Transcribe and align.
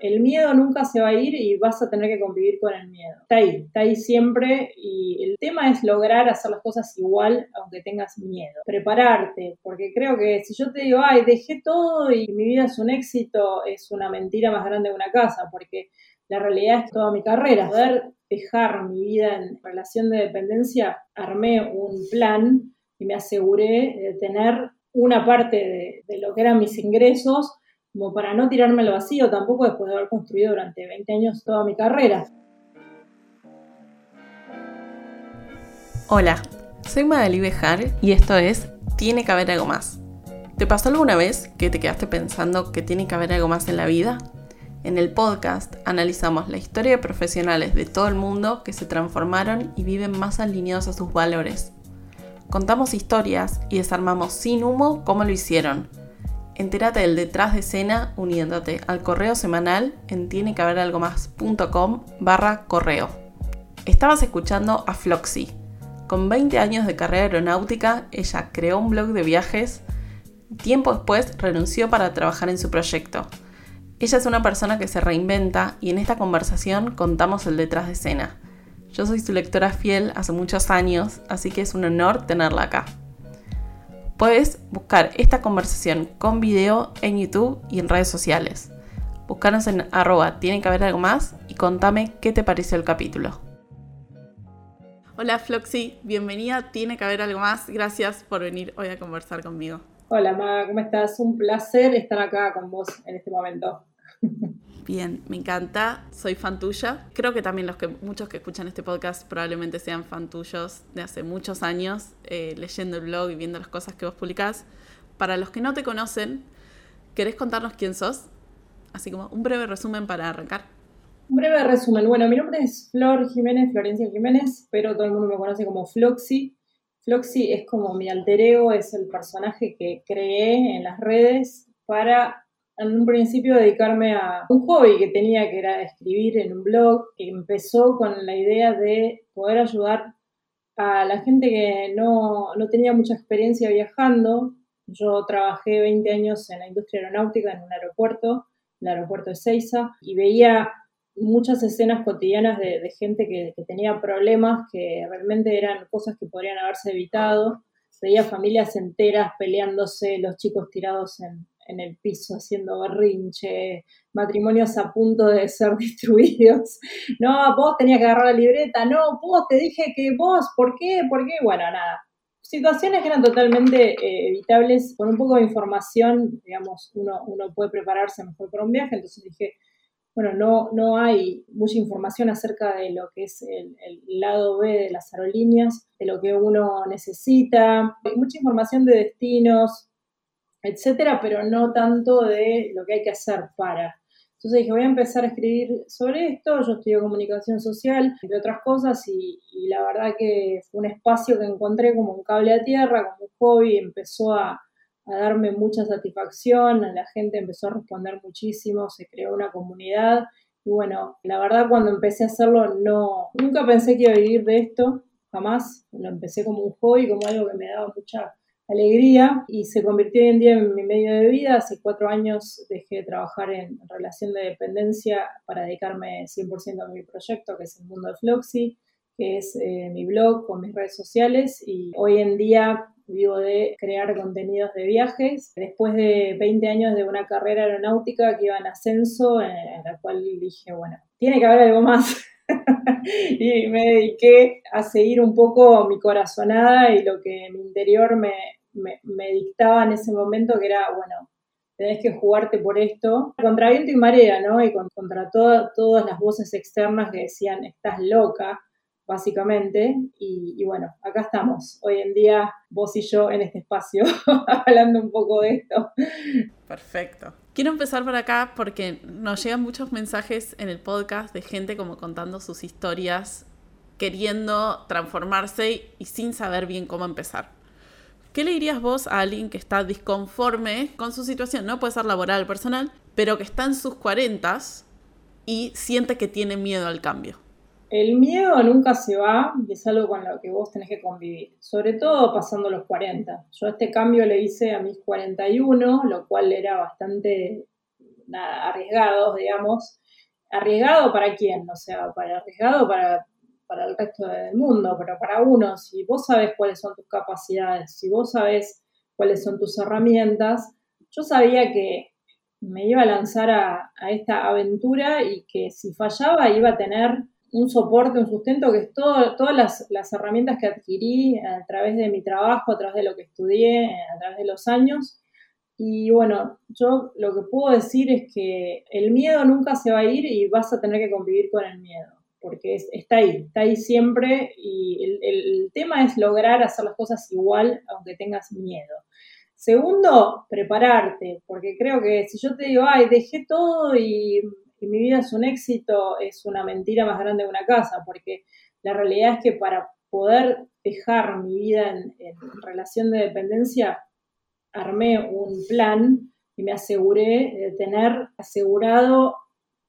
el 0.00 0.20
miedo 0.20 0.54
nunca 0.54 0.84
se 0.84 1.00
va 1.00 1.08
a 1.08 1.14
ir 1.14 1.34
y 1.34 1.56
vas 1.56 1.82
a 1.82 1.90
tener 1.90 2.08
que 2.10 2.20
convivir 2.20 2.58
con 2.60 2.72
el 2.72 2.88
miedo. 2.88 3.16
Está 3.22 3.36
ahí, 3.36 3.64
está 3.66 3.80
ahí 3.80 3.96
siempre 3.96 4.72
y 4.76 5.22
el 5.24 5.36
tema 5.38 5.70
es 5.70 5.82
lograr 5.82 6.28
hacer 6.28 6.50
las 6.50 6.62
cosas 6.62 6.96
igual 6.98 7.48
aunque 7.54 7.82
tengas 7.82 8.18
miedo. 8.18 8.60
Prepararte, 8.64 9.58
porque 9.62 9.92
creo 9.94 10.16
que 10.16 10.42
si 10.44 10.54
yo 10.54 10.72
te 10.72 10.82
digo, 10.82 11.00
ay, 11.02 11.24
dejé 11.24 11.60
todo 11.62 12.10
y 12.10 12.28
mi 12.28 12.44
vida 12.44 12.64
es 12.64 12.78
un 12.78 12.90
éxito, 12.90 13.64
es 13.64 13.90
una 13.90 14.10
mentira 14.10 14.50
más 14.50 14.64
grande 14.64 14.88
que 14.88 14.94
una 14.94 15.10
casa, 15.12 15.48
porque 15.50 15.88
la 16.28 16.38
realidad 16.38 16.84
es 16.84 16.90
toda 16.90 17.12
mi 17.12 17.22
carrera. 17.22 17.68
Poder 17.68 18.12
dejar 18.30 18.88
mi 18.88 19.02
vida 19.02 19.36
en 19.36 19.58
relación 19.62 20.10
de 20.10 20.18
dependencia, 20.18 20.98
armé 21.14 21.62
un 21.62 22.06
plan 22.10 22.74
y 22.98 23.04
me 23.04 23.14
aseguré 23.14 23.96
de 24.00 24.16
tener 24.20 24.70
una 24.92 25.24
parte 25.24 25.56
de, 25.56 26.04
de 26.06 26.18
lo 26.18 26.34
que 26.34 26.40
eran 26.42 26.58
mis 26.58 26.76
ingresos 26.78 27.58
como 27.92 28.12
para 28.12 28.34
no 28.34 28.48
tirarme 28.48 28.82
al 28.82 28.92
vacío 28.92 29.30
tampoco 29.30 29.64
después 29.64 29.88
de 29.88 29.96
haber 29.96 30.08
construido 30.08 30.50
durante 30.50 30.86
20 30.86 31.12
años 31.12 31.44
toda 31.44 31.64
mi 31.64 31.74
carrera. 31.74 32.26
Hola, 36.08 36.42
soy 36.86 37.04
Madalí 37.04 37.40
Bejar 37.40 37.80
y 38.00 38.12
esto 38.12 38.36
es 38.36 38.68
Tiene 38.96 39.24
que 39.24 39.32
haber 39.32 39.50
algo 39.50 39.66
más. 39.66 40.00
¿Te 40.56 40.66
pasó 40.66 40.88
alguna 40.88 41.16
vez 41.16 41.48
que 41.56 41.70
te 41.70 41.80
quedaste 41.80 42.06
pensando 42.06 42.72
que 42.72 42.82
tiene 42.82 43.06
que 43.06 43.14
haber 43.14 43.32
algo 43.32 43.48
más 43.48 43.68
en 43.68 43.76
la 43.76 43.86
vida? 43.86 44.18
En 44.84 44.96
el 44.96 45.12
podcast 45.12 45.76
analizamos 45.84 46.48
la 46.48 46.56
historia 46.56 46.92
de 46.92 46.98
profesionales 46.98 47.74
de 47.74 47.84
todo 47.84 48.08
el 48.08 48.14
mundo 48.14 48.62
que 48.64 48.72
se 48.72 48.86
transformaron 48.86 49.72
y 49.76 49.84
viven 49.84 50.18
más 50.18 50.40
alineados 50.40 50.88
a 50.88 50.92
sus 50.92 51.12
valores. 51.12 51.72
Contamos 52.48 52.94
historias 52.94 53.60
y 53.68 53.78
desarmamos 53.78 54.32
sin 54.32 54.64
humo 54.64 55.04
cómo 55.04 55.24
lo 55.24 55.30
hicieron 55.30 55.88
Entérate 56.58 56.98
del 56.98 57.14
detrás 57.14 57.52
de 57.52 57.60
escena 57.60 58.12
uniéndote 58.16 58.80
al 58.88 59.04
correo 59.04 59.36
semanal 59.36 59.94
en 60.08 60.28
tienequehaberalgomás.com 60.28 62.04
barra 62.18 62.64
correo. 62.66 63.08
Estabas 63.84 64.24
escuchando 64.24 64.82
a 64.88 64.94
Floxy. 64.94 65.52
Con 66.08 66.28
20 66.28 66.58
años 66.58 66.84
de 66.84 66.96
carrera 66.96 67.22
aeronáutica, 67.22 68.08
ella 68.10 68.50
creó 68.50 68.78
un 68.78 68.90
blog 68.90 69.10
de 69.10 69.22
viajes. 69.22 69.82
Tiempo 70.60 70.92
después 70.92 71.38
renunció 71.38 71.90
para 71.90 72.12
trabajar 72.12 72.48
en 72.48 72.58
su 72.58 72.70
proyecto. 72.70 73.28
Ella 74.00 74.18
es 74.18 74.26
una 74.26 74.42
persona 74.42 74.80
que 74.80 74.88
se 74.88 75.00
reinventa 75.00 75.76
y 75.80 75.90
en 75.90 75.98
esta 75.98 76.18
conversación 76.18 76.96
contamos 76.96 77.46
el 77.46 77.56
detrás 77.56 77.86
de 77.86 77.92
escena. 77.92 78.36
Yo 78.90 79.06
soy 79.06 79.20
su 79.20 79.32
lectora 79.32 79.70
fiel 79.70 80.12
hace 80.16 80.32
muchos 80.32 80.70
años, 80.70 81.20
así 81.28 81.52
que 81.52 81.60
es 81.60 81.74
un 81.74 81.84
honor 81.84 82.26
tenerla 82.26 82.62
acá. 82.62 82.84
Puedes 84.18 84.60
buscar 84.72 85.10
esta 85.16 85.40
conversación 85.40 86.06
con 86.18 86.40
video 86.40 86.92
en 87.02 87.20
YouTube 87.20 87.62
y 87.70 87.78
en 87.78 87.88
redes 87.88 88.08
sociales. 88.08 88.72
Búscanos 89.28 89.68
en 89.68 89.86
arroba 89.92 90.40
tiene 90.40 90.60
que 90.60 90.66
haber 90.66 90.82
algo 90.82 90.98
más 90.98 91.36
y 91.46 91.54
contame 91.54 92.14
qué 92.20 92.32
te 92.32 92.42
pareció 92.42 92.76
el 92.76 92.82
capítulo. 92.82 93.40
Hola 95.16 95.38
Floxy, 95.38 96.00
bienvenida, 96.02 96.72
tiene 96.72 96.96
que 96.96 97.04
haber 97.04 97.22
algo 97.22 97.38
más. 97.38 97.70
Gracias 97.70 98.24
por 98.28 98.40
venir 98.40 98.74
hoy 98.76 98.88
a 98.88 98.98
conversar 98.98 99.40
conmigo. 99.40 99.82
Hola 100.08 100.32
Ma, 100.32 100.66
¿cómo 100.66 100.80
estás? 100.80 101.20
Un 101.20 101.38
placer 101.38 101.94
estar 101.94 102.18
acá 102.18 102.52
con 102.52 102.72
vos 102.72 102.88
en 103.06 103.14
este 103.14 103.30
momento. 103.30 103.84
Bien, 104.88 105.22
me 105.28 105.36
encanta, 105.36 106.06
soy 106.12 106.34
fan 106.34 106.58
tuya. 106.58 107.04
Creo 107.12 107.34
que 107.34 107.42
también 107.42 107.66
los 107.66 107.76
que, 107.76 107.88
muchos 107.88 108.26
que 108.26 108.38
escuchan 108.38 108.68
este 108.68 108.82
podcast 108.82 109.28
probablemente 109.28 109.80
sean 109.80 110.02
fan 110.02 110.30
tuyos 110.30 110.82
de 110.94 111.02
hace 111.02 111.22
muchos 111.22 111.62
años, 111.62 112.14
eh, 112.24 112.54
leyendo 112.56 112.96
el 112.96 113.02
blog 113.02 113.30
y 113.30 113.34
viendo 113.34 113.58
las 113.58 113.68
cosas 113.68 113.92
que 113.92 114.06
vos 114.06 114.14
publicás. 114.14 114.64
Para 115.18 115.36
los 115.36 115.50
que 115.50 115.60
no 115.60 115.74
te 115.74 115.82
conocen, 115.82 116.42
¿querés 117.14 117.34
contarnos 117.34 117.74
quién 117.74 117.92
sos? 117.92 118.30
Así 118.94 119.10
como 119.10 119.28
un 119.28 119.42
breve 119.42 119.66
resumen 119.66 120.06
para 120.06 120.30
arrancar. 120.30 120.62
Un 121.28 121.36
breve 121.36 121.64
resumen. 121.64 122.08
Bueno, 122.08 122.26
mi 122.26 122.36
nombre 122.36 122.60
es 122.62 122.88
Flor 122.90 123.28
Jiménez, 123.28 123.70
Florencia 123.72 124.08
Jiménez, 124.10 124.68
pero 124.70 124.94
todo 124.94 125.04
el 125.04 125.12
mundo 125.12 125.28
me 125.28 125.36
conoce 125.36 125.66
como 125.66 125.84
Floxy. 125.84 126.56
Floxy 127.02 127.52
es 127.52 127.66
como 127.66 127.92
mi 127.92 128.08
alter 128.08 128.40
ego, 128.40 128.72
es 128.72 128.94
el 128.94 129.06
personaje 129.08 129.76
que 129.78 130.02
creé 130.06 130.76
en 130.76 130.84
las 130.84 130.98
redes 130.98 131.68
para 131.84 132.47
en 132.78 133.00
un 133.00 133.06
principio 133.06 133.56
dedicarme 133.56 134.14
a 134.14 134.46
un 134.48 134.64
hobby 134.66 134.98
que 134.98 135.08
tenía, 135.08 135.50
que 135.50 135.58
era 135.58 135.82
escribir 135.82 136.38
en 136.38 136.52
un 136.52 136.62
blog, 136.62 137.06
que 137.16 137.28
empezó 137.28 137.96
con 137.96 138.24
la 138.24 138.36
idea 138.36 138.72
de 138.72 139.26
poder 139.34 139.58
ayudar 139.58 140.14
a 140.76 141.04
la 141.04 141.20
gente 141.22 141.48
que 141.48 141.92
no, 141.96 142.54
tenía 142.70 142.92
mucha 142.92 143.14
experiencia 143.14 143.68
viajando. 143.68 144.54
Yo 144.86 145.26
trabajé 145.26 145.80
20 145.80 146.10
años 146.12 146.48
en 146.50 146.60
la 146.60 146.68
industria 146.68 147.02
aeronáutica 147.02 147.52
en 147.52 147.64
un 147.64 147.72
aeropuerto, 147.72 148.46
el 148.80 148.88
aeropuerto 148.88 149.30
de 149.30 149.36
Seiza, 149.36 149.96
y 150.00 150.14
veía 150.14 150.70
muchas 151.16 151.64
escenas 151.64 152.04
cotidianas 152.04 152.60
de, 152.60 152.88
gente 152.96 153.26
que, 153.26 153.54
que, 153.56 153.64
tenía 153.64 154.00
problemas 154.00 154.68
que 154.70 155.04
realmente 155.10 155.58
eran 155.58 155.88
cosas 155.90 156.16
que 156.16 156.26
podrían 156.26 156.58
haberse 156.58 156.92
evitado. 156.92 157.64
Veía 158.00 158.22
familias 158.22 158.76
enteras 158.76 159.32
peleándose, 159.36 160.18
los 160.18 160.36
chicos 160.36 160.70
tirados 160.70 161.18
en, 161.18 161.48
en 161.68 161.80
el 161.80 161.96
piso 162.02 162.34
haciendo 162.34 162.80
berrinche, 162.80 163.84
matrimonios 164.12 164.76
a 164.78 164.92
punto 164.92 165.26
de 165.26 165.48
ser 165.48 165.72
destruidos. 165.78 166.80
No, 167.20 167.54
vos 167.56 167.76
tenías 167.78 167.98
que 167.98 168.06
agarrar 168.06 168.34
la 168.34 168.40
libreta, 168.40 168.84
no, 168.84 169.20
vos 169.22 169.44
te 169.48 169.56
dije 169.56 169.92
que 169.94 170.16
vos, 170.16 170.46
¿por 170.56 170.74
qué? 170.78 171.02
¿Por 171.08 171.24
qué? 171.26 171.34
Bueno, 171.42 171.64
nada. 171.70 172.00
Situaciones 172.40 173.02
que 173.02 173.08
eran 173.08 173.22
totalmente 173.22 173.92
eh, 173.92 174.28
evitables, 174.28 174.94
con 174.96 175.08
un 175.10 175.18
poco 175.18 175.36
de 175.36 175.42
información, 175.42 176.40
digamos, 176.44 176.90
uno, 176.94 177.22
uno 177.26 177.52
puede 177.54 177.70
prepararse 177.70 178.24
mejor 178.24 178.50
para 178.50 178.64
un 178.64 178.72
viaje, 178.72 178.96
entonces 178.96 179.22
dije, 179.22 179.52
bueno, 180.14 180.32
no, 180.32 180.70
no 180.72 180.96
hay 180.96 181.44
mucha 181.52 181.78
información 181.78 182.30
acerca 182.30 182.74
de 182.74 182.90
lo 182.90 183.10
que 183.14 183.24
es 183.24 183.42
el, 183.42 183.76
el, 183.86 184.18
lado 184.18 184.58
B 184.58 184.66
de 184.66 184.90
las 184.90 185.12
aerolíneas, 185.14 185.86
de 185.98 186.06
lo 186.06 186.20
que 186.20 186.34
uno 186.34 186.86
necesita, 186.88 187.96
hay 188.02 188.16
mucha 188.16 188.38
información 188.38 188.84
de 188.84 188.96
destinos, 188.96 189.87
etcétera, 190.62 191.20
pero 191.20 191.42
no 191.44 191.72
tanto 191.72 192.22
de 192.22 192.72
lo 192.74 192.84
que 192.84 192.94
hay 192.94 193.02
que 193.02 193.10
hacer 193.10 193.50
para. 193.56 193.94
Entonces 194.38 194.60
dije, 194.60 194.70
voy 194.70 194.82
a 194.82 194.86
empezar 194.86 195.24
a 195.24 195.28
escribir 195.28 195.82
sobre 195.88 196.28
esto, 196.28 196.60
yo 196.62 196.74
estudio 196.74 197.00
comunicación 197.00 197.58
social, 197.58 198.14
entre 198.22 198.38
otras 198.38 198.58
cosas, 198.64 199.02
y, 199.08 199.40
la 199.68 199.82
verdad 199.82 200.14
que 200.16 200.60
fue 200.70 200.78
un 200.78 200.86
espacio 200.86 201.38
que 201.40 201.44
encontré 201.44 201.94
como 201.94 202.12
un 202.12 202.22
cable 202.22 202.54
a 202.54 202.62
tierra, 202.62 203.16
como 203.16 203.26
un 203.26 203.30
hobby, 203.38 203.78
empezó 203.78 204.32
a, 204.34 204.60
darme 205.06 205.52
mucha 205.52 205.86
satisfacción, 205.86 206.82
la 206.94 207.06
gente 207.14 207.38
empezó 207.38 207.68
a 207.68 207.74
responder 207.74 208.20
muchísimo, 208.22 208.90
se 208.90 209.08
creó 209.08 209.34
una 209.34 209.50
comunidad, 209.50 210.24
y 210.64 210.70
bueno, 210.70 211.16
la 211.22 211.40
verdad 211.40 211.66
cuando 211.68 211.90
empecé 211.90 212.24
a 212.24 212.26
hacerlo, 212.26 212.74
no, 212.74 213.30
nunca 213.32 213.66
pensé 213.66 213.96
que 213.96 214.02
iba 214.02 214.12
a 214.12 214.16
vivir 214.16 214.44
de 214.44 214.58
esto, 214.58 215.02
jamás, 215.32 215.86
lo 215.92 216.10
empecé 216.10 216.44
como 216.44 216.62
un 216.62 216.74
hobby, 216.80 217.08
como 217.08 217.26
algo 217.26 217.48
que 217.48 217.56
me 217.56 217.68
daba 217.70 217.92
mucha 217.96 218.34
alegría 218.68 219.44
y 219.48 219.64
se 219.64 219.82
convirtió 219.82 220.22
hoy 220.22 220.28
en 220.28 220.38
día 220.38 220.52
en 220.52 220.74
mi 220.74 220.82
medio 220.82 221.14
de 221.14 221.28
vida. 221.28 221.56
Hace 221.56 221.80
cuatro 221.80 222.08
años 222.08 222.66
dejé 222.68 222.96
de 222.96 223.04
trabajar 223.04 223.50
en 223.50 223.78
relación 223.88 224.32
de 224.32 224.44
dependencia 224.44 225.26
para 225.46 225.62
dedicarme 225.62 226.24
100% 226.24 226.84
a 226.84 226.88
mi 226.88 227.02
proyecto, 227.02 227.56
que 227.56 227.64
es 227.64 227.80
el 227.80 227.86
mundo 227.86 228.08
de 228.08 228.16
Floxy, 228.16 228.78
que 229.16 229.38
es 229.38 229.56
eh, 229.56 229.90
mi 229.92 230.04
blog 230.04 230.46
con 230.46 230.60
mis 230.60 230.74
redes 230.74 230.94
sociales 230.94 231.62
y 231.66 231.92
hoy 231.96 232.18
en 232.18 232.36
día 232.36 232.86
vivo 233.06 233.38
de 233.38 233.74
crear 233.78 234.14
contenidos 234.14 234.72
de 234.74 234.84
viajes. 234.84 235.52
Después 235.56 235.94
de 235.94 236.36
20 236.38 236.68
años 236.68 236.94
de 236.94 237.04
una 237.04 237.26
carrera 237.26 237.64
aeronáutica 237.64 238.36
que 238.36 238.46
iba 238.46 238.58
en 238.58 238.66
ascenso, 238.66 239.40
en 239.40 239.82
la 239.82 239.98
cual 240.00 240.22
dije, 240.22 240.72
bueno, 240.74 240.96
tiene 241.18 241.40
que 241.40 241.46
haber 241.46 241.68
algo 241.68 241.80
más. 241.80 242.22
y 243.30 243.66
me 243.68 243.80
dediqué 243.80 244.62
a 244.72 244.82
seguir 244.82 245.20
un 245.20 245.34
poco 245.34 245.88
mi 245.88 245.98
corazonada 245.98 246.94
y 246.94 247.02
lo 247.02 247.20
que 247.22 247.48
mi 247.50 247.60
interior 247.60 248.16
me, 248.16 248.32
me, 248.72 249.32
dictaba 249.32 249.84
en 249.84 249.92
ese 249.92 250.12
momento, 250.12 250.58
que 250.58 250.66
era, 250.66 250.90
bueno, 250.94 251.30
tenés 251.76 252.00
que 252.02 252.12
jugarte 252.12 252.58
por 252.58 252.78
esto, 252.78 253.34
contra 253.40 253.70
viento 253.70 253.90
y 253.90 253.96
marea, 253.96 254.40
¿no? 254.40 254.62
Y 254.62 254.72
contra 254.72 255.30
todas 255.30 256.04
las 256.04 256.18
voces 256.18 256.52
externas 256.54 257.10
que 257.10 257.22
decían, 257.22 257.64
estás 257.64 257.98
loca, 258.00 258.58
básicamente. 259.08 259.96
Y, 260.20 260.62
bueno, 260.64 260.94
acá 261.02 261.22
estamos, 261.22 261.78
hoy 261.80 262.00
en 262.00 262.14
día, 262.14 262.52
vos 262.68 262.94
y 262.94 263.00
yo 263.00 263.30
en 263.30 263.40
este 263.40 263.60
espacio, 263.60 264.04
hablando 264.66 265.00
un 265.00 265.10
poco 265.10 265.40
de 265.40 265.54
esto. 265.54 265.90
Perfecto. 266.68 267.32
Quiero 267.54 267.72
empezar 267.72 268.04
por 268.04 268.14
acá 268.14 268.52
porque 268.54 269.00
nos 269.04 269.42
llegan 269.42 269.62
muchos 269.62 269.90
mensajes 269.90 270.54
en 270.58 270.68
el 270.68 270.78
podcast 270.78 271.34
de 271.34 271.42
gente 271.42 271.76
como 271.76 271.96
contando 271.96 272.38
sus 272.38 272.62
historias, 272.62 273.46
queriendo 273.96 274.86
transformarse 274.86 275.90
y 275.98 276.04
sin 276.04 276.34
saber 276.34 276.66
bien 276.66 276.86
cómo 276.86 277.04
empezar. 277.04 277.57
¿Qué 278.32 278.44
le 278.44 278.52
dirías 278.52 278.80
vos 278.80 279.06
a 279.06 279.20
alguien 279.20 279.50
que 279.50 279.58
está 279.58 279.84
disconforme 279.84 280.90
con 280.96 281.12
su 281.12 281.24
situación? 281.24 281.66
No 281.66 281.80
puede 281.80 281.92
ser 281.92 282.04
laboral, 282.04 282.46
personal, 282.46 282.92
pero 283.14 283.36
que 283.36 283.42
está 283.42 283.64
en 283.64 283.74
sus 283.74 283.94
cuarentas 283.94 284.86
y 285.46 285.72
siente 285.74 286.18
que 286.18 286.28
tiene 286.28 286.56
miedo 286.56 286.86
al 286.86 287.00
cambio. 287.00 287.38
El 287.90 288.16
miedo 288.16 288.62
nunca 288.62 288.94
se 288.94 289.16
va 289.16 289.54
y 289.66 289.72
es 289.72 289.86
algo 289.86 290.08
con 290.08 290.22
lo 290.22 290.38
que 290.42 290.50
vos 290.50 290.70
tenés 290.70 290.90
que 290.90 291.00
convivir, 291.00 291.56
sobre 291.58 291.94
todo 291.94 292.34
pasando 292.34 292.68
los 292.68 292.84
40. 292.84 293.46
Yo 293.50 293.68
este 293.68 293.90
cambio 293.90 294.26
le 294.26 294.42
hice 294.42 294.72
a 294.72 294.80
mis 294.80 294.98
41, 294.98 296.02
lo 296.04 296.28
cual 296.28 296.52
era 296.52 296.76
bastante 296.76 297.64
nada, 298.26 298.68
arriesgados, 298.68 299.36
digamos. 299.36 300.00
¿Arriesgado 300.50 301.12
para 301.12 301.34
quién? 301.34 301.68
O 301.70 301.76
sea, 301.76 302.12
para 302.14 302.38
arriesgado 302.38 302.86
para, 302.86 303.26
para 303.68 303.84
el 303.84 303.96
resto 303.96 304.26
del 304.26 304.56
mundo, 304.56 304.96
pero 304.98 305.18
para 305.20 305.42
uno, 305.42 305.76
si 305.76 306.04
vos 306.04 306.26
sabes 306.26 306.52
cuáles 306.56 306.80
son 306.80 306.94
tus 306.96 307.06
capacidades, 307.06 307.96
si 307.96 308.08
vos 308.08 308.32
sabes 308.32 308.82
cuáles 309.14 309.44
son 309.44 309.58
tus 309.58 309.78
herramientas, 309.78 310.74
yo 311.10 311.22
sabía 311.22 311.70
que 311.72 312.08
me 312.60 312.86
iba 312.86 313.02
a 313.02 313.06
lanzar 313.06 313.50
a, 313.50 313.92
esta 314.10 314.48
aventura 314.48 315.22
y 315.22 315.44
que 315.46 315.70
si 315.70 315.92
fallaba 315.94 316.50
iba 316.50 316.70
a 316.70 316.76
tener 316.76 317.24
un 317.52 317.68
soporte, 317.70 318.18
un 318.18 318.26
sustento, 318.26 318.72
que 318.72 318.78
es 318.78 318.92
todo, 318.92 319.36
todas 319.36 319.54
las, 319.54 319.86
las, 319.90 320.12
herramientas 320.12 320.58
que 320.60 320.66
adquirí 320.66 321.38
a 321.38 321.64
través 321.66 321.96
de 321.96 322.08
mi 322.10 322.22
trabajo, 322.22 322.72
a 322.72 322.78
través 322.78 322.96
de 322.96 323.02
lo 323.04 323.16
que 323.16 323.22
estudié, 323.22 323.86
a 323.86 324.18
través 324.18 324.38
de 324.38 324.44
los 324.44 324.66
años. 324.68 325.22
Y 325.78 326.10
bueno, 326.10 326.58
yo 326.68 327.12
lo 327.16 327.34
que 327.34 327.48
puedo 327.48 327.74
decir 327.74 328.10
es 328.10 328.32
que 328.34 328.84
el 328.90 329.12
miedo 329.12 329.44
nunca 329.44 329.76
se 329.76 329.92
va 329.92 330.00
a 330.00 330.04
ir 330.04 330.26
y 330.26 330.48
vas 330.48 330.72
a 330.72 330.80
tener 330.80 331.00
que 331.00 331.10
convivir 331.10 331.50
con 331.50 331.64
el 331.64 331.78
miedo, 331.78 332.12
porque 332.40 332.76
está 332.92 333.16
ahí, 333.16 333.44
está 333.46 333.60
ahí 333.60 333.76
siempre 333.76 334.52
y 334.56 335.18
el, 335.22 335.70
tema 335.72 336.04
es 336.04 336.16
lograr 336.16 336.62
hacer 336.62 336.84
las 336.84 336.96
cosas 336.96 337.30
igual 337.30 337.82
aunque 337.88 338.16
tengas 338.16 338.50
miedo. 338.52 338.94
Segundo, 339.54 340.46
prepararte, 340.48 341.42
porque 341.46 341.76
creo 341.78 342.00
que 342.00 342.26
si 342.28 342.38
yo 342.38 342.56
te 342.56 342.66
digo, 342.66 342.84
ay, 342.86 343.08
dejé 343.08 343.44
todo 343.46 343.94
y, 343.96 344.40
mi 344.80 344.98
vida 345.00 345.18
es 345.18 345.32
un 345.32 345.42
éxito, 345.42 346.20
es 346.20 346.44
una 346.46 346.62
mentira 346.62 347.04
más 347.04 347.18
grande 347.18 347.42
que 347.42 347.48
una 347.48 347.66
casa, 347.66 348.04
porque 348.06 348.44
la 348.82 348.92
realidad 348.94 349.34
es 349.34 349.42
que 349.42 349.52
para 349.58 349.90
poder 350.08 350.68
dejar 350.84 351.42
mi 351.42 351.58
vida 351.58 351.90
en, 351.90 352.14
relación 352.62 353.10
de 353.10 353.18
dependencia, 353.18 353.98
armé 354.72 355.18
un 355.18 355.66
plan 355.68 356.32
y 356.56 356.62
me 356.62 356.72
aseguré 356.72 357.52
de 357.58 357.74
tener 357.76 358.28
asegurado 358.38 359.34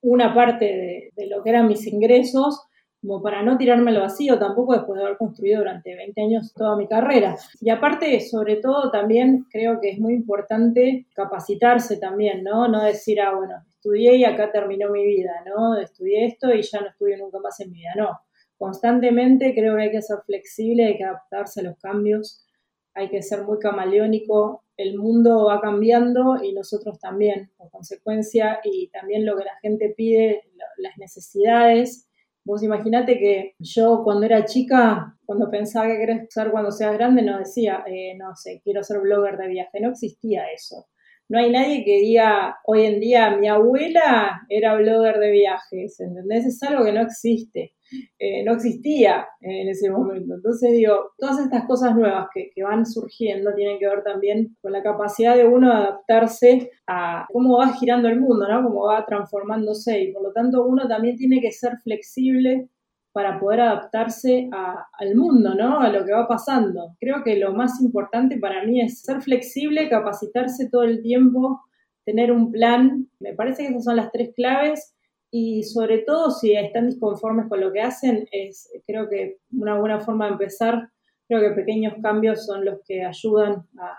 una 0.01 0.33
parte 0.33 1.11
de, 1.15 1.27
lo 1.27 1.43
que 1.43 1.49
eran 1.49 1.67
mis 1.67 1.85
ingresos 1.87 2.65
como 3.01 3.21
para 3.21 3.43
no 3.43 3.57
tirarme 3.57 3.91
al 3.91 4.01
vacío 4.01 4.37
tampoco 4.37 4.73
después 4.73 4.97
de 4.97 5.05
haber 5.05 5.17
construido 5.17 5.59
durante 5.59 5.95
20 5.95 6.21
años 6.21 6.53
toda 6.53 6.75
mi 6.75 6.85
carrera. 6.85 7.37
Y 7.61 7.69
aparte, 7.69 8.19
sobre 8.19 8.57
todo, 8.57 8.91
también 8.91 9.45
creo 9.49 9.79
que 9.79 9.91
es 9.91 9.99
muy 9.99 10.13
importante 10.13 11.07
capacitarse 11.13 11.97
también, 11.97 12.43
¿no? 12.43 12.67
No 12.67 12.83
decir, 12.83 13.21
ah, 13.21 13.33
bueno, 13.33 13.63
estudié 13.73 14.17
y 14.17 14.25
acá 14.25 14.51
terminó 14.51 14.89
mi 14.89 15.05
vida, 15.05 15.31
¿no? 15.45 15.77
Estudié 15.77 16.25
esto 16.25 16.53
y 16.53 16.61
ya 16.61 16.81
no 16.81 16.87
estudio 16.87 17.17
nunca 17.17 17.39
más 17.39 17.57
en 17.61 17.71
mi 17.71 17.79
vida, 17.79 17.93
no. 17.95 18.19
Constantemente 18.57 19.53
creo 19.53 19.77
que 19.77 19.83
hay 19.83 19.91
que 19.91 20.01
ser 20.01 20.17
flexible, 20.25 20.85
hay 20.85 20.97
que 20.97 21.05
adaptarse 21.05 21.61
a 21.61 21.63
los 21.63 21.77
cambios, 21.77 22.45
hay 22.93 23.09
que 23.09 23.21
ser 23.21 23.43
muy 23.43 23.59
camaleónico, 23.59 24.65
el 24.81 24.97
mundo 24.97 25.45
va 25.45 25.61
cambiando 25.61 26.43
y 26.43 26.53
nosotros 26.53 26.99
también, 26.99 27.51
por 27.57 27.69
consecuencia, 27.69 28.59
y 28.63 28.87
también 28.87 29.25
lo 29.25 29.37
que 29.37 29.43
la 29.45 29.57
gente 29.61 29.93
pide, 29.95 30.43
las 30.77 30.97
necesidades, 30.97 32.09
Vos 32.49 32.63
imaginate 32.63 33.19
que 33.19 33.53
yo 33.59 34.01
cuando 34.03 34.25
era 34.25 34.43
chica, 34.45 35.15
cuando 35.25 35.51
pensaba 35.51 35.87
que 35.87 35.99
querés 35.99 36.33
ser 36.33 36.49
cuando 36.49 36.71
seas 36.71 36.93
grande, 36.93 37.21
no 37.21 37.37
decía, 37.37 37.83
eh, 37.85 38.15
no 38.17 38.35
sé, 38.35 38.61
quiero 38.63 38.81
ser 38.81 39.01
blogger 39.01 39.37
de 39.37 39.47
viaje, 39.49 39.79
no 39.79 39.91
existía 39.91 40.45
eso. 40.51 40.87
No 41.29 41.37
hay 41.37 41.51
nadie 41.51 41.85
que 41.85 41.99
diga, 41.99 42.57
hoy 42.65 42.85
en 42.85 42.99
día 42.99 43.37
mi 43.37 43.47
abuela 43.47 44.41
era 44.49 44.75
blogger 44.75 45.19
de 45.19 45.31
viajes, 45.31 45.99
¿entendés? 45.99 46.47
Es 46.47 46.63
algo 46.63 46.83
que 46.83 46.91
no 46.91 47.01
existe. 47.01 47.73
Eh, 48.19 48.43
no 48.43 48.53
existía 48.53 49.27
en 49.41 49.69
ese 49.69 49.89
momento. 49.89 50.35
Entonces 50.35 50.71
digo, 50.71 51.11
todas 51.17 51.39
estas 51.39 51.65
cosas 51.65 51.95
nuevas 51.95 52.27
que, 52.33 52.51
van 52.63 52.85
surgiendo 52.85 53.53
tienen 53.55 53.79
que 53.79 53.87
ver 53.87 54.03
también 54.03 54.55
con 54.61 54.71
la 54.71 54.83
capacidad 54.83 55.35
de 55.35 55.45
uno 55.45 55.71
adaptarse 55.71 56.71
a 56.87 57.25
cómo 57.31 57.57
va 57.57 57.73
girando 57.73 58.09
el 58.09 58.19
mundo, 58.19 58.47
¿no? 58.47 58.63
Cómo 58.63 58.85
va 58.85 59.05
transformándose 59.05 60.01
y 60.01 60.11
por 60.11 60.23
lo 60.23 60.31
tanto 60.33 60.65
uno 60.65 60.87
también 60.87 61.15
tiene 61.15 61.41
que 61.41 61.51
ser 61.51 61.77
flexible 61.83 62.69
para 63.11 63.39
poder 63.39 63.61
adaptarse 63.61 64.49
al 64.51 65.15
mundo, 65.15 65.55
¿no? 65.55 65.79
A 65.79 65.89
lo 65.89 66.05
que 66.05 66.13
va 66.13 66.27
pasando. 66.27 66.95
Creo 66.99 67.23
que 67.23 67.37
lo 67.37 67.53
más 67.53 67.81
importante 67.81 68.37
para 68.37 68.63
mí 68.63 68.81
es 68.81 69.01
ser 69.01 69.21
flexible, 69.21 69.89
capacitarse 69.89 70.69
todo 70.69 70.83
el 70.83 71.01
tiempo, 71.01 71.61
tener 72.05 72.31
un 72.31 72.51
plan. 72.51 73.07
Me 73.19 73.33
parece 73.33 73.63
que 73.63 73.69
esas 73.69 73.85
son 73.85 73.95
las 73.95 74.11
tres 74.11 74.31
claves 74.35 74.95
y 75.31 75.63
sobre 75.63 75.99
todo 75.99 76.31
si 76.31 76.53
están 76.53 76.87
disconformes 76.87 77.47
con 77.47 77.61
lo 77.61 77.71
que 77.71 77.81
hacen, 77.81 78.27
es 78.31 78.71
creo 78.87 79.07
que 79.09 79.37
una 79.51 79.79
buena 79.79 79.99
forma 79.99 80.25
de 80.25 80.31
empezar, 80.33 80.89
creo 81.27 81.41
que 81.41 81.61
pequeños 81.61 81.93
cambios 82.01 82.45
son 82.45 82.65
los 82.65 82.79
que 82.87 83.05
ayudan 83.05 83.67
a, 83.79 83.97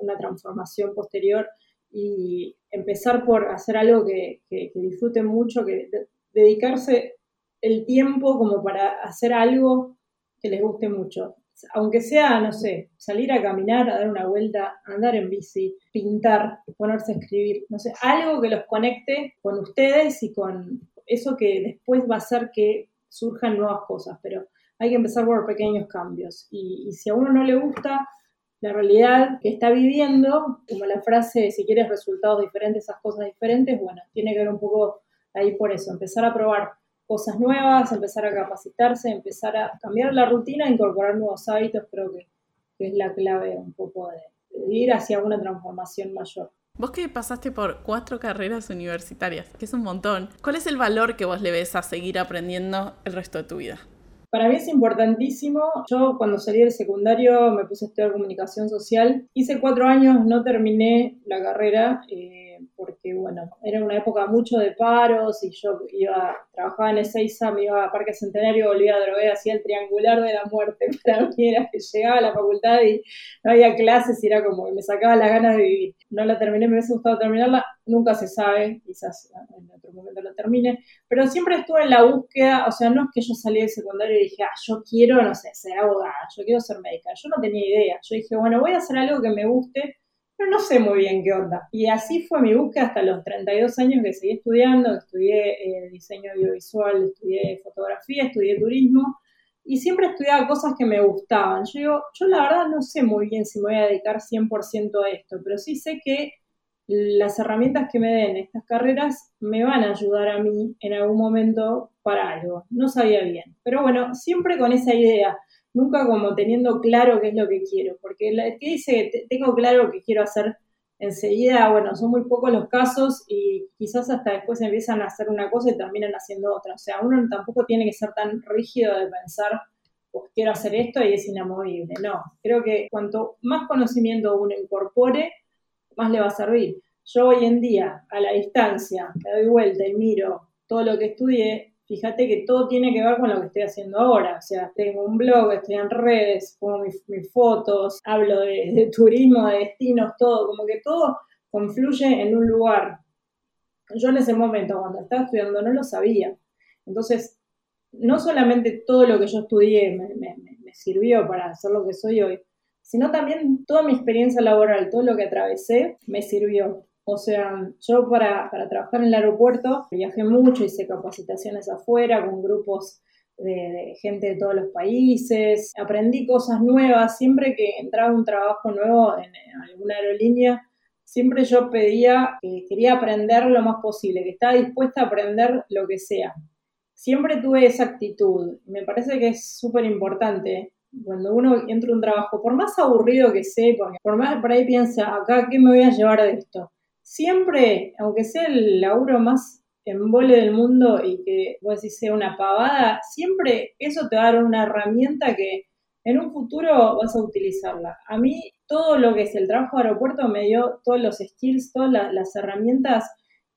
una 0.00 0.16
transformación 0.16 0.94
posterior 0.94 1.48
y 1.90 2.56
empezar 2.70 3.24
por 3.24 3.48
hacer 3.48 3.76
algo 3.76 4.04
que, 4.04 4.40
que, 4.48 4.72
disfruten 4.74 5.26
mucho, 5.26 5.64
que 5.64 5.88
dedicarse 6.32 7.16
el 7.62 7.86
tiempo 7.86 8.36
como 8.36 8.62
para 8.62 9.00
hacer 9.02 9.32
algo 9.32 9.96
que 10.40 10.50
les 10.50 10.60
guste 10.60 10.88
mucho. 10.88 11.36
Aunque 11.74 12.00
sea, 12.00 12.40
no 12.40 12.52
sé, 12.52 12.90
salir 12.96 13.30
a 13.32 13.40
caminar, 13.40 13.88
a 13.88 13.98
dar 13.98 14.10
una 14.10 14.26
vuelta, 14.26 14.80
andar 14.84 15.14
en 15.14 15.30
bici, 15.30 15.76
pintar, 15.92 16.58
ponerse 16.76 17.12
a 17.12 17.16
escribir, 17.16 17.64
no 17.68 17.78
sé, 17.78 17.92
algo 18.02 18.42
que 18.42 18.48
los 18.48 18.64
conecte 18.66 19.34
con 19.40 19.60
ustedes 19.60 20.22
y 20.24 20.34
con 20.34 20.80
eso 21.06 21.36
que 21.36 21.62
después 21.64 22.02
va 22.10 22.16
a 22.16 22.18
hacer 22.18 22.50
que 22.52 22.90
surjan 23.08 23.58
nuevas 23.58 23.82
cosas, 23.86 24.18
pero 24.22 24.46
hay 24.78 24.88
que 24.88 24.96
empezar 24.96 25.24
por 25.24 25.46
pequeños 25.46 25.86
cambios. 25.86 26.48
Y, 26.50 26.90
si 26.92 27.10
a 27.10 27.14
uno 27.14 27.32
no 27.32 27.44
le 27.44 27.54
gusta 27.54 28.08
la 28.60 28.72
realidad 28.72 29.38
que 29.40 29.50
está 29.50 29.70
viviendo, 29.70 30.62
como 30.68 30.84
la 30.86 31.00
frase, 31.02 31.50
si 31.52 31.64
quieres 31.64 31.88
resultados 31.88 32.40
diferentes, 32.40 32.84
esas 32.84 33.00
cosas 33.00 33.26
diferentes, 33.26 33.80
bueno, 33.80 34.02
tiene 34.12 34.32
que 34.32 34.40
ver 34.40 34.48
un 34.48 34.58
poco 34.58 35.02
ahí 35.34 35.54
por 35.56 35.70
eso, 35.70 35.92
empezar 35.92 36.24
a 36.24 36.34
probar 36.34 36.70
cosas 37.06 37.38
nuevas, 37.38 37.92
empezar 37.92 38.26
a 38.26 38.34
capacitarse, 38.34 39.10
empezar 39.10 39.56
a 39.56 39.78
cambiar 39.80 40.14
la 40.14 40.28
rutina, 40.28 40.68
incorporar 40.68 41.16
nuevos 41.16 41.48
hábitos, 41.48 41.84
creo 41.90 42.12
que, 42.12 42.28
es 42.78 42.94
la 42.94 43.14
clave 43.14 43.56
un 43.56 43.72
poco 43.74 44.08
de, 44.08 44.58
de, 44.66 44.74
ir 44.74 44.92
hacia 44.92 45.20
una 45.20 45.40
transformación 45.40 46.12
mayor. 46.14 46.50
Vos 46.76 46.90
que 46.90 47.08
pasaste 47.08 47.52
por 47.52 47.82
cuatro 47.84 48.18
carreras 48.18 48.70
universitarias, 48.70 49.46
que 49.56 49.66
es 49.66 49.72
un 49.72 49.82
montón, 49.82 50.30
¿cuál 50.42 50.56
es 50.56 50.66
el 50.66 50.76
valor 50.76 51.14
que 51.16 51.24
vos 51.24 51.40
le 51.40 51.52
ves 51.52 51.76
a 51.76 51.82
seguir 51.82 52.18
aprendiendo 52.18 52.94
el 53.04 53.12
resto 53.12 53.38
de 53.38 53.44
tu 53.44 53.58
vida? 53.58 53.78
Para 54.32 54.48
mí 54.48 54.56
es 54.56 54.66
importantísimo. 54.66 55.60
Yo 55.90 56.14
cuando 56.16 56.38
salí 56.38 56.60
del 56.60 56.72
secundario 56.72 57.50
me 57.50 57.66
puse 57.66 57.84
a 57.84 57.88
estudiar 57.88 58.12
comunicación 58.12 58.70
social. 58.70 59.28
Hice 59.34 59.60
cuatro 59.60 59.86
años, 59.86 60.24
no 60.24 60.42
terminé 60.42 61.20
la 61.26 61.42
carrera. 61.42 62.02
Eh, 62.08 62.51
porque 62.76 63.14
bueno, 63.14 63.50
era 63.62 63.84
una 63.84 63.96
época 63.96 64.26
mucho 64.26 64.58
de 64.58 64.72
paros 64.72 65.42
y 65.42 65.50
yo 65.50 65.80
iba, 65.92 66.36
trabajaba 66.52 66.90
en 66.90 66.98
Ezeiza, 66.98 67.50
me 67.50 67.64
iba 67.64 67.84
a 67.84 67.92
Parque 67.92 68.12
Centenario, 68.14 68.68
volvía 68.68 68.96
a 68.96 69.00
drogué, 69.00 69.30
hacía 69.30 69.54
el 69.54 69.62
triangular 69.62 70.22
de 70.22 70.34
la 70.34 70.44
muerte. 70.50 70.86
Para 71.04 71.28
mí 71.28 71.48
era 71.48 71.68
que 71.70 71.78
llegaba 71.78 72.18
a 72.18 72.20
la 72.22 72.32
facultad 72.32 72.80
y 72.82 73.02
no 73.44 73.52
había 73.52 73.74
clases 73.74 74.22
y 74.22 74.26
era 74.26 74.44
como 74.44 74.66
que 74.66 74.72
me 74.72 74.82
sacaba 74.82 75.16
las 75.16 75.30
ganas 75.30 75.56
de 75.56 75.62
vivir. 75.62 75.96
No 76.10 76.24
la 76.24 76.38
terminé, 76.38 76.68
me 76.68 76.74
hubiese 76.74 76.92
gustado 76.92 77.18
terminarla, 77.18 77.64
nunca 77.86 78.14
se 78.14 78.28
sabe, 78.28 78.80
quizás 78.84 79.30
en 79.56 79.70
otro 79.70 79.92
momento 79.92 80.20
la 80.20 80.34
termine, 80.34 80.84
pero 81.08 81.26
siempre 81.26 81.56
estuve 81.56 81.82
en 81.82 81.90
la 81.90 82.02
búsqueda, 82.04 82.66
o 82.66 82.72
sea, 82.72 82.90
no 82.90 83.04
es 83.04 83.08
que 83.14 83.20
yo 83.20 83.34
salí 83.34 83.60
del 83.60 83.68
secundario 83.68 84.16
y 84.16 84.24
dije, 84.24 84.42
ah, 84.42 84.54
yo 84.66 84.82
quiero, 84.88 85.22
no 85.22 85.34
sé, 85.34 85.50
ser 85.54 85.78
abogada, 85.78 86.28
yo 86.36 86.44
quiero 86.44 86.60
ser 86.60 86.80
médica, 86.80 87.10
yo 87.14 87.28
no 87.28 87.40
tenía 87.40 87.66
idea, 87.66 88.00
yo 88.02 88.16
dije, 88.16 88.36
bueno, 88.36 88.60
voy 88.60 88.72
a 88.72 88.78
hacer 88.78 88.98
algo 88.98 89.20
que 89.20 89.30
me 89.30 89.46
guste, 89.46 89.96
no 90.50 90.60
sé 90.60 90.78
muy 90.78 90.98
bien 90.98 91.22
qué 91.22 91.32
onda. 91.32 91.68
Y 91.70 91.86
así 91.86 92.26
fue 92.26 92.40
mi 92.40 92.54
búsqueda 92.54 92.86
hasta 92.86 93.02
los 93.02 93.24
32 93.24 93.78
años 93.78 94.02
que 94.04 94.12
seguí 94.12 94.32
estudiando, 94.34 94.96
estudié 94.96 95.86
eh, 95.86 95.90
diseño 95.90 96.32
audiovisual, 96.32 97.04
estudié 97.08 97.60
fotografía, 97.62 98.24
estudié 98.24 98.58
turismo 98.58 99.18
y 99.64 99.78
siempre 99.78 100.06
estudiaba 100.06 100.48
cosas 100.48 100.74
que 100.78 100.84
me 100.84 101.00
gustaban. 101.00 101.64
Yo 101.72 102.02
yo 102.14 102.26
la 102.26 102.42
verdad 102.42 102.68
no 102.68 102.82
sé 102.82 103.02
muy 103.02 103.28
bien 103.28 103.44
si 103.44 103.58
me 103.60 103.64
voy 103.64 103.74
a 103.76 103.86
dedicar 103.86 104.20
100% 104.20 105.04
a 105.04 105.10
esto, 105.10 105.38
pero 105.44 105.58
sí 105.58 105.76
sé 105.76 106.00
que 106.04 106.32
las 106.88 107.38
herramientas 107.38 107.88
que 107.90 107.98
me 107.98 108.12
den 108.12 108.36
estas 108.36 108.64
carreras 108.64 109.32
me 109.40 109.64
van 109.64 109.84
a 109.84 109.92
ayudar 109.92 110.28
a 110.28 110.42
mí 110.42 110.76
en 110.80 110.92
algún 110.92 111.16
momento 111.16 111.90
para 112.02 112.30
algo. 112.30 112.64
No 112.70 112.88
sabía 112.88 113.22
bien, 113.22 113.56
pero 113.62 113.82
bueno, 113.82 114.14
siempre 114.14 114.58
con 114.58 114.72
esa 114.72 114.94
idea 114.94 115.38
nunca 115.74 116.06
como 116.06 116.34
teniendo 116.34 116.80
claro 116.80 117.20
qué 117.20 117.28
es 117.28 117.34
lo 117.34 117.48
que 117.48 117.62
quiero, 117.62 117.96
porque 118.00 118.28
el 118.30 118.58
que 118.58 118.66
dice 118.66 119.10
tengo 119.28 119.54
claro 119.54 119.90
que 119.90 120.02
quiero 120.02 120.22
hacer 120.22 120.56
enseguida, 121.02 121.68
bueno, 121.70 121.96
son 121.96 122.10
muy 122.10 122.24
pocos 122.24 122.52
los 122.52 122.68
casos 122.68 123.24
y 123.26 123.68
quizás 123.76 124.08
hasta 124.08 124.34
después 124.34 124.60
empiezan 124.60 125.02
a 125.02 125.06
hacer 125.06 125.28
una 125.28 125.50
cosa 125.50 125.70
y 125.70 125.76
terminan 125.76 126.12
haciendo 126.12 126.54
otra. 126.54 126.74
O 126.74 126.78
sea, 126.78 127.00
uno 127.02 127.26
tampoco 127.28 127.64
tiene 127.66 127.84
que 127.86 127.92
ser 127.92 128.12
tan 128.14 128.40
rígido 128.42 128.96
de 128.96 129.08
pensar, 129.08 129.60
pues 130.12 130.30
quiero 130.32 130.52
hacer 130.52 130.76
esto 130.76 131.02
y 131.02 131.14
es 131.14 131.26
inamovible. 131.26 131.94
No, 132.00 132.22
creo 132.40 132.62
que 132.62 132.86
cuanto 132.88 133.36
más 133.42 133.66
conocimiento 133.66 134.40
uno 134.40 134.54
incorpore, 134.56 135.32
más 135.96 136.10
le 136.10 136.20
va 136.20 136.26
a 136.26 136.30
servir. 136.30 136.80
Yo 137.04 137.28
hoy 137.28 137.46
en 137.46 137.60
día, 137.60 138.04
a 138.08 138.20
la 138.20 138.32
distancia, 138.32 139.12
me 139.24 139.32
doy 139.32 139.48
vuelta 139.48 139.84
y 139.84 139.94
miro 139.94 140.50
todo 140.68 140.84
lo 140.84 140.98
que 140.98 141.06
estudié 141.06 141.71
fíjate 141.86 142.26
que 142.28 142.44
todo 142.46 142.68
tiene 142.68 142.92
que 142.92 143.02
ver 143.02 143.18
con 143.18 143.30
lo 143.30 143.40
que 143.40 143.46
estoy 143.46 143.62
haciendo 143.62 143.98
ahora. 143.98 144.36
O 144.38 144.42
sea, 144.42 144.72
tengo 144.74 145.04
un 145.04 145.16
blog, 145.16 145.52
estoy 145.52 145.76
en 145.76 145.90
redes, 145.90 146.56
pongo 146.58 146.84
mis, 146.84 147.32
fotos, 147.32 148.00
hablo 148.04 148.40
de, 148.40 148.90
turismo, 148.94 149.46
de 149.48 149.58
destinos, 149.58 150.12
todo, 150.18 150.46
como 150.46 150.66
que 150.66 150.80
todo 150.82 151.18
confluye 151.50 152.22
en 152.22 152.36
un 152.36 152.46
lugar 152.46 152.98
yo 153.94 154.08
en 154.08 154.16
ese 154.16 154.32
momento, 154.32 154.80
cuando 154.80 155.00
estaba 155.00 155.24
estudiando, 155.24 155.60
no 155.60 155.70
lo 155.70 155.84
sabía. 155.84 156.34
Entonces, 156.86 157.38
no 157.92 158.18
solamente 158.18 158.82
todo 158.86 159.06
lo 159.06 159.18
que 159.18 159.26
yo 159.26 159.40
estudié 159.40 159.94
me, 159.96 160.14
me 160.14 160.74
sirvió 160.74 161.26
para 161.28 161.50
hacer 161.50 161.70
lo 161.70 161.86
que 161.86 161.92
soy 161.92 162.22
hoy, 162.22 162.40
sino 162.80 163.10
también 163.10 163.64
toda 163.64 163.82
mi 163.82 163.92
experiencia 163.92 164.40
laboral, 164.40 164.90
todo 164.90 165.02
lo 165.02 165.16
que 165.16 165.24
atravesé, 165.24 165.98
me 166.06 166.22
sirvió. 166.22 166.86
O 167.04 167.16
sea, 167.16 167.68
yo 167.80 168.08
para, 168.08 168.48
trabajar 168.68 169.00
en 169.00 169.08
el 169.08 169.14
aeropuerto 169.14 169.86
viajé 169.90 170.22
mucho, 170.22 170.64
hice 170.64 170.86
capacitaciones 170.86 171.68
afuera 171.68 172.24
con 172.24 172.42
grupos 172.42 173.02
de, 173.38 173.94
gente 174.00 174.28
de 174.28 174.36
todos 174.36 174.54
los 174.54 174.68
países, 174.72 175.72
aprendí 175.76 176.26
cosas 176.26 176.60
nuevas, 176.60 177.18
siempre 177.18 177.56
que 177.56 177.78
entraba 177.80 178.14
un 178.14 178.24
trabajo 178.24 178.70
nuevo 178.70 179.16
en, 179.18 179.32
alguna 179.68 179.96
aerolínea, 179.96 180.62
siempre 181.02 181.44
yo 181.44 181.70
pedía 181.70 182.38
que 182.40 182.66
quería 182.68 182.94
aprender 182.94 183.46
lo 183.46 183.62
más 183.62 183.82
posible, 183.82 184.22
que 184.22 184.30
estaba 184.30 184.54
dispuesta 184.54 185.02
a 185.02 185.06
aprender 185.06 185.64
lo 185.70 185.88
que 185.88 185.98
sea. 185.98 186.34
Siempre 186.94 187.38
tuve 187.38 187.66
esa 187.66 187.84
actitud, 187.84 188.58
me 188.66 188.84
parece 188.84 189.18
que 189.18 189.28
es 189.28 189.58
súper 189.58 189.84
importante 189.86 190.72
cuando 191.04 191.34
uno 191.34 191.64
entra 191.68 191.90
a 191.90 191.94
un 191.94 192.00
trabajo, 192.00 192.42
por 192.42 192.54
más 192.54 192.78
aburrido 192.78 193.32
que 193.32 193.42
sea, 193.42 193.74
por 194.02 194.16
más 194.16 194.40
por 194.40 194.52
ahí 194.52 194.64
piensa, 194.66 195.16
acá, 195.16 195.48
¿qué 195.50 195.58
me 195.58 195.70
voy 195.70 195.82
a 195.82 195.90
llevar 195.90 196.22
de 196.22 196.32
esto? 196.34 196.70
Siempre, 197.02 197.94
aunque 197.98 198.24
sea 198.24 198.46
el 198.46 198.80
laburo 198.80 199.18
más 199.18 199.62
embole 199.84 200.36
del 200.36 200.52
mundo 200.52 201.04
y 201.04 201.22
que 201.24 201.56
vos 201.60 201.82
decís 201.82 201.98
sea 201.98 202.14
una 202.14 202.36
pavada, 202.36 203.00
siempre 203.10 203.74
eso 203.78 204.08
te 204.08 204.16
va 204.16 204.22
a 204.28 204.32
dar 204.32 204.44
una 204.44 204.62
herramienta 204.64 205.34
que 205.34 205.64
en 206.04 206.18
un 206.18 206.32
futuro 206.32 206.96
vas 206.96 207.14
a 207.14 207.22
utilizarla. 207.22 207.96
A 208.08 208.18
mí 208.18 208.52
todo 208.66 208.98
lo 208.98 209.14
que 209.14 209.22
es 209.22 209.34
el 209.34 209.46
trabajo 209.46 209.76
de 209.76 209.84
aeropuerto 209.84 210.28
me 210.28 210.46
dio 210.46 210.80
todos 210.84 211.00
los 211.00 211.18
skills, 211.18 211.72
todas 211.72 211.90
las, 212.12 212.34
herramientas 212.36 213.10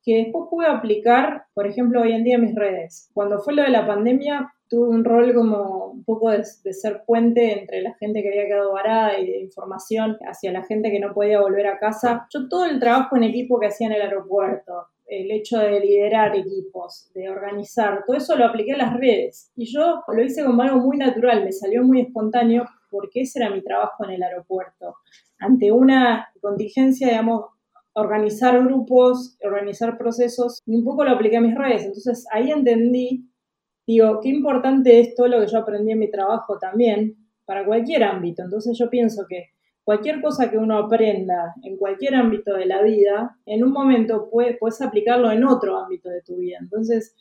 que 0.03 0.17
después 0.17 0.47
pude 0.49 0.67
aplicar, 0.67 1.45
por 1.53 1.65
ejemplo, 1.65 2.01
hoy 2.01 2.11
en 2.11 2.23
día 2.23 2.35
en 2.35 2.41
mis 2.41 2.55
redes. 2.55 3.09
Cuando 3.13 3.39
fue 3.39 3.55
lo 3.55 3.63
de 3.63 3.69
la 3.69 3.87
pandemia, 3.87 4.53
tuve 4.69 4.89
un 4.89 5.05
rol 5.05 5.33
como 5.33 5.87
un 5.87 6.03
poco 6.03 6.31
de, 6.31 6.43
ser 6.43 7.03
puente 7.05 7.59
entre 7.59 7.81
la 7.81 7.93
gente 7.95 8.21
que 8.21 8.29
había 8.29 8.47
quedado 8.47 8.73
varada 8.73 9.19
y 9.19 9.27
de 9.27 9.39
información 9.39 10.17
hacia 10.21 10.51
la 10.51 10.63
gente 10.63 10.91
que 10.91 10.99
no 10.99 11.13
podía 11.13 11.41
volver 11.41 11.67
a 11.67 11.79
casa. 11.79 12.27
Yo 12.33 12.47
todo 12.49 12.65
el 12.65 12.79
trabajo 12.79 13.15
en 13.15 13.23
equipo 13.23 13.59
que 13.59 13.67
hacía 13.67 13.87
en 13.87 13.93
el 13.93 14.01
aeropuerto, 14.01 14.87
el 15.07 15.29
hecho 15.31 15.59
de 15.59 15.79
liderar 15.79 16.35
equipos, 16.35 17.11
de 17.13 17.29
organizar, 17.29 18.03
todo 18.05 18.17
eso 18.17 18.35
lo 18.35 18.45
apliqué 18.45 18.73
a 18.73 18.77
las 18.77 18.93
redes. 18.97 19.51
Y 19.55 19.71
yo 19.71 20.03
lo 20.07 20.23
hice 20.23 20.43
como 20.43 20.63
algo 20.63 20.79
muy 20.79 20.97
natural, 20.97 21.43
me 21.43 21.51
salió 21.51 21.83
muy 21.83 22.01
espontáneo 22.01 22.65
porque 22.89 23.21
ese 23.21 23.39
era 23.39 23.49
mi 23.49 23.61
trabajo 23.61 24.03
en 24.05 24.11
el 24.11 24.23
aeropuerto. 24.23 24.95
Ante 25.39 25.71
una 25.71 26.29
contingencia, 26.41 27.09
digamos, 27.09 27.45
organizar 27.93 28.61
grupos, 28.63 29.37
organizar 29.43 29.97
procesos, 29.97 30.61
y 30.65 30.75
un 30.75 30.83
poco 30.83 31.05
lo 31.05 31.11
apliqué 31.11 31.37
a 31.37 31.41
mis 31.41 31.55
redes. 31.55 31.85
Entonces 31.85 32.25
ahí 32.31 32.51
entendí 32.51 33.29
digo, 33.87 34.19
qué 34.21 34.29
importante 34.29 34.99
es 34.99 35.15
todo 35.15 35.27
lo 35.27 35.39
que 35.41 35.47
yo 35.47 35.59
aprendí 35.59 35.91
en 35.91 35.99
mi 35.99 36.09
trabajo 36.09 36.57
también 36.59 37.15
para 37.45 37.65
cualquier 37.65 38.03
ámbito. 38.03 38.43
Entonces 38.43 38.77
yo 38.77 38.89
pienso 38.89 39.25
que 39.27 39.51
cualquier 39.83 40.21
cosa 40.21 40.49
que 40.49 40.57
uno 40.57 40.77
aprenda 40.77 41.53
en 41.63 41.77
cualquier 41.77 42.15
ámbito 42.15 42.53
de 42.55 42.65
la 42.65 42.81
vida, 42.81 43.37
en 43.45 43.63
un 43.63 43.71
momento 43.71 44.29
puedes 44.29 44.81
aplicarlo 44.81 45.31
en 45.31 45.43
otro 45.45 45.77
ámbito 45.77 46.09
de 46.09 46.21
tu 46.21 46.37
vida. 46.37 46.57
Entonces, 46.59 47.15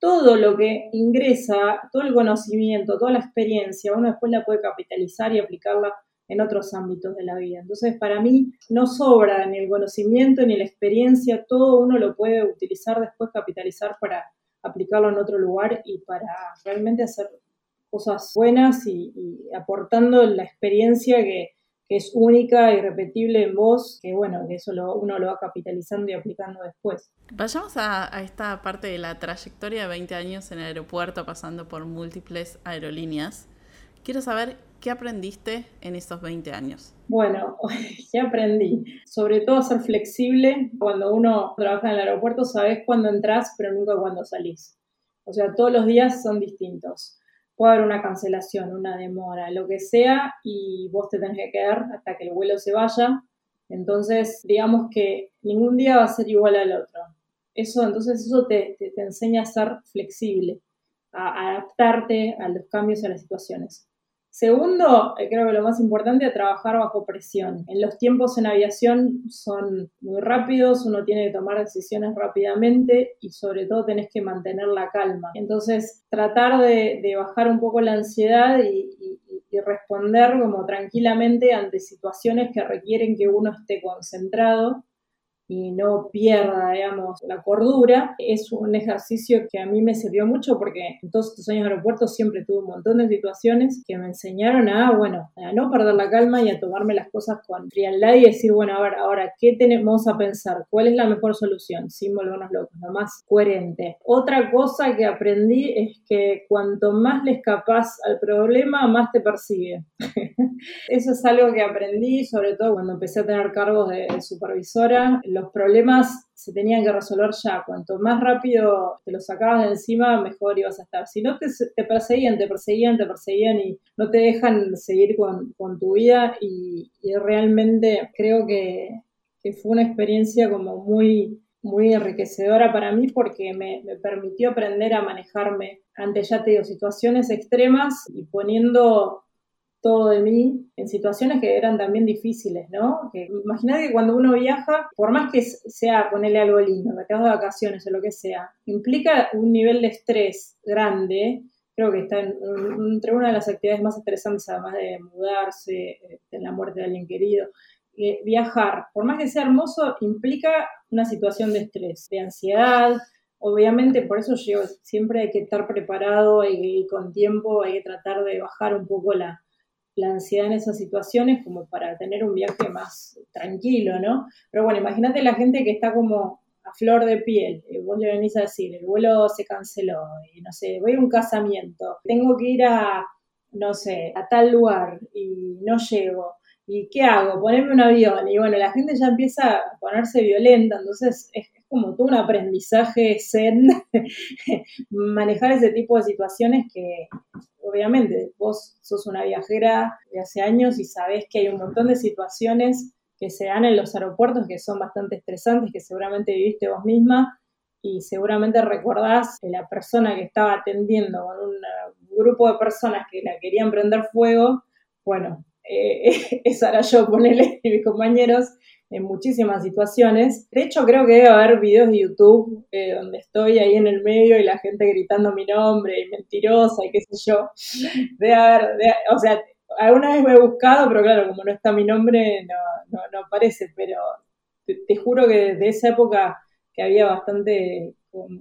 todo 0.00 0.36
lo 0.36 0.56
que 0.56 0.90
ingresa, 0.92 1.80
todo 1.92 2.02
el 2.02 2.14
conocimiento, 2.14 2.98
toda 2.98 3.12
la 3.12 3.18
experiencia, 3.20 3.92
uno 3.94 4.08
después 4.08 4.30
la 4.30 4.44
puede 4.44 4.60
capitalizar 4.60 5.34
y 5.34 5.38
aplicarla 5.38 5.94
en 6.28 6.40
otros 6.40 6.74
ámbitos 6.74 7.16
de 7.16 7.24
la 7.24 7.36
vida. 7.36 7.60
Entonces, 7.60 7.96
para 7.98 8.20
mí 8.20 8.52
no 8.68 8.86
sobra 8.86 9.46
ni 9.46 9.58
el 9.58 9.68
conocimiento 9.68 10.44
ni 10.44 10.56
la 10.56 10.64
experiencia, 10.64 11.44
todo 11.48 11.80
uno 11.80 11.98
lo 11.98 12.14
puede 12.14 12.44
utilizar 12.44 13.00
después, 13.00 13.30
capitalizar 13.32 13.96
para 14.00 14.24
aplicarlo 14.62 15.08
en 15.08 15.18
otro 15.18 15.38
lugar 15.38 15.82
y 15.84 15.98
para 15.98 16.26
realmente 16.64 17.02
hacer 17.02 17.28
cosas 17.90 18.32
buenas 18.34 18.86
y, 18.86 19.12
aportando 19.56 20.24
la 20.24 20.44
experiencia 20.44 21.22
que, 21.22 21.54
es 21.90 22.10
única 22.12 22.74
y 22.74 22.82
repetible 22.82 23.44
en 23.44 23.54
vos, 23.54 23.98
que 24.02 24.12
bueno, 24.12 24.44
que 24.46 24.56
eso 24.56 24.72
uno 24.72 25.18
lo 25.18 25.28
va 25.28 25.38
capitalizando 25.40 26.12
y 26.12 26.14
aplicando 26.14 26.60
después. 26.62 27.10
Vayamos 27.32 27.78
a, 27.78 28.14
a, 28.14 28.20
esta 28.20 28.60
parte 28.60 28.88
de 28.88 28.98
la 28.98 29.18
trayectoria 29.18 29.84
de 29.84 29.88
20 29.88 30.14
años 30.14 30.52
en 30.52 30.58
el 30.58 30.66
aeropuerto, 30.66 31.24
pasando 31.24 31.66
por 31.66 31.86
múltiples 31.86 32.58
aerolíneas. 32.64 33.48
Quiero 34.04 34.20
saber 34.20 34.58
qué 34.80 34.90
aprendiste 34.90 35.66
en 35.80 35.96
esos 35.96 36.20
20 36.20 36.52
años. 36.52 36.94
Bueno, 37.08 37.56
ya 38.12 38.24
aprendí? 38.24 38.84
Sobre 39.06 39.40
todo 39.40 39.62
ser 39.62 39.80
flexible. 39.80 40.70
Cuando 40.78 41.14
uno 41.14 41.54
trabaja 41.56 41.88
en 41.88 41.94
el 41.94 42.08
aeropuerto, 42.08 42.44
sabes 42.44 42.80
cuándo 42.86 43.08
entras, 43.08 43.54
pero 43.56 43.72
nunca 43.72 43.96
cuándo 43.96 44.24
salís. 44.24 44.78
O 45.24 45.32
sea, 45.32 45.54
todos 45.54 45.72
los 45.72 45.86
días 45.86 46.22
son 46.22 46.40
distintos. 46.40 47.18
Puede 47.56 47.74
haber 47.74 47.86
una 47.86 48.02
cancelación, 48.02 48.74
una 48.74 48.96
demora, 48.96 49.50
lo 49.50 49.66
que 49.66 49.80
sea, 49.80 50.34
y 50.44 50.88
vos 50.92 51.08
te 51.10 51.18
tenés 51.18 51.36
que 51.36 51.50
quedar 51.50 51.86
hasta 51.94 52.16
que 52.16 52.28
el 52.28 52.34
vuelo 52.34 52.56
se 52.58 52.72
vaya. 52.72 53.22
Entonces, 53.68 54.40
digamos 54.44 54.88
que 54.90 55.32
ningún 55.42 55.76
día 55.76 55.96
va 55.96 56.04
a 56.04 56.08
ser 56.08 56.28
igual 56.28 56.56
al 56.56 56.72
otro. 56.72 57.00
Eso, 57.54 57.84
entonces, 57.84 58.24
eso 58.24 58.46
te, 58.46 58.76
te, 58.78 58.90
te 58.90 59.02
enseña 59.02 59.42
a 59.42 59.46
ser 59.46 59.78
flexible, 59.90 60.60
a 61.12 61.50
adaptarte 61.50 62.36
a 62.38 62.48
los 62.48 62.66
cambios 62.68 63.02
y 63.02 63.06
a 63.06 63.08
las 63.10 63.22
situaciones. 63.22 63.87
Segundo, 64.38 65.16
eh, 65.18 65.28
creo 65.28 65.48
que 65.48 65.52
lo 65.52 65.64
más 65.64 65.80
importante 65.80 66.24
es 66.24 66.32
trabajar 66.32 66.78
bajo 66.78 67.04
presión. 67.04 67.64
En 67.66 67.80
los 67.80 67.98
tiempos 67.98 68.38
en 68.38 68.46
aviación 68.46 69.28
son 69.28 69.90
muy 70.00 70.20
rápidos, 70.20 70.86
uno 70.86 71.04
tiene 71.04 71.26
que 71.26 71.32
tomar 71.32 71.58
decisiones 71.58 72.14
rápidamente 72.14 73.16
y 73.20 73.30
sobre 73.30 73.66
todo 73.66 73.84
tenés 73.84 74.08
que 74.14 74.22
mantener 74.22 74.68
la 74.68 74.90
calma. 74.92 75.32
Entonces, 75.34 76.04
tratar 76.08 76.60
de, 76.60 77.02
bajar 77.16 77.50
un 77.50 77.58
poco 77.58 77.80
la 77.80 77.94
ansiedad 77.94 78.60
y, 78.62 78.88
y 79.50 79.58
responder 79.58 80.38
como 80.38 80.64
tranquilamente 80.66 81.52
ante 81.52 81.80
situaciones 81.80 82.50
que 82.54 82.62
requieren 82.62 83.16
que 83.16 83.26
uno 83.26 83.50
esté 83.50 83.82
concentrado 83.82 84.84
y 85.48 85.72
no 85.72 86.10
pierda, 86.12 86.72
digamos, 86.72 87.22
la 87.26 87.42
cordura, 87.42 88.14
es 88.18 88.52
un 88.52 88.74
ejercicio 88.74 89.46
que 89.50 89.58
a 89.58 89.66
mí 89.66 89.80
me 89.80 89.94
sirvió 89.94 90.26
mucho 90.26 90.58
porque 90.58 90.98
en 91.02 91.10
todos 91.10 91.30
estos 91.30 91.48
años 91.48 91.64
de 91.64 91.70
aeropuerto 91.70 92.06
siempre 92.06 92.44
tuve 92.44 92.58
un 92.58 92.66
montón 92.66 92.98
de 92.98 93.08
situaciones 93.08 93.82
que 93.86 93.96
me 93.96 94.06
enseñaron 94.08 94.68
a, 94.68 94.96
bueno, 94.96 95.30
a 95.36 95.52
no 95.52 95.70
perder 95.70 95.94
la 95.94 96.10
calma 96.10 96.42
y 96.42 96.50
a 96.50 96.60
tomarme 96.60 96.94
las 96.94 97.10
cosas 97.10 97.38
con 97.46 97.70
frialdad 97.70 98.14
y 98.14 98.24
decir, 98.24 98.52
bueno, 98.52 98.74
a 98.76 98.82
ver, 98.82 98.94
ahora, 98.96 99.32
¿qué 99.40 99.56
tenemos 99.58 100.06
a 100.06 100.18
pensar? 100.18 100.66
¿Cuál 100.68 100.88
es 100.88 100.96
la 100.96 101.06
mejor 101.06 101.34
solución? 101.34 101.90
Sin 101.90 102.14
volvernos 102.14 102.50
locos, 102.52 102.76
lo 102.80 102.92
más 102.92 103.24
coherente. 103.26 103.96
Otra 104.04 104.50
cosa 104.50 104.96
que 104.96 105.06
aprendí 105.06 105.72
es 105.74 106.02
que 106.06 106.44
cuanto 106.46 106.92
más 106.92 107.24
le 107.24 107.32
escapas 107.32 107.98
al 108.04 108.18
problema, 108.20 108.86
más 108.86 109.10
te 109.12 109.20
persigue. 109.20 109.84
Eso 110.88 111.12
es 111.12 111.24
algo 111.24 111.54
que 111.54 111.62
aprendí, 111.62 112.24
sobre 112.26 112.54
todo 112.56 112.74
cuando 112.74 112.94
empecé 112.94 113.20
a 113.20 113.26
tener 113.26 113.50
cargos 113.52 113.88
de 113.88 114.08
supervisora 114.20 115.22
los 115.40 115.52
problemas 115.52 116.28
se 116.34 116.52
tenían 116.52 116.84
que 116.84 116.92
resolver 116.92 117.30
ya. 117.42 117.62
Cuanto 117.66 117.98
más 117.98 118.20
rápido 118.20 119.00
te 119.04 119.12
los 119.12 119.26
sacabas 119.26 119.64
de 119.64 119.70
encima, 119.70 120.20
mejor 120.20 120.58
ibas 120.58 120.78
a 120.78 120.84
estar. 120.84 121.06
Si 121.06 121.22
no, 121.22 121.38
te, 121.38 121.84
perseguían, 121.84 122.38
te 122.38 122.46
perseguían, 122.46 122.96
te 122.96 123.06
perseguían 123.06 123.58
y 123.60 123.78
no 123.96 124.10
te 124.10 124.18
dejan 124.18 124.76
seguir 124.76 125.16
con, 125.16 125.78
tu 125.78 125.94
vida. 125.94 126.36
Y, 126.40 126.90
realmente 127.22 128.10
creo 128.16 128.46
que, 128.46 129.02
fue 129.62 129.72
una 129.72 129.82
experiencia 129.82 130.50
como 130.50 130.84
muy, 130.84 131.40
muy 131.62 131.94
enriquecedora 131.94 132.70
para 132.70 132.92
mí 132.92 133.08
porque 133.08 133.54
me, 133.54 133.82
me, 133.82 133.96
permitió 133.96 134.50
aprender 134.50 134.92
a 134.92 135.02
manejarme 135.02 135.80
ante, 135.96 136.22
ya 136.22 136.44
te 136.44 136.50
digo, 136.50 136.64
situaciones 136.64 137.30
extremas 137.30 138.04
y 138.12 138.24
poniendo 138.24 139.22
todo 139.80 140.08
de 140.08 140.20
mí 140.20 140.66
en 140.76 140.88
situaciones 140.88 141.40
que 141.40 141.56
eran 141.56 141.78
también 141.78 142.04
difíciles, 142.04 142.68
¿no? 142.70 143.10
Que, 143.12 143.28
imagínate 143.44 143.88
que 143.88 143.92
cuando 143.92 144.16
uno 144.16 144.34
viaja, 144.34 144.88
por 144.96 145.10
más 145.12 145.30
que 145.32 145.42
sea 145.42 146.10
ponerle 146.10 146.40
algo 146.40 146.60
lindo, 146.60 146.94
me 146.94 147.06
quedas 147.06 147.24
de 147.24 147.30
vacaciones 147.30 147.86
o 147.86 147.90
lo 147.90 148.02
que 148.02 148.12
sea, 148.12 148.50
implica 148.66 149.28
un 149.34 149.52
nivel 149.52 149.80
de 149.80 149.88
estrés 149.88 150.58
grande. 150.64 151.42
Creo 151.76 151.92
que 151.92 152.00
está 152.00 152.18
entre 152.20 153.12
una 153.12 153.28
de 153.28 153.34
las 153.34 153.48
actividades 153.48 153.82
más 153.82 153.96
estresantes, 153.96 154.48
además 154.48 154.74
de 154.74 154.98
mudarse, 154.98 155.72
de 155.72 156.20
eh, 156.30 156.40
la 156.40 156.50
muerte 156.50 156.80
de 156.80 156.86
alguien 156.86 157.06
querido. 157.06 157.48
viajar, 158.24 158.86
por 158.92 159.04
más 159.04 159.18
que 159.18 159.28
sea 159.28 159.42
hermoso, 159.42 159.96
implica 160.00 160.50
una 160.90 161.04
situación 161.04 161.52
de 161.52 161.60
estrés, 161.60 162.08
de 162.10 162.20
ansiedad, 162.20 162.96
Obviamente, 163.40 164.02
por 164.02 164.18
eso 164.18 164.34
yo 164.34 164.62
siempre 164.82 165.20
hay 165.20 165.30
que 165.30 165.38
estar 165.38 165.68
preparado, 165.68 166.42
que 166.42 166.50
ir 166.50 166.86
con 166.88 167.12
tiempo, 167.12 167.62
hay 167.62 167.74
que 167.74 167.82
tratar 167.82 168.24
de 168.24 168.40
bajar 168.40 168.74
un 168.74 168.84
poco 168.88 169.14
la, 169.14 169.40
la 169.98 170.12
ansiedad 170.12 170.46
en 170.46 170.52
esas 170.52 170.78
situaciones 170.78 171.44
como 171.44 171.66
para 171.66 171.96
tener 171.98 172.24
un 172.24 172.34
viaje 172.34 172.68
más 172.70 173.18
tranquilo, 173.32 173.98
¿no? 174.00 174.26
Pero 174.50 174.64
bueno, 174.64 174.80
imagínate 174.80 175.22
la 175.22 175.34
gente 175.34 175.64
que 175.64 175.72
está 175.72 175.92
como 175.92 176.40
a 176.64 176.72
flor 176.74 177.04
de 177.04 177.18
piel, 177.18 177.64
y 177.68 177.78
vos 177.80 177.98
le 177.98 178.12
venís 178.12 178.36
a 178.36 178.42
decir, 178.42 178.74
el 178.74 178.84
vuelo 178.84 179.28
se 179.28 179.44
canceló, 179.44 180.02
y 180.34 180.42
no 180.42 180.52
sé, 180.52 180.78
voy 180.80 180.92
a 180.94 180.98
un 180.98 181.08
casamiento, 181.08 181.96
tengo 182.04 182.36
que 182.36 182.48
ir 182.48 182.64
a, 182.64 183.06
no 183.52 183.74
sé, 183.74 184.12
a 184.14 184.28
tal 184.28 184.52
lugar 184.52 185.00
y 185.14 185.58
no 185.62 185.76
llego. 185.78 186.34
¿Y 186.70 186.88
qué 186.90 187.02
hago? 187.02 187.40
Ponerme 187.40 187.72
un 187.72 187.80
avión. 187.80 188.28
Y 188.28 188.36
bueno, 188.36 188.58
la 188.58 188.70
gente 188.72 188.92
ya 188.94 189.06
empieza 189.06 189.56
a 189.56 189.78
ponerse 189.80 190.20
violenta, 190.20 190.76
entonces 190.78 191.30
es 191.32 191.48
como 191.68 191.94
todo 191.94 192.08
un 192.08 192.14
aprendizaje 192.14 193.18
zen 193.20 193.68
manejar 194.90 195.52
ese 195.52 195.70
tipo 195.70 195.96
de 195.96 196.04
situaciones 196.04 196.66
que 196.72 197.08
obviamente 197.62 198.32
vos 198.38 198.78
sos 198.80 199.06
una 199.06 199.24
viajera 199.24 199.98
de 200.12 200.20
hace 200.20 200.40
años 200.40 200.78
y 200.78 200.84
sabés 200.84 201.26
que 201.30 201.40
hay 201.40 201.48
un 201.48 201.58
montón 201.58 201.88
de 201.88 201.96
situaciones 201.96 202.94
que 203.18 203.30
se 203.30 203.46
dan 203.46 203.64
en 203.64 203.76
los 203.76 203.94
aeropuertos 203.94 204.46
que 204.46 204.58
son 204.58 204.78
bastante 204.78 205.16
estresantes, 205.16 205.72
que 205.72 205.80
seguramente 205.80 206.32
viviste 206.32 206.68
vos 206.68 206.84
misma 206.84 207.40
y 207.82 208.00
seguramente 208.00 208.62
recordás 208.62 209.38
que 209.40 209.48
la 209.48 209.68
persona 209.68 210.14
que 210.14 210.22
estaba 210.22 210.54
atendiendo 210.54 211.24
con 211.24 211.48
un 211.48 211.56
grupo 212.16 212.50
de 212.50 212.58
personas 212.58 213.06
que 213.10 213.22
la 213.22 213.38
querían 213.40 213.70
prender 213.70 214.04
fuego, 214.12 214.64
bueno, 215.04 215.44
eh, 215.68 216.40
esa 216.44 216.70
era 216.70 216.80
yo, 216.80 217.06
ponele, 217.06 217.60
y 217.62 217.70
mis 217.70 217.84
compañeros, 217.84 218.48
en 218.90 219.02
muchísimas 219.02 219.62
situaciones. 219.62 220.48
De 220.50 220.62
hecho, 220.62 220.84
creo 220.84 221.06
que 221.06 221.14
debe 221.14 221.28
haber 221.28 221.60
videos 221.60 221.90
de 221.90 222.00
YouTube 222.00 222.66
eh, 222.70 222.94
donde 222.94 223.18
estoy 223.18 223.58
ahí 223.58 223.74
en 223.74 223.86
el 223.86 224.02
medio 224.02 224.38
y 224.38 224.44
la 224.44 224.58
gente 224.58 224.86
gritando 224.86 225.32
mi 225.32 225.44
nombre 225.44 226.00
y 226.00 226.08
mentirosa 226.08 226.84
y 226.84 226.90
qué 226.90 227.00
sé 227.00 227.30
yo. 227.30 227.50
Debe 228.18 228.34
haber, 228.34 228.78
o 229.10 229.18
sea, 229.18 229.40
alguna 229.78 230.14
vez 230.14 230.24
me 230.24 230.34
he 230.34 230.40
buscado, 230.40 230.88
pero 230.88 231.02
claro, 231.02 231.28
como 231.28 231.44
no 231.44 231.52
está 231.52 231.72
mi 231.72 231.84
nombre, 231.84 232.46
no, 232.46 233.00
no, 233.12 233.20
aparece, 233.20 233.72
pero 233.76 233.96
te, 234.66 234.96
juro 234.96 235.26
que 235.26 235.54
desde 235.54 235.68
esa 235.68 235.88
época 235.90 236.38
que 236.72 236.82
había 236.82 237.06
bastante 237.06 237.94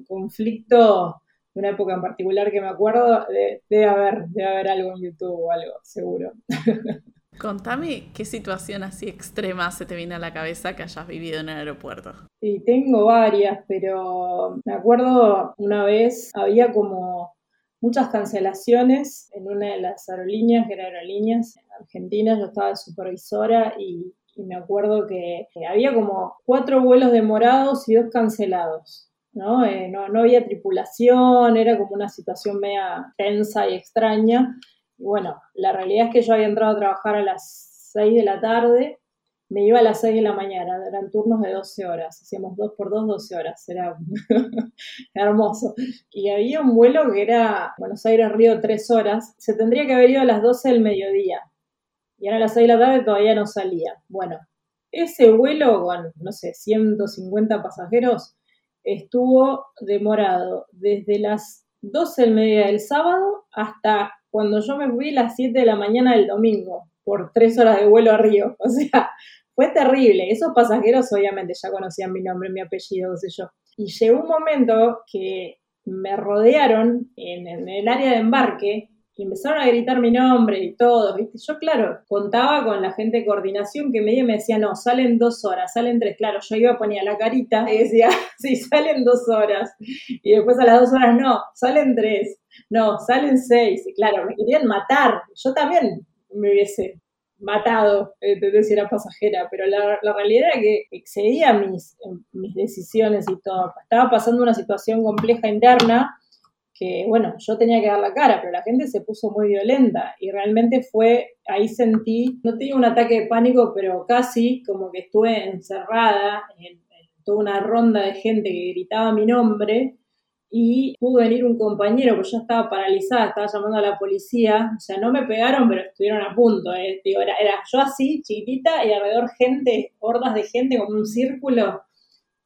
conflicto, 0.07 1.21
de 1.53 1.59
una 1.59 1.69
época 1.69 1.93
en 1.93 2.01
particular 2.01 2.51
que 2.51 2.61
me 2.61 2.67
acuerdo, 2.67 3.25
debe 3.69 3.85
haber, 3.85 4.27
debe 4.29 4.47
haber 4.47 4.67
algo 4.69 4.93
en 4.93 5.01
YouTube 5.01 5.39
o 5.45 5.51
algo, 5.51 5.73
seguro. 5.83 6.33
Contame 7.39 8.11
qué 8.15 8.25
situación 8.25 8.83
así 8.83 9.07
extrema 9.07 9.71
se 9.71 9.85
te 9.85 9.95
viene 9.95 10.15
a 10.15 10.19
la 10.19 10.33
cabeza 10.33 10.75
que 10.75 10.83
hayas 10.83 11.07
vivido 11.07 11.39
en 11.39 11.49
el 11.49 11.57
aeropuerto. 11.57 12.13
Sí, 12.41 12.61
tengo 12.65 13.05
varias, 13.05 13.63
pero 13.67 14.59
me 14.65 14.73
acuerdo 14.73 15.53
una 15.57 15.83
vez 15.85 16.31
había 16.33 16.71
como 16.71 17.33
muchas 17.81 18.09
cancelaciones 18.09 19.29
en 19.33 19.47
una 19.47 19.67
de 19.67 19.81
las 19.81 20.09
aerolíneas, 20.09 20.67
que 20.67 20.73
era 20.73 20.85
aerolíneas 20.85 21.55
argentinas, 21.79 22.39
yo 22.39 22.45
estaba 22.45 22.69
de 22.69 22.75
supervisora 22.75 23.75
y, 23.77 24.13
me 24.37 24.55
acuerdo 24.55 25.07
que, 25.07 25.47
había 25.67 25.93
como 25.95 26.35
cuatro 26.45 26.83
vuelos 26.83 27.11
demorados 27.11 27.89
y 27.89 27.95
dos 27.95 28.11
cancelados. 28.11 29.09
¿no? 29.33 29.65
Eh, 29.65 29.87
no, 29.89 30.09
no 30.09 30.21
había 30.21 30.45
tripulación, 30.45 31.57
era 31.57 31.77
como 31.77 31.93
una 31.93 32.09
situación 32.09 32.59
media 32.59 33.13
tensa 33.17 33.67
y 33.67 33.75
extraña. 33.75 34.55
Y 34.97 35.03
bueno, 35.03 35.41
la 35.53 35.73
realidad 35.73 36.07
es 36.07 36.13
que 36.13 36.21
yo 36.21 36.33
había 36.33 36.47
entrado 36.47 36.75
a 36.75 36.79
trabajar 36.79 37.15
a 37.15 37.23
las 37.23 37.89
6 37.93 38.15
de 38.15 38.23
la 38.23 38.41
tarde, 38.41 38.99
me 39.49 39.65
iba 39.65 39.79
a 39.79 39.83
las 39.83 40.01
6 40.01 40.15
de 40.15 40.21
la 40.21 40.33
mañana, 40.33 40.77
eran 40.85 41.09
turnos 41.09 41.41
de 41.41 41.53
12 41.53 41.85
horas, 41.85 42.21
hacíamos 42.21 42.57
2 42.57 42.73
por 42.77 42.89
2, 42.89 43.07
12 43.07 43.35
horas, 43.35 43.69
era 43.69 43.97
hermoso. 45.13 45.73
Y 46.11 46.29
había 46.29 46.61
un 46.61 46.75
vuelo 46.75 47.11
que 47.11 47.21
era 47.21 47.73
Buenos 47.77 48.05
Aires-Río 48.05 48.59
3 48.59 48.91
horas, 48.91 49.35
se 49.37 49.55
tendría 49.55 49.85
que 49.85 49.93
haber 49.93 50.09
ido 50.09 50.21
a 50.21 50.25
las 50.25 50.41
12 50.41 50.69
del 50.69 50.81
mediodía, 50.81 51.41
y 52.17 52.27
ahora 52.27 52.37
a 52.37 52.39
las 52.41 52.53
6 52.55 52.67
de 52.67 52.73
la 52.73 52.79
tarde 52.79 53.05
todavía 53.05 53.35
no 53.35 53.45
salía. 53.45 53.95
Bueno, 54.09 54.37
ese 54.91 55.31
vuelo 55.31 55.83
con, 55.83 56.11
no 56.15 56.31
sé, 56.31 56.53
150 56.53 57.61
pasajeros 57.61 58.35
estuvo 58.83 59.65
demorado 59.81 60.65
desde 60.71 61.19
las 61.19 61.65
12 61.81 62.21
del 62.23 62.33
mediodía 62.33 62.67
del 62.67 62.79
sábado 62.79 63.45
hasta 63.51 64.11
cuando 64.37 64.59
yo 64.59 64.77
me 64.77 64.87
fui 64.91 65.09
a 65.09 65.23
las 65.23 65.35
7 65.35 65.57
de 65.57 65.65
la 65.65 65.75
mañana 65.75 66.15
del 66.15 66.27
domingo 66.27 66.91
por 67.03 67.31
tres 67.33 67.57
horas 67.57 67.79
de 67.79 67.87
vuelo 67.87 68.11
a 68.11 68.17
Río. 68.17 68.55
O 68.59 68.69
sea, 68.69 69.09
fue 69.55 69.69
terrible. 69.69 70.29
Esos 70.29 70.53
pasajeros 70.53 71.11
obviamente 71.11 71.53
ya 71.59 71.71
conocían 71.71 72.13
mi 72.13 72.21
nombre, 72.21 72.51
mi 72.51 72.61
apellido, 72.61 73.13
qué 73.13 73.17
sé 73.17 73.35
yo. 73.35 73.49
Y 73.77 73.87
llegó 73.87 74.21
un 74.21 74.27
momento 74.27 74.99
que 75.11 75.55
me 75.85 76.15
rodearon 76.15 77.09
en, 77.15 77.47
en 77.47 77.67
el 77.67 77.87
área 77.87 78.11
de 78.11 78.17
embarque 78.17 78.89
y 79.17 79.23
empezaron 79.23 79.59
a 79.59 79.67
gritar 79.67 79.99
mi 79.99 80.11
nombre 80.11 80.63
y 80.63 80.75
todo, 80.75 81.15
¿viste? 81.15 81.39
Yo, 81.39 81.57
claro, 81.57 82.01
contaba 82.07 82.63
con 82.63 82.83
la 82.83 82.93
gente 82.93 83.17
de 83.17 83.25
coordinación 83.25 83.91
que 83.91 83.99
medio 83.99 84.23
me 84.23 84.33
decía, 84.33 84.59
no, 84.59 84.75
salen 84.75 85.17
dos 85.17 85.43
horas, 85.43 85.73
salen 85.73 85.99
tres. 85.99 86.17
Claro, 86.17 86.39
yo 86.47 86.55
iba 86.55 86.73
a 86.73 86.77
poner 86.77 87.03
la 87.03 87.17
carita 87.17 87.65
y 87.67 87.79
decía, 87.79 88.09
sí, 88.37 88.55
salen 88.55 89.03
dos 89.03 89.27
horas. 89.27 89.73
Y 89.79 90.35
después 90.35 90.59
a 90.59 90.65
las 90.65 90.81
dos 90.81 90.93
horas, 90.93 91.15
no, 91.19 91.41
salen 91.55 91.95
tres. 91.95 92.37
No, 92.69 92.99
salen 92.99 93.39
seis. 93.39 93.87
Y 93.87 93.93
claro, 93.95 94.23
me 94.25 94.35
querían 94.35 94.67
matar. 94.67 95.23
Yo 95.35 95.51
también 95.51 96.05
me 96.31 96.51
hubiese 96.51 97.01
matado, 97.39 98.13
si 98.21 98.73
era 98.73 98.87
pasajera, 98.87 99.47
pero 99.49 99.65
la, 99.65 100.13
realidad 100.13 100.49
era 100.51 100.61
que 100.61 100.83
excedía 100.91 101.53
mis, 101.53 101.97
mis 102.33 102.53
decisiones 102.53 103.25
y 103.27 103.41
todo. 103.41 103.73
Estaba 103.81 104.11
pasando 104.11 104.43
una 104.43 104.53
situación 104.53 105.03
compleja 105.03 105.47
interna 105.47 106.15
que, 106.77 107.05
bueno, 107.07 107.33
yo 107.39 107.57
tenía 107.57 107.81
que 107.81 107.87
dar 107.87 107.99
la 107.99 108.13
cara, 108.13 108.39
pero 108.39 108.51
la 108.51 108.61
gente 108.61 108.87
se 108.87 109.01
puso 109.01 109.31
muy 109.31 109.47
violenta 109.47 110.15
y 110.19 110.31
realmente 110.31 110.83
fue, 110.83 111.37
ahí 111.47 111.67
sentí, 111.67 112.39
no 112.43 112.57
tenía 112.57 112.75
un 112.75 112.85
ataque 112.85 113.21
de 113.21 113.27
pánico, 113.27 113.71
pero 113.75 114.05
casi 114.07 114.63
como 114.63 114.91
que 114.91 114.99
estuve 114.99 115.49
encerrada 115.49 116.43
en, 116.59 116.85
toda 117.25 117.39
una 117.39 117.59
ronda 117.59 118.05
de 118.05 118.13
gente 118.13 118.49
que 118.49 118.71
gritaba 118.71 119.11
mi 119.11 119.25
nombre 119.25 119.97
y 120.49 120.95
pudo 120.97 121.19
venir 121.19 121.43
un 121.43 121.57
compañero, 121.57 122.15
porque 122.15 122.29
yo 122.31 122.37
estaba 122.37 122.69
paralizada, 122.69 123.27
estaba 123.27 123.47
llamando 123.51 123.77
a 123.77 123.81
la 123.81 123.99
policía, 123.99 124.71
o 124.77 124.79
sea, 124.79 124.97
no 124.97 125.11
me 125.11 125.23
pegaron, 125.23 125.67
pero 125.67 125.81
estuvieron 125.81 126.21
a 126.21 126.33
punto, 126.33 126.73
eh. 126.73 127.01
Digo, 127.03 127.19
era, 127.19 127.35
era 127.35 127.55
yo 127.69 127.79
así, 127.79 128.21
chiquitita, 128.21 128.85
y 128.85 128.93
alrededor 128.93 129.29
gente, 129.37 129.91
hordas 129.99 130.35
de 130.35 130.43
gente, 130.43 130.77
como 130.77 130.99
un 130.99 131.05
círculo, 131.05 131.81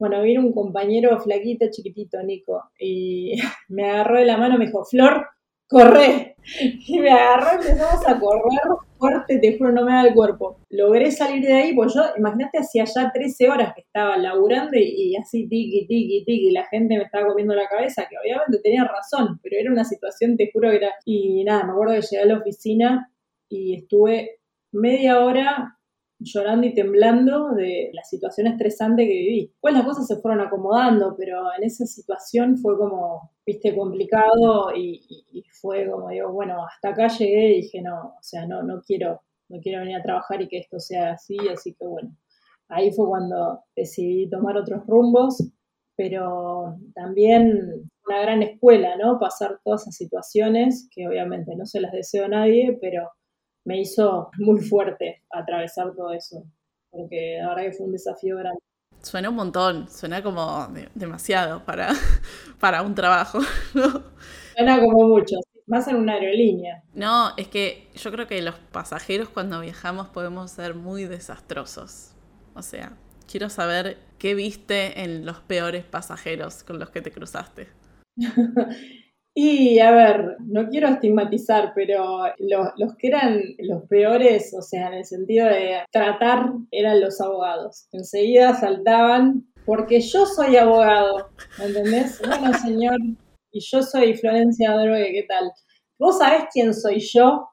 bueno, 0.01 0.23
vino 0.23 0.41
un 0.41 0.51
compañero 0.51 1.19
flaquito, 1.19 1.67
chiquitito, 1.69 2.23
Nico, 2.23 2.71
y 2.79 3.35
me 3.69 3.87
agarró 3.87 4.17
de 4.17 4.25
la 4.25 4.35
mano, 4.35 4.57
me 4.57 4.65
dijo, 4.65 4.83
Flor, 4.83 5.27
corre. 5.67 6.35
Y 6.87 6.99
me 6.99 7.11
agarró 7.11 7.51
y 7.51 7.67
empezamos 7.67 8.07
a 8.07 8.19
correr 8.19 8.59
fuerte, 8.97 9.37
te 9.37 9.59
juro, 9.59 9.71
no 9.71 9.85
me 9.85 9.91
da 9.91 10.07
el 10.07 10.15
cuerpo. 10.15 10.57
Logré 10.69 11.11
salir 11.11 11.45
de 11.45 11.53
ahí, 11.53 11.75
pues 11.75 11.93
yo, 11.93 12.01
imagínate, 12.17 12.57
hacía 12.57 12.83
ya 12.85 13.11
13 13.13 13.47
horas 13.47 13.73
que 13.75 13.81
estaba 13.81 14.17
laburando 14.17 14.75
y, 14.75 15.15
así 15.15 15.47
tiki, 15.47 15.85
tiki, 15.85 16.25
tiki, 16.25 16.47
y 16.47 16.51
la 16.51 16.65
gente 16.65 16.97
me 16.97 17.03
estaba 17.03 17.27
comiendo 17.27 17.53
la 17.53 17.67
cabeza, 17.67 18.07
que 18.09 18.17
obviamente 18.17 18.59
tenía 18.63 18.83
razón, 18.85 19.39
pero 19.43 19.55
era 19.59 19.71
una 19.71 19.83
situación, 19.83 20.35
te 20.35 20.49
juro 20.51 20.71
que 20.71 20.77
era... 20.77 20.93
Y 21.05 21.43
nada, 21.43 21.63
me 21.63 21.73
acuerdo 21.73 21.93
que 21.93 22.01
llegué 22.01 22.23
a 22.23 22.25
la 22.25 22.39
oficina 22.39 23.11
y 23.47 23.75
estuve 23.75 24.39
media 24.71 25.23
hora 25.23 25.77
llorando 26.23 26.67
y 26.67 26.73
temblando 26.73 27.49
de 27.49 27.89
la 27.93 28.03
situación 28.03 28.47
estresante 28.47 29.07
que 29.07 29.13
viví. 29.13 29.53
Pues 29.59 29.73
las 29.73 29.85
cosas 29.85 30.07
se 30.07 30.17
fueron 30.17 30.41
acomodando, 30.41 31.15
pero 31.17 31.43
en 31.57 31.63
esa 31.63 31.85
situación 31.85 32.57
fue 32.57 32.77
como, 32.77 33.31
viste, 33.45 33.75
complicado 33.75 34.75
y, 34.75 35.45
fue 35.61 35.89
como, 35.89 36.09
digo, 36.09 36.31
bueno, 36.31 36.65
hasta 36.65 36.89
acá 36.89 37.07
llegué 37.07 37.53
y 37.53 37.61
dije, 37.61 37.81
no, 37.81 38.15
o 38.19 38.23
sea, 38.23 38.47
no, 38.47 38.63
no 38.63 38.81
quiero, 38.81 39.21
no 39.49 39.59
quiero 39.59 39.79
venir 39.79 39.97
a 39.97 40.03
trabajar 40.03 40.41
y 40.41 40.47
que 40.47 40.57
esto 40.57 40.79
sea 40.79 41.11
así, 41.11 41.37
así 41.53 41.75
que 41.75 41.85
bueno, 41.85 42.15
ahí 42.67 42.91
fue 42.91 43.07
cuando 43.07 43.63
decidí 43.75 44.27
tomar 44.29 44.57
otros 44.57 44.85
rumbos, 44.87 45.43
pero 45.95 46.77
también 46.95 47.89
una 48.07 48.21
gran 48.21 48.41
escuela, 48.41 48.95
¿no? 48.97 49.19
Pasar 49.19 49.59
todas 49.63 49.83
esas 49.83 49.95
situaciones 49.95 50.89
que 50.91 51.07
obviamente 51.07 51.55
no 51.55 51.65
se 51.67 51.79
las 51.79 51.91
deseo 51.91 52.25
a 52.25 52.29
nadie, 52.29 52.77
pero 52.81 53.11
me 53.65 53.79
hizo 53.79 54.29
muy 54.37 54.61
fuerte 54.61 55.23
atravesar 55.29 55.93
todo 55.95 56.11
eso, 56.11 56.43
porque 56.89 57.37
la 57.41 57.49
verdad 57.49 57.63
que 57.63 57.73
fue 57.73 57.85
un 57.85 57.91
desafío 57.91 58.37
grande. 58.37 58.59
Suena 59.01 59.29
un 59.29 59.35
montón, 59.35 59.89
suena 59.89 60.21
como 60.21 60.67
demasiado 60.93 61.63
para, 61.65 61.89
para 62.59 62.81
un 62.81 62.93
trabajo, 62.93 63.39
¿no? 63.73 64.03
Suena 64.55 64.79
como 64.79 65.07
mucho, 65.07 65.37
más 65.65 65.87
en 65.87 65.95
una 65.95 66.13
aerolínea. 66.13 66.83
No, 66.93 67.31
es 67.37 67.47
que 67.47 67.89
yo 67.95 68.11
creo 68.11 68.27
que 68.27 68.41
los 68.41 68.55
pasajeros 68.55 69.29
cuando 69.29 69.61
viajamos 69.61 70.09
podemos 70.09 70.51
ser 70.51 70.75
muy 70.75 71.05
desastrosos. 71.05 72.13
O 72.53 72.61
sea, 72.61 72.97
quiero 73.29 73.49
saber 73.49 73.97
qué 74.19 74.35
viste 74.35 75.03
en 75.03 75.25
los 75.25 75.39
peores 75.39 75.85
pasajeros 75.85 76.63
con 76.63 76.79
los 76.79 76.89
que 76.89 77.01
te 77.01 77.11
cruzaste. 77.11 77.69
Y 79.33 79.79
a 79.79 79.91
ver, 79.91 80.35
no 80.39 80.67
quiero 80.67 80.89
estigmatizar, 80.89 81.71
pero 81.73 82.23
los, 82.37 82.95
que 82.97 83.07
eran 83.07 83.41
los 83.59 83.83
peores, 83.87 84.53
o 84.53 84.61
sea, 84.61 84.87
en 84.87 84.95
el 84.95 85.05
sentido 85.05 85.47
de 85.47 85.83
tratar, 85.89 86.51
eran 86.69 86.99
los 86.99 87.21
abogados. 87.21 87.87
Enseguida 87.93 88.53
saltaban, 88.55 89.45
porque 89.65 90.01
yo 90.01 90.25
soy 90.25 90.57
abogado, 90.57 91.29
¿me 91.59 91.65
entendés? 91.65 92.21
Bueno, 92.25 92.53
señor, 92.57 92.97
y 93.51 93.61
yo 93.61 93.81
soy 93.81 94.15
Florencia 94.15 94.73
Drogue, 94.73 95.13
¿qué 95.13 95.25
tal? 95.27 95.49
¿Vos 95.97 96.17
sabés 96.17 96.45
quién 96.51 96.73
soy 96.73 96.99
yo? 96.99 97.47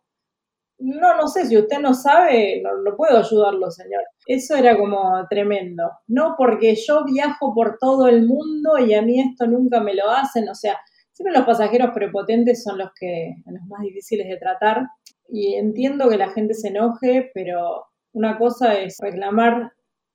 No, 0.81 1.17
no 1.17 1.29
sé, 1.29 1.47
si 1.47 1.57
usted 1.57 1.79
no 1.79 1.95
sabe, 1.95 2.61
no, 2.63 2.83
no 2.83 2.97
puedo 2.97 3.19
ayudarlo, 3.19 3.71
señor. 3.71 4.03
Eso 4.27 4.57
era 4.57 4.77
como 4.77 5.27
tremendo. 5.29 5.91
No 6.09 6.35
porque 6.37 6.75
yo 6.75 7.05
viajo 7.05 7.55
por 7.55 7.79
todo 7.79 8.09
el 8.09 8.27
mundo 8.27 8.79
y 8.79 8.95
a 8.95 9.03
mí 9.03 9.21
esto 9.21 9.47
nunca 9.47 9.81
me 9.81 9.95
lo 9.95 10.11
hacen, 10.11 10.49
o 10.49 10.55
sea, 10.55 10.79
Siempre 11.19 11.37
los 11.37 11.47
pasajeros 11.47 11.91
prepotentes 11.93 12.63
son 12.63 12.79
los 12.79 12.91
que 12.95 13.35
los 13.45 13.67
más 13.67 13.81
difíciles 13.81 14.29
de 14.29 14.37
tratar 14.37 14.87
y 15.29 15.55
entiendo 15.55 16.09
que 16.09 16.17
la 16.17 16.31
gente 16.31 16.55
se 16.55 16.69
enoje, 16.69 17.33
pero 17.35 17.87
una 18.13 18.39
cosa 18.39 18.79
es 18.79 18.99
reclamar 19.01 19.73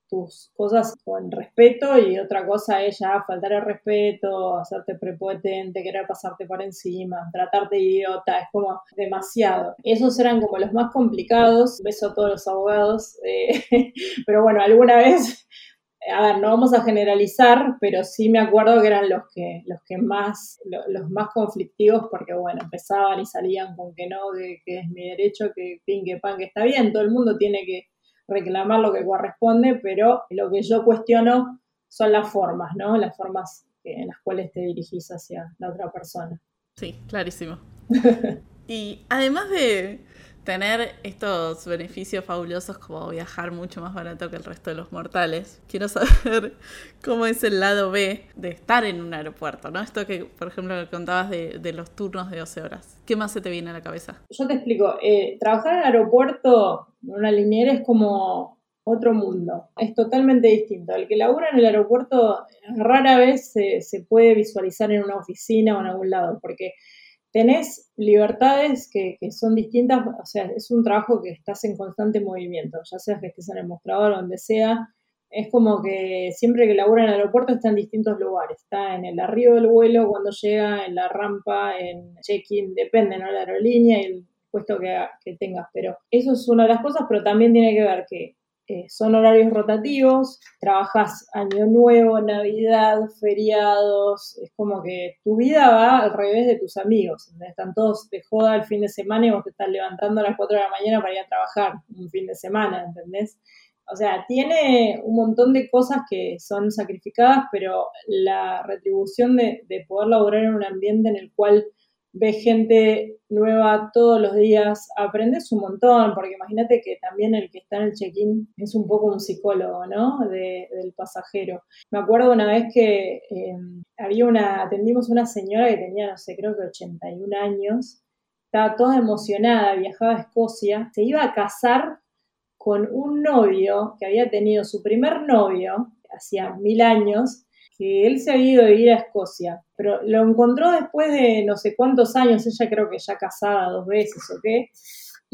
tus 0.09 0.49
cosas 0.55 0.95
con 1.03 1.29
respeto 1.29 1.99
y 1.99 2.17
otra 2.17 2.47
cosa 2.47 2.81
es 2.85 2.99
ya 2.99 3.21
faltar 3.27 3.51
el 3.51 3.63
respeto, 3.63 4.57
hacerte 4.57 4.95
prepotente, 4.95 5.83
querer 5.83 6.07
pasarte 6.07 6.45
por 6.45 6.61
encima, 6.61 7.29
tratarte 7.33 7.75
de 7.75 7.81
idiota, 7.81 8.39
es 8.39 8.47
como 8.53 8.81
demasiado. 8.95 9.75
Esos 9.83 10.17
eran 10.19 10.39
como 10.39 10.57
los 10.57 10.71
más 10.71 10.89
complicados, 10.93 11.81
beso 11.83 12.11
a 12.11 12.13
todos 12.13 12.29
los 12.29 12.47
abogados, 12.47 13.19
eh, 13.25 13.91
pero 14.25 14.41
bueno, 14.41 14.61
alguna 14.61 14.95
vez 14.95 15.45
a 16.11 16.21
ver, 16.21 16.39
no 16.39 16.49
vamos 16.49 16.73
a 16.73 16.83
generalizar, 16.83 17.77
pero 17.79 18.03
sí 18.03 18.29
me 18.29 18.39
acuerdo 18.39 18.81
que 18.81 18.87
eran 18.87 19.09
los 19.09 19.23
que, 19.33 19.63
los 19.65 19.79
que 19.85 19.97
más, 19.97 20.59
los 20.65 21.09
más 21.09 21.29
conflictivos, 21.33 22.07
porque 22.11 22.33
bueno, 22.33 22.61
empezaban 22.63 23.19
y 23.19 23.25
salían 23.25 23.75
con 23.75 23.93
que 23.95 24.07
no, 24.07 24.17
que, 24.35 24.61
es 24.65 24.89
mi 24.89 25.09
derecho, 25.09 25.51
que 25.55 25.81
pin, 25.85 26.03
que 26.05 26.17
pan, 26.17 26.37
que 26.37 26.45
está 26.45 26.63
bien, 26.63 26.91
todo 26.91 27.03
el 27.03 27.11
mundo 27.11 27.37
tiene 27.37 27.65
que 27.65 27.87
reclamar 28.27 28.79
lo 28.79 28.91
que 28.91 29.05
corresponde, 29.05 29.79
pero 29.81 30.23
lo 30.29 30.49
que 30.51 30.61
yo 30.61 30.83
cuestiono 30.83 31.59
son 31.87 32.11
las 32.11 32.29
formas, 32.29 32.71
¿no? 32.75 32.97
Las 32.97 33.15
formas 33.15 33.65
en 33.83 34.07
las 34.07 34.17
cuales 34.23 34.51
te 34.51 34.61
dirigís 34.61 35.09
hacia 35.09 35.53
la 35.59 35.69
otra 35.69 35.91
persona. 35.91 36.41
Sí, 36.75 36.99
clarísimo. 37.07 37.59
y 38.67 39.05
además 39.09 39.49
de 39.49 40.03
tener 40.43 40.91
estos 41.03 41.65
beneficios 41.65 42.25
fabulosos 42.25 42.77
como 42.77 43.09
viajar 43.09 43.51
mucho 43.51 43.81
más 43.81 43.93
barato 43.93 44.29
que 44.29 44.35
el 44.35 44.43
resto 44.43 44.69
de 44.69 44.75
los 44.75 44.91
mortales. 44.91 45.61
Quiero 45.67 45.87
saber 45.87 46.53
cómo 47.03 47.25
es 47.25 47.43
el 47.43 47.59
lado 47.59 47.91
B 47.91 48.25
de 48.35 48.49
estar 48.49 48.83
en 48.85 49.01
un 49.01 49.13
aeropuerto, 49.13 49.71
¿no? 49.71 49.81
Esto 49.81 50.05
que, 50.05 50.25
por 50.25 50.49
ejemplo, 50.49 50.75
contabas 50.89 51.29
de, 51.29 51.73
los 51.73 51.91
turnos 51.91 52.29
de 52.29 52.39
12 52.39 52.61
horas. 52.61 52.99
¿Qué 53.05 53.15
más 53.15 53.31
se 53.31 53.41
te 53.41 53.49
viene 53.49 53.69
a 53.69 53.73
la 53.73 53.81
cabeza? 53.81 54.21
Yo 54.29 54.47
te 54.47 54.53
explico. 54.53 54.97
Eh, 55.01 55.37
trabajar 55.39 55.73
en 55.73 55.79
el 55.79 55.85
aeropuerto, 55.85 56.87
en 57.03 57.11
una 57.11 57.31
liniera, 57.31 57.73
es 57.73 57.81
como 57.85 58.59
otro 58.83 59.13
mundo. 59.13 59.69
Es 59.77 59.93
totalmente 59.95 60.49
distinto. 60.49 60.93
El 60.93 61.07
que 61.07 61.15
labura 61.15 61.47
en 61.51 61.59
el 61.59 61.65
aeropuerto 61.65 62.45
rara 62.75 63.17
vez 63.17 63.51
se, 63.51 63.81
se 63.81 64.01
puede 64.01 64.35
visualizar 64.35 64.91
en 64.91 65.03
una 65.03 65.15
oficina 65.15 65.77
o 65.77 65.81
en 65.81 65.87
algún 65.87 66.09
lado, 66.09 66.39
porque 66.41 66.73
tenés 67.33 67.91
libertades 67.97 68.89
que, 68.93 69.17
son 69.31 69.55
distintas, 69.55 70.05
o 70.07 70.25
sea, 70.25 70.45
es 70.55 70.69
un 70.71 70.83
trabajo 70.83 71.21
que 71.21 71.31
estás 71.31 71.63
en 71.63 71.75
constante 71.75 72.21
movimiento, 72.21 72.77
ya 72.89 72.99
sea 72.99 73.19
que 73.19 73.27
estés 73.27 73.49
en 73.49 73.57
el 73.57 73.67
mostrador 73.67 74.13
o 74.13 74.15
donde 74.17 74.37
sea, 74.37 74.87
es 75.31 75.49
como 75.51 75.81
que 75.81 76.29
siempre 76.31 76.67
que 76.67 76.75
labura 76.75 77.03
en 77.03 77.09
el 77.09 77.15
aeropuerto 77.15 77.53
está 77.53 77.69
en 77.69 77.75
distintos 77.75 78.19
lugares, 78.19 78.61
está 78.61 78.95
en 78.95 79.05
el 79.05 79.19
arribo 79.19 79.55
del 79.55 79.67
vuelo, 79.67 80.07
cuando 80.07 80.29
llega, 80.29 80.85
en 80.85 80.93
la 80.93 81.09
rampa, 81.09 81.79
en 81.79 82.15
check-in, 82.21 82.75
depende, 82.75 83.17
¿no? 83.17 83.31
La 83.31 83.39
aerolínea 83.39 83.99
y 83.99 84.05
el 84.05 84.25
puesto 84.51 84.77
que, 84.77 84.95
que 85.25 85.35
tengas, 85.35 85.67
pero 85.73 85.97
eso 86.11 86.33
es 86.33 86.47
una 86.47 86.63
de 86.63 86.69
las 86.69 86.83
cosas, 86.83 87.07
pero 87.09 87.23
también 87.23 87.51
tiene 87.51 87.73
que 87.73 87.81
ver 87.81 88.05
que 88.07 88.35
eh, 88.73 88.85
son 88.89 89.13
horarios 89.15 89.53
rotativos, 89.53 90.39
trabajas 90.59 91.27
año 91.33 91.65
nuevo, 91.67 92.19
navidad, 92.21 93.01
feriados, 93.19 94.37
es 94.41 94.51
como 94.55 94.81
que 94.81 95.17
tu 95.23 95.35
vida 95.35 95.69
va 95.69 95.99
al 95.99 96.13
revés 96.13 96.47
de 96.47 96.57
tus 96.57 96.77
amigos, 96.77 97.31
están 97.47 97.73
todos 97.73 98.09
de 98.09 98.23
joda 98.23 98.55
el 98.55 98.63
fin 98.63 98.81
de 98.81 98.89
semana 98.89 99.27
y 99.27 99.31
vos 99.31 99.43
te 99.43 99.51
estás 99.51 99.69
levantando 99.69 100.21
a 100.21 100.23
las 100.23 100.37
4 100.37 100.57
de 100.57 100.63
la 100.63 100.69
mañana 100.69 101.01
para 101.01 101.13
ir 101.13 101.19
a 101.19 101.27
trabajar 101.27 101.73
un 101.95 102.09
fin 102.09 102.25
de 102.25 102.35
semana, 102.35 102.83
¿entendés? 102.85 103.37
O 103.91 103.95
sea, 103.95 104.25
tiene 104.27 105.01
un 105.03 105.15
montón 105.15 105.53
de 105.53 105.69
cosas 105.69 105.99
que 106.09 106.37
son 106.39 106.71
sacrificadas, 106.71 107.45
pero 107.51 107.87
la 108.07 108.63
retribución 108.63 109.35
de, 109.35 109.65
de 109.67 109.85
poder 109.87 110.09
laborar 110.09 110.45
en 110.45 110.55
un 110.55 110.63
ambiente 110.63 111.09
en 111.09 111.17
el 111.17 111.31
cual 111.35 111.65
ves 112.13 112.43
gente 112.43 113.17
nueva 113.29 113.89
todos 113.93 114.21
los 114.21 114.35
días, 114.35 114.87
aprendes 114.95 115.51
un 115.51 115.61
montón, 115.61 116.13
porque 116.13 116.35
imagínate 116.35 116.81
que 116.81 116.97
también 117.01 117.33
el 117.33 117.49
que 117.49 117.59
está 117.59 117.77
en 117.77 117.83
el 117.83 117.93
check-in 117.93 118.53
es 118.57 118.75
un 118.75 118.87
poco 118.87 119.07
un 119.07 119.19
psicólogo, 119.19 119.87
¿no? 119.87 120.19
del 120.29 120.93
pasajero. 120.95 121.63
Me 121.91 121.99
acuerdo 121.99 122.31
una 122.31 122.45
vez 122.45 122.65
que 122.73 123.23
em, 123.29 123.83
había 123.97 124.25
una, 124.25 124.63
atendimos 124.63 125.09
una 125.09 125.25
señora 125.25 125.69
que 125.69 125.77
tenía, 125.77 126.11
no 126.11 126.17
sé, 126.17 126.35
creo 126.35 126.55
que 126.55 126.67
81 126.67 127.35
años, 127.37 128.03
estaba 128.45 128.75
toda 128.75 128.97
emocionada, 128.97 129.75
viajaba 129.75 130.15
a 130.15 130.21
Escocia, 130.21 130.91
se 130.93 131.01
iba 131.01 131.23
a 131.23 131.33
casar 131.33 131.97
con 132.57 132.87
un 132.91 133.23
novio 133.23 133.95
que 133.99 134.05
había 134.05 134.29
tenido 134.29 134.63
su 134.63 134.83
primer 134.83 135.23
novio, 135.23 135.91
hacía 136.15 136.53
mil 136.53 136.81
años, 136.81 137.47
que 137.77 138.07
él 138.07 138.19
se 138.19 138.31
había 138.31 138.53
ido 138.53 138.63
a 138.63 138.67
vivir 138.69 138.91
a 138.91 138.97
Escocia, 138.97 139.61
pero 139.75 140.01
lo 140.03 140.21
encontró 140.23 140.71
después 140.71 141.11
de 141.11 141.43
no 141.45 141.57
sé 141.57 141.75
cuántos 141.75 142.15
años, 142.15 142.45
ella 142.45 142.69
creo 142.69 142.89
que 142.89 142.99
ya 142.99 143.17
casada 143.17 143.69
dos 143.69 143.85
veces 143.87 144.23
o 144.31 144.39
qué, 144.41 144.69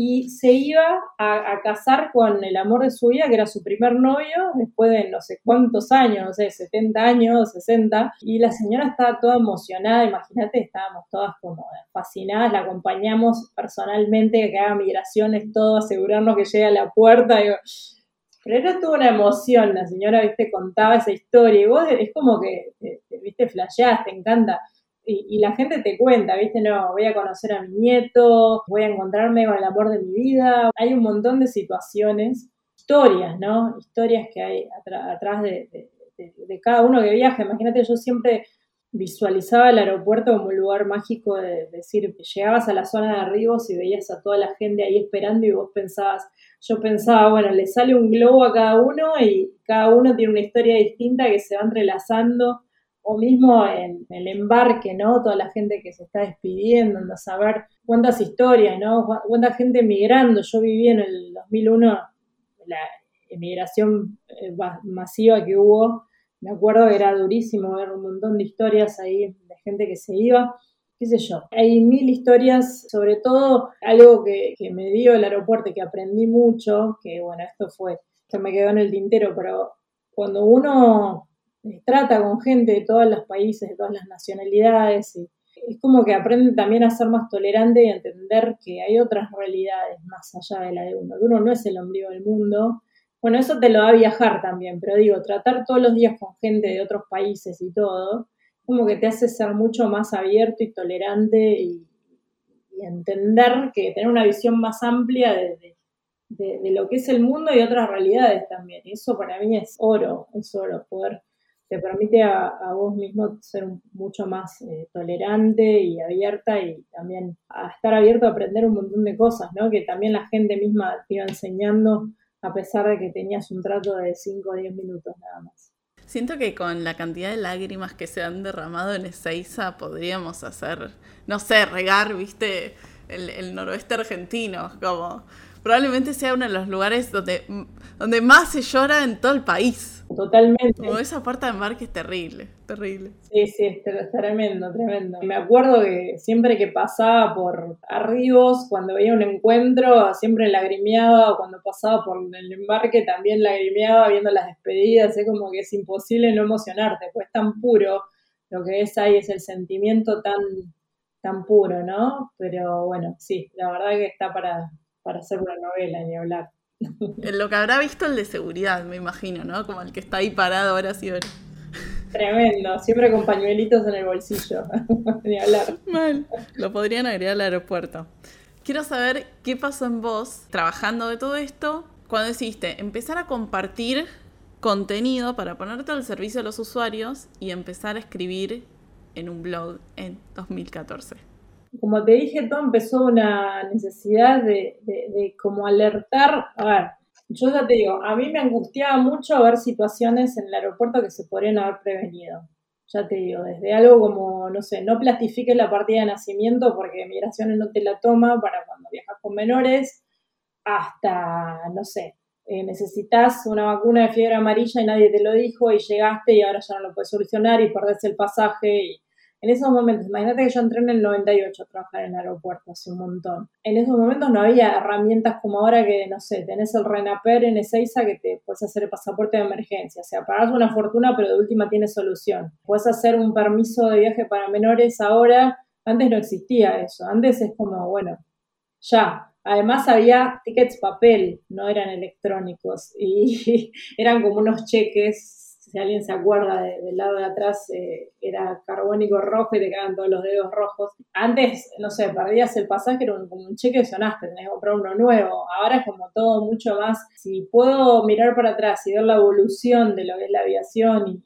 y 0.01 0.29
se 0.29 0.53
iba 0.53 1.01
a, 1.17 1.59
casar 1.61 2.11
con 2.13 2.41
el 2.41 2.55
amor 2.55 2.83
de 2.83 2.89
su 2.89 3.09
vida, 3.09 3.25
que 3.27 3.33
era 3.33 3.45
su 3.45 3.61
primer 3.61 3.95
novio, 3.95 4.53
después 4.53 4.91
de 4.91 5.09
no 5.09 5.19
sé 5.19 5.41
cuántos 5.43 5.91
años, 5.91 6.25
no 6.25 6.33
sé, 6.33 6.49
70 6.49 7.03
años, 7.03 7.51
60, 7.51 8.13
y 8.21 8.39
la 8.39 8.49
señora 8.49 8.87
estaba 8.87 9.19
toda 9.19 9.35
emocionada, 9.35 10.05
imagínate, 10.05 10.61
estábamos 10.61 11.03
todas 11.11 11.33
como 11.41 11.65
fascinadas, 11.91 12.53
la 12.53 12.59
acompañamos 12.59 13.51
personalmente, 13.53 14.49
que 14.49 14.57
haga 14.57 14.75
migraciones, 14.75 15.51
todo, 15.51 15.79
asegurarnos 15.79 16.37
que 16.37 16.45
llegue 16.45 16.65
a 16.65 16.71
la 16.71 16.91
puerta, 16.91 17.39
digo, 17.39 17.55
pero 18.49 18.67
era 18.67 18.79
toda 18.79 18.97
una 18.97 19.09
emoción, 19.09 19.75
la 19.75 19.85
señora, 19.85 20.23
viste, 20.23 20.49
contaba 20.49 20.95
esa 20.95 21.11
historia 21.11 21.61
y 21.61 21.67
vos 21.67 21.83
es 21.87 22.09
como 22.11 22.41
que, 22.41 22.73
viste, 23.21 23.47
flasheás, 23.47 24.03
te 24.03 24.09
encanta. 24.09 24.59
Y, 25.05 25.37
la 25.37 25.55
gente 25.55 25.83
te 25.83 25.99
cuenta, 25.99 26.35
viste, 26.35 26.59
no, 26.59 26.91
voy 26.93 27.05
a 27.05 27.13
conocer 27.13 27.53
a 27.53 27.61
mi 27.61 27.75
nieto, 27.75 28.63
voy 28.67 28.81
a 28.83 28.87
encontrarme 28.87 29.45
con 29.45 29.55
el 29.55 29.63
amor 29.63 29.89
de 29.89 29.99
mi 29.99 30.13
vida. 30.13 30.71
Hay 30.75 30.93
un 30.93 31.01
montón 31.03 31.39
de 31.39 31.45
situaciones, 31.45 32.49
historias, 32.75 33.39
¿no? 33.39 33.75
Historias 33.77 34.29
que 34.33 34.41
hay 34.41 34.67
atrás 35.15 35.43
de, 35.43 35.91
de 36.17 36.59
cada 36.59 36.81
uno 36.81 37.03
que 37.03 37.11
viaja. 37.11 37.43
Imagínate, 37.43 37.83
yo 37.83 37.95
siempre 37.97 38.45
visualizaba 38.91 39.69
el 39.69 39.77
aeropuerto 39.77 40.31
como 40.31 40.47
un 40.47 40.57
lugar 40.57 40.85
mágico 40.85 41.35
de, 41.35 41.67
decir, 41.71 42.15
llegabas 42.15 42.67
a 42.67 42.73
la 42.73 42.85
zona 42.85 43.13
de 43.13 43.19
arribos 43.21 43.69
y 43.69 43.77
veías 43.77 44.09
a 44.09 44.21
toda 44.21 44.37
la 44.37 44.55
gente 44.55 44.83
ahí 44.83 44.97
esperando 44.97 45.45
y 45.45 45.51
vos 45.51 45.69
pensabas, 45.73 46.27
yo 46.61 46.79
pensaba, 46.79 47.29
bueno, 47.31 47.51
le 47.51 47.65
sale 47.67 47.95
un 47.95 48.11
globo 48.11 48.43
a 48.43 48.53
cada 48.53 48.81
uno 48.81 49.13
y 49.19 49.53
cada 49.63 49.93
uno 49.93 50.15
tiene 50.15 50.31
una 50.31 50.41
historia 50.41 50.75
distinta 50.75 51.25
que 51.25 51.39
se 51.39 51.55
va 51.55 51.63
entrelazando, 51.63 52.61
o 53.01 53.17
mismo 53.17 53.65
en 53.65 54.05
el 54.09 54.27
embarque, 54.27 54.93
¿no? 54.93 55.23
Toda 55.23 55.35
la 55.35 55.49
gente 55.51 55.81
que 55.81 55.93
se 55.93 56.03
está 56.03 56.19
despidiendo, 56.19 56.99
a 57.11 57.17
saber 57.17 57.63
cuántas 57.85 58.21
historias, 58.21 58.77
¿no? 58.79 59.07
Cuánta 59.25 59.53
gente 59.53 59.79
emigrando. 59.79 60.41
Yo 60.43 60.61
viví 60.61 60.89
en 60.89 60.99
el 60.99 61.33
2001 61.33 61.99
la 62.67 62.77
emigración 63.29 64.19
eh, 64.27 64.55
masiva 64.83 65.43
que 65.43 65.57
hubo 65.57 66.09
me 66.41 66.51
acuerdo 66.51 66.87
que 66.87 66.95
era 66.95 67.13
durísimo 67.15 67.75
ver 67.75 67.91
un 67.91 68.01
montón 68.01 68.37
de 68.37 68.45
historias 68.45 68.99
ahí 68.99 69.35
de 69.47 69.55
gente 69.63 69.87
que 69.87 69.97
se 69.97 70.15
iba. 70.15 70.55
Qué 70.99 71.05
sé 71.05 71.17
yo, 71.17 71.43
hay 71.51 71.79
mil 71.79 72.09
historias, 72.09 72.89
sobre 72.89 73.15
todo 73.15 73.69
algo 73.81 74.25
que, 74.25 74.53
me 74.73 74.91
dio 74.91 75.13
el 75.13 75.23
aeropuerto 75.23 75.69
y 75.69 75.73
que 75.73 75.81
aprendí 75.81 76.27
mucho, 76.27 76.99
que 77.01 77.21
bueno, 77.21 77.41
esto 77.43 77.69
fue, 77.69 77.99
que 78.27 78.37
me 78.37 78.51
quedó 78.51 78.69
en 78.71 78.79
el 78.79 78.91
tintero, 78.91 79.33
pero 79.33 79.71
cuando 80.13 80.43
uno 80.43 81.29
trata 81.85 82.21
con 82.21 82.41
gente 82.41 82.73
de 82.73 82.81
todos 82.81 83.05
los 83.05 83.23
países, 83.27 83.69
de 83.69 83.77
todas 83.77 83.93
las 83.93 84.07
nacionalidades, 84.07 85.17
es 85.67 85.79
como 85.79 86.03
que 86.03 86.13
aprende 86.13 86.51
también 86.51 86.83
a 86.83 86.89
ser 86.89 87.07
más 87.07 87.29
tolerante 87.29 87.85
y 87.85 87.89
a 87.91 87.95
entender 87.95 88.57
que 88.61 88.81
hay 88.81 88.99
otras 88.99 89.31
realidades 89.31 89.99
más 90.03 90.35
allá 90.35 90.65
de 90.65 90.73
la 90.73 90.81
de 90.83 90.95
uno, 90.95 91.15
que 91.17 91.23
uno 91.23 91.39
no 91.39 91.53
es 91.53 91.65
el 91.65 91.77
ombligo 91.77 92.09
del 92.09 92.25
mundo, 92.25 92.81
bueno, 93.21 93.37
eso 93.37 93.57
te 93.59 93.69
lo 93.69 93.79
da 93.79 93.89
a 93.89 93.93
viajar 93.93 94.41
también, 94.41 94.81
pero 94.81 94.97
digo, 94.97 95.21
tratar 95.21 95.63
todos 95.65 95.81
los 95.81 95.93
días 95.93 96.19
con 96.19 96.35
gente 96.41 96.67
de 96.67 96.81
otros 96.81 97.03
países 97.09 97.61
y 97.61 97.71
todo, 97.71 98.27
como 98.69 98.85
que 98.85 98.97
te 98.97 99.07
hace 99.07 99.27
ser 99.27 99.55
mucho 99.55 99.89
más 99.89 100.13
abierto 100.13 100.63
y 100.63 100.71
tolerante 100.71 101.59
y, 101.59 101.85
entender 102.81 103.71
que 103.73 103.91
tener 103.93 104.09
una 104.09 104.23
visión 104.23 104.57
más 104.57 104.83
amplia 104.83 105.33
de, 105.33 105.75
lo 106.71 106.87
que 106.87 106.95
es 106.95 107.09
el 107.09 107.21
mundo 107.21 107.51
y 107.53 107.61
otras 107.61 107.89
realidades 107.89 108.47
también. 108.47 108.81
Y 108.85 108.93
eso 108.93 109.17
para 109.17 109.37
mí 109.39 109.57
es 109.57 109.75
oro, 109.79 110.27
es 110.33 110.55
oro, 110.55 110.85
poder, 110.87 111.21
te 111.67 111.79
permite 111.79 112.21
a, 112.23 112.71
vos 112.73 112.95
mismo 112.95 113.37
ser 113.41 113.67
mucho 113.91 114.27
más 114.27 114.61
eh, 114.61 114.87
tolerante 114.93 115.81
y 115.81 115.99
abierta 115.99 116.61
y 116.61 116.83
también 116.91 117.37
a 117.49 117.69
estar 117.69 117.93
abierto 117.93 118.27
a 118.27 118.29
aprender 118.29 118.65
un 118.67 118.75
montón 118.75 119.03
de 119.03 119.17
cosas, 119.17 119.49
¿no? 119.59 119.69
Que 119.69 119.81
también 119.81 120.13
la 120.13 120.27
gente 120.27 120.55
misma 120.55 121.03
te 121.07 121.15
iba 121.15 121.25
enseñando 121.25 122.11
a 122.41 122.53
pesar 122.53 122.87
de 122.87 122.99
que 122.99 123.09
tenías 123.09 123.51
un 123.51 123.61
trato 123.61 123.97
de 123.97 124.15
5 124.15 124.49
o 124.49 124.53
10 124.53 124.73
minutos 124.75 125.15
nada 125.19 125.41
más. 125.41 125.68
Siento 126.09 126.39
que 126.39 126.55
con 126.55 126.83
la 126.83 126.97
cantidad 126.97 127.29
de 127.29 127.37
lágrimas 127.37 127.93
que 127.93 128.07
se 128.07 128.23
han 128.23 128.41
derramado 128.41 128.95
en 128.95 129.05
Ezeiza 129.05 129.77
podríamos 129.77 130.43
hacer, 130.43 130.89
no 131.27 131.37
sé, 131.37 131.67
regar, 131.67 132.15
viste, 132.15 132.73
el, 133.07 133.53
noroeste 133.53 133.93
argentino, 133.93 134.71
como 134.81 135.23
probablemente 135.63 136.13
sea 136.13 136.33
uno 136.33 136.47
de 136.47 136.53
los 136.53 136.67
lugares 136.67 137.11
donde, 137.11 137.43
donde 137.97 138.21
más 138.21 138.51
se 138.51 138.61
llora 138.61 139.03
en 139.03 139.19
todo 139.19 139.33
el 139.33 139.43
país. 139.43 139.99
Totalmente. 140.15 140.73
Como 140.75 140.97
esa 140.97 141.21
puerta 141.21 141.47
de 141.47 141.53
mar 141.53 141.77
que 141.77 141.85
es 141.85 141.93
terrible, 141.93 142.47
terrible. 142.65 143.11
Sí, 143.31 143.45
sí, 143.45 143.65
es 143.85 144.11
tremendo, 144.11 144.71
tremendo. 144.73 145.19
Me 145.21 145.35
acuerdo 145.35 145.81
que 145.81 146.15
siempre 146.17 146.57
que 146.57 146.67
pasaba 146.67 147.35
por 147.35 147.77
Arribos, 147.87 148.65
cuando 148.69 148.95
veía 148.95 149.13
un 149.13 149.21
encuentro, 149.21 150.13
siempre 150.15 150.49
lagrimeaba, 150.49 151.33
o 151.33 151.37
cuando 151.37 151.61
pasaba 151.63 152.03
por 152.03 152.17
el 152.17 152.51
embarque 152.51 153.03
también 153.03 153.43
lagrimeaba 153.43 154.09
viendo 154.09 154.31
las 154.31 154.47
despedidas, 154.47 155.15
es 155.15 155.27
como 155.27 155.51
que 155.51 155.59
es 155.59 155.73
imposible 155.73 156.33
no 156.33 156.41
emocionarte, 156.41 157.05
pues 157.13 157.27
es 157.27 157.31
tan 157.31 157.61
puro, 157.61 158.01
lo 158.49 158.63
que 158.63 158.81
es 158.81 158.97
ahí 158.97 159.17
es 159.17 159.29
el 159.29 159.41
sentimiento 159.41 160.23
tan, 160.23 160.41
tan 161.21 161.45
puro, 161.45 161.83
¿no? 161.83 162.31
Pero 162.37 162.87
bueno, 162.87 163.15
sí, 163.19 163.51
la 163.53 163.71
verdad 163.71 163.91
que 163.91 164.07
está 164.07 164.33
para, 164.33 164.71
para 165.03 165.19
hacer 165.19 165.39
una 165.39 165.55
novela, 165.55 166.03
ni 166.03 166.15
hablar. 166.15 166.49
Lo 167.33 167.49
que 167.49 167.55
habrá 167.55 167.79
visto 167.79 168.05
el 168.05 168.15
de 168.15 168.25
seguridad, 168.25 168.83
me 168.83 168.95
imagino, 168.95 169.43
¿no? 169.43 169.65
Como 169.65 169.81
el 169.81 169.91
que 169.91 169.99
está 169.99 170.17
ahí 170.17 170.29
parado 170.29 170.71
ahora 170.71 170.93
sí 170.93 171.09
ahora. 171.09 171.27
Tremendo, 172.11 172.79
siempre 172.79 173.11
con 173.11 173.25
pañuelitos 173.25 173.85
en 173.87 173.95
el 173.95 174.05
bolsillo. 174.05 174.63
Ni 175.23 175.39
hablar. 175.39 175.77
Mal. 175.85 176.25
Lo 176.55 176.71
podrían 176.71 177.05
agregar 177.05 177.33
al 177.33 177.41
aeropuerto. 177.41 178.07
Quiero 178.63 178.83
saber 178.83 179.27
qué 179.43 179.55
pasó 179.55 179.85
en 179.85 180.01
vos 180.01 180.43
trabajando 180.49 181.07
de 181.07 181.17
todo 181.17 181.35
esto 181.35 181.85
cuando 182.07 182.29
decidiste 182.29 182.81
empezar 182.81 183.17
a 183.17 183.27
compartir 183.27 184.05
contenido 184.59 185.35
para 185.35 185.57
ponerte 185.57 185.91
al 185.91 186.03
servicio 186.03 186.39
de 186.39 186.45
los 186.45 186.59
usuarios 186.59 187.27
y 187.39 187.51
empezar 187.51 187.95
a 187.95 187.99
escribir 187.99 188.65
en 189.15 189.29
un 189.29 189.43
blog 189.43 189.79
en 189.95 190.17
2014 190.35 191.28
como 191.79 192.03
te 192.03 192.13
dije, 192.13 192.47
todo 192.47 192.61
empezó 192.61 193.05
una 193.05 193.63
necesidad 193.63 194.43
de, 194.43 194.79
de, 194.81 195.35
como 195.41 195.67
alertar, 195.67 196.45
a 196.55 196.65
ver, 196.65 196.91
yo 197.29 197.51
ya 197.53 197.67
te 197.67 197.75
digo, 197.75 198.03
a 198.03 198.15
mí 198.15 198.31
me 198.31 198.39
angustiaba 198.39 198.97
mucho 198.97 199.41
ver 199.43 199.57
situaciones 199.57 200.37
en 200.37 200.47
el 200.47 200.53
aeropuerto 200.53 201.01
que 201.01 201.11
se 201.11 201.25
podrían 201.25 201.59
haber 201.59 201.81
prevenido. 201.83 202.41
Ya 202.87 203.07
te 203.07 203.15
digo, 203.15 203.43
desde 203.43 203.71
algo 203.73 203.99
como, 203.99 204.49
no 204.49 204.63
sé, 204.63 204.83
no 204.83 204.97
plastifiques 204.99 205.55
la 205.55 205.69
partida 205.69 205.99
de 205.99 206.07
nacimiento 206.07 206.75
porque 206.75 207.05
migraciones 207.05 207.57
no 207.57 207.69
te 207.71 207.81
la 207.81 207.99
toma 207.99 208.41
para 208.41 208.65
cuando 208.65 208.89
viajas 208.91 209.17
con 209.21 209.35
menores, 209.35 210.03
hasta, 210.63 211.69
no 211.73 211.83
sé, 211.83 212.15
eh, 212.45 212.63
necesitas 212.63 213.45
una 213.45 213.65
vacuna 213.65 214.07
de 214.07 214.13
fiebre 214.13 214.33
amarilla 214.33 214.81
y 214.81 214.85
nadie 214.85 215.11
te 215.11 215.21
lo 215.21 215.33
dijo 215.33 215.71
y 215.71 215.77
llegaste 215.77 216.33
y 216.33 216.41
ahora 216.41 216.59
ya 216.67 216.75
no 216.79 216.87
lo 216.87 216.93
puedes 216.95 217.09
solucionar 217.09 217.61
y 217.61 217.71
perdés 217.71 218.03
el 218.05 218.15
pasaje 218.15 218.85
y 218.85 219.01
en 219.41 219.49
esos 219.49 219.69
momentos, 219.69 220.07
imagínate 220.07 220.43
que 220.43 220.49
yo 220.49 220.59
entré 220.59 220.79
en 220.81 220.89
el 220.89 221.01
98 221.01 221.63
a 221.63 221.65
trabajar 221.65 222.03
en 222.03 222.15
el 222.15 222.27
hace 222.67 222.91
un 222.91 222.97
montón. 222.97 223.49
En 223.63 223.77
esos 223.77 223.97
momentos 223.97 224.29
no 224.29 224.41
había 224.41 224.77
herramientas 224.77 225.37
como 225.41 225.59
ahora 225.59 225.85
que, 225.85 226.07
no 226.07 226.19
sé, 226.19 226.43
tenés 226.45 226.75
el 226.75 226.83
RENAPER 226.83 227.45
en 227.45 227.57
Ezeiza 227.57 228.05
que 228.05 228.19
te 228.19 228.41
puedes 228.45 228.61
hacer 228.63 228.83
el 228.83 228.89
pasaporte 228.89 229.37
de 229.37 229.43
emergencia. 229.43 230.01
O 230.01 230.03
sea, 230.03 230.25
pagas 230.25 230.51
una 230.51 230.73
fortuna, 230.73 231.13
pero 231.15 231.29
de 231.29 231.39
última 231.39 231.69
tiene 231.69 231.87
solución. 231.87 232.51
Puedes 232.63 232.85
hacer 232.85 233.15
un 233.15 233.33
permiso 233.33 233.87
de 233.87 233.99
viaje 233.99 234.25
para 234.25 234.49
menores 234.49 234.99
ahora. 234.99 235.57
Antes 235.85 236.09
no 236.09 236.17
existía 236.17 236.81
eso. 236.81 237.05
Antes 237.05 237.41
es 237.41 237.53
como, 237.55 237.89
bueno, 237.89 238.17
ya. 238.81 239.25
Además 239.45 239.87
había 239.87 240.41
tickets 240.43 240.79
papel, 240.81 241.41
no 241.47 241.69
eran 241.69 241.89
electrónicos. 241.89 242.93
Y 242.99 243.71
eran 243.97 244.21
como 244.21 244.35
unos 244.35 244.65
cheques 244.65 245.38
si 245.69 245.77
alguien 245.77 246.03
se 246.03 246.11
acuerda 246.11 246.61
del 246.61 246.97
lado 246.97 247.17
de 247.17 247.25
atrás, 247.25 247.69
eh, 247.69 248.11
era 248.21 248.61
carbónico 248.65 249.21
rojo 249.21 249.55
y 249.55 249.59
te 249.59 249.69
quedaban 249.69 249.95
todos 249.95 250.09
los 250.09 250.23
dedos 250.23 250.51
rojos. 250.51 250.93
Antes, 251.13 251.71
no 251.77 251.91
sé, 251.91 252.09
perdías 252.09 252.57
el 252.57 252.67
pasaje, 252.67 253.03
era 253.03 253.13
como 253.29 253.47
un 253.47 253.55
cheque 253.55 253.85
sonaste, 253.85 254.27
tenías 254.27 254.45
que 254.45 254.51
comprar 254.51 254.75
uno 254.75 254.95
nuevo. 254.95 255.45
Ahora 255.51 255.77
es 255.77 255.85
como 255.85 256.09
todo 256.13 256.45
mucho 256.45 256.79
más. 256.79 257.07
Si 257.15 257.47
puedo 257.51 258.03
mirar 258.03 258.35
para 258.35 258.51
atrás 258.51 258.85
y 258.87 258.93
ver 258.93 259.03
la 259.03 259.17
evolución 259.17 259.95
de 259.95 260.05
lo 260.05 260.17
que 260.17 260.25
es 260.25 260.31
la 260.31 260.41
aviación 260.41 261.07
y, 261.07 261.23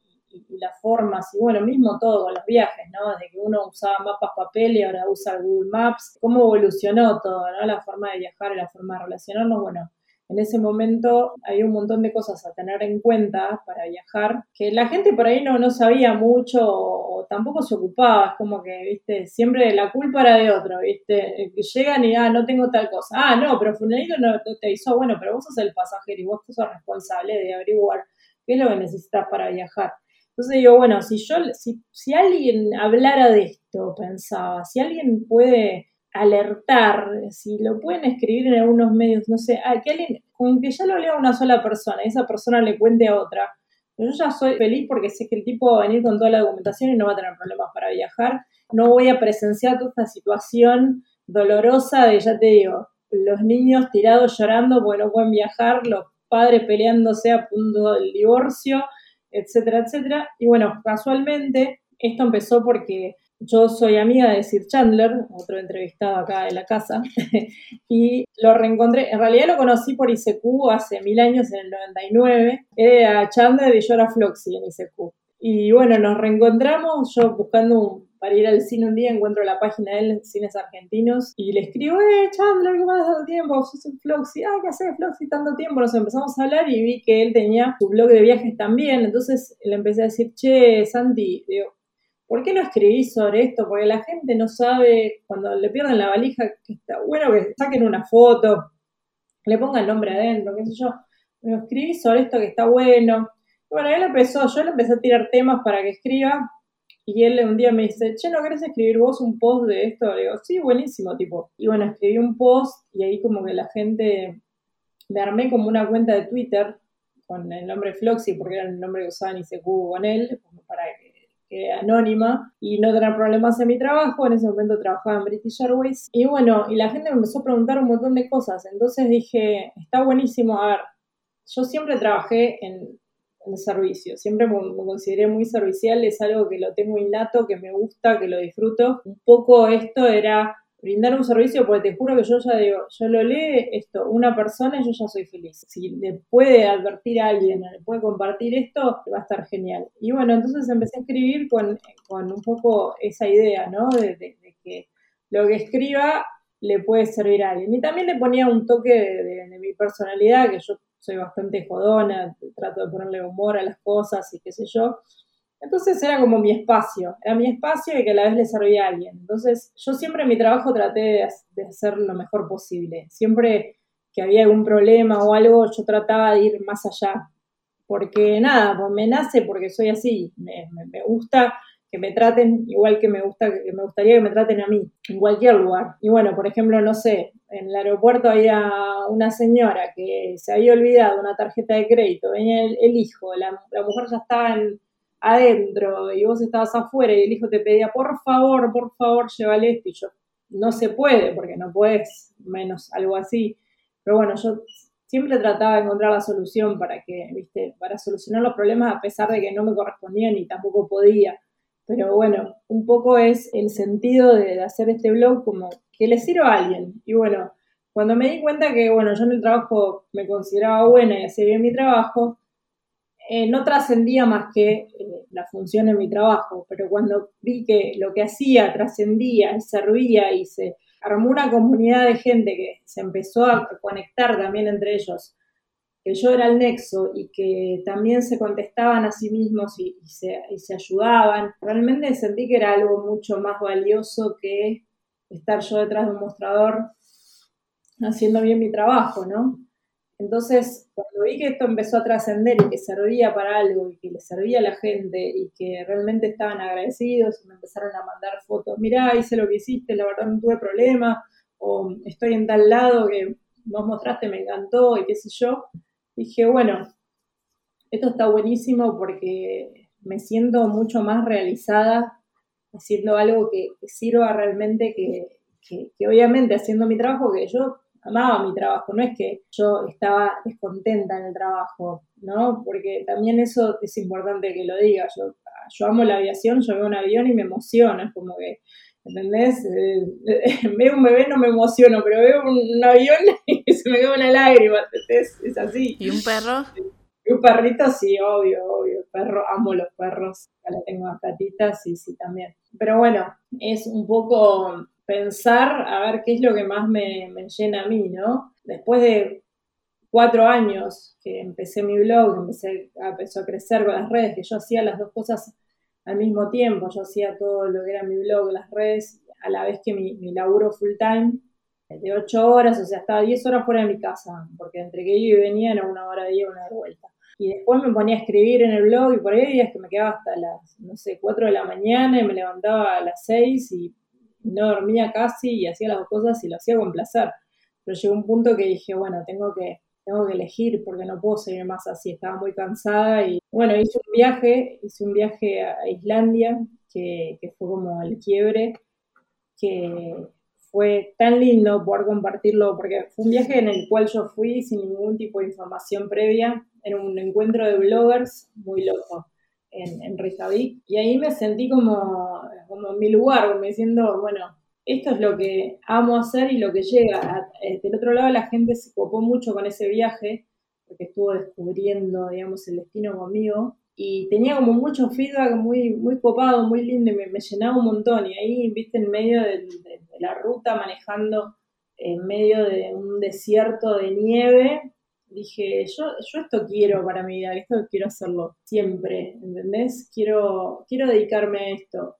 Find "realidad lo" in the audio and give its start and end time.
69.19-69.58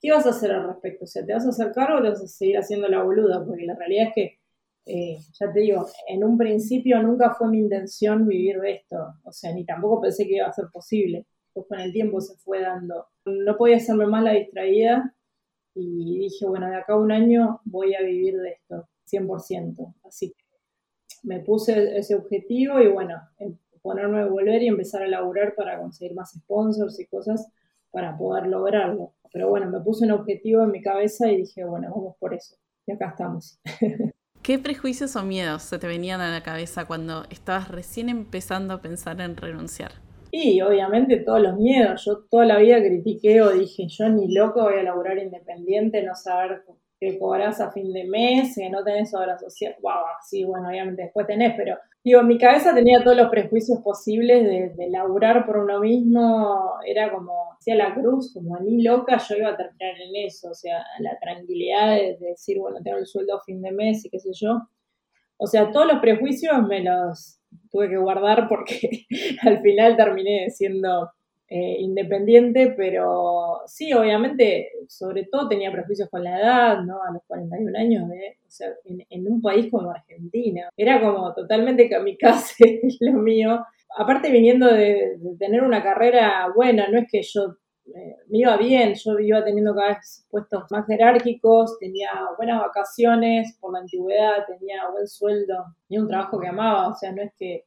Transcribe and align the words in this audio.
¿Qué 0.00 0.10
vas 0.12 0.26
a 0.26 0.30
hacer 0.30 0.52
al 0.52 0.66
respecto? 0.66 1.04
O 1.04 1.06
sea, 1.06 1.24
¿te 1.24 1.32
vas 1.32 1.46
a 1.46 1.50
hacer 1.50 1.72
cargo 1.72 1.98
o 1.98 2.02
te 2.02 2.10
vas 2.10 2.22
a 2.22 2.26
seguir 2.26 2.58
haciendo 2.58 2.88
la 2.88 3.02
boluda? 3.02 3.44
Porque 3.44 3.64
la 3.64 3.74
realidad 3.76 4.08
es 4.08 4.14
que, 4.14 4.38
eh, 4.86 5.18
ya 5.40 5.52
te 5.52 5.60
digo, 5.60 5.86
en 6.08 6.24
un 6.24 6.36
principio 6.38 7.02
nunca 7.02 7.34
fue 7.34 7.48
mi 7.48 7.58
intención 7.58 8.26
vivir 8.26 8.60
de 8.60 8.72
esto. 8.72 8.96
O 9.24 9.32
sea, 9.32 9.52
ni 9.52 9.64
tampoco 9.64 10.02
pensé 10.02 10.26
que 10.26 10.36
iba 10.36 10.46
a 10.46 10.52
ser 10.52 10.66
posible. 10.72 11.26
Pues 11.52 11.66
con 11.68 11.80
el 11.80 11.92
tiempo 11.92 12.20
se 12.20 12.36
fue 12.36 12.60
dando. 12.60 13.06
No 13.24 13.56
podía 13.56 13.76
hacerme 13.76 14.06
más 14.06 14.22
la 14.24 14.32
distraída 14.32 15.14
y 15.74 16.18
dije, 16.18 16.46
bueno, 16.46 16.68
de 16.68 16.76
acá 16.76 16.94
a 16.94 16.98
un 16.98 17.12
año 17.12 17.60
voy 17.64 17.94
a 17.94 18.02
vivir 18.02 18.36
de 18.38 18.50
esto, 18.50 18.88
100%. 19.06 19.94
Así 20.04 20.32
que 20.32 20.43
me 21.24 21.40
puse 21.40 21.98
ese 21.98 22.14
objetivo 22.14 22.80
y 22.80 22.88
bueno, 22.88 23.20
ponerme 23.82 24.20
a 24.20 24.26
volver 24.26 24.62
y 24.62 24.68
empezar 24.68 25.02
a 25.02 25.08
laburar 25.08 25.54
para 25.54 25.78
conseguir 25.78 26.14
más 26.14 26.32
sponsors 26.32 26.98
y 27.00 27.06
cosas 27.06 27.48
para 27.90 28.16
poder 28.16 28.46
lograrlo. 28.46 29.12
Pero 29.32 29.48
bueno, 29.48 29.68
me 29.68 29.80
puse 29.80 30.04
un 30.04 30.12
objetivo 30.12 30.62
en 30.62 30.70
mi 30.70 30.80
cabeza 30.80 31.30
y 31.30 31.38
dije, 31.38 31.64
bueno, 31.64 31.92
vamos 31.94 32.16
por 32.18 32.34
eso. 32.34 32.56
Y 32.86 32.92
acá 32.92 33.08
estamos. 33.08 33.58
¿Qué 34.42 34.58
prejuicios 34.58 35.16
o 35.16 35.22
miedos 35.22 35.62
se 35.62 35.78
te 35.78 35.86
venían 35.86 36.20
a 36.20 36.30
la 36.30 36.42
cabeza 36.42 36.84
cuando 36.84 37.24
estabas 37.30 37.68
recién 37.68 38.10
empezando 38.10 38.74
a 38.74 38.82
pensar 38.82 39.20
en 39.20 39.36
renunciar? 39.36 39.92
Y 40.30 40.60
obviamente 40.60 41.18
todos 41.18 41.40
los 41.40 41.56
miedos. 41.56 42.04
Yo 42.04 42.24
toda 42.30 42.44
la 42.44 42.58
vida 42.58 42.78
critiqué 42.78 43.40
o 43.40 43.50
dije, 43.52 43.86
yo 43.88 44.08
ni 44.08 44.34
loco 44.34 44.62
voy 44.62 44.74
a 44.74 44.82
laburar 44.82 45.16
independiente, 45.18 46.02
no 46.02 46.14
saber 46.14 46.64
que 47.00 47.18
cobras 47.18 47.60
a 47.60 47.70
fin 47.72 47.92
de 47.92 48.04
mes, 48.04 48.54
que 48.56 48.70
no 48.70 48.82
tenés 48.84 49.14
obra 49.14 49.38
social. 49.38 49.74
Wow, 49.82 50.04
sí, 50.22 50.44
bueno, 50.44 50.68
obviamente 50.68 51.02
después 51.02 51.26
tenés, 51.26 51.54
pero 51.56 51.76
digo, 52.02 52.20
en 52.20 52.26
mi 52.26 52.38
cabeza 52.38 52.74
tenía 52.74 53.02
todos 53.02 53.16
los 53.16 53.30
prejuicios 53.30 53.80
posibles 53.80 54.44
de, 54.44 54.70
de 54.70 54.90
laburar 54.90 55.44
por 55.46 55.58
uno 55.58 55.80
mismo, 55.80 56.74
era 56.86 57.10
como, 57.12 57.54
hacía 57.64 57.74
la 57.76 57.94
cruz, 57.94 58.32
como 58.32 58.58
ni 58.60 58.82
loca 58.82 59.18
yo 59.18 59.36
iba 59.36 59.50
a 59.50 59.56
terminar 59.56 59.94
en 60.00 60.26
eso, 60.26 60.50
o 60.50 60.54
sea, 60.54 60.84
la 61.00 61.18
tranquilidad 61.18 61.96
de, 61.96 62.16
decir, 62.20 62.58
bueno, 62.58 62.78
tengo 62.82 62.98
el 62.98 63.06
sueldo 63.06 63.36
a 63.36 63.42
fin 63.42 63.62
de 63.62 63.72
mes 63.72 64.04
y 64.04 64.10
qué 64.10 64.18
sé 64.18 64.30
yo. 64.34 64.68
O 65.36 65.46
sea, 65.46 65.70
todos 65.70 65.86
los 65.86 66.00
prejuicios 66.00 66.62
me 66.66 66.82
los 66.82 67.40
tuve 67.70 67.88
que 67.88 67.96
guardar 67.96 68.48
porque 68.48 69.06
al 69.42 69.60
final 69.62 69.96
terminé 69.96 70.50
siendo 70.50 71.10
eh, 71.46 71.76
independiente, 71.78 72.72
pero 72.74 73.60
sí, 73.66 73.92
obviamente, 73.92 74.70
sobre 74.88 75.24
todo 75.24 75.46
tenía 75.46 75.70
prejuicios 75.70 76.08
con 76.08 76.24
la 76.24 76.40
edad, 76.40 76.82
¿no? 76.82 77.02
A 77.02 77.12
los 77.12 77.22
41 77.26 77.78
años, 77.78 78.08
de, 78.08 78.38
o 78.46 78.50
sea, 78.50 78.68
en, 78.84 79.28
un 79.30 79.42
país 79.42 79.70
como 79.70 79.90
Argentina. 79.90 80.70
Era 80.74 81.02
como 81.02 81.34
totalmente 81.34 81.90
kamikaze 81.90 82.80
lo 83.00 83.12
mío. 83.12 83.62
Aparte 83.96 84.30
viniendo 84.30 84.66
de, 84.68 85.18
tener 85.38 85.62
una 85.62 85.82
carrera 85.82 86.48
buena, 86.54 86.88
no 86.88 86.98
es 86.98 87.06
que 87.10 87.20
yo 87.22 87.56
eh, 87.94 88.16
me 88.28 88.38
iba 88.38 88.56
bien, 88.56 88.94
yo 88.94 89.18
iba 89.18 89.44
teniendo 89.44 89.74
cada 89.74 89.88
vez 89.88 90.26
puestos 90.30 90.64
más 90.70 90.86
jerárquicos, 90.86 91.78
tenía 91.78 92.08
buenas 92.38 92.58
vacaciones 92.60 93.58
por 93.60 93.74
la 93.74 93.80
antigüedad, 93.80 94.46
tenía 94.46 94.88
buen 94.90 95.06
sueldo, 95.06 95.66
tenía 95.86 96.02
un 96.02 96.08
trabajo 96.08 96.40
que 96.40 96.48
amaba, 96.48 96.88
o 96.88 96.94
sea, 96.94 97.12
no 97.12 97.22
es 97.22 97.32
que 97.36 97.66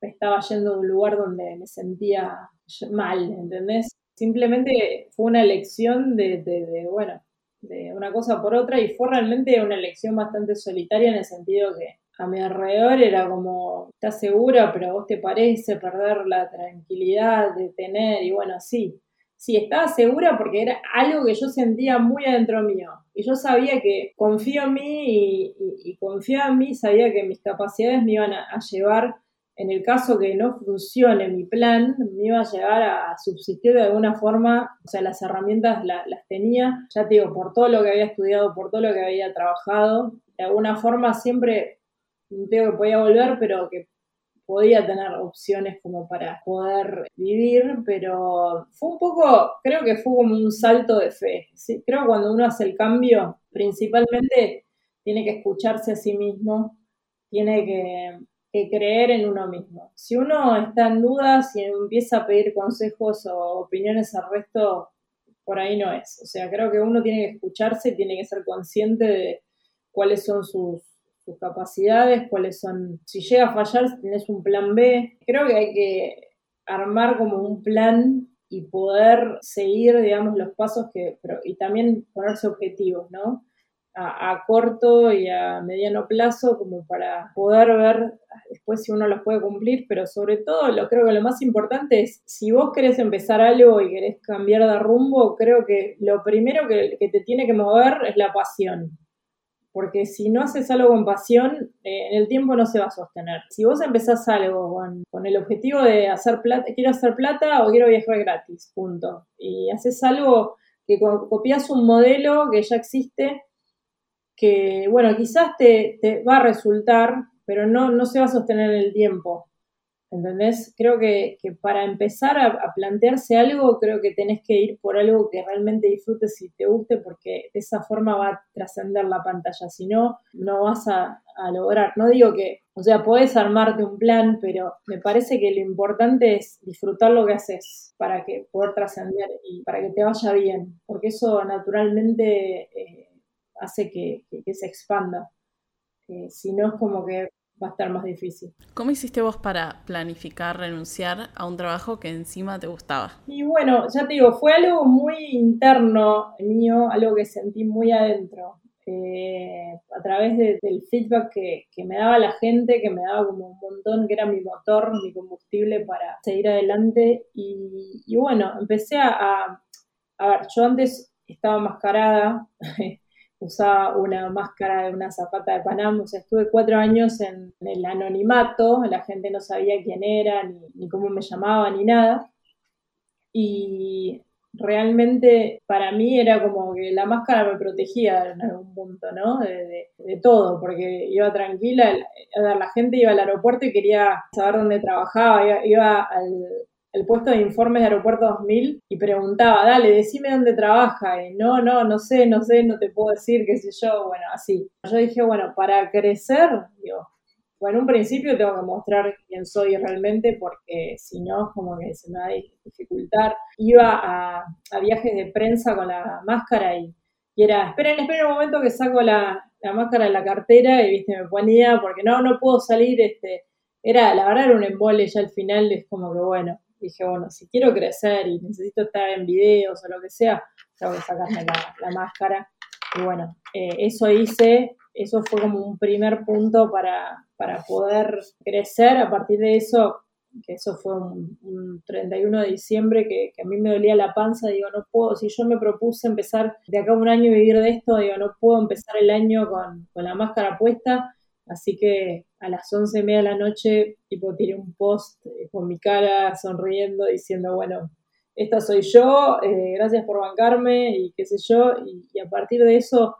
estaba 0.00 0.40
yendo 0.40 0.74
a 0.74 0.78
un 0.78 0.88
lugar 0.88 1.18
donde 1.18 1.56
me 1.56 1.66
sentía 1.66 2.48
mal, 2.90 3.32
¿entendés? 3.32 3.88
Simplemente 4.14 5.08
fue 5.10 5.26
una 5.26 5.42
elección 5.42 6.16
de, 6.16 6.86
bueno, 6.90 7.22
de 7.60 7.92
una 7.94 8.12
cosa 8.12 8.40
por 8.40 8.54
otra 8.54 8.80
y 8.80 8.94
fue 8.94 9.08
realmente 9.08 9.62
una 9.62 9.76
elección 9.76 10.16
bastante 10.16 10.54
solitaria 10.54 11.10
en 11.10 11.16
el 11.16 11.24
sentido 11.24 11.74
que 11.76 11.98
a 12.18 12.26
mi 12.26 12.40
alrededor 12.40 13.02
era 13.02 13.28
como, 13.28 13.90
estás 13.92 14.20
segura, 14.20 14.72
pero 14.72 14.88
a 14.88 14.92
vos 14.92 15.06
te 15.06 15.18
parece 15.18 15.76
perder 15.76 16.26
la 16.26 16.48
tranquilidad 16.50 17.54
de 17.54 17.68
tener, 17.70 18.22
y 18.22 18.30
bueno, 18.30 18.58
sí, 18.58 18.98
sí, 19.36 19.56
estaba 19.56 19.86
segura 19.88 20.38
porque 20.38 20.62
era 20.62 20.80
algo 20.94 21.26
que 21.26 21.34
yo 21.34 21.48
sentía 21.48 21.98
muy 21.98 22.24
adentro 22.24 22.62
mío. 22.62 22.90
Y 23.12 23.22
yo 23.22 23.34
sabía 23.34 23.82
que 23.82 24.12
confío 24.16 24.62
en 24.62 24.72
mí 24.72 25.54
y, 25.84 25.96
confiaba 25.98 26.52
en 26.52 26.58
mí, 26.58 26.74
sabía 26.74 27.12
que 27.12 27.24
mis 27.24 27.42
capacidades 27.42 28.02
me 28.02 28.12
iban 28.12 28.32
a 28.32 28.58
llevar 28.70 29.16
en 29.56 29.70
el 29.70 29.82
caso 29.82 30.18
que 30.18 30.34
no 30.34 30.58
funcione 30.58 31.28
mi 31.28 31.44
plan, 31.44 31.96
me 31.98 32.26
iba 32.26 32.40
a 32.40 32.50
llegar 32.50 32.82
a 32.82 33.16
subsistir 33.18 33.72
de 33.72 33.82
alguna 33.82 34.14
forma, 34.14 34.78
o 34.84 34.88
sea, 34.88 35.00
las 35.00 35.22
herramientas 35.22 35.82
las 35.84 36.26
tenía, 36.28 36.86
ya 36.94 37.08
te 37.08 37.14
digo, 37.14 37.32
por 37.32 37.54
todo 37.54 37.68
lo 37.68 37.82
que 37.82 37.90
había 37.90 38.04
estudiado, 38.04 38.54
por 38.54 38.70
todo 38.70 38.82
lo 38.82 38.92
que 38.92 39.04
había 39.04 39.32
trabajado, 39.32 40.12
de 40.36 40.44
alguna 40.44 40.76
forma 40.76 41.14
siempre 41.14 41.80
tengo 42.50 42.72
que 42.72 42.76
podía 42.76 42.98
volver, 42.98 43.38
pero 43.38 43.68
que 43.70 43.88
podía 44.44 44.86
tener 44.86 45.12
opciones 45.14 45.78
como 45.82 46.06
para 46.06 46.40
poder 46.44 47.08
vivir, 47.16 47.78
pero 47.84 48.66
fue 48.72 48.90
un 48.90 48.98
poco, 48.98 49.52
creo 49.62 49.82
que 49.84 49.96
fue 49.96 50.16
como 50.16 50.36
un 50.36 50.52
salto 50.52 50.98
de 50.98 51.10
fe. 51.10 51.48
Creo 51.84 52.02
que 52.02 52.06
cuando 52.06 52.32
uno 52.32 52.44
hace 52.44 52.64
el 52.64 52.76
cambio, 52.76 53.40
principalmente 53.50 54.66
tiene 55.02 55.24
que 55.24 55.38
escucharse 55.38 55.92
a 55.92 55.96
sí 55.96 56.16
mismo, 56.16 56.78
tiene 57.28 57.64
que 57.64 58.18
creer 58.70 59.10
en 59.10 59.28
uno 59.28 59.48
mismo. 59.48 59.92
Si 59.94 60.16
uno 60.16 60.56
está 60.56 60.88
en 60.88 61.02
dudas 61.02 61.54
y 61.56 61.64
empieza 61.64 62.18
a 62.18 62.26
pedir 62.26 62.54
consejos 62.54 63.26
o 63.26 63.60
opiniones 63.60 64.14
al 64.14 64.30
resto, 64.30 64.90
por 65.44 65.58
ahí 65.58 65.78
no 65.78 65.92
es. 65.92 66.20
O 66.22 66.26
sea, 66.26 66.50
creo 66.50 66.70
que 66.70 66.80
uno 66.80 67.02
tiene 67.02 67.26
que 67.26 67.34
escucharse, 67.36 67.92
tiene 67.92 68.16
que 68.16 68.24
ser 68.24 68.44
consciente 68.44 69.04
de 69.04 69.42
cuáles 69.92 70.24
son 70.24 70.44
sus, 70.44 70.82
capacidades, 71.40 72.28
cuáles 72.30 72.60
son... 72.60 73.00
Si 73.04 73.20
llega 73.20 73.48
a 73.48 73.54
fallar, 73.54 73.88
si 73.88 74.00
tienes 74.00 74.28
un 74.28 74.44
plan 74.44 74.74
B, 74.76 75.18
creo 75.26 75.46
que 75.46 75.54
hay 75.56 75.74
que 75.74 76.28
armar 76.66 77.18
como 77.18 77.42
un 77.42 77.62
plan 77.62 78.28
y 78.48 78.62
poder 78.68 79.38
seguir, 79.40 80.00
digamos, 80.00 80.36
los 80.38 80.54
pasos 80.54 80.86
que... 80.94 81.18
Pero, 81.20 81.40
y 81.42 81.56
también 81.56 82.06
ponerse 82.12 82.46
objetivos, 82.46 83.10
¿no? 83.10 83.44
A, 83.96 84.44
corto 84.46 85.10
y 85.10 85.28
a 85.28 85.62
mediano 85.62 86.06
plazo 86.06 86.58
como 86.58 86.86
para 86.86 87.32
poder 87.34 87.76
ver 87.76 88.12
después 88.50 88.82
si 88.82 88.92
uno 88.92 89.08
los 89.08 89.22
puede 89.22 89.40
cumplir, 89.40 89.86
pero 89.88 90.06
sobre 90.06 90.36
todo 90.36 90.68
lo 90.68 90.88
creo 90.88 91.06
que 91.06 91.12
lo 91.12 91.22
más 91.22 91.40
importante 91.40 92.02
es 92.02 92.22
si 92.26 92.50
vos 92.50 92.70
querés 92.74 92.98
empezar 92.98 93.40
algo 93.40 93.80
y 93.80 93.90
querés 93.90 94.20
cambiar 94.20 94.66
de 94.70 94.78
rumbo, 94.78 95.34
creo 95.34 95.64
que 95.66 95.96
lo 96.00 96.22
primero 96.22 96.68
que, 96.68 96.98
te 97.00 97.20
tiene 97.20 97.46
que 97.46 97.54
mover 97.54 98.06
es 98.06 98.16
la 98.16 98.32
pasión. 98.32 98.98
Porque 99.72 100.06
si 100.06 100.30
no 100.30 100.42
haces 100.42 100.70
algo 100.70 100.88
con 100.88 101.04
pasión, 101.04 101.70
eh, 101.84 102.08
en 102.10 102.22
el 102.22 102.28
tiempo 102.28 102.56
no 102.56 102.64
se 102.64 102.78
va 102.78 102.86
a 102.86 102.90
sostener. 102.90 103.42
Si 103.50 103.64
vos 103.64 103.82
empezás 103.82 104.26
algo 104.26 104.74
con, 104.74 105.04
con 105.10 105.26
el 105.26 105.36
objetivo 105.36 105.82
de 105.82 106.08
hacer 106.08 106.40
plata, 106.40 106.72
quiero 106.74 106.90
hacer 106.90 107.14
plata 107.14 107.62
o 107.62 107.70
quiero 107.70 107.88
viajar 107.88 108.18
gratis, 108.18 108.72
punto. 108.74 109.26
Y 109.38 109.70
haces 109.70 110.02
algo 110.02 110.56
que 110.86 110.98
copias 111.00 111.68
un 111.68 111.84
modelo 111.84 112.48
que 112.50 112.62
ya 112.62 112.76
existe, 112.76 113.42
que, 114.36 114.86
bueno, 114.90 115.16
quizás 115.16 115.56
te, 115.58 115.98
va 116.28 116.36
a 116.36 116.42
resultar, 116.42 117.14
pero 117.44 117.66
no, 117.66 117.90
no 117.90 118.06
se 118.06 118.18
va 118.18 118.26
a 118.26 118.28
sostener 118.28 118.70
en 118.70 118.80
el 118.80 118.92
tiempo. 118.92 119.48
¿Entendés? 120.08 120.72
Creo 120.76 121.00
que, 121.00 121.36
para 121.60 121.84
empezar 121.84 122.38
a, 122.38 122.72
plantearse 122.74 123.36
algo, 123.36 123.78
creo 123.80 124.00
que 124.00 124.12
tenés 124.12 124.40
que 124.46 124.54
ir 124.54 124.78
por 124.80 124.96
algo 124.96 125.28
que 125.30 125.44
realmente 125.44 125.88
disfrutes 125.88 126.40
y 126.42 126.50
te 126.50 126.66
guste, 126.66 126.98
porque 126.98 127.50
de 127.52 127.60
esa 127.60 127.82
forma 127.82 128.16
va 128.16 128.28
a 128.28 128.42
trascender 128.54 129.04
la 129.06 129.22
pantalla. 129.24 129.68
Si 129.68 129.86
no, 129.86 130.18
no 130.32 130.64
vas 130.64 130.86
a, 130.86 131.22
a, 131.36 131.50
lograr. 131.50 131.92
No 131.96 132.08
digo 132.08 132.34
que, 132.34 132.62
o 132.74 132.82
sea, 132.82 133.02
podés 133.02 133.36
armarte 133.36 133.84
un 133.84 133.98
plan, 133.98 134.38
pero 134.40 134.74
me 134.86 134.98
parece 134.98 135.40
que 135.40 135.50
lo 135.50 135.60
importante 135.60 136.36
es 136.36 136.60
disfrutar 136.62 137.10
lo 137.10 137.26
que 137.26 137.34
haces 137.34 137.94
para 137.96 138.24
que 138.24 138.46
poder 138.52 138.74
trascender 138.74 139.28
y 139.48 139.62
para 139.64 139.80
que 139.80 139.90
te 139.90 140.04
vaya 140.04 140.32
bien, 140.32 140.80
porque 140.86 141.08
eso 141.08 141.44
naturalmente 141.44 142.68
eh, 142.74 143.05
hace 143.60 143.90
que, 143.90 144.24
se 144.52 144.66
expanda. 144.66 145.30
Eh, 146.08 146.30
si 146.30 146.52
no, 146.52 146.68
es 146.68 146.74
como 146.78 147.04
que 147.04 147.30
va 147.62 147.68
a 147.68 147.70
estar 147.70 147.90
más 147.90 148.04
difícil. 148.04 148.52
¿Cómo 148.74 148.90
hiciste 148.90 149.22
vos 149.22 149.36
para 149.36 149.82
planificar 149.86 150.58
renunciar 150.58 151.30
a 151.34 151.46
un 151.46 151.56
trabajo 151.56 151.98
que 151.98 152.10
encima 152.10 152.58
te 152.58 152.66
gustaba? 152.66 153.12
Y 153.26 153.42
bueno, 153.42 153.86
ya 153.92 154.06
te 154.06 154.14
digo, 154.14 154.34
fue 154.34 154.52
algo 154.52 154.84
muy 154.84 155.16
interno 155.32 156.34
mío, 156.38 156.90
algo 156.90 157.14
que 157.14 157.24
sentí 157.24 157.64
muy 157.64 157.92
adentro. 157.92 158.60
Eh, 158.88 159.80
a 159.98 160.00
través 160.00 160.38
del 160.38 160.80
feedback 160.88 161.32
que, 161.32 161.84
me 161.84 161.96
daba 161.98 162.20
la 162.20 162.32
gente, 162.32 162.80
que 162.80 162.90
me 162.90 163.02
daba 163.02 163.26
como 163.26 163.48
un 163.48 163.58
montón, 163.58 164.06
que 164.06 164.14
era 164.14 164.26
mi 164.26 164.40
motor, 164.42 164.92
mi 165.02 165.12
combustible 165.12 165.84
para 165.84 166.18
seguir 166.22 166.48
adelante. 166.48 167.26
Y, 167.34 168.14
bueno, 168.16 168.52
empecé 168.60 168.96
a, 168.96 169.60
a 170.18 170.28
ver, 170.28 170.40
yo 170.54 170.64
antes 170.64 171.12
estaba 171.26 171.58
mascarada, 171.58 172.48
usaba 173.38 173.96
una 173.96 174.30
máscara 174.30 174.86
de 174.86 174.94
una 174.94 175.10
zapata 175.10 175.54
de 175.54 175.64
Panam, 175.64 176.00
o 176.00 176.06
sea, 176.06 176.20
estuve 176.20 176.50
cuatro 176.50 176.76
años 176.76 177.20
en, 177.20 177.54
el 177.60 177.84
anonimato, 177.84 178.82
la 178.84 179.02
gente 179.02 179.30
no 179.30 179.40
sabía 179.40 179.82
quién 179.82 180.02
era, 180.02 180.42
ni, 180.74 180.88
cómo 180.88 181.08
me 181.08 181.20
llamaba, 181.22 181.70
ni 181.70 181.84
nada. 181.84 182.30
Y 183.32 184.22
realmente 184.54 185.62
para 185.66 185.92
mí 185.92 186.18
era 186.18 186.42
como 186.42 186.74
que 186.74 186.90
la 186.92 187.04
máscara 187.04 187.52
me 187.52 187.58
protegía 187.58 188.32
en 188.32 188.42
algún 188.42 188.74
punto, 188.74 189.12
¿no? 189.12 189.38
De, 189.40 189.90
todo, 190.22 190.60
porque 190.60 191.06
iba 191.10 191.32
tranquila, 191.32 191.94
la 192.36 192.70
gente 192.70 192.96
iba 192.96 193.10
al 193.12 193.18
aeropuerto 193.18 193.66
y 193.66 193.72
quería 193.72 194.24
saber 194.32 194.56
dónde 194.56 194.80
trabajaba, 194.80 195.66
iba 195.66 196.02
al, 196.02 196.66
el 196.96 197.04
puesto 197.04 197.30
de 197.30 197.42
informes 197.42 197.82
de 197.82 197.88
Aeropuerto 197.88 198.26
2000 198.26 198.82
y 198.88 198.96
preguntaba, 198.96 199.66
dale, 199.66 199.90
decime 199.90 200.30
dónde 200.30 200.54
trabaja. 200.54 201.22
Y 201.26 201.34
no, 201.34 201.60
no, 201.60 201.84
no 201.84 201.98
sé, 201.98 202.26
no 202.26 202.42
sé, 202.42 202.64
no 202.64 202.78
te 202.78 202.88
puedo 202.88 203.10
decir, 203.10 203.44
qué 203.46 203.58
sé 203.58 203.68
yo. 203.82 204.08
Bueno, 204.08 204.24
así. 204.32 204.66
Yo 204.90 204.96
dije, 204.96 205.22
bueno, 205.22 205.52
para 205.54 205.90
crecer, 205.90 206.48
digo, 206.82 207.06
bueno, 207.60 207.76
en 207.76 207.82
un 207.82 207.86
principio 207.86 208.38
tengo 208.38 208.54
que 208.56 208.62
mostrar 208.62 209.14
quién 209.28 209.44
soy 209.44 209.76
realmente 209.76 210.38
porque 210.40 210.96
si 210.96 211.20
no, 211.20 211.50
como 211.54 211.78
que 211.78 211.92
se 211.94 212.10
me 212.10 212.18
va 212.18 212.26
a 212.26 212.42
dificultar. 212.64 213.36
Iba 213.58 214.40
a, 214.40 214.80
viajes 214.80 215.14
de 215.14 215.26
prensa 215.32 215.76
con 215.76 215.88
la 215.88 216.22
máscara 216.24 216.78
y, 216.78 216.94
era, 217.36 217.68
esperen, 217.68 218.00
esperen 218.00 218.24
un 218.24 218.32
momento 218.32 218.62
que 218.62 218.70
saco 218.70 219.02
la, 219.02 219.44
la 219.60 219.72
máscara 219.74 220.06
de 220.06 220.12
la 220.12 220.24
cartera 220.24 220.86
y, 220.86 220.92
viste, 220.92 221.14
me 221.14 221.28
ponía 221.28 221.78
porque 221.82 222.02
no, 222.02 222.22
no 222.22 222.38
puedo 222.40 222.58
salir, 222.58 222.98
este, 223.02 223.44
era, 223.82 224.14
la 224.14 224.26
verdad 224.28 224.46
era 224.46 224.56
un 224.56 224.64
embole 224.64 225.06
ya 225.06 225.20
al 225.20 225.28
final, 225.28 225.70
es 225.70 225.86
como 225.88 226.14
que 226.14 226.20
bueno, 226.20 226.58
dije, 226.86 227.04
bueno, 227.04 227.30
si 227.30 227.46
quiero 227.48 227.72
crecer 227.72 228.26
y 228.26 228.40
necesito 228.40 228.82
estar 228.82 229.10
en 229.10 229.26
videos 229.26 229.82
o 229.84 229.88
lo 229.88 230.00
que 230.00 230.10
sea, 230.10 230.42
tengo 230.78 230.94
que 230.94 231.00
sacarme 231.00 231.44
la, 231.80 231.90
máscara. 231.90 232.48
Y 232.98 233.02
bueno, 233.02 233.36
eh, 233.54 233.76
eso 233.78 234.10
hice, 234.10 234.76
eso 234.94 235.22
fue 235.22 235.40
como 235.40 235.64
un 235.64 235.78
primer 235.78 236.24
punto 236.24 236.70
para, 236.70 237.24
poder 237.68 238.20
crecer. 238.44 238.96
A 238.96 239.10
partir 239.10 239.38
de 239.38 239.56
eso, 239.56 240.00
que 240.46 240.54
eso 240.54 240.76
fue 240.76 240.94
un, 240.94 241.82
31 241.86 242.40
de 242.42 242.48
diciembre, 242.48 243.08
que, 243.08 243.32
a 243.42 243.46
mí 243.46 243.58
me 243.58 243.72
dolía 243.72 243.94
la 243.96 244.14
panza, 244.14 244.48
digo, 244.48 244.68
no 244.70 244.86
puedo, 244.90 245.16
si 245.16 245.28
yo 245.28 245.44
me 245.44 245.58
propuse 245.58 246.08
empezar 246.08 246.56
de 246.66 246.78
acá 246.78 246.92
un 246.92 247.08
año 247.08 247.32
vivir 247.32 247.58
de 247.58 247.70
esto, 247.70 247.96
digo, 247.96 248.16
no 248.16 248.34
puedo 248.40 248.60
empezar 248.60 248.96
el 249.00 249.10
año 249.10 249.48
con, 249.48 249.88
con 249.92 250.04
la 250.04 250.14
máscara 250.14 250.58
puesta, 250.58 251.16
Así 251.48 251.76
que 251.76 252.26
a 252.46 252.48
las 252.48 252.72
once 252.72 253.00
y 253.00 253.02
media 253.02 253.18
de 253.18 253.24
la 253.24 253.36
noche, 253.36 253.98
tipo, 254.08 254.34
tiré 254.34 254.54
un 254.54 254.74
post 254.74 255.24
eh, 255.26 255.48
con 255.50 255.66
mi 255.66 255.78
cara 255.78 256.34
sonriendo, 256.36 257.06
diciendo, 257.06 257.54
bueno, 257.54 257.90
esta 258.34 258.60
soy 258.60 258.82
yo, 258.82 259.38
eh, 259.42 259.74
gracias 259.76 260.04
por 260.04 260.20
bancarme 260.20 260.96
y 260.96 261.12
qué 261.16 261.24
sé 261.24 261.36
yo. 261.48 261.72
Y, 261.86 262.18
a 262.20 262.28
partir 262.28 262.62
de 262.62 262.76
eso 262.76 263.16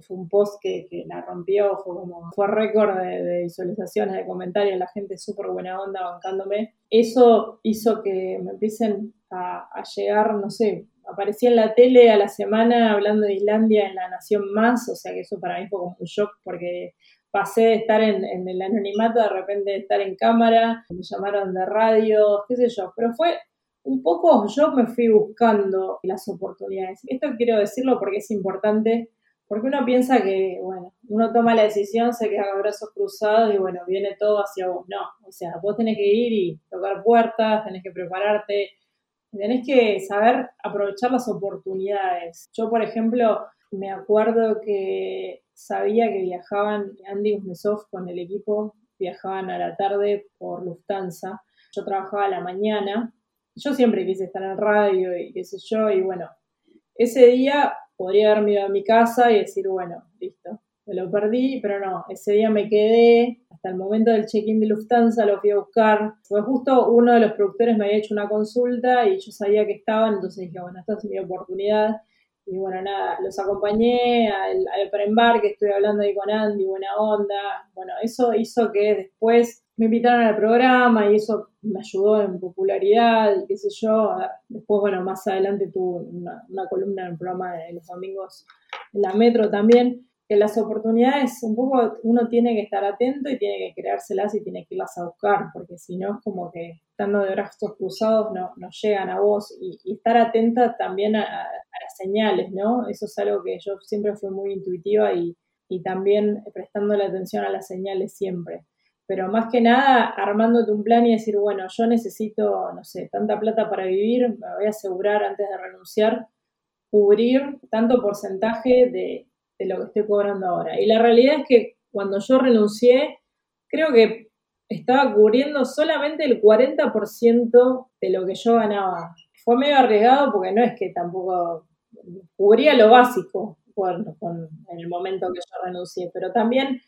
fue 0.00 0.16
un 0.16 0.28
post 0.28 0.58
que, 0.60 0.86
la 1.06 1.22
rompió, 1.22 1.78
fue 1.78 1.94
como, 1.94 2.30
fue 2.34 2.46
récord 2.48 2.96
de, 2.98 3.42
visualizaciones, 3.44 4.16
de 4.16 4.26
comentarios, 4.26 4.78
la 4.78 4.88
gente 4.88 5.16
súper 5.16 5.46
buena 5.48 5.80
onda 5.80 6.02
bancándome. 6.02 6.74
Eso 6.90 7.60
hizo 7.62 8.02
que 8.02 8.38
me 8.42 8.52
empiecen 8.52 9.14
a, 9.30 9.82
llegar, 9.96 10.34
no 10.34 10.50
sé, 10.50 10.86
aparecía 11.10 11.50
en 11.50 11.56
la 11.56 11.74
tele 11.74 12.10
a 12.10 12.16
la 12.16 12.28
semana 12.28 12.92
hablando 12.92 13.26
de 13.26 13.34
Islandia 13.34 13.88
en 13.88 13.94
La 13.94 14.08
Nación 14.08 14.52
Más, 14.52 14.88
o 14.88 14.94
sea 14.94 15.12
que 15.12 15.20
eso 15.20 15.40
para 15.40 15.60
mí 15.60 15.68
fue 15.68 15.78
como 15.80 15.96
un 15.98 16.06
shock 16.06 16.30
porque 16.42 16.94
pasé 17.34 17.62
de 17.62 17.74
estar 17.74 18.00
en, 18.00 18.46
el 18.48 18.62
anonimato 18.62 19.20
de 19.20 19.28
repente 19.28 19.72
de 19.72 19.78
estar 19.78 20.00
en 20.00 20.14
cámara, 20.14 20.84
me 20.88 21.02
llamaron 21.02 21.52
de 21.52 21.66
radio, 21.66 22.44
qué 22.46 22.54
sé 22.54 22.68
yo, 22.68 22.92
pero 22.94 23.12
fue 23.12 23.36
un 23.82 24.04
poco 24.04 24.46
yo 24.46 24.70
me 24.70 24.86
fui 24.86 25.08
buscando 25.08 25.98
las 26.04 26.28
oportunidades. 26.28 27.00
Esto 27.08 27.30
quiero 27.36 27.58
decirlo 27.58 27.98
porque 27.98 28.18
es 28.18 28.30
importante, 28.30 29.10
porque 29.48 29.66
uno 29.66 29.84
piensa 29.84 30.22
que, 30.22 30.60
bueno, 30.62 30.94
uno 31.08 31.32
toma 31.32 31.56
la 31.56 31.64
decisión, 31.64 32.14
se 32.14 32.30
queda 32.30 32.52
con 32.52 32.62
brazos 32.62 32.90
cruzados 32.94 33.52
y 33.52 33.58
bueno, 33.58 33.80
viene 33.84 34.14
todo 34.16 34.38
hacia 34.38 34.68
vos. 34.68 34.86
No, 34.86 35.00
o 35.26 35.32
sea, 35.32 35.54
vos 35.60 35.76
tenés 35.76 35.96
que 35.96 36.06
ir 36.06 36.32
y 36.32 36.60
tocar 36.70 37.02
puertas, 37.02 37.64
tenés 37.64 37.82
que 37.82 37.90
prepararte, 37.90 38.70
tenés 39.32 39.66
que 39.66 39.98
saber 39.98 40.50
aprovechar 40.62 41.10
las 41.10 41.28
oportunidades. 41.28 42.48
Yo, 42.52 42.70
por 42.70 42.80
ejemplo, 42.80 43.40
me 43.74 43.90
acuerdo 43.90 44.60
que 44.60 45.42
sabía 45.52 46.08
que 46.08 46.22
viajaban 46.22 46.92
Andy 47.06 47.36
Kuznetsov 47.36 47.88
con 47.90 48.08
el 48.08 48.18
equipo, 48.18 48.74
viajaban 48.98 49.50
a 49.50 49.58
la 49.58 49.76
tarde 49.76 50.26
por 50.38 50.64
Lufthansa. 50.64 51.42
Yo 51.72 51.84
trabajaba 51.84 52.26
a 52.26 52.30
la 52.30 52.40
mañana 52.40 53.12
yo 53.56 53.74
siempre 53.74 54.04
quise 54.04 54.24
estar 54.24 54.42
en 54.42 54.58
radio 54.58 55.16
y 55.16 55.32
qué 55.32 55.44
sé 55.44 55.58
yo, 55.64 55.90
y 55.90 56.02
bueno, 56.02 56.28
ese 56.96 57.26
día 57.26 57.72
podría 57.96 58.32
haberme 58.32 58.54
ido 58.54 58.66
a 58.66 58.68
mi 58.68 58.82
casa 58.82 59.30
y 59.30 59.38
decir, 59.38 59.68
bueno, 59.68 60.02
listo, 60.18 60.60
me 60.86 60.94
lo 60.94 61.10
perdí, 61.10 61.60
pero 61.60 61.78
no, 61.78 62.04
ese 62.08 62.32
día 62.32 62.50
me 62.50 62.68
quedé 62.68 63.44
hasta 63.50 63.68
el 63.68 63.76
momento 63.76 64.10
del 64.10 64.26
check-in 64.26 64.60
de 64.60 64.66
Lufthansa, 64.66 65.24
lo 65.24 65.40
fui 65.40 65.50
a 65.50 65.58
buscar. 65.58 66.14
Fue 66.24 66.42
justo 66.42 66.92
uno 66.92 67.14
de 67.14 67.20
los 67.20 67.32
productores 67.32 67.78
me 67.78 67.86
había 67.86 67.98
hecho 67.98 68.12
una 68.12 68.28
consulta 68.28 69.06
y 69.06 69.18
yo 69.18 69.32
sabía 69.32 69.64
que 69.66 69.74
estaban, 69.74 70.14
entonces 70.14 70.48
dije, 70.48 70.60
bueno, 70.60 70.80
esta 70.80 70.94
es 70.94 71.04
mi 71.04 71.18
oportunidad. 71.18 71.96
Y 72.46 72.58
bueno, 72.58 72.82
nada, 72.82 73.18
los 73.22 73.38
acompañé 73.38 74.30
al, 74.30 74.66
al 74.68 74.90
preembarque, 74.90 75.48
estoy 75.48 75.70
hablando 75.70 76.02
ahí 76.02 76.14
con 76.14 76.30
Andy, 76.30 76.64
buena 76.64 76.96
onda. 76.98 77.70
Bueno, 77.74 77.92
eso 78.02 78.34
hizo 78.34 78.70
que 78.70 78.94
después 78.94 79.64
me 79.76 79.86
invitaron 79.86 80.22
al 80.24 80.36
programa 80.36 81.10
y 81.10 81.16
eso 81.16 81.48
me 81.62 81.80
ayudó 81.80 82.22
en 82.22 82.38
popularidad 82.38 83.44
qué 83.48 83.56
sé 83.56 83.68
yo. 83.70 84.16
Después, 84.48 84.80
bueno, 84.80 85.02
más 85.02 85.26
adelante 85.26 85.70
tuve 85.72 86.04
una, 86.04 86.68
columna 86.68 87.06
en 87.06 87.12
el 87.12 87.18
programa 87.18 87.54
de 87.56 87.72
los 87.72 87.86
domingos 87.86 88.46
en 88.92 89.02
la 89.02 89.14
Metro 89.14 89.50
también. 89.50 90.06
Que 90.26 90.36
las 90.36 90.56
oportunidades, 90.56 91.42
un 91.42 91.54
poco 91.54 91.98
uno 92.02 92.28
tiene 92.28 92.54
que 92.54 92.62
estar 92.62 92.82
atento 92.82 93.28
y 93.28 93.38
tiene 93.38 93.58
que 93.58 93.82
creárselas 93.82 94.34
y 94.34 94.42
tiene 94.42 94.64
que 94.64 94.74
irlas 94.74 94.96
a 94.96 95.04
buscar, 95.04 95.50
porque 95.52 95.76
si 95.76 95.98
no 95.98 96.14
es 96.14 96.24
como 96.24 96.50
que 96.50 96.80
estando 96.94 97.20
de 97.20 97.32
brazos 97.32 97.76
cruzados 97.76 98.32
no, 98.32 98.52
no 98.56 98.68
llegan 98.70 99.10
a 99.10 99.20
vos 99.20 99.56
y, 99.60 99.92
estar 99.92 100.16
atenta 100.16 100.76
también 100.76 101.16
a, 101.16 101.26
las 101.26 101.96
señales, 101.96 102.52
¿no? 102.52 102.88
Eso 102.88 103.06
es 103.06 103.18
algo 103.18 103.42
que 103.42 103.58
yo 103.60 103.78
siempre 103.80 104.14
fui 104.16 104.30
muy 104.30 104.52
intuitiva 104.52 105.12
y, 105.12 105.36
y 105.68 105.82
también 105.82 106.42
prestando 106.54 106.96
la 106.96 107.06
atención 107.06 107.44
a 107.44 107.50
las 107.50 107.66
señales 107.66 108.16
siempre 108.16 108.64
pero 109.06 109.28
más 109.28 109.50
que 109.52 109.60
nada 109.60 110.06
armándote 110.06 110.72
un 110.72 110.82
plan 110.82 111.06
y 111.06 111.12
decir, 111.12 111.36
bueno, 111.36 111.66
yo 111.68 111.86
necesito, 111.86 112.72
no 112.72 112.84
sé, 112.84 113.08
tanta 113.12 113.38
plata 113.38 113.68
para 113.68 113.86
vivir, 113.86 114.30
me 114.38 114.54
voy 114.56 114.66
a 114.66 114.70
asegurar 114.70 115.22
antes 115.22 115.46
de 115.48 115.58
renunciar, 115.58 116.26
cubrir 116.90 117.58
tanto 117.70 118.00
porcentaje 118.00 118.90
de, 118.90 119.26
lo 119.66 119.78
que 119.78 119.84
estoy 119.84 120.06
cobrando 120.06 120.46
ahora. 120.46 120.80
Y 120.80 120.86
la 120.86 121.00
realidad 121.00 121.40
es 121.40 121.46
que 121.46 121.76
cuando 121.90 122.18
yo 122.18 122.38
renuncié, 122.38 123.18
creo 123.68 123.92
que 123.92 124.28
estaba 124.68 125.14
cubriendo 125.14 125.64
solamente 125.64 126.24
el 126.24 126.40
40% 126.40 127.88
de 128.00 128.10
lo 128.10 128.26
que 128.26 128.34
yo 128.34 128.56
ganaba. 128.56 129.14
Fue 129.44 129.56
medio 129.56 129.76
arriesgado 129.76 130.32
porque 130.32 130.52
no 130.52 130.62
es 130.62 130.78
que 130.78 130.90
tampoco 130.90 131.66
cubría 132.36 132.74
lo 132.74 132.90
básico 132.90 133.58
en 133.76 134.78
el 134.78 134.88
momento 134.88 135.28
que 135.32 135.40
yo 135.40 135.64
renuncié, 135.64 136.10
pero 136.12 136.32
también 136.32 136.80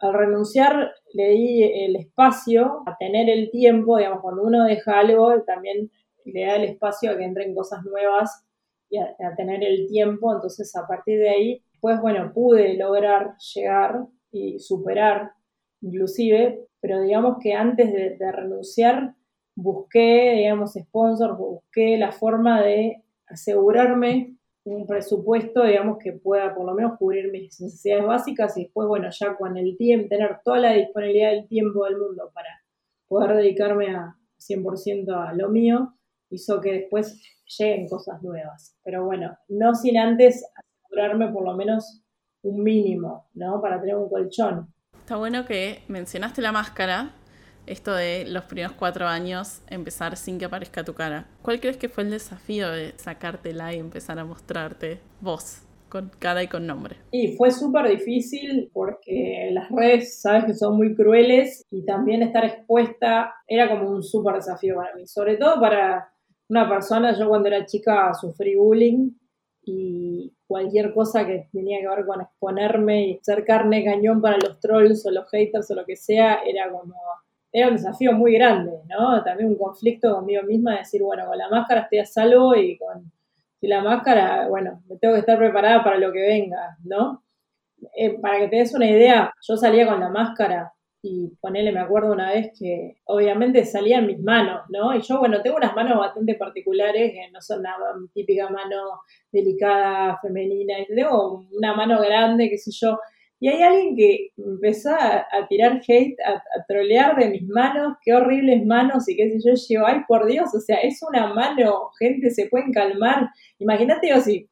al 0.00 0.14
renunciar 0.14 0.92
le 1.14 1.28
di 1.28 1.62
el 1.62 1.96
espacio 1.96 2.82
a 2.86 2.96
tener 2.98 3.30
el 3.30 3.50
tiempo, 3.50 3.98
digamos, 3.98 4.20
cuando 4.20 4.42
uno 4.42 4.64
deja 4.64 4.98
algo, 4.98 5.42
también 5.42 5.90
le 6.24 6.44
da 6.44 6.56
el 6.56 6.64
espacio 6.64 7.12
a 7.12 7.16
que 7.16 7.24
entren 7.24 7.54
cosas 7.54 7.84
nuevas 7.84 8.44
y 8.90 8.98
a, 8.98 9.14
tener 9.36 9.62
el 9.64 9.86
tiempo, 9.88 10.32
entonces 10.34 10.74
a 10.76 10.86
partir 10.86 11.18
de 11.18 11.30
ahí, 11.30 11.64
pues 11.80 12.00
bueno, 12.00 12.32
pude 12.34 12.76
lograr 12.76 13.36
llegar 13.54 14.06
y 14.30 14.58
superar 14.58 15.32
inclusive, 15.82 16.66
pero 16.80 17.00
digamos 17.00 17.36
que 17.40 17.54
antes 17.54 17.92
de, 17.92 18.32
renunciar 18.32 19.14
busqué, 19.54 20.34
digamos, 20.36 20.72
sponsors, 20.72 21.36
busqué 21.36 21.98
la 21.98 22.10
forma 22.10 22.62
de 22.62 23.02
asegurarme 23.26 24.36
un 24.64 24.86
presupuesto, 24.86 25.64
digamos, 25.64 25.98
que 25.98 26.12
pueda 26.12 26.54
por 26.54 26.64
lo 26.64 26.74
menos 26.74 26.96
cubrir 26.98 27.30
mis 27.30 27.60
necesidades 27.60 28.06
básicas 28.06 28.56
y 28.56 28.64
después, 28.64 28.88
bueno, 28.88 29.08
ya 29.10 29.36
con 29.36 29.56
el 29.56 29.76
tiempo, 29.76 30.08
tener 30.08 30.38
toda 30.44 30.58
la 30.58 30.72
disponibilidad 30.72 31.32
del 31.32 31.48
tiempo 31.48 31.84
del 31.84 31.98
mundo 31.98 32.30
para 32.32 32.48
poder 33.08 33.36
dedicarme 33.36 33.94
a 33.94 34.16
100% 34.38 35.28
a 35.28 35.34
lo 35.34 35.48
mío, 35.48 35.94
hizo 36.30 36.60
que 36.60 36.72
después 36.72 37.20
lleguen 37.58 37.88
cosas 37.88 38.22
nuevas. 38.22 38.76
Pero 38.84 39.04
bueno, 39.04 39.36
no 39.48 39.74
sin 39.74 39.98
antes 39.98 40.44
asegurarme 40.54 41.32
por 41.32 41.44
lo 41.44 41.56
menos 41.56 42.02
un 42.42 42.62
mínimo, 42.62 43.28
¿no? 43.34 43.60
Para 43.60 43.80
tener 43.80 43.96
un 43.96 44.08
colchón. 44.08 44.72
Está 45.02 45.16
bueno 45.16 45.44
que 45.44 45.82
mencionaste 45.88 46.40
la 46.42 46.52
máscara, 46.52 47.10
esto 47.66 47.92
de 47.92 48.24
los 48.24 48.44
primeros 48.44 48.72
cuatro 48.72 49.08
años 49.08 49.60
empezar 49.66 50.16
sin 50.16 50.38
que 50.38 50.44
aparezca 50.44 50.84
tu 50.84 50.94
cara. 50.94 51.26
¿Cuál 51.42 51.58
crees 51.58 51.76
que 51.76 51.88
fue 51.88 52.04
el 52.04 52.10
desafío 52.10 52.70
de 52.70 52.94
sacártela 52.98 53.74
y 53.74 53.80
empezar 53.80 54.20
a 54.20 54.24
mostrarte 54.24 55.00
vos? 55.20 55.62
con 55.88 56.10
cara 56.18 56.42
y 56.42 56.48
con 56.48 56.66
nombre. 56.66 56.96
Y 57.10 57.36
fue 57.36 57.50
súper 57.50 57.86
difícil 57.86 58.70
porque 58.72 59.50
las 59.52 59.68
redes, 59.70 60.22
sabes 60.22 60.44
que 60.46 60.54
son 60.54 60.76
muy 60.76 60.94
crueles 60.94 61.66
y 61.70 61.84
también 61.84 62.22
estar 62.22 62.46
expuesta 62.46 63.34
era 63.46 63.68
como 63.68 63.90
un 63.90 64.02
súper 64.02 64.36
desafío 64.36 64.76
para 64.76 64.94
mí, 64.94 65.06
sobre 65.06 65.36
todo 65.36 65.60
para 65.60 66.10
una 66.48 66.66
persona, 66.66 67.12
yo 67.18 67.28
cuando 67.28 67.48
era 67.48 67.66
chica 67.66 68.14
sufrí 68.14 68.54
bullying 68.54 69.10
y 69.64 70.32
cualquier 70.46 70.92
cosa 70.92 71.26
que 71.26 71.48
tenía 71.52 71.80
que 71.80 71.88
ver 71.88 72.04
con 72.04 72.20
exponerme 72.20 73.06
y 73.06 73.20
ser 73.22 73.44
carne 73.44 73.84
cañón 73.84 74.20
para 74.20 74.38
los 74.38 74.58
trolls 74.60 75.06
o 75.06 75.10
los 75.10 75.28
haters 75.30 75.70
o 75.70 75.74
lo 75.74 75.84
que 75.84 75.96
sea, 75.96 76.40
era 76.44 76.70
como 76.70 76.94
era 77.52 77.68
un 77.68 77.76
desafío 77.76 78.12
muy 78.12 78.32
grande, 78.32 78.80
¿no? 78.88 79.22
También 79.22 79.50
un 79.50 79.56
conflicto 79.56 80.14
conmigo 80.14 80.42
misma, 80.42 80.78
decir, 80.78 81.02
bueno, 81.02 81.26
con 81.26 81.36
la 81.36 81.50
máscara 81.50 81.82
estoy 81.82 81.98
a 81.98 82.06
salvo 82.06 82.56
y 82.56 82.78
con 82.78 83.12
la 83.60 83.82
máscara, 83.82 84.48
bueno, 84.48 84.82
me 84.88 84.96
tengo 84.96 85.14
que 85.14 85.20
estar 85.20 85.38
preparada 85.38 85.84
para 85.84 85.98
lo 85.98 86.12
que 86.12 86.20
venga, 86.20 86.76
¿no? 86.82 87.22
Eh, 87.94 88.18
para 88.20 88.38
que 88.38 88.48
te 88.48 88.56
des 88.56 88.74
una 88.74 88.86
idea, 88.86 89.34
yo 89.46 89.56
salía 89.56 89.86
con 89.86 90.00
la 90.00 90.08
máscara 90.08 90.72
y 91.02 91.32
ponele, 91.40 91.72
me 91.72 91.80
acuerdo 91.80 92.12
una 92.12 92.30
vez 92.30 92.52
que 92.58 92.96
obviamente 93.06 93.64
salía 93.64 93.98
en 93.98 94.06
mis 94.06 94.20
manos, 94.20 94.62
¿no? 94.70 94.94
Y 94.94 95.02
yo, 95.02 95.18
bueno, 95.18 95.42
tengo 95.42 95.56
unas 95.56 95.74
manos 95.74 95.98
bastante 95.98 96.36
particulares, 96.36 97.12
que 97.12 97.30
no 97.32 97.40
son 97.40 97.64
la 97.64 97.76
típica 98.14 98.48
mano 98.48 99.00
delicada, 99.32 100.18
femenina, 100.22 100.76
tengo 100.86 101.44
una 101.56 101.74
mano 101.74 102.00
grande, 102.00 102.48
qué 102.48 102.56
sé 102.56 102.70
yo, 102.72 102.98
y 103.42 103.48
hay 103.48 103.60
alguien 103.60 103.96
que 103.96 104.28
empezó 104.36 104.90
a, 104.90 105.26
tirar 105.48 105.80
hate, 105.88 106.14
a, 106.24 106.64
trolear 106.68 107.16
de 107.16 107.28
mis 107.28 107.48
manos, 107.48 107.96
qué 108.04 108.14
horribles 108.14 108.64
manos 108.64 109.08
y 109.08 109.16
qué 109.16 109.32
sé 109.32 109.38
yo, 109.44 109.54
yo, 109.68 109.84
ay 109.84 110.02
por 110.06 110.26
Dios, 110.26 110.54
o 110.54 110.60
sea, 110.60 110.76
es 110.76 111.02
una 111.02 111.34
mano, 111.34 111.90
gente, 111.98 112.30
se 112.30 112.46
pueden 112.46 112.72
calmar. 112.72 113.30
Imagínate 113.58 114.10
yo 114.10 114.20
si 114.20 114.36
eh, 114.36 114.48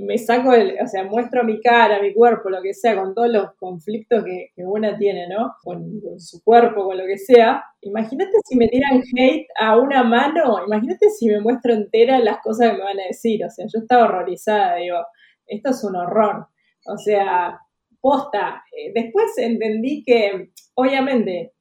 me 0.00 0.18
saco, 0.18 0.52
el, 0.52 0.76
o 0.82 0.86
sea, 0.86 1.04
muestro 1.04 1.44
mi 1.44 1.60
cara, 1.60 2.00
mi 2.00 2.12
cuerpo, 2.14 2.50
lo 2.50 2.62
que 2.62 2.74
sea, 2.74 2.96
con 2.96 3.14
todos 3.14 3.28
los 3.30 3.54
conflictos 3.56 4.24
que, 4.24 4.50
que 4.54 4.64
una 4.64 4.96
tiene, 4.98 5.28
¿no? 5.28 5.54
Con, 5.62 6.00
su 6.18 6.42
cuerpo, 6.42 6.84
con 6.84 6.98
lo 6.98 7.04
que 7.06 7.18
sea. 7.18 7.64
Imagínate 7.80 8.32
si 8.44 8.56
me 8.56 8.68
tiran 8.68 9.02
hate 9.16 9.46
a 9.58 9.76
una 9.76 10.02
mano, 10.04 10.64
imagínate 10.66 11.10
si 11.10 11.28
me 11.28 11.40
muestro 11.40 11.72
entera 11.72 12.18
las 12.18 12.38
cosas 12.42 12.70
que 12.70 12.78
me 12.78 12.84
van 12.84 13.00
a 13.00 13.06
decir, 13.08 13.44
o 13.44 13.50
sea, 13.50 13.66
yo 13.72 13.80
estaba 13.80 14.04
horrorizada, 14.06 14.76
digo, 14.76 14.98
esto 15.46 15.70
es 15.70 15.84
un 15.84 15.96
horror. 15.96 16.46
O 16.86 16.98
sea, 16.98 17.60
posta. 18.00 18.62
Eh, 18.76 18.92
después 18.94 19.36
entendí 19.38 20.04
que, 20.04 20.50
obviamente, 20.74 21.52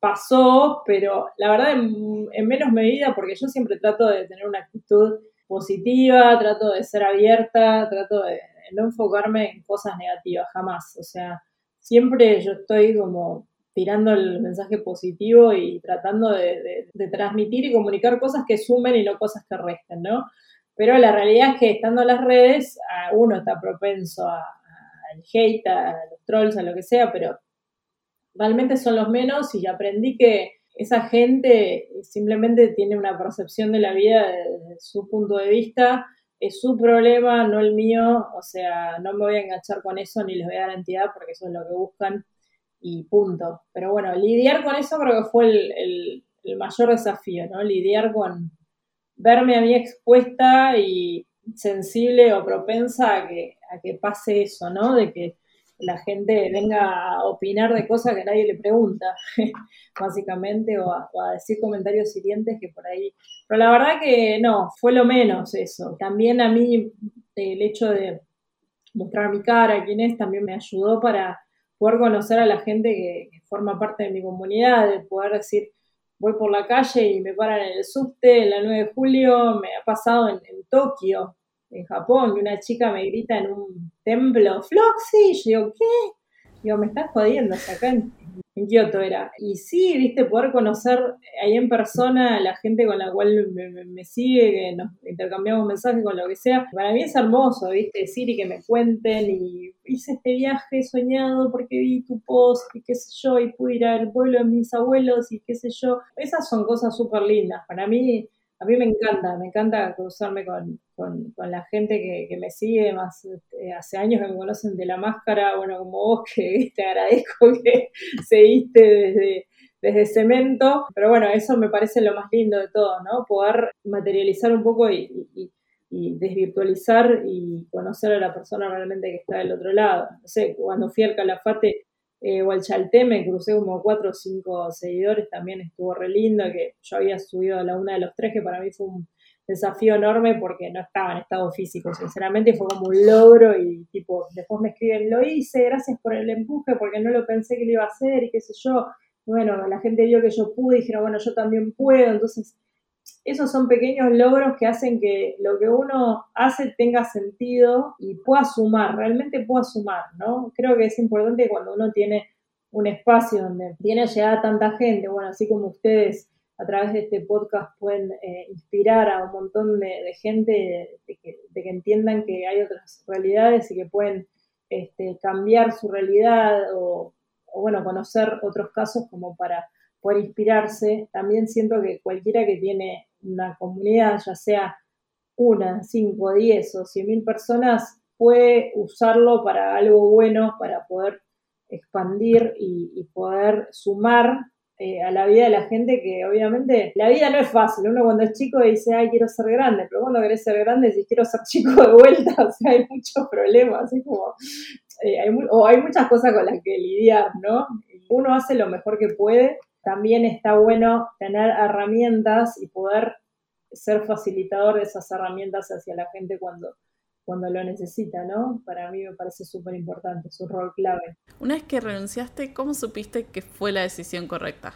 pasó, 0.00 0.82
pero 0.86 1.28
la 1.38 1.50
verdad 1.50 1.72
en, 1.72 2.46
menos 2.46 2.72
medida, 2.72 3.14
porque 3.14 3.34
yo 3.34 3.48
siempre 3.48 3.78
trato 3.78 4.06
de 4.06 4.26
tener 4.26 4.46
una 4.46 4.60
actitud 4.60 5.18
positiva, 5.48 6.38
trato 6.38 6.72
de 6.72 6.84
ser 6.84 7.02
abierta, 7.02 7.88
trato 7.88 8.22
de 8.22 8.40
no 8.72 8.84
enfocarme 8.84 9.50
en 9.50 9.62
cosas 9.62 9.96
negativas, 9.98 10.46
jamás. 10.52 10.96
O 11.00 11.02
sea, 11.02 11.42
siempre 11.80 12.40
yo 12.42 12.52
estoy 12.52 12.96
como 12.96 13.48
tirando 13.72 14.12
el 14.12 14.40
mensaje 14.40 14.78
positivo 14.78 15.52
y 15.52 15.80
tratando 15.80 16.30
de, 16.30 16.88
transmitir 17.10 17.64
y 17.64 17.72
comunicar 17.72 18.18
cosas 18.18 18.44
que 18.46 18.58
sumen 18.58 18.96
y 18.96 19.04
no 19.04 19.18
cosas 19.18 19.44
que 19.48 19.56
resten, 19.56 20.02
¿no? 20.02 20.26
Pero 20.74 20.98
la 20.98 21.12
realidad 21.12 21.54
es 21.54 21.60
que 21.60 21.70
estando 21.70 22.02
en 22.02 22.08
las 22.08 22.24
redes, 22.24 22.78
uno 23.12 23.36
está 23.36 23.60
propenso 23.60 24.28
al 24.28 25.22
hate, 25.32 25.66
a 25.66 25.92
los 26.10 26.20
trolls, 26.24 26.56
a 26.56 26.62
lo 26.62 26.74
que 26.74 26.82
sea, 26.82 27.10
pero 27.12 27.38
realmente 28.34 28.76
son 28.76 28.96
los 28.96 29.08
menos 29.08 29.54
y 29.54 29.66
aprendí 29.66 30.16
que 30.16 30.57
esa 30.78 31.02
gente 31.08 31.88
simplemente 32.02 32.68
tiene 32.68 32.96
una 32.96 33.18
percepción 33.18 33.72
de 33.72 33.80
la 33.80 33.92
vida 33.92 34.26
desde 34.28 34.80
su 34.80 35.08
punto 35.08 35.36
de 35.36 35.50
vista, 35.50 36.06
es 36.40 36.60
su 36.60 36.76
problema, 36.76 37.46
no 37.46 37.58
el 37.60 37.74
mío, 37.74 38.26
o 38.34 38.42
sea, 38.42 38.98
no 39.00 39.12
me 39.12 39.24
voy 39.24 39.36
a 39.36 39.40
enganchar 39.40 39.82
con 39.82 39.98
eso 39.98 40.22
ni 40.24 40.36
les 40.36 40.46
voy 40.46 40.56
a 40.56 40.68
dar 40.68 40.70
entidad 40.70 41.06
porque 41.12 41.32
eso 41.32 41.48
es 41.48 41.52
lo 41.52 41.66
que 41.66 41.74
buscan 41.74 42.24
y 42.80 43.02
punto. 43.04 43.62
Pero 43.72 43.92
bueno, 43.92 44.14
lidiar 44.14 44.64
con 44.64 44.76
eso 44.76 44.98
creo 44.98 45.22
que 45.22 45.30
fue 45.30 45.46
el, 45.46 46.24
el 46.44 46.56
mayor 46.56 46.90
desafío, 46.90 47.48
¿no? 47.50 47.62
Lidiar 47.62 48.12
con 48.12 48.50
verme 49.16 49.56
a 49.56 49.60
mí 49.60 49.74
expuesta 49.74 50.76
y 50.78 51.26
sensible 51.54 52.32
o 52.32 52.44
propensa 52.44 53.16
a 53.16 53.28
que, 53.28 53.58
a 53.70 53.80
que 53.80 53.94
pase 53.94 54.42
eso, 54.42 54.70
¿no? 54.70 54.94
De 54.94 55.12
que 55.12 55.36
la 55.78 55.98
gente 55.98 56.50
venga 56.52 57.12
a 57.12 57.24
opinar 57.24 57.72
de 57.72 57.86
cosas 57.86 58.14
que 58.14 58.24
nadie 58.24 58.46
le 58.46 58.58
pregunta, 58.58 59.06
básicamente, 60.00 60.78
o 60.78 60.92
a, 60.92 61.32
decir 61.32 61.58
comentarios 61.60 62.16
hirientes 62.16 62.58
que 62.60 62.68
por 62.68 62.86
ahí. 62.86 63.14
Pero 63.46 63.58
la 63.58 63.70
verdad 63.70 64.00
que 64.02 64.40
no, 64.40 64.70
fue 64.80 64.92
lo 64.92 65.04
menos 65.04 65.54
eso. 65.54 65.96
También 65.98 66.40
a 66.40 66.48
mí 66.48 66.92
el 67.36 67.62
hecho 67.62 67.90
de 67.90 68.20
mostrar 68.94 69.30
mi 69.30 69.42
cara, 69.42 69.84
quién 69.84 70.00
es, 70.00 70.16
también 70.16 70.44
me 70.44 70.54
ayudó 70.54 71.00
para 71.00 71.38
poder 71.78 71.98
conocer 71.98 72.40
a 72.40 72.46
la 72.46 72.60
gente 72.60 72.90
que, 72.90 73.30
forma 73.48 73.78
parte 73.78 74.04
de 74.04 74.10
mi 74.10 74.22
comunidad, 74.22 74.90
de 74.90 75.00
poder 75.00 75.32
decir, 75.32 75.70
voy 76.18 76.34
por 76.34 76.50
la 76.50 76.66
calle 76.66 77.12
y 77.12 77.20
me 77.22 77.32
paran 77.32 77.60
en 77.60 77.78
el 77.78 77.84
subte 77.84 78.42
en 78.42 78.50
la 78.50 78.60
9 78.60 78.76
de 78.76 78.92
julio, 78.92 79.54
me 79.54 79.68
ha 79.68 79.82
pasado 79.86 80.28
en, 80.28 80.34
en 80.34 80.64
Tokio, 80.68 81.37
en 81.70 81.84
Japón, 81.84 82.34
y 82.36 82.40
una 82.40 82.58
chica 82.58 82.92
me 82.92 83.06
grita 83.06 83.38
en 83.38 83.52
un 83.52 83.92
templo, 84.04 84.62
Floxy, 84.62 85.34
yo 85.44 85.58
digo, 85.58 85.72
¿qué? 85.78 86.18
Digo, 86.62 86.78
me 86.78 86.86
estás 86.86 87.10
jodiendo, 87.12 87.54
acá 87.54 87.88
en, 87.88 88.12
Kyoto 88.66 89.00
era. 89.00 89.30
Y 89.38 89.54
sí, 89.54 89.96
viste, 89.96 90.24
poder 90.24 90.50
conocer 90.50 90.98
ahí 91.40 91.56
en 91.56 91.68
persona 91.68 92.36
a 92.36 92.40
la 92.40 92.56
gente 92.56 92.86
con 92.86 92.98
la 92.98 93.12
cual 93.12 93.52
me, 93.52 94.04
sigue, 94.04 94.50
que 94.50 94.76
nos 94.76 94.90
intercambiamos 95.04 95.64
mensajes 95.66 96.02
con 96.02 96.16
lo 96.16 96.26
que 96.26 96.34
sea. 96.34 96.66
Para 96.72 96.92
mí 96.92 97.02
es 97.02 97.14
hermoso, 97.14 97.70
viste, 97.70 98.00
decir 98.00 98.28
y 98.28 98.36
que 98.36 98.46
me 98.46 98.62
cuenten 98.64 99.30
y 99.30 99.70
hice 99.84 100.14
este 100.14 100.32
viaje 100.32 100.82
soñado 100.82 101.52
porque 101.52 101.78
vi 101.78 102.02
tu 102.02 102.20
post 102.20 102.64
y 102.74 102.82
qué 102.82 102.96
sé 102.96 103.10
yo, 103.22 103.38
y 103.38 103.52
pude 103.52 103.76
ir 103.76 103.84
al 103.84 104.10
pueblo 104.10 104.38
de 104.38 104.44
mis 104.44 104.74
abuelos 104.74 105.30
y 105.30 105.38
qué 105.38 105.54
sé 105.54 105.68
yo. 105.70 106.00
Esas 106.16 106.48
son 106.48 106.64
cosas 106.64 106.96
súper 106.96 107.22
lindas. 107.22 107.62
Para 107.68 107.86
mí 107.86 108.28
a 108.60 108.64
mí 108.64 108.76
me 108.76 108.86
encanta, 108.86 109.36
me 109.38 109.46
encanta 109.46 109.94
cruzarme 109.94 110.44
con, 110.44 110.80
la 111.36 111.64
gente 111.70 112.26
que, 112.28 112.36
me 112.38 112.50
sigue, 112.50 112.92
más 112.92 113.24
este, 113.24 113.72
hace 113.72 113.98
años 113.98 114.20
que 114.20 114.28
me 114.28 114.36
conocen 114.36 114.76
de 114.76 114.86
la 114.86 114.96
máscara, 114.96 115.56
bueno, 115.56 115.78
como 115.78 115.90
vos, 115.90 116.22
que 116.34 116.72
te 116.76 116.84
agradezco 116.84 117.52
que 117.62 117.90
seguiste 118.28 118.82
desde, 118.82 119.46
desde 119.80 120.06
cemento, 120.06 120.86
pero 120.94 121.10
bueno, 121.10 121.28
eso 121.28 121.56
me 121.56 121.68
parece 121.68 122.00
lo 122.00 122.14
más 122.14 122.26
lindo 122.32 122.58
de 122.58 122.68
todo, 122.68 123.00
¿no? 123.02 123.24
Poder 123.28 123.70
materializar 123.84 124.52
un 124.52 124.64
poco 124.64 124.90
y, 124.90 125.52
y 125.90 126.18
desvirtualizar 126.18 127.22
y 127.26 127.66
conocer 127.70 128.12
a 128.12 128.20
la 128.20 128.34
persona 128.34 128.68
realmente 128.68 129.10
que 129.10 129.16
está 129.16 129.38
del 129.38 129.52
otro 129.52 129.72
lado. 129.72 130.08
No 130.20 130.28
sé, 130.28 130.54
cuando 130.56 130.90
fui 130.90 131.04
al 131.04 131.16
Calafate 131.16 131.86
eh, 132.20 132.42
o 132.42 132.52
el 132.52 132.62
Chalté 132.62 133.04
me 133.04 133.24
crucé 133.24 133.54
como 133.54 133.82
cuatro 133.82 134.10
o 134.10 134.14
cinco 134.14 134.70
seguidores, 134.72 135.30
también 135.30 135.60
estuvo 135.60 135.94
re 135.94 136.08
lindo, 136.08 136.44
que 136.52 136.74
yo 136.82 136.96
había 136.96 137.18
subido 137.18 137.58
a 137.58 137.62
la 137.62 137.76
una 137.76 137.94
de 137.94 138.00
los 138.00 138.14
tres, 138.16 138.32
que 138.32 138.42
para 138.42 138.60
mí 138.60 138.70
fue 138.72 138.86
un 138.88 139.08
desafío 139.46 139.94
enorme 139.94 140.36
porque 140.38 140.70
no 140.70 140.80
estaba 140.80 141.12
en 141.12 141.18
estado 141.18 141.50
físico, 141.52 141.94
sinceramente 141.94 142.54
fue 142.54 142.66
como 142.68 142.88
un 142.88 143.06
logro 143.06 143.58
y 143.58 143.86
tipo, 143.86 144.26
después 144.34 144.60
me 144.60 144.70
escriben, 144.70 145.08
lo 145.08 145.22
hice, 145.22 145.64
gracias 145.64 145.98
por 146.02 146.14
el 146.14 146.28
empuje, 146.28 146.76
porque 146.78 147.00
no 147.00 147.10
lo 147.10 147.24
pensé 147.24 147.56
que 147.56 147.64
lo 147.64 147.72
iba 147.72 147.84
a 147.84 147.86
hacer 147.86 148.24
y 148.24 148.30
qué 148.30 148.40
sé 148.40 148.52
yo. 148.62 148.86
Bueno, 149.24 149.66
la 149.68 149.80
gente 149.80 150.04
vio 150.04 150.20
que 150.20 150.30
yo 150.30 150.54
pude 150.54 150.78
y 150.78 150.80
dijeron, 150.80 151.02
bueno, 151.02 151.18
yo 151.18 151.34
también 151.34 151.72
puedo, 151.72 152.12
entonces 152.12 152.56
esos 153.24 153.52
son 153.52 153.68
pequeños 153.68 154.10
logros 154.12 154.56
que 154.58 154.66
hacen 154.66 155.00
que 155.00 155.36
lo 155.40 155.58
que 155.58 155.68
uno 155.68 156.24
hace 156.34 156.74
tenga 156.78 157.04
sentido 157.04 157.94
y 157.98 158.14
pueda 158.14 158.44
sumar, 158.44 158.96
realmente 158.96 159.44
pueda 159.44 159.64
sumar, 159.64 160.04
¿no? 160.18 160.52
Creo 160.56 160.76
que 160.76 160.86
es 160.86 160.98
importante 160.98 161.48
cuando 161.48 161.74
uno 161.74 161.92
tiene 161.92 162.28
un 162.70 162.86
espacio 162.86 163.42
donde 163.42 163.76
tiene 163.82 164.06
llegada 164.06 164.42
tanta 164.42 164.76
gente, 164.78 165.08
bueno, 165.08 165.28
así 165.28 165.48
como 165.48 165.68
ustedes 165.68 166.28
a 166.58 166.66
través 166.66 166.92
de 166.92 167.00
este 167.00 167.20
podcast 167.20 167.78
pueden 167.78 168.12
eh, 168.22 168.46
inspirar 168.50 169.08
a 169.08 169.24
un 169.24 169.32
montón 169.32 169.78
de, 169.78 170.12
gente 170.20 170.98
de, 171.06 171.16
que, 171.16 171.38
entiendan 171.54 172.24
que 172.24 172.46
hay 172.46 172.62
otras 172.62 173.04
realidades 173.06 173.70
y 173.70 173.76
que 173.76 173.86
pueden 173.86 174.26
este, 174.68 175.18
cambiar 175.22 175.72
su 175.72 175.88
realidad 175.88 176.74
o, 176.74 177.14
o, 177.46 177.60
bueno, 177.60 177.84
conocer 177.84 178.40
otros 178.42 178.70
casos 178.72 179.06
como 179.08 179.36
para 179.36 179.68
poder 180.00 180.24
inspirarse. 180.24 181.08
También 181.12 181.48
siento 181.48 181.80
que 181.82 182.00
cualquiera 182.02 182.44
que 182.46 182.56
tiene 182.56 183.08
una 183.22 183.56
comunidad, 183.58 184.20
ya 184.24 184.34
sea 184.34 184.76
una, 185.36 185.82
cinco, 185.82 186.34
diez 186.34 186.74
o 186.74 186.84
cien 186.84 187.06
mil 187.06 187.22
personas, 187.22 188.00
puede 188.16 188.72
usarlo 188.74 189.44
para 189.44 189.76
algo 189.76 190.10
bueno, 190.10 190.56
para 190.58 190.86
poder 190.86 191.22
expandir 191.70 192.54
y, 192.58 193.08
poder 193.12 193.68
sumar 193.70 194.38
eh, 194.78 195.02
a 195.02 195.10
la 195.10 195.26
vida 195.26 195.44
de 195.44 195.50
la 195.50 195.62
gente 195.62 196.00
que 196.02 196.24
obviamente 196.24 196.92
la 196.94 197.08
vida 197.08 197.30
no 197.30 197.38
es 197.38 197.48
fácil. 197.48 197.90
Uno 197.90 198.04
cuando 198.04 198.24
es 198.24 198.32
chico 198.32 198.60
dice, 198.60 198.94
ay, 198.94 199.10
quiero 199.10 199.28
ser 199.28 199.46
grande, 199.50 199.86
pero 199.88 200.02
cuando 200.02 200.20
querés 200.20 200.42
ser 200.42 200.58
grande 200.58 200.88
dices, 200.88 201.06
quiero 201.06 201.24
ser 201.24 201.40
chico 201.48 201.70
de 201.70 201.92
vuelta, 201.92 202.44
o 202.44 202.50
sea, 202.50 202.72
hay 202.72 202.86
muchos 202.88 203.28
problemas, 203.30 203.90
como, 204.04 204.34
eh, 205.02 205.30
o 205.50 205.66
hay 205.66 205.80
muchas 205.80 206.08
cosas 206.08 206.32
con 206.32 206.46
las 206.46 206.60
que 206.62 206.76
lidiar, 206.78 207.30
¿no? 207.42 207.66
Uno 208.10 208.34
hace 208.34 208.54
lo 208.54 208.68
mejor 208.68 208.98
que 208.98 209.08
puede 209.08 209.58
también 209.88 210.26
está 210.26 210.58
bueno 210.58 211.08
tener 211.18 211.48
herramientas 211.48 212.60
y 212.62 212.66
poder 212.66 213.16
ser 213.72 214.02
facilitador 214.02 214.74
de 214.74 214.82
esas 214.82 215.10
herramientas 215.10 215.68
hacia 215.70 215.94
la 215.94 216.06
gente 216.12 216.38
cuando, 216.38 216.74
cuando 217.24 217.48
lo 217.48 217.64
necesita, 217.64 218.22
¿no? 218.24 218.60
Para 218.66 218.90
mí 218.90 219.02
me 219.02 219.14
parece 219.14 219.46
súper 219.46 219.74
importante, 219.76 220.28
es 220.28 220.38
un 220.42 220.50
rol 220.50 220.74
clave. 220.74 221.16
Una 221.40 221.54
vez 221.54 221.62
que 221.62 221.80
renunciaste, 221.80 222.52
¿cómo 222.52 222.74
supiste 222.74 223.24
que 223.24 223.40
fue 223.40 223.72
la 223.72 223.80
decisión 223.80 224.28
correcta? 224.28 224.74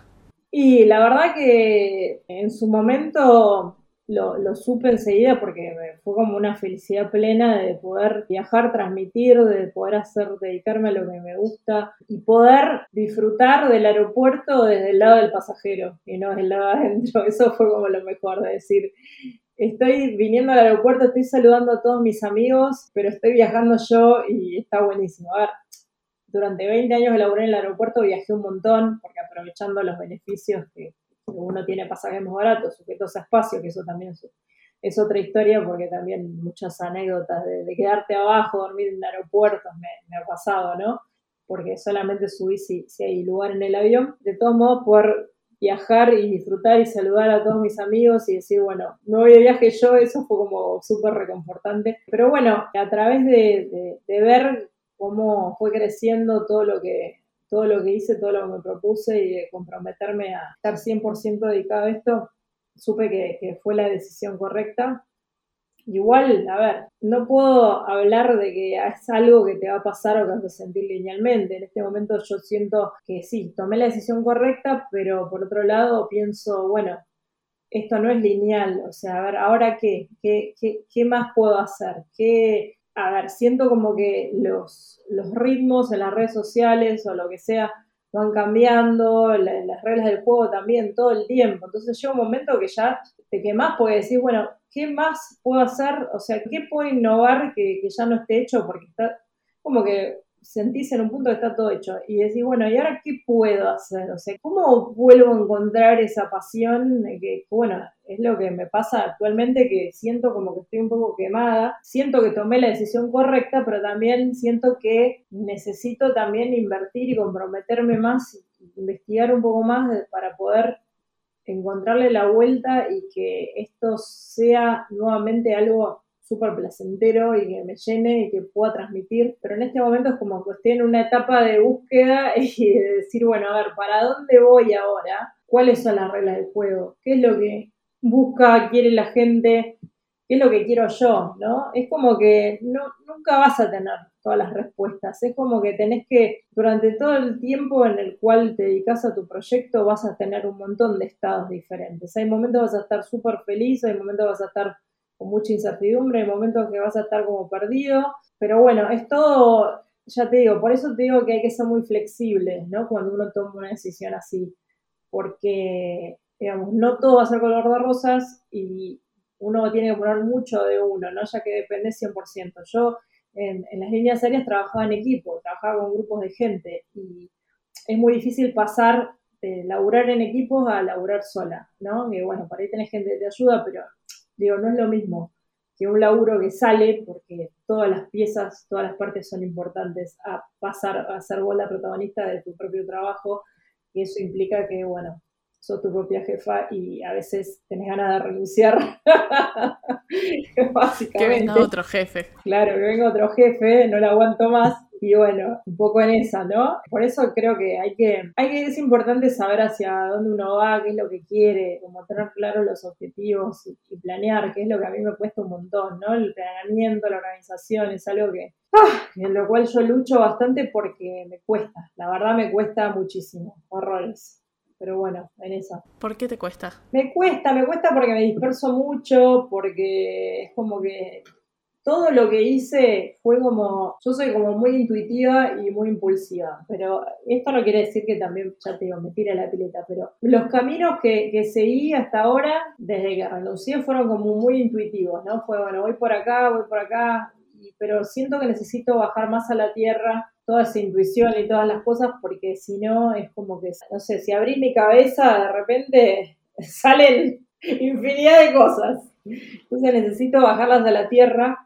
Y 0.51 0.87
la 0.87 1.01
verdad 1.01 1.35
que 1.35 2.25
en 2.29 2.51
su 2.51 2.67
momento 2.67 3.82
lo, 4.13 4.55
supe 4.55 4.91
enseguida 4.91 5.41
porque 5.41 5.75
fue 6.03 6.15
como 6.15 6.37
una 6.37 6.57
felicidad 6.57 7.11
plena 7.11 7.59
de 7.59 7.75
poder 7.75 8.27
viajar, 8.29 8.73
transmitir, 8.73 9.43
de 9.45 9.69
poder 9.69 9.97
hacer, 9.97 10.29
dedicarme 10.41 10.91
a 10.91 10.93
lo 10.93 11.11
que 11.11 11.21
me 11.21 11.37
gusta 11.37 11.95
y 12.09 12.19
poder 12.19 12.83
disfrutar 12.93 13.71
del 13.71 13.87
aeropuerto 13.87 14.65
desde 14.65 14.91
el 14.91 14.99
lado 14.99 15.17
del 15.17 15.33
pasajero 15.33 15.99
y 16.05 16.19
no 16.19 16.31
desde 16.31 16.43
el 16.43 16.49
lado 16.51 16.69
adentro. 16.69 17.25
Eso 17.27 17.53
fue 17.53 17.69
como 17.71 17.89
lo 17.89 18.05
mejor 18.05 18.43
de 18.43 18.53
decir, 18.55 18.93
estoy 19.57 20.17
viniendo 20.17 20.53
al 20.53 20.59
aeropuerto, 20.59 21.07
estoy 21.07 21.25
saludando 21.25 21.73
a 21.73 21.83
todos 21.83 22.03
mis 22.03 22.23
amigos, 22.23 22.91
pero 22.95 23.09
estoy 23.09 23.33
viajando 23.33 23.77
yo 23.89 24.25
y 24.29 24.59
está 24.59 24.83
buenísimo. 24.83 25.35
A 25.35 25.41
ver, 25.41 25.49
durante 26.27 26.67
20 26.67 26.95
años 26.95 27.19
laburé 27.19 27.43
en 27.43 27.49
el 27.49 27.55
aeropuerto 27.55 28.01
viajé 28.03 28.33
un 28.33 28.41
montón 28.41 29.01
porque 29.01 29.21
aprovechando 29.21 29.83
los 29.83 29.99
beneficios 29.99 30.65
que 30.75 30.95
uno 31.35 31.65
tiene 31.65 31.87
pasajes 31.87 32.23
más 32.23 32.35
baratos, 32.35 32.77
sujetos 32.77 33.17
a 33.17 33.21
espacio, 33.21 33.61
que 33.61 33.69
eso 33.69 33.83
también 33.85 34.13
es, 34.83 34.99
otra 34.99 35.19
historia, 35.19 35.65
porque 35.65 35.87
también 35.89 36.37
muchas 36.43 36.81
anécdotas 36.81 37.45
de, 37.45 37.75
quedarte 37.77 38.15
abajo, 38.15 38.59
dormir 38.59 38.89
en 38.89 39.05
aeropuertos, 39.05 39.73
me, 39.81 39.89
me, 40.09 40.17
ha 40.17 40.27
pasado, 40.27 40.77
¿no? 40.77 41.01
Porque 41.47 41.77
solamente 41.77 42.29
subí 42.29 42.59
si, 42.59 42.87
hay 43.01 43.23
lugar 43.25 43.53
en 43.53 43.63
el 43.63 43.75
avión. 43.75 44.17
De 44.21 44.37
todos 44.37 44.57
modos, 44.57 44.85
poder 44.85 45.33
viajar 45.63 46.13
y 46.13 46.29
disfrutar 46.29 46.81
y 46.81 46.87
saludar 46.87 47.31
a 47.31 47.45
todos 47.45 47.61
mis 47.61 47.79
amigos 47.79 48.29
y 48.29 48.35
decir, 48.35 48.61
bueno, 48.61 48.99
no 49.05 49.21
voy 49.21 49.33
de 49.33 49.39
viaje 49.39 49.71
yo, 49.71 49.95
eso 49.95 50.25
fue 50.27 50.37
como 50.37 50.83
súper 50.83 51.15
reconfortante. 51.15 51.99
Pero 52.11 52.31
bueno, 52.31 52.65
a 52.75 52.91
través 52.91 53.25
de, 53.25 54.01
ver 54.09 54.71
cómo 54.97 55.55
fue 55.59 55.71
creciendo 55.71 56.47
todo 56.47 56.65
lo 56.65 56.81
que 56.81 57.22
todo 57.53 57.67
lo 57.67 57.85
que 57.85 57.93
hice, 57.93 58.19
todo 58.19 58.33
lo 58.33 58.47
que 58.47 58.53
me 58.55 58.63
propuse 58.63 59.23
y 59.23 59.31
de 59.35 59.49
comprometerme 59.51 60.35
a 60.35 60.55
estar 60.57 60.79
100% 60.79 61.39
dedicado 61.51 61.85
a 61.85 61.91
esto, 61.91 62.31
supe 62.75 63.11
que, 63.11 63.59
fue 63.63 63.75
la 63.75 63.91
decisión 63.91 64.39
correcta. 64.39 65.05
Igual, 65.85 66.49
a 66.49 66.59
ver, 66.59 66.77
no 67.03 67.27
puedo 67.27 67.87
hablar 67.87 68.39
de 68.39 68.55
que 68.55 68.77
es 68.77 69.11
algo 69.11 69.45
que 69.45 69.57
te 69.57 69.69
va 69.69 69.77
a 69.77 69.83
pasar 69.83 70.17
o 70.17 70.27
que 70.27 70.33
vas 70.33 70.45
a 70.47 70.49
sentir 70.49 70.85
linealmente. 70.85 71.59
En 71.59 71.65
este 71.65 71.83
momento 71.83 72.17
yo 72.25 72.39
siento 72.39 72.93
que 73.05 73.23
sí, 73.23 73.53
tomé 73.55 73.77
la 73.77 73.85
decisión 73.85 74.25
correcta, 74.25 74.89
pero 74.91 75.29
por 75.29 75.45
otro 75.45 75.63
lado 75.63 76.09
pienso, 76.09 76.69
bueno, 76.69 76.97
esto 77.69 77.99
no 77.99 78.11
es 78.11 78.19
lineal. 78.23 78.83
O 78.89 78.93
sea, 78.93 79.19
a 79.19 79.27
ver, 79.27 79.37
¿ahora 79.37 79.77
qué? 79.79 80.09
¿Qué, 80.23 80.55
qué, 80.59 80.87
qué 80.89 81.05
más 81.05 81.33
puedo 81.35 81.59
hacer? 81.59 82.05
¿Qué, 82.17 82.77
a 82.95 83.11
ver, 83.11 83.31
siento 83.31 83.69
como 83.69 83.97
que 83.97 84.33
los, 84.35 85.01
los 85.09 85.35
ritmos 85.35 85.93
en 85.93 86.01
las 86.01 86.13
redes 86.13 86.35
sociales 86.35 87.07
o 87.07 87.15
lo 87.15 87.29
que 87.29 87.39
sea 87.39 87.73
van 88.13 88.31
cambiando, 88.33 89.37
las 89.39 89.83
reglas 89.83 90.07
del 90.07 90.23
juego 90.23 90.51
también 90.51 90.95
todo 90.95 91.13
el 91.13 91.27
tiempo. 91.27 91.67
Entonces 91.67 91.99
llega 91.99 92.13
un 92.13 92.19
momento 92.19 92.59
que 92.59 92.69
ya 92.69 93.01
te 93.31 93.41
quemás 93.41 93.75
porque 93.79 93.97
decir, 93.97 94.21
bueno, 94.21 94.51
¿qué 94.71 94.87
más 94.87 95.41
puedo 95.43 95.63
hacer? 95.63 95.95
O 96.13 96.21
sea, 96.21 96.43
¿qué 96.43 96.67
puedo 96.69 96.89
innovar 96.89 97.55
que, 97.55 97.81
ya 97.89 98.07
no 98.07 98.17
esté 98.17 98.43
hecho? 98.43 98.67
Porque 98.67 98.87
está 98.87 99.19
como 99.63 99.83
que 99.83 100.19
sentís 100.43 100.93
en 100.93 101.03
un 101.03 101.11
punto 101.11 101.31
que 101.31 101.35
está 101.35 101.55
todo 101.55 101.71
hecho 101.71 101.99
y 102.07 102.17
decís, 102.17 102.45
bueno, 102.45 102.69
¿y 102.69 102.77
ahora 102.77 103.01
qué 103.03 103.21
puedo 103.25 103.69
hacer? 103.69 104.11
O 104.11 104.19
sea, 104.19 104.37
¿cómo 104.41 104.93
vuelvo 104.93 105.33
a 105.33 105.39
encontrar 105.39 106.01
esa 106.01 106.29
pasión? 106.29 107.05
Que, 107.21 107.47
bueno, 107.49 107.83
es 108.05 108.19
lo 108.19 108.37
que 108.37 108.51
me 108.51 108.67
pasa 108.67 109.03
actualmente, 109.03 109.69
que 109.69 109.91
siento 109.93 110.35
como 110.35 110.55
que 110.55 110.61
estoy 110.63 110.81
un 110.81 110.89
poco 110.89 111.17
quemada, 111.17 111.79
siento 111.83 112.23
que 112.23 112.31
tomé 112.31 112.61
la 112.61 112.69
decisión 112.69 113.11
correcta, 113.11 113.65
pero 113.65 113.81
también 113.81 114.35
siento 114.35 114.79
que 114.81 115.25
necesito 115.31 116.13
también 116.13 116.53
invertir 116.53 117.09
y 117.11 117.17
comprometerme 117.17 117.99
más, 117.99 118.45
investigar 118.77 119.35
un 119.35 119.43
poco 119.43 119.63
más 119.63 120.07
para 120.11 120.37
poder 120.37 120.79
encontrarle 121.45 122.11
la 122.11 122.27
vuelta 122.27 122.87
y 122.91 123.09
que 123.13 123.53
esto 123.57 123.99
sea 123.99 124.87
nuevamente 124.91 125.55
algo 125.55 126.02
súper 126.23 126.55
placentero 126.55 127.37
y 127.37 127.49
que 127.49 127.65
me 127.65 127.77
llene 127.77 128.27
y 128.27 128.31
que 128.31 128.43
pueda 128.43 128.73
transmitir, 128.73 129.37
pero 129.43 129.57
en 129.57 129.63
este 129.63 129.81
momento 129.81 130.11
es 130.11 130.17
como 130.17 130.45
que 130.45 130.53
estoy 130.53 130.73
en 130.73 130.83
una 130.83 131.03
etapa 131.03 131.43
de 131.43 131.61
búsqueda 131.61 132.33
y 132.37 132.71
de 132.71 132.95
decir, 132.95 133.25
bueno, 133.27 133.49
a 133.49 133.57
ver, 133.57 133.67
¿para 133.77 134.05
dónde 134.05 134.41
voy 134.41 134.73
ahora? 134.73 135.35
¿Cuáles 135.47 135.83
son 135.83 135.97
las 135.97 136.11
reglas 136.11 136.37
del 136.37 136.47
juego? 136.53 136.97
¿Qué 137.03 137.15
es 137.15 137.21
lo 137.21 137.39
que 137.39 137.73
busca, 138.01 138.71
quiere 138.71 138.91
la 138.91 139.07
gente? 139.07 139.79
¿Qué 140.29 140.37
es 140.37 140.41
lo 140.41 140.51
que 140.51 140.65
quiero 140.65 140.87
yo? 140.89 141.35
¿no? 141.39 141.67
Es 141.75 141.91
como 141.91 142.17
que 142.17 142.61
no, 142.63 142.81
nunca 143.07 143.39
vas 143.39 143.61
a 143.61 143.71
tener 143.71 143.99
todas 144.23 144.39
las 144.39 144.55
respuestas. 144.55 145.23
Es 145.23 145.35
como 145.35 145.61
que 145.61 145.75
tenés 145.75 146.07
que, 146.09 146.43
durante 146.53 146.93
todo 146.93 147.17
el 147.17 147.41
tiempo 147.41 147.85
en 147.85 147.99
el 147.99 148.19
cual 148.19 148.55
te 148.57 148.63
dedicas 148.63 149.05
a 149.05 149.15
tu 149.15 149.27
proyecto, 149.27 149.85
vas 149.85 150.05
a 150.07 150.17
tener 150.17 150.47
un 150.47 150.57
montón 150.57 150.99
de 150.99 151.07
estados 151.07 151.51
diferentes. 151.51 152.17
Hay 152.17 152.31
momentos 152.31 152.63
vas 152.63 152.75
a 152.75 152.81
estar 152.81 153.05
súper 153.05 153.41
feliz, 153.45 153.85
hay 153.85 153.99
momentos 153.99 154.27
vas 154.27 154.41
a 154.41 154.47
estar 154.47 154.77
mucha 155.25 155.53
incertidumbre, 155.53 156.27
momentos 156.27 156.71
que 156.71 156.79
vas 156.79 156.97
a 156.97 157.03
estar 157.03 157.25
como 157.25 157.49
perdido, 157.49 158.05
pero 158.39 158.61
bueno, 158.61 158.91
es 158.91 159.07
todo, 159.09 159.83
ya 160.07 160.29
te 160.29 160.37
digo, 160.39 160.61
por 160.61 160.73
eso 160.73 160.95
te 160.97 161.05
digo 161.05 161.25
que 161.25 161.35
hay 161.35 161.43
que 161.43 161.51
ser 161.51 161.67
muy 161.67 161.83
flexible, 161.83 162.67
¿no? 162.69 162.89
Cuando 162.89 163.15
uno 163.15 163.31
toma 163.33 163.53
una 163.55 163.69
decisión 163.69 164.15
así, 164.15 164.55
porque, 165.11 166.19
digamos, 166.39 166.73
no 166.73 166.99
todo 166.99 167.17
va 167.17 167.23
a 167.25 167.27
ser 167.27 167.41
color 167.41 167.69
de 167.69 167.79
rosas 167.79 168.43
y 168.51 169.01
uno 169.39 169.71
tiene 169.73 169.91
que 169.91 169.99
poner 169.99 170.25
mucho 170.25 170.65
de 170.65 170.83
uno, 170.83 171.11
¿no? 171.11 171.21
Ya 171.25 171.41
que 171.41 171.51
depende 171.51 171.91
100%. 171.91 172.63
Yo 172.65 172.99
en, 173.35 173.65
en 173.71 173.81
las 173.81 173.91
líneas 173.91 174.23
aéreas 174.23 174.45
trabajaba 174.45 174.85
en 174.87 174.93
equipo, 174.93 175.41
trabajaba 175.43 175.83
con 175.83 175.95
grupos 175.95 176.21
de 176.21 176.31
gente 176.31 176.87
y 176.95 177.31
es 177.87 177.99
muy 177.99 178.15
difícil 178.15 178.55
pasar 178.55 179.11
de 179.41 179.65
laburar 179.65 180.09
en 180.09 180.21
equipos 180.21 180.69
a 180.69 180.83
laburar 180.83 181.25
sola, 181.25 181.69
¿no? 181.81 182.09
Que 182.11 182.25
bueno, 182.25 182.47
por 182.49 182.61
ahí 182.61 182.71
tenés 182.71 182.91
gente 182.91 183.11
que 183.11 183.19
te 183.19 183.27
ayuda, 183.27 183.65
pero 183.65 183.83
Digo, 184.43 184.59
no 184.59 184.71
es 184.71 184.75
lo 184.75 184.89
mismo 184.89 185.33
que 185.77 185.87
un 185.87 186.01
laburo 186.01 186.41
que 186.41 186.51
sale, 186.51 187.05
porque 187.07 187.51
todas 187.65 187.89
las 187.89 188.11
piezas, 188.11 188.67
todas 188.69 188.87
las 188.87 188.97
partes 188.97 189.29
son 189.29 189.45
importantes, 189.45 190.19
a 190.25 190.45
pasar 190.59 190.99
a 190.99 191.21
ser 191.21 191.43
vos 191.43 191.55
la 191.55 191.69
protagonista 191.69 192.27
de 192.27 192.43
tu 192.43 192.57
propio 192.57 192.85
trabajo, 192.85 193.45
y 193.95 194.03
eso 194.03 194.21
implica 194.21 194.67
que, 194.67 194.83
bueno, 194.83 195.23
sos 195.61 195.81
tu 195.81 195.93
propia 195.93 196.25
jefa 196.25 196.67
y 196.73 197.05
a 197.05 197.13
veces 197.13 197.63
tenés 197.69 197.87
ganas 197.87 198.15
de 198.15 198.29
renunciar. 198.29 199.01
Básicamente. 200.73 201.19
Que 201.19 201.29
venga 201.29 201.63
otro 201.63 201.85
jefe. 201.85 202.27
Claro, 202.43 202.75
que 202.75 202.81
venga 202.81 203.09
otro 203.09 203.29
jefe, 203.29 203.87
no 203.87 204.01
lo 204.01 204.11
aguanto 204.11 204.51
más. 204.51 204.75
Y 205.03 205.15
bueno, 205.15 205.61
un 205.67 205.77
poco 205.77 206.01
en 206.01 206.11
esa, 206.11 206.45
¿no? 206.45 206.77
Por 206.89 207.03
eso 207.03 207.33
creo 207.35 207.59
que 207.59 207.77
hay 207.77 207.97
que, 207.97 208.23
hay 208.37 208.51
que, 208.51 208.67
es 208.67 208.79
importante 208.79 209.31
saber 209.31 209.61
hacia 209.61 210.07
dónde 210.07 210.33
uno 210.33 210.59
va, 210.59 210.81
qué 210.81 210.91
es 210.91 210.95
lo 210.95 211.11
que 211.11 211.25
quiere, 211.25 211.81
como 211.83 212.07
tener 212.07 212.31
claros 212.33 212.65
los 212.65 212.85
objetivos 212.85 213.67
y, 213.67 213.97
planear, 213.97 214.55
que 214.55 214.63
es 214.63 214.69
lo 214.69 214.79
que 214.79 214.87
a 214.87 214.91
mí 214.91 215.01
me 215.01 215.17
cuesta 215.17 215.43
un 215.43 215.49
montón, 215.49 215.99
¿no? 215.99 216.15
El 216.15 216.33
planeamiento, 216.33 217.09
la 217.09 217.17
organización, 217.17 217.91
es 217.91 218.07
algo 218.07 218.33
que, 218.33 218.55
ah, 218.75 219.03
en 219.17 219.35
lo 219.35 219.49
cual 219.49 219.67
yo 219.67 219.81
lucho 219.81 220.21
bastante 220.21 220.71
porque 220.73 221.27
me 221.29 221.41
cuesta, 221.41 221.91
la 221.97 222.09
verdad 222.09 222.37
me 222.37 222.53
cuesta 222.53 222.91
muchísimo, 222.95 223.57
horrores 223.71 224.39
pero 224.79 224.99
bueno, 224.99 225.31
en 225.39 225.53
esa. 225.53 225.81
¿Por 226.01 226.17
qué 226.17 226.27
te 226.27 226.37
cuesta? 226.37 226.73
Me 226.91 227.13
cuesta, 227.15 227.53
me 227.53 227.65
cuesta 227.65 227.91
porque 227.95 228.15
me 228.15 228.23
disperso 228.23 228.73
mucho, 228.73 229.47
porque 229.49 230.43
es 230.43 230.51
como 230.57 230.81
que 230.81 231.23
todo 231.85 232.11
lo 232.11 232.31
que 232.31 232.43
hice 232.43 233.19
fue 233.23 233.41
como, 233.41 233.97
yo 234.05 234.13
soy 234.13 234.33
como 234.33 234.57
muy 234.57 234.77
intuitiva 234.77 235.55
y 235.61 235.71
muy 235.71 235.89
impulsiva, 235.89 236.65
pero 236.69 237.05
esto 237.27 237.53
no 237.53 237.63
quiere 237.65 237.81
decir 237.81 238.05
que 238.07 238.17
también, 238.17 238.55
ya 238.65 238.79
te 238.79 238.85
digo, 238.85 239.01
me 239.01 239.11
tire 239.11 239.35
la 239.35 239.51
pileta, 239.51 239.85
pero 239.87 240.13
los 240.21 240.49
caminos 240.49 241.01
que, 241.03 241.43
seguí 241.53 241.93
hasta 241.93 242.23
ahora, 242.23 242.75
desde 242.79 243.17
que 243.17 243.29
renuncié, 243.29 243.83
fueron 243.83 244.09
como 244.09 244.37
muy 244.37 244.61
intuitivos, 244.61 245.25
¿no? 245.25 245.43
Fue, 245.45 245.61
bueno, 245.61 245.83
voy 245.83 245.95
por 245.95 246.13
acá, 246.13 246.51
voy 246.51 246.69
por 246.69 246.79
acá, 246.79 247.33
pero 247.79 248.05
siento 248.05 248.39
que 248.39 248.47
necesito 248.47 248.97
bajar 248.97 249.29
más 249.29 249.51
a 249.51 249.55
la 249.55 249.73
tierra 249.73 250.33
toda 250.45 250.63
esa 250.63 250.81
intuición 250.81 251.33
y 251.39 251.49
todas 251.49 251.67
las 251.67 251.83
cosas, 251.83 252.11
porque 252.21 252.57
si 252.57 252.79
no 252.79 253.15
es 253.15 253.31
como 253.33 253.61
que, 253.61 253.71
no 253.91 253.99
sé, 253.99 254.21
si 254.21 254.33
abrí 254.33 254.59
mi 254.59 254.73
cabeza, 254.73 255.39
de 255.39 255.53
repente 255.53 256.37
salen 256.59 257.47
infinidad 257.63 258.47
de 258.47 258.55
cosas. 258.55 259.09
Entonces 259.25 259.95
necesito 259.95 260.43
bajarlas 260.43 260.85
a 260.85 260.91
la 260.91 261.09
tierra 261.09 261.62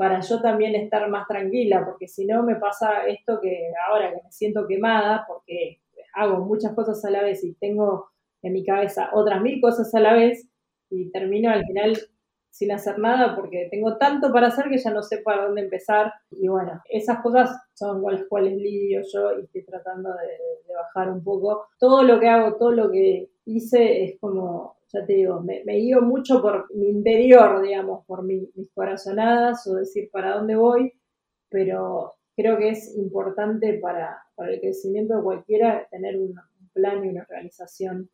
para 0.00 0.20
yo 0.20 0.40
también 0.40 0.74
estar 0.74 1.10
más 1.10 1.28
tranquila, 1.28 1.84
porque 1.84 2.08
si 2.08 2.24
no 2.24 2.42
me 2.42 2.56
pasa 2.56 3.06
esto 3.06 3.38
que 3.38 3.70
ahora 3.86 4.08
que 4.08 4.22
me 4.24 4.32
siento 4.32 4.66
quemada, 4.66 5.26
porque 5.28 5.82
hago 6.14 6.38
muchas 6.38 6.72
cosas 6.72 7.04
a 7.04 7.10
la 7.10 7.22
vez 7.22 7.44
y 7.44 7.52
tengo 7.56 8.08
en 8.40 8.54
mi 8.54 8.64
cabeza 8.64 9.10
otras 9.12 9.42
mil 9.42 9.60
cosas 9.60 9.94
a 9.94 10.00
la 10.00 10.14
vez 10.14 10.48
y 10.88 11.10
termino 11.10 11.50
al 11.50 11.66
final 11.66 11.98
sin 12.48 12.72
hacer 12.72 12.98
nada 12.98 13.36
porque 13.36 13.68
tengo 13.70 13.98
tanto 13.98 14.32
para 14.32 14.46
hacer 14.46 14.70
que 14.70 14.78
ya 14.78 14.90
no 14.90 15.02
sé 15.02 15.18
para 15.18 15.44
dónde 15.44 15.60
empezar. 15.60 16.14
Y 16.30 16.48
bueno, 16.48 16.80
esas 16.88 17.20
cosas 17.20 17.50
son 17.74 18.02
las 18.10 18.24
cuales 18.24 18.56
lidio 18.56 19.02
yo 19.12 19.38
y 19.38 19.44
estoy 19.44 19.66
tratando 19.66 20.08
de, 20.08 20.74
bajar 20.74 21.12
un 21.12 21.22
poco. 21.22 21.66
Todo 21.78 22.04
lo 22.04 22.18
que 22.18 22.28
hago, 22.30 22.56
todo 22.56 22.70
lo 22.70 22.90
que 22.90 23.28
hice 23.44 24.04
es 24.04 24.18
como 24.18 24.76
ya 24.92 25.06
te 25.06 25.12
digo, 25.12 25.40
me, 25.40 25.62
me 25.64 25.76
guío 25.76 26.02
mucho 26.02 26.42
por 26.42 26.74
mi 26.74 26.88
interior, 26.88 27.62
digamos, 27.62 28.04
por 28.06 28.24
mis 28.24 28.48
corazonadas 28.74 29.66
o 29.66 29.74
decir 29.76 30.10
para 30.10 30.36
dónde 30.36 30.56
voy, 30.56 30.92
pero 31.48 32.14
creo 32.36 32.58
que 32.58 32.70
es 32.70 32.96
importante 32.96 33.74
para, 33.74 34.22
para 34.34 34.52
el 34.52 34.60
crecimiento 34.60 35.16
de 35.16 35.22
cualquiera 35.22 35.86
tener 35.90 36.16
un, 36.16 36.34
plan 36.72 37.04
y 37.04 37.08
una 37.08 37.22
organización 37.22 38.08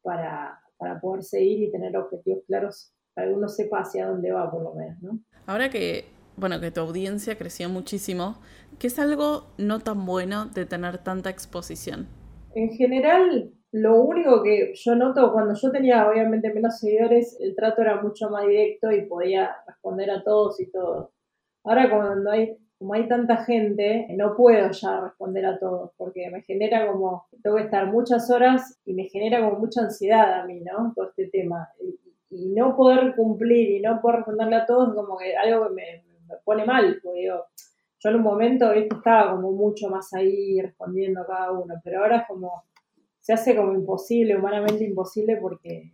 para, 0.00 0.60
para, 0.76 1.00
poder 1.00 1.24
seguir 1.24 1.64
y 1.64 1.72
tener 1.72 1.96
objetivos 1.96 2.44
claros 2.46 2.92
para 3.14 3.26
que 3.26 3.34
uno 3.34 3.48
sepa 3.48 3.80
hacia 3.80 4.06
dónde 4.06 4.30
va, 4.30 4.48
por 4.48 4.62
lo 4.62 4.74
menos, 4.74 5.02
¿no? 5.02 5.18
Ahora 5.44 5.68
que, 5.68 6.04
bueno, 6.36 6.60
que 6.60 6.70
tu 6.70 6.82
audiencia 6.82 7.36
creció 7.36 7.68
muchísimo, 7.68 8.38
¿qué 8.78 8.86
es 8.86 9.00
algo 9.00 9.48
no 9.58 9.80
tan 9.80 10.06
bueno 10.06 10.46
de 10.46 10.66
tener 10.66 10.98
tanta 10.98 11.28
exposición? 11.28 12.06
En 12.54 12.70
general, 12.70 13.50
lo 13.76 14.00
único 14.00 14.42
que 14.42 14.72
yo 14.74 14.94
noto, 14.94 15.32
cuando 15.32 15.54
yo 15.54 15.70
tenía 15.70 16.08
obviamente 16.08 16.52
menos 16.52 16.78
seguidores, 16.78 17.38
el 17.40 17.54
trato 17.54 17.82
era 17.82 18.00
mucho 18.00 18.30
más 18.30 18.46
directo 18.46 18.90
y 18.90 19.04
podía 19.04 19.54
responder 19.66 20.10
a 20.10 20.22
todos 20.22 20.58
y 20.60 20.70
todo. 20.70 21.12
Ahora 21.62 21.90
cuando 21.90 22.30
hay, 22.30 22.56
como 22.78 22.94
hay 22.94 23.06
tanta 23.06 23.44
gente, 23.44 24.06
no 24.16 24.34
puedo 24.34 24.70
ya 24.70 25.00
responder 25.02 25.44
a 25.44 25.58
todos, 25.58 25.90
porque 25.98 26.30
me 26.30 26.40
genera 26.40 26.90
como, 26.90 27.26
tengo 27.42 27.56
que 27.56 27.64
estar 27.64 27.86
muchas 27.92 28.30
horas 28.30 28.80
y 28.86 28.94
me 28.94 29.10
genera 29.10 29.44
como 29.44 29.58
mucha 29.58 29.82
ansiedad 29.82 30.40
a 30.40 30.46
mí, 30.46 30.60
¿no? 30.60 30.94
Todo 30.94 31.10
este 31.10 31.26
tema. 31.28 31.68
Y, 31.80 31.98
no 32.54 32.76
poder 32.76 33.14
cumplir 33.14 33.70
y 33.70 33.80
no 33.80 34.00
poder 34.00 34.18
responderle 34.18 34.56
a 34.56 34.66
todos, 34.66 34.94
como 34.94 35.16
que 35.16 35.36
algo 35.36 35.68
que 35.68 35.74
me, 35.74 36.04
pone 36.44 36.64
mal, 36.64 36.98
porque 37.02 37.20
digo, 37.20 37.44
yo 37.98 38.10
en 38.10 38.16
un 38.16 38.22
momento 38.22 38.72
estaba 38.72 39.32
como 39.32 39.52
mucho 39.52 39.88
más 39.88 40.12
ahí 40.14 40.60
respondiendo 40.60 41.20
a 41.20 41.26
cada 41.26 41.52
uno, 41.52 41.74
pero 41.84 42.02
ahora 42.02 42.18
es 42.18 42.26
como 42.26 42.64
se 43.26 43.32
hace 43.32 43.56
como 43.56 43.74
imposible, 43.74 44.36
humanamente 44.36 44.84
imposible, 44.84 45.36
porque 45.38 45.90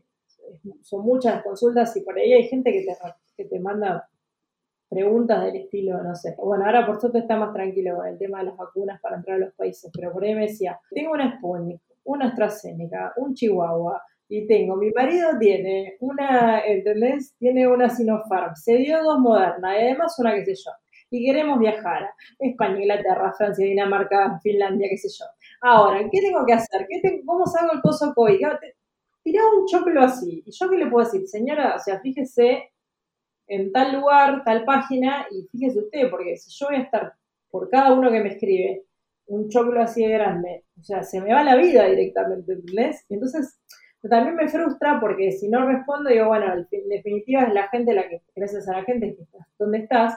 son 0.83 1.03
muchas 1.03 1.37
las 1.37 1.43
consultas 1.43 1.97
y 1.97 2.03
por 2.03 2.19
ahí 2.19 2.31
hay 2.31 2.45
gente 2.47 2.71
que 2.71 2.85
te, 2.85 2.95
que 3.35 3.49
te 3.49 3.59
manda 3.59 4.07
preguntas 4.91 5.43
del 5.43 5.57
estilo, 5.57 6.03
no 6.03 6.15
sé. 6.15 6.35
Bueno, 6.37 6.67
ahora 6.67 6.85
por 6.85 7.01
suerte 7.01 7.21
está 7.21 7.39
más 7.39 7.55
tranquilo 7.55 7.97
con 7.97 8.07
el 8.07 8.19
tema 8.19 8.41
de 8.41 8.45
las 8.45 8.57
vacunas 8.59 9.01
para 9.01 9.17
entrar 9.17 9.39
a 9.39 9.47
los 9.47 9.55
países, 9.55 9.91
pero 9.95 10.13
por 10.13 10.23
ahí 10.23 10.35
me 10.35 10.43
decía, 10.43 10.79
tengo 10.91 11.13
una 11.13 11.39
Sputnik, 11.39 11.81
una 12.05 12.27
AstraZeneca, 12.27 13.15
un 13.17 13.33
Chihuahua, 13.33 14.03
y 14.29 14.47
tengo, 14.47 14.77
mi 14.77 14.91
marido 14.91 15.31
tiene 15.39 15.97
una, 16.01 16.61
¿entendés? 16.67 17.35
Tiene 17.39 17.67
una 17.67 17.89
Sinopharm, 17.89 18.57
se 18.57 18.77
dio 18.77 19.03
dos 19.03 19.19
modernas, 19.21 19.75
y 19.75 19.85
además 19.85 20.19
una, 20.19 20.35
qué 20.35 20.45
sé 20.45 20.55
yo, 20.55 20.71
y 21.09 21.25
queremos 21.25 21.59
viajar 21.59 22.03
a 22.03 22.13
España, 22.39 22.79
Inglaterra, 22.79 23.33
Francia, 23.39 23.65
Dinamarca, 23.65 24.39
Finlandia, 24.43 24.89
qué 24.91 24.99
sé 24.99 25.09
yo. 25.09 25.25
Ahora, 25.63 26.01
¿qué 26.11 26.21
tengo 26.21 26.45
que 26.45 26.55
hacer? 26.55 26.87
¿Qué 26.89 27.23
¿Cómo 27.25 27.47
salgo 27.47 27.73
el 27.73 27.81
coso 27.81 28.13
COVID? 28.15 28.47
Tirá 29.23 29.43
un 29.47 29.67
choclo 29.67 30.03
así. 30.03 30.43
¿Y 30.45 30.51
yo 30.51 30.69
qué 30.69 30.77
le 30.77 30.89
puedo 30.89 31.07
decir? 31.07 31.27
Señora, 31.29 31.77
o 31.77 31.79
sea, 31.79 32.01
fíjese 32.01 32.73
en 33.47 33.71
tal 33.71 33.93
lugar, 33.95 34.43
tal 34.45 34.65
página, 34.65 35.27
y 35.31 35.47
fíjese 35.53 35.79
usted, 35.79 36.11
porque 36.11 36.37
si 36.37 36.51
yo 36.51 36.67
voy 36.67 36.77
a 36.77 36.83
estar 36.83 37.13
por 37.51 37.69
cada 37.71 37.93
uno 37.93 38.11
que 38.11 38.21
me 38.21 38.31
escribe 38.31 38.85
un 39.27 39.49
choclo 39.49 39.81
así 39.81 40.05
de 40.05 40.13
grande, 40.13 40.65
o 40.81 40.83
sea, 40.83 41.05
se 41.05 41.21
me 41.21 41.33
va 41.33 41.45
la 41.45 41.57
vida 41.57 41.85
directamente, 41.87 42.55
¿entendés? 42.55 43.05
Entonces, 43.09 43.61
también 44.09 44.35
me 44.35 44.49
frustra 44.49 44.99
porque 45.01 45.31
si 45.31 45.49
no 45.49 45.67
respondo, 45.67 46.11
digo, 46.11 46.27
bueno, 46.27 46.53
en 46.55 46.89
definitiva 46.89 47.43
es 47.43 47.55
la 47.55 47.69
gente 47.69 47.95
la 47.95 48.09
que, 48.09 48.23
gracias 48.35 48.69
a 48.69 48.79
la 48.79 48.85
gente 48.85 49.15
que 49.15 49.23
estás 49.23 49.47
donde 49.59 49.79
estás, 49.79 50.15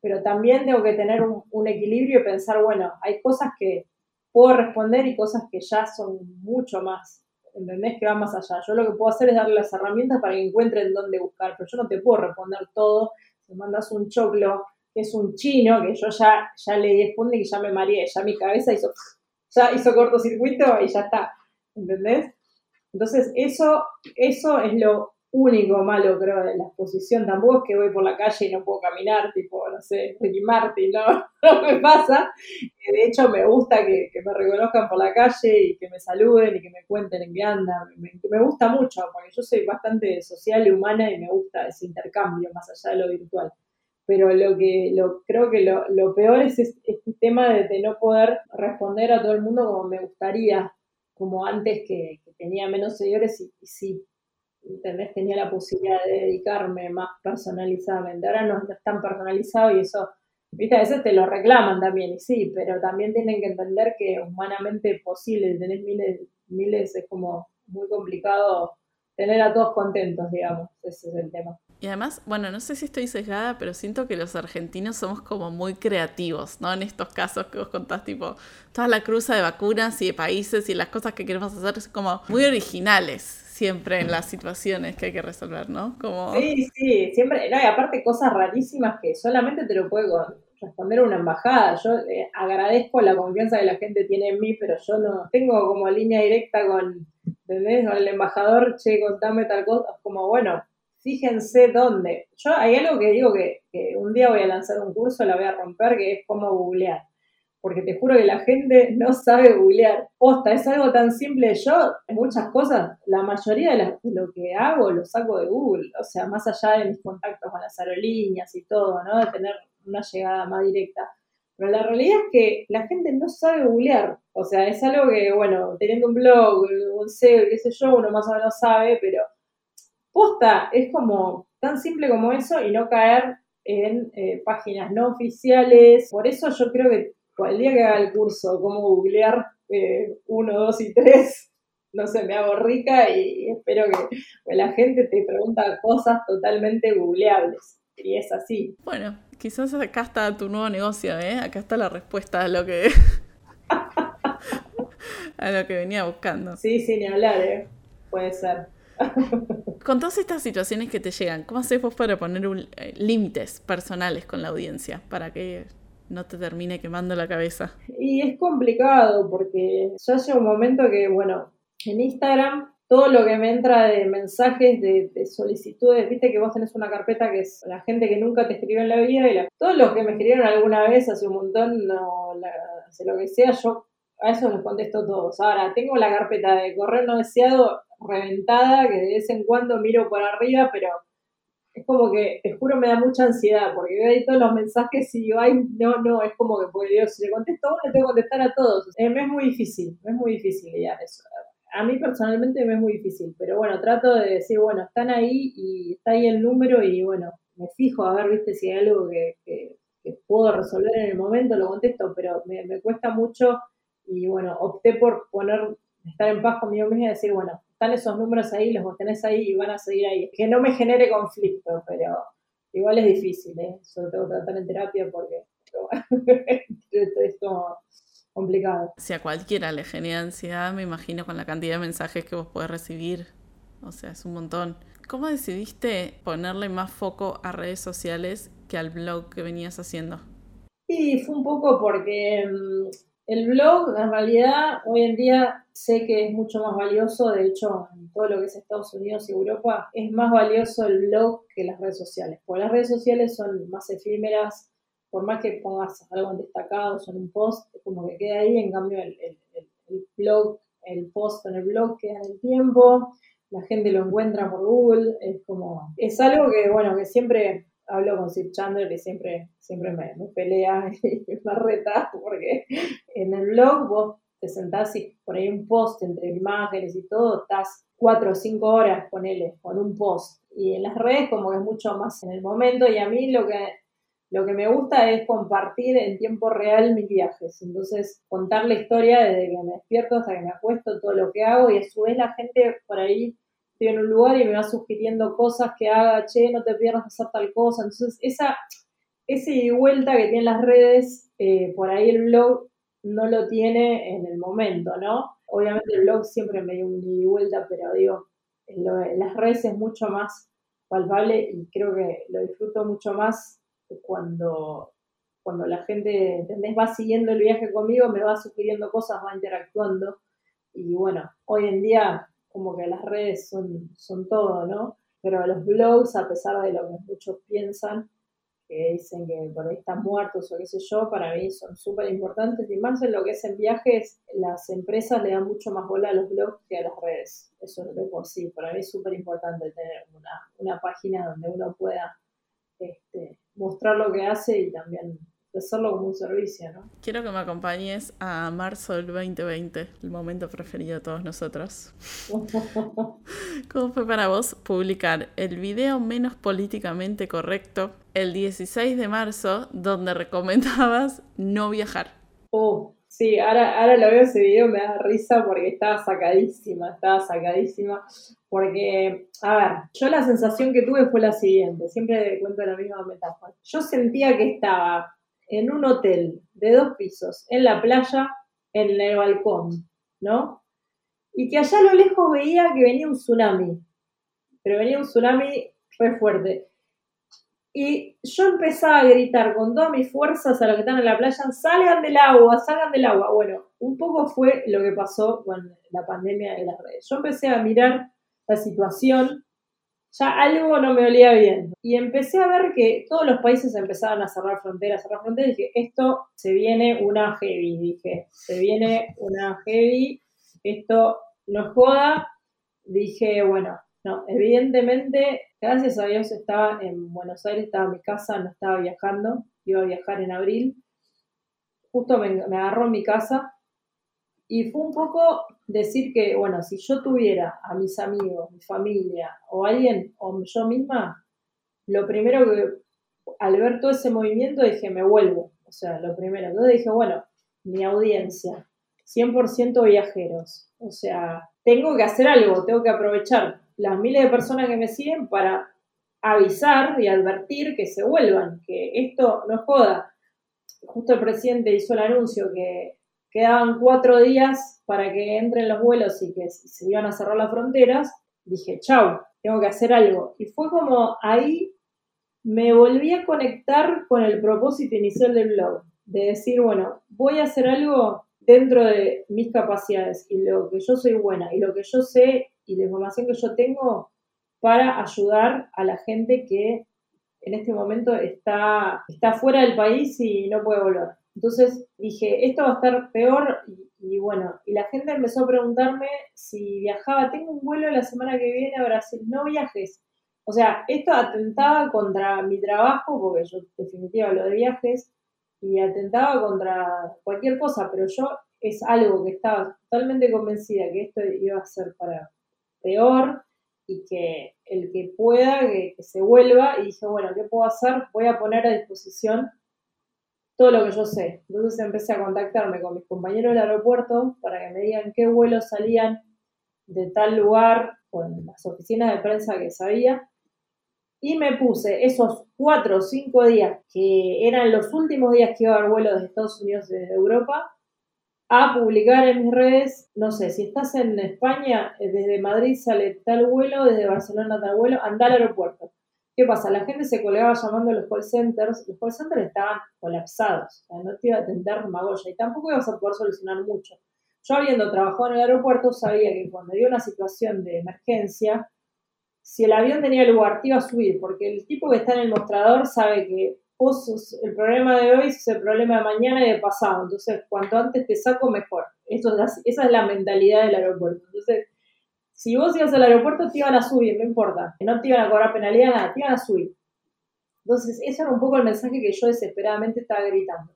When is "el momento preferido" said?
350.02-350.94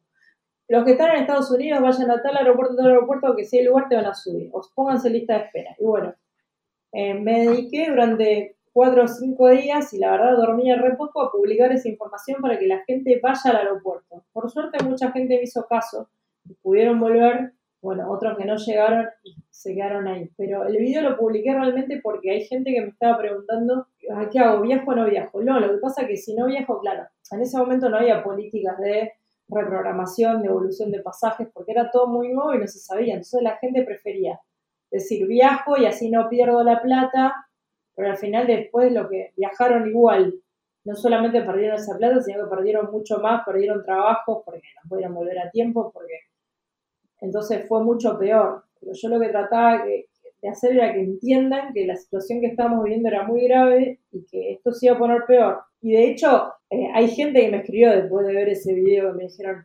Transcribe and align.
Los 0.66 0.82
que 0.86 0.92
están 0.92 1.10
en 1.10 1.16
Estados 1.16 1.50
Unidos, 1.50 1.82
vayan 1.82 2.10
a 2.10 2.22
tal 2.22 2.38
aeropuerto, 2.38 2.74
tal 2.74 2.86
aeropuerto, 2.86 3.36
que 3.36 3.44
si 3.44 3.58
hay 3.58 3.66
lugar 3.66 3.86
te 3.86 3.96
van 3.96 4.06
a 4.06 4.14
subir. 4.14 4.48
Os 4.50 4.72
pónganse 4.72 5.10
lista 5.10 5.34
de 5.34 5.44
espera. 5.44 5.76
Y 5.78 5.84
bueno, 5.84 6.14
eh, 6.92 7.12
me 7.12 7.44
dediqué 7.44 7.90
durante 7.90 8.56
cuatro 8.72 9.04
o 9.04 9.08
cinco 9.08 9.50
días 9.50 9.92
y 9.92 9.98
la 9.98 10.12
verdad 10.12 10.38
dormía 10.38 10.76
re 10.76 10.96
poco 10.96 11.20
a 11.20 11.30
publicar 11.30 11.70
esa 11.70 11.90
información 11.90 12.40
para 12.40 12.58
que 12.58 12.66
la 12.66 12.82
gente 12.86 13.20
vaya 13.22 13.42
al 13.50 13.56
aeropuerto. 13.56 14.24
Por 14.32 14.50
suerte 14.50 14.82
mucha 14.82 15.12
gente 15.12 15.36
me 15.36 15.42
hizo 15.42 15.66
caso 15.66 16.08
y 16.46 16.54
pudieron 16.54 16.98
volver 16.98 17.52
bueno, 17.80 18.10
otros 18.10 18.36
que 18.36 18.44
no 18.44 18.56
llegaron 18.56 19.08
y 19.22 19.36
se 19.50 19.74
quedaron 19.74 20.08
ahí. 20.08 20.30
Pero 20.36 20.66
el 20.66 20.76
video 20.76 21.02
lo 21.02 21.16
publiqué 21.16 21.54
realmente 21.54 22.00
porque 22.02 22.30
hay 22.30 22.44
gente 22.44 22.72
que 22.72 22.80
me 22.80 22.88
estaba 22.88 23.18
preguntando, 23.18 23.86
¿qué 24.30 24.38
hago? 24.38 24.62
¿Viajo 24.62 24.90
o 24.90 24.94
no 24.94 25.06
viajo? 25.06 25.42
No, 25.42 25.60
lo 25.60 25.72
que 25.72 25.78
pasa 25.78 26.02
es 26.02 26.08
que 26.08 26.16
si 26.16 26.34
no 26.34 26.46
viajo, 26.46 26.80
claro, 26.80 27.06
en 27.30 27.42
ese 27.42 27.58
momento 27.58 27.88
no 27.88 27.98
había 27.98 28.22
políticas 28.22 28.78
de 28.78 29.12
reprogramación, 29.48 30.42
de 30.42 30.48
evolución 30.48 30.90
de 30.90 31.00
pasajes, 31.00 31.48
porque 31.52 31.72
era 31.72 31.90
todo 31.90 32.06
muy 32.08 32.28
nuevo 32.28 32.54
y 32.54 32.58
no 32.58 32.66
se 32.66 32.78
sabía. 32.78 33.14
Entonces 33.14 33.42
la 33.42 33.56
gente 33.56 33.82
prefería 33.82 34.40
decir, 34.90 35.26
viajo 35.26 35.76
y 35.76 35.86
así 35.86 36.10
no 36.10 36.28
pierdo 36.28 36.62
la 36.64 36.82
plata, 36.82 37.34
pero 37.94 38.10
al 38.10 38.16
final 38.16 38.46
después 38.46 38.92
lo 38.92 39.08
que 39.08 39.32
viajaron 39.36 39.88
igual, 39.88 40.34
no 40.84 40.94
solamente 40.94 41.42
perdieron 41.42 41.76
esa 41.76 41.96
plata, 41.96 42.20
sino 42.20 42.44
que 42.44 42.56
perdieron 42.56 42.90
mucho 42.90 43.18
más, 43.18 43.44
perdieron 43.44 43.84
trabajos 43.84 44.42
porque 44.44 44.62
no 44.82 44.88
pudieron 44.88 45.14
volver 45.14 45.38
a 45.38 45.50
tiempo, 45.50 45.90
porque 45.92 46.14
entonces 47.20 47.66
fue 47.68 47.82
mucho 47.84 48.18
peor. 48.18 48.64
Pero 48.80 48.92
yo 48.94 49.08
lo 49.08 49.20
que 49.20 49.28
trataba 49.28 49.84
de 49.84 50.08
hacer 50.48 50.72
era 50.72 50.92
que 50.92 51.00
entiendan 51.00 51.72
que 51.72 51.86
la 51.86 51.96
situación 51.96 52.40
que 52.40 52.48
estábamos 52.48 52.84
viviendo 52.84 53.08
era 53.08 53.26
muy 53.26 53.44
grave 53.48 54.00
y 54.12 54.24
que 54.26 54.52
esto 54.52 54.72
se 54.72 54.86
iba 54.86 54.94
a 54.94 54.98
poner 54.98 55.24
peor. 55.26 55.60
Y 55.80 55.92
de 55.92 56.10
hecho, 56.10 56.52
eh, 56.70 56.88
hay 56.94 57.08
gente 57.08 57.40
que 57.40 57.50
me 57.50 57.58
escribió 57.58 57.90
después 57.90 58.26
de 58.26 58.34
ver 58.34 58.48
ese 58.48 58.74
video 58.74 59.10
que 59.12 59.16
me 59.16 59.24
dijeron, 59.24 59.64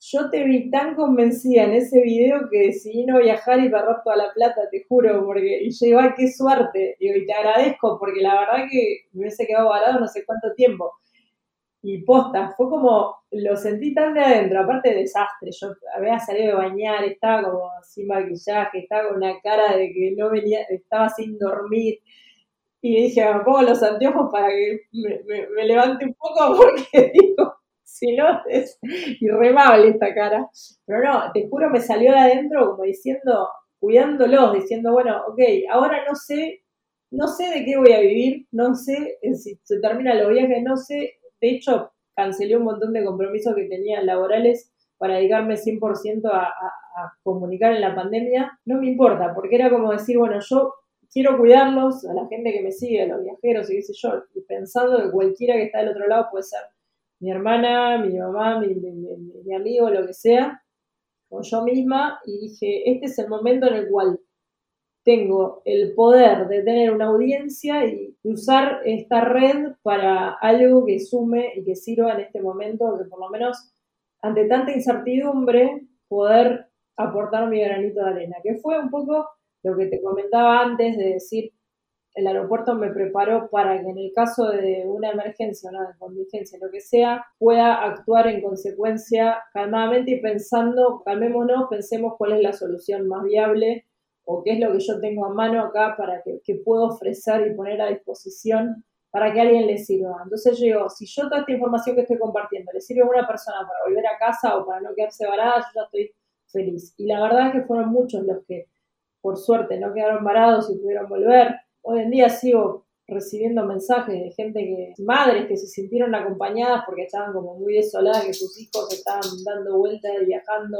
yo 0.00 0.28
te 0.30 0.44
vi 0.44 0.70
tan 0.70 0.94
convencida 0.94 1.64
en 1.64 1.72
ese 1.72 2.02
video 2.02 2.48
que 2.50 2.66
decidí 2.66 3.06
no 3.06 3.18
viajar 3.20 3.60
y 3.60 3.70
perder 3.70 3.96
toda 4.04 4.16
la 4.16 4.32
plata, 4.34 4.68
te 4.70 4.84
juro, 4.86 5.24
porque 5.24 5.62
y 5.62 5.70
yo 5.70 5.86
digo, 5.86 6.00
qué 6.14 6.30
suerte, 6.30 6.96
y 7.00 7.26
te 7.26 7.32
agradezco, 7.32 7.98
porque 7.98 8.20
la 8.20 8.40
verdad 8.40 8.66
que 8.70 9.04
me 9.12 9.22
hubiese 9.22 9.46
quedado 9.46 9.70
varado 9.70 10.00
no 10.00 10.06
sé 10.06 10.24
cuánto 10.26 10.52
tiempo. 10.54 10.92
Y 11.86 12.02
posta, 12.02 12.54
fue 12.56 12.70
como, 12.70 13.14
lo 13.30 13.56
sentí 13.56 13.92
tan 13.92 14.14
de 14.14 14.20
adentro, 14.20 14.60
aparte 14.60 14.88
de 14.88 15.00
desastre, 15.00 15.50
yo 15.52 15.68
había 15.94 16.18
salido 16.18 16.46
de 16.46 16.54
bañar, 16.54 17.04
estaba 17.04 17.42
como 17.42 17.70
sin 17.82 18.06
maquillaje, 18.06 18.78
estaba 18.78 19.08
con 19.08 19.18
una 19.18 19.38
cara 19.42 19.76
de 19.76 19.92
que 19.92 20.14
no 20.16 20.30
venía, 20.30 20.62
estaba 20.70 21.10
sin 21.10 21.38
dormir, 21.38 21.98
y 22.80 23.02
dije, 23.02 23.22
me 23.34 23.40
pongo 23.40 23.62
los 23.62 23.82
anteojos 23.82 24.30
para 24.32 24.48
que 24.48 24.80
me, 24.92 25.64
levante 25.66 26.06
un 26.06 26.14
poco, 26.14 26.56
porque 26.56 27.12
digo, 27.12 27.54
si 27.82 28.16
no, 28.16 28.40
es 28.48 28.78
irremable 29.20 29.88
esta 29.88 30.14
cara. 30.14 30.48
Pero 30.84 31.02
no, 31.02 31.32
te 31.32 31.48
juro, 31.48 31.70
me 31.70 31.80
salió 31.80 32.12
de 32.12 32.18
adentro 32.18 32.70
como 32.70 32.84
diciendo, 32.84 33.48
cuidándolos, 33.78 34.54
diciendo, 34.54 34.92
bueno, 34.92 35.22
ok, 35.28 35.40
ahora 35.70 36.04
no 36.06 36.14
sé, 36.14 36.62
no 37.10 37.26
sé 37.28 37.50
de 37.50 37.64
qué 37.64 37.76
voy 37.76 37.92
a 37.92 38.00
vivir, 38.00 38.46
no 38.52 38.74
sé 38.74 39.18
si 39.34 39.58
se 39.62 39.80
termina 39.80 40.14
los 40.14 40.30
viajes, 40.30 40.62
no 40.62 40.76
sé 40.76 41.14
de 41.44 41.50
hecho, 41.50 41.92
cancelé 42.16 42.56
un 42.56 42.64
montón 42.64 42.94
de 42.94 43.04
compromisos 43.04 43.54
que 43.54 43.64
tenía 43.64 44.02
laborales 44.02 44.72
para 44.96 45.16
dedicarme 45.16 45.56
100% 45.56 46.30
a, 46.32 46.54
comunicar 47.22 47.74
en 47.74 47.82
la 47.82 47.94
pandemia. 47.94 48.58
No 48.64 48.80
me 48.80 48.86
importa, 48.86 49.34
porque 49.34 49.56
era 49.56 49.68
como 49.68 49.92
decir, 49.92 50.16
bueno, 50.16 50.38
yo 50.40 50.72
quiero 51.12 51.36
cuidarlos, 51.36 52.06
a 52.06 52.14
la 52.14 52.26
gente 52.28 52.50
que 52.50 52.62
me 52.62 52.72
sigue, 52.72 53.02
a 53.02 53.06
los 53.08 53.22
viajeros 53.22 53.70
y 53.70 53.76
qué 53.76 53.82
sé 53.82 53.92
yo, 53.94 54.22
y 54.34 54.40
pensando 54.42 55.02
que 55.02 55.10
cualquiera 55.10 55.56
que 55.56 55.64
está 55.64 55.80
del 55.80 55.90
otro 55.90 56.06
lado 56.06 56.28
puede 56.30 56.44
ser 56.44 56.60
mi 57.20 57.30
hermana, 57.30 57.98
mi 57.98 58.16
mamá, 58.16 58.60
mi, 58.60 58.74
mi 58.74 59.54
amigo, 59.54 59.90
lo 59.90 60.06
que 60.06 60.14
sea, 60.14 60.62
o 61.28 61.42
yo 61.42 61.62
misma, 61.62 62.20
y 62.24 62.38
dije, 62.38 62.90
este 62.90 63.06
es 63.06 63.18
el 63.18 63.28
momento 63.28 63.66
en 63.66 63.74
el 63.74 63.88
cual 63.90 64.18
tengo 65.04 65.60
el 65.64 65.94
poder 65.94 66.48
de 66.48 66.62
tener 66.62 66.90
una 66.90 67.06
audiencia 67.06 67.86
y 67.86 68.16
usar 68.22 68.80
esta 68.84 69.20
red 69.20 69.74
para 69.82 70.30
algo 70.30 70.86
que 70.86 70.98
sume 70.98 71.52
y 71.56 71.64
que 71.64 71.76
sirva 71.76 72.14
en 72.14 72.20
este 72.20 72.40
momento, 72.40 72.98
que 72.98 73.04
por 73.04 73.20
lo 73.20 73.28
menos 73.28 73.72
ante 74.22 74.46
tanta 74.46 74.72
incertidumbre 74.72 75.86
poder 76.08 76.68
aportar 76.96 77.48
mi 77.48 77.60
granito 77.60 78.00
de 78.00 78.10
arena, 78.10 78.36
que 78.42 78.56
fue 78.56 78.78
un 78.78 78.90
poco 78.90 79.28
lo 79.62 79.76
que 79.76 79.86
te 79.86 80.00
comentaba 80.02 80.60
antes 80.60 80.96
de 80.96 81.04
decir, 81.04 81.52
el 82.14 82.26
aeropuerto 82.28 82.74
me 82.74 82.90
preparó 82.90 83.50
para 83.50 83.82
que 83.82 83.88
en 83.88 83.98
el 83.98 84.12
caso 84.14 84.48
de 84.50 84.84
una 84.86 85.10
emergencia, 85.10 85.68
una 85.68 85.96
contingencia, 85.98 86.58
lo 86.62 86.70
que 86.70 86.80
sea, 86.80 87.26
pueda 87.38 87.82
actuar 87.82 88.28
en 88.28 88.40
consecuencia 88.40 89.42
calmadamente 89.52 90.12
y 90.12 90.20
pensando, 90.20 91.02
calmémonos, 91.04 91.66
pensemos 91.68 92.14
cuál 92.16 92.34
es 92.34 92.42
la 92.42 92.52
solución 92.52 93.08
más 93.08 93.24
viable 93.24 93.84
o 94.24 94.42
qué 94.42 94.52
es 94.52 94.60
lo 94.60 94.72
que 94.72 94.80
yo 94.80 95.00
tengo 95.00 95.26
a 95.26 95.34
mano 95.34 95.62
acá 95.62 95.94
para 95.96 96.22
que, 96.22 96.54
puedo 96.64 96.86
ofrecer 96.86 97.46
y 97.46 97.54
poner 97.54 97.80
a 97.80 97.88
disposición 97.88 98.84
para 99.10 99.32
que 99.32 99.40
alguien 99.40 99.66
le 99.66 99.78
sirva. 99.78 100.16
Entonces 100.24 100.58
yo 100.58 100.64
digo, 100.64 100.88
si 100.90 101.06
yo 101.06 101.28
toda 101.28 101.40
esta 101.40 101.52
información 101.52 101.94
que 101.94 102.02
estoy 102.02 102.18
compartiendo 102.18 102.72
le 102.72 102.80
sirve 102.80 103.02
a 103.02 103.06
una 103.06 103.26
persona 103.26 103.58
para 103.58 103.84
volver 103.86 104.06
a 104.06 104.18
casa 104.18 104.56
o 104.56 104.66
para 104.66 104.80
no 104.80 104.94
quedarse 104.94 105.26
varada, 105.26 105.60
yo 105.60 105.66
ya 105.74 105.82
estoy 105.84 106.10
feliz. 106.46 106.94
Y 106.96 107.06
la 107.06 107.20
verdad 107.20 107.48
es 107.48 107.52
que 107.52 107.62
fueron 107.62 107.90
muchos 107.90 108.24
los 108.24 108.44
que, 108.46 108.66
por 109.20 109.36
suerte, 109.36 109.78
no 109.78 109.92
quedaron 109.92 110.24
varados 110.24 110.70
y 110.70 110.78
pudieron 110.78 111.08
volver. 111.08 111.54
Hoy 111.82 112.00
en 112.00 112.10
día 112.10 112.28
sigo 112.28 112.84
recibiendo 113.06 113.64
mensajes 113.66 114.14
de 114.14 114.30
gente 114.32 114.60
que, 114.60 115.02
madres 115.02 115.46
que 115.46 115.56
se 115.56 115.66
sintieron 115.66 116.14
acompañadas 116.14 116.84
porque 116.86 117.02
estaban 117.02 117.32
como 117.32 117.56
muy 117.56 117.74
desoladas, 117.74 118.24
que 118.24 118.32
sus 118.32 118.58
hijos 118.60 118.92
estaban 118.92 119.22
dando 119.44 119.76
vueltas, 119.78 120.12
viajando, 120.26 120.78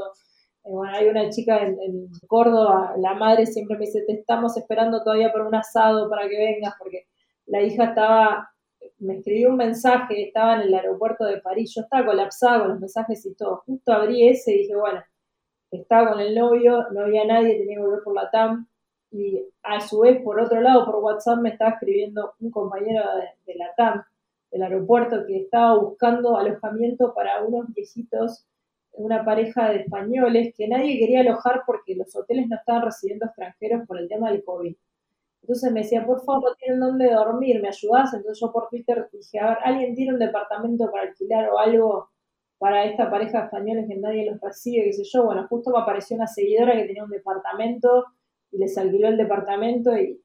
bueno, 0.65 0.97
hay 0.97 1.09
una 1.09 1.29
chica 1.31 1.59
en, 1.63 2.09
Córdoba, 2.27 2.95
la 2.99 3.15
madre 3.15 3.47
siempre 3.47 3.77
me 3.77 3.87
dice, 3.87 4.03
te 4.07 4.15
estamos 4.15 4.57
esperando 4.57 5.03
todavía 5.03 5.31
por 5.31 5.43
un 5.43 5.55
asado 5.55 6.09
para 6.09 6.29
que 6.29 6.39
vengas, 6.39 6.75
porque 6.79 7.07
la 7.47 7.63
hija 7.63 7.85
estaba, 7.85 8.51
me 8.99 9.19
escribió 9.19 9.51
un 9.51 9.57
mensaje, 9.57 10.23
estaba 10.29 10.57
en 10.57 10.63
el 10.63 10.75
aeropuerto 10.75 11.27
de 11.27 11.41
París, 11.41 11.73
yo 11.75 11.83
estaba 11.83 12.07
colapsada 12.07 12.61
con 12.61 12.69
los 12.71 12.81
mensajes 12.81 13.25
y 13.27 13.35
todo. 13.35 13.63
Justo 13.67 13.93
abrí 13.93 14.29
ese 14.29 14.53
y 14.55 14.59
dije, 14.61 14.77
bueno, 14.77 15.03
estaba 15.71 16.13
con 16.13 16.21
el 16.21 16.35
novio, 16.35 16.87
no 16.93 17.03
había 17.03 17.27
nadie, 17.27 17.59
tenía 17.59 17.77
que 17.77 17.83
volver 17.83 18.03
por 18.03 18.15
la 18.15 18.31
TAM. 18.31 18.67
Y 19.11 19.47
a 19.63 19.81
su 19.81 20.01
vez, 20.01 20.23
por 20.23 20.41
otro 20.41 20.61
lado, 20.61 20.87
por 20.87 20.97
WhatsApp 20.97 21.41
me 21.41 21.51
estaba 21.51 21.73
escribiendo 21.73 22.35
un 22.41 22.51
compañero 22.51 23.03
de, 23.17 23.53
de 23.53 23.59
la 23.59 23.75
TAM, 23.77 24.03
del 24.51 24.63
aeropuerto, 24.63 25.27
que 25.27 25.39
estaba 25.39 25.79
buscando 25.79 26.37
alojamiento 26.37 27.13
para 27.15 27.45
unos 27.45 27.73
viejitos 27.75 28.47
una 28.97 29.25
pareja 29.25 29.71
de 29.71 29.81
españoles 29.81 30.55
que 30.57 30.69
nadie 30.69 30.99
quería 30.99 31.21
alojar 31.21 31.63
porque 31.67 31.97
los 31.97 32.15
hoteles 32.15 32.49
no 32.49 32.57
estaban 32.57 32.83
recibiendo 32.83 33.27
extranjeros 33.27 33.87
por 33.87 33.99
el 33.99 34.09
tema 34.09 34.31
del 34.31 34.45
COVID. 34.45 34.75
Entonces 35.43 35.73
me 35.73 35.81
decía, 35.81 36.07
por 36.07 36.25
favor, 36.25 36.57
tienen 36.59 36.81
dónde 36.81 37.13
dormir, 37.13 37.61
¿me 37.61 37.69
ayudás? 37.69 38.15
Entonces 38.15 38.41
yo 38.41 38.51
por 38.51 38.69
Twitter 38.69 39.09
dije, 39.13 39.39
a 39.39 39.51
ver, 39.51 39.59
¿alguien 39.63 39.95
tiene 39.95 40.15
un 40.15 40.19
departamento 40.19 40.91
para 40.91 41.09
alquilar 41.09 41.51
o 41.51 41.59
algo 41.59 42.09
para 42.59 42.85
esta 42.85 43.11
pareja 43.11 43.41
de 43.41 43.45
españoles 43.45 43.87
que 43.87 43.97
nadie 43.97 44.31
los 44.31 44.41
recibe, 44.41 44.85
qué 44.85 44.93
sé 44.95 45.03
yo? 45.05 45.25
Bueno, 45.25 45.47
justo 45.49 45.71
me 45.71 45.81
apareció 45.81 46.17
una 46.17 46.27
seguidora 46.27 46.75
que 46.75 46.85
tenía 46.85 47.05
un 47.05 47.11
departamento 47.11 48.07
y 48.53 48.59
les 48.59 48.79
alquiló 48.79 49.09
el 49.09 49.19
departamento 49.19 49.97
y, 49.97 50.21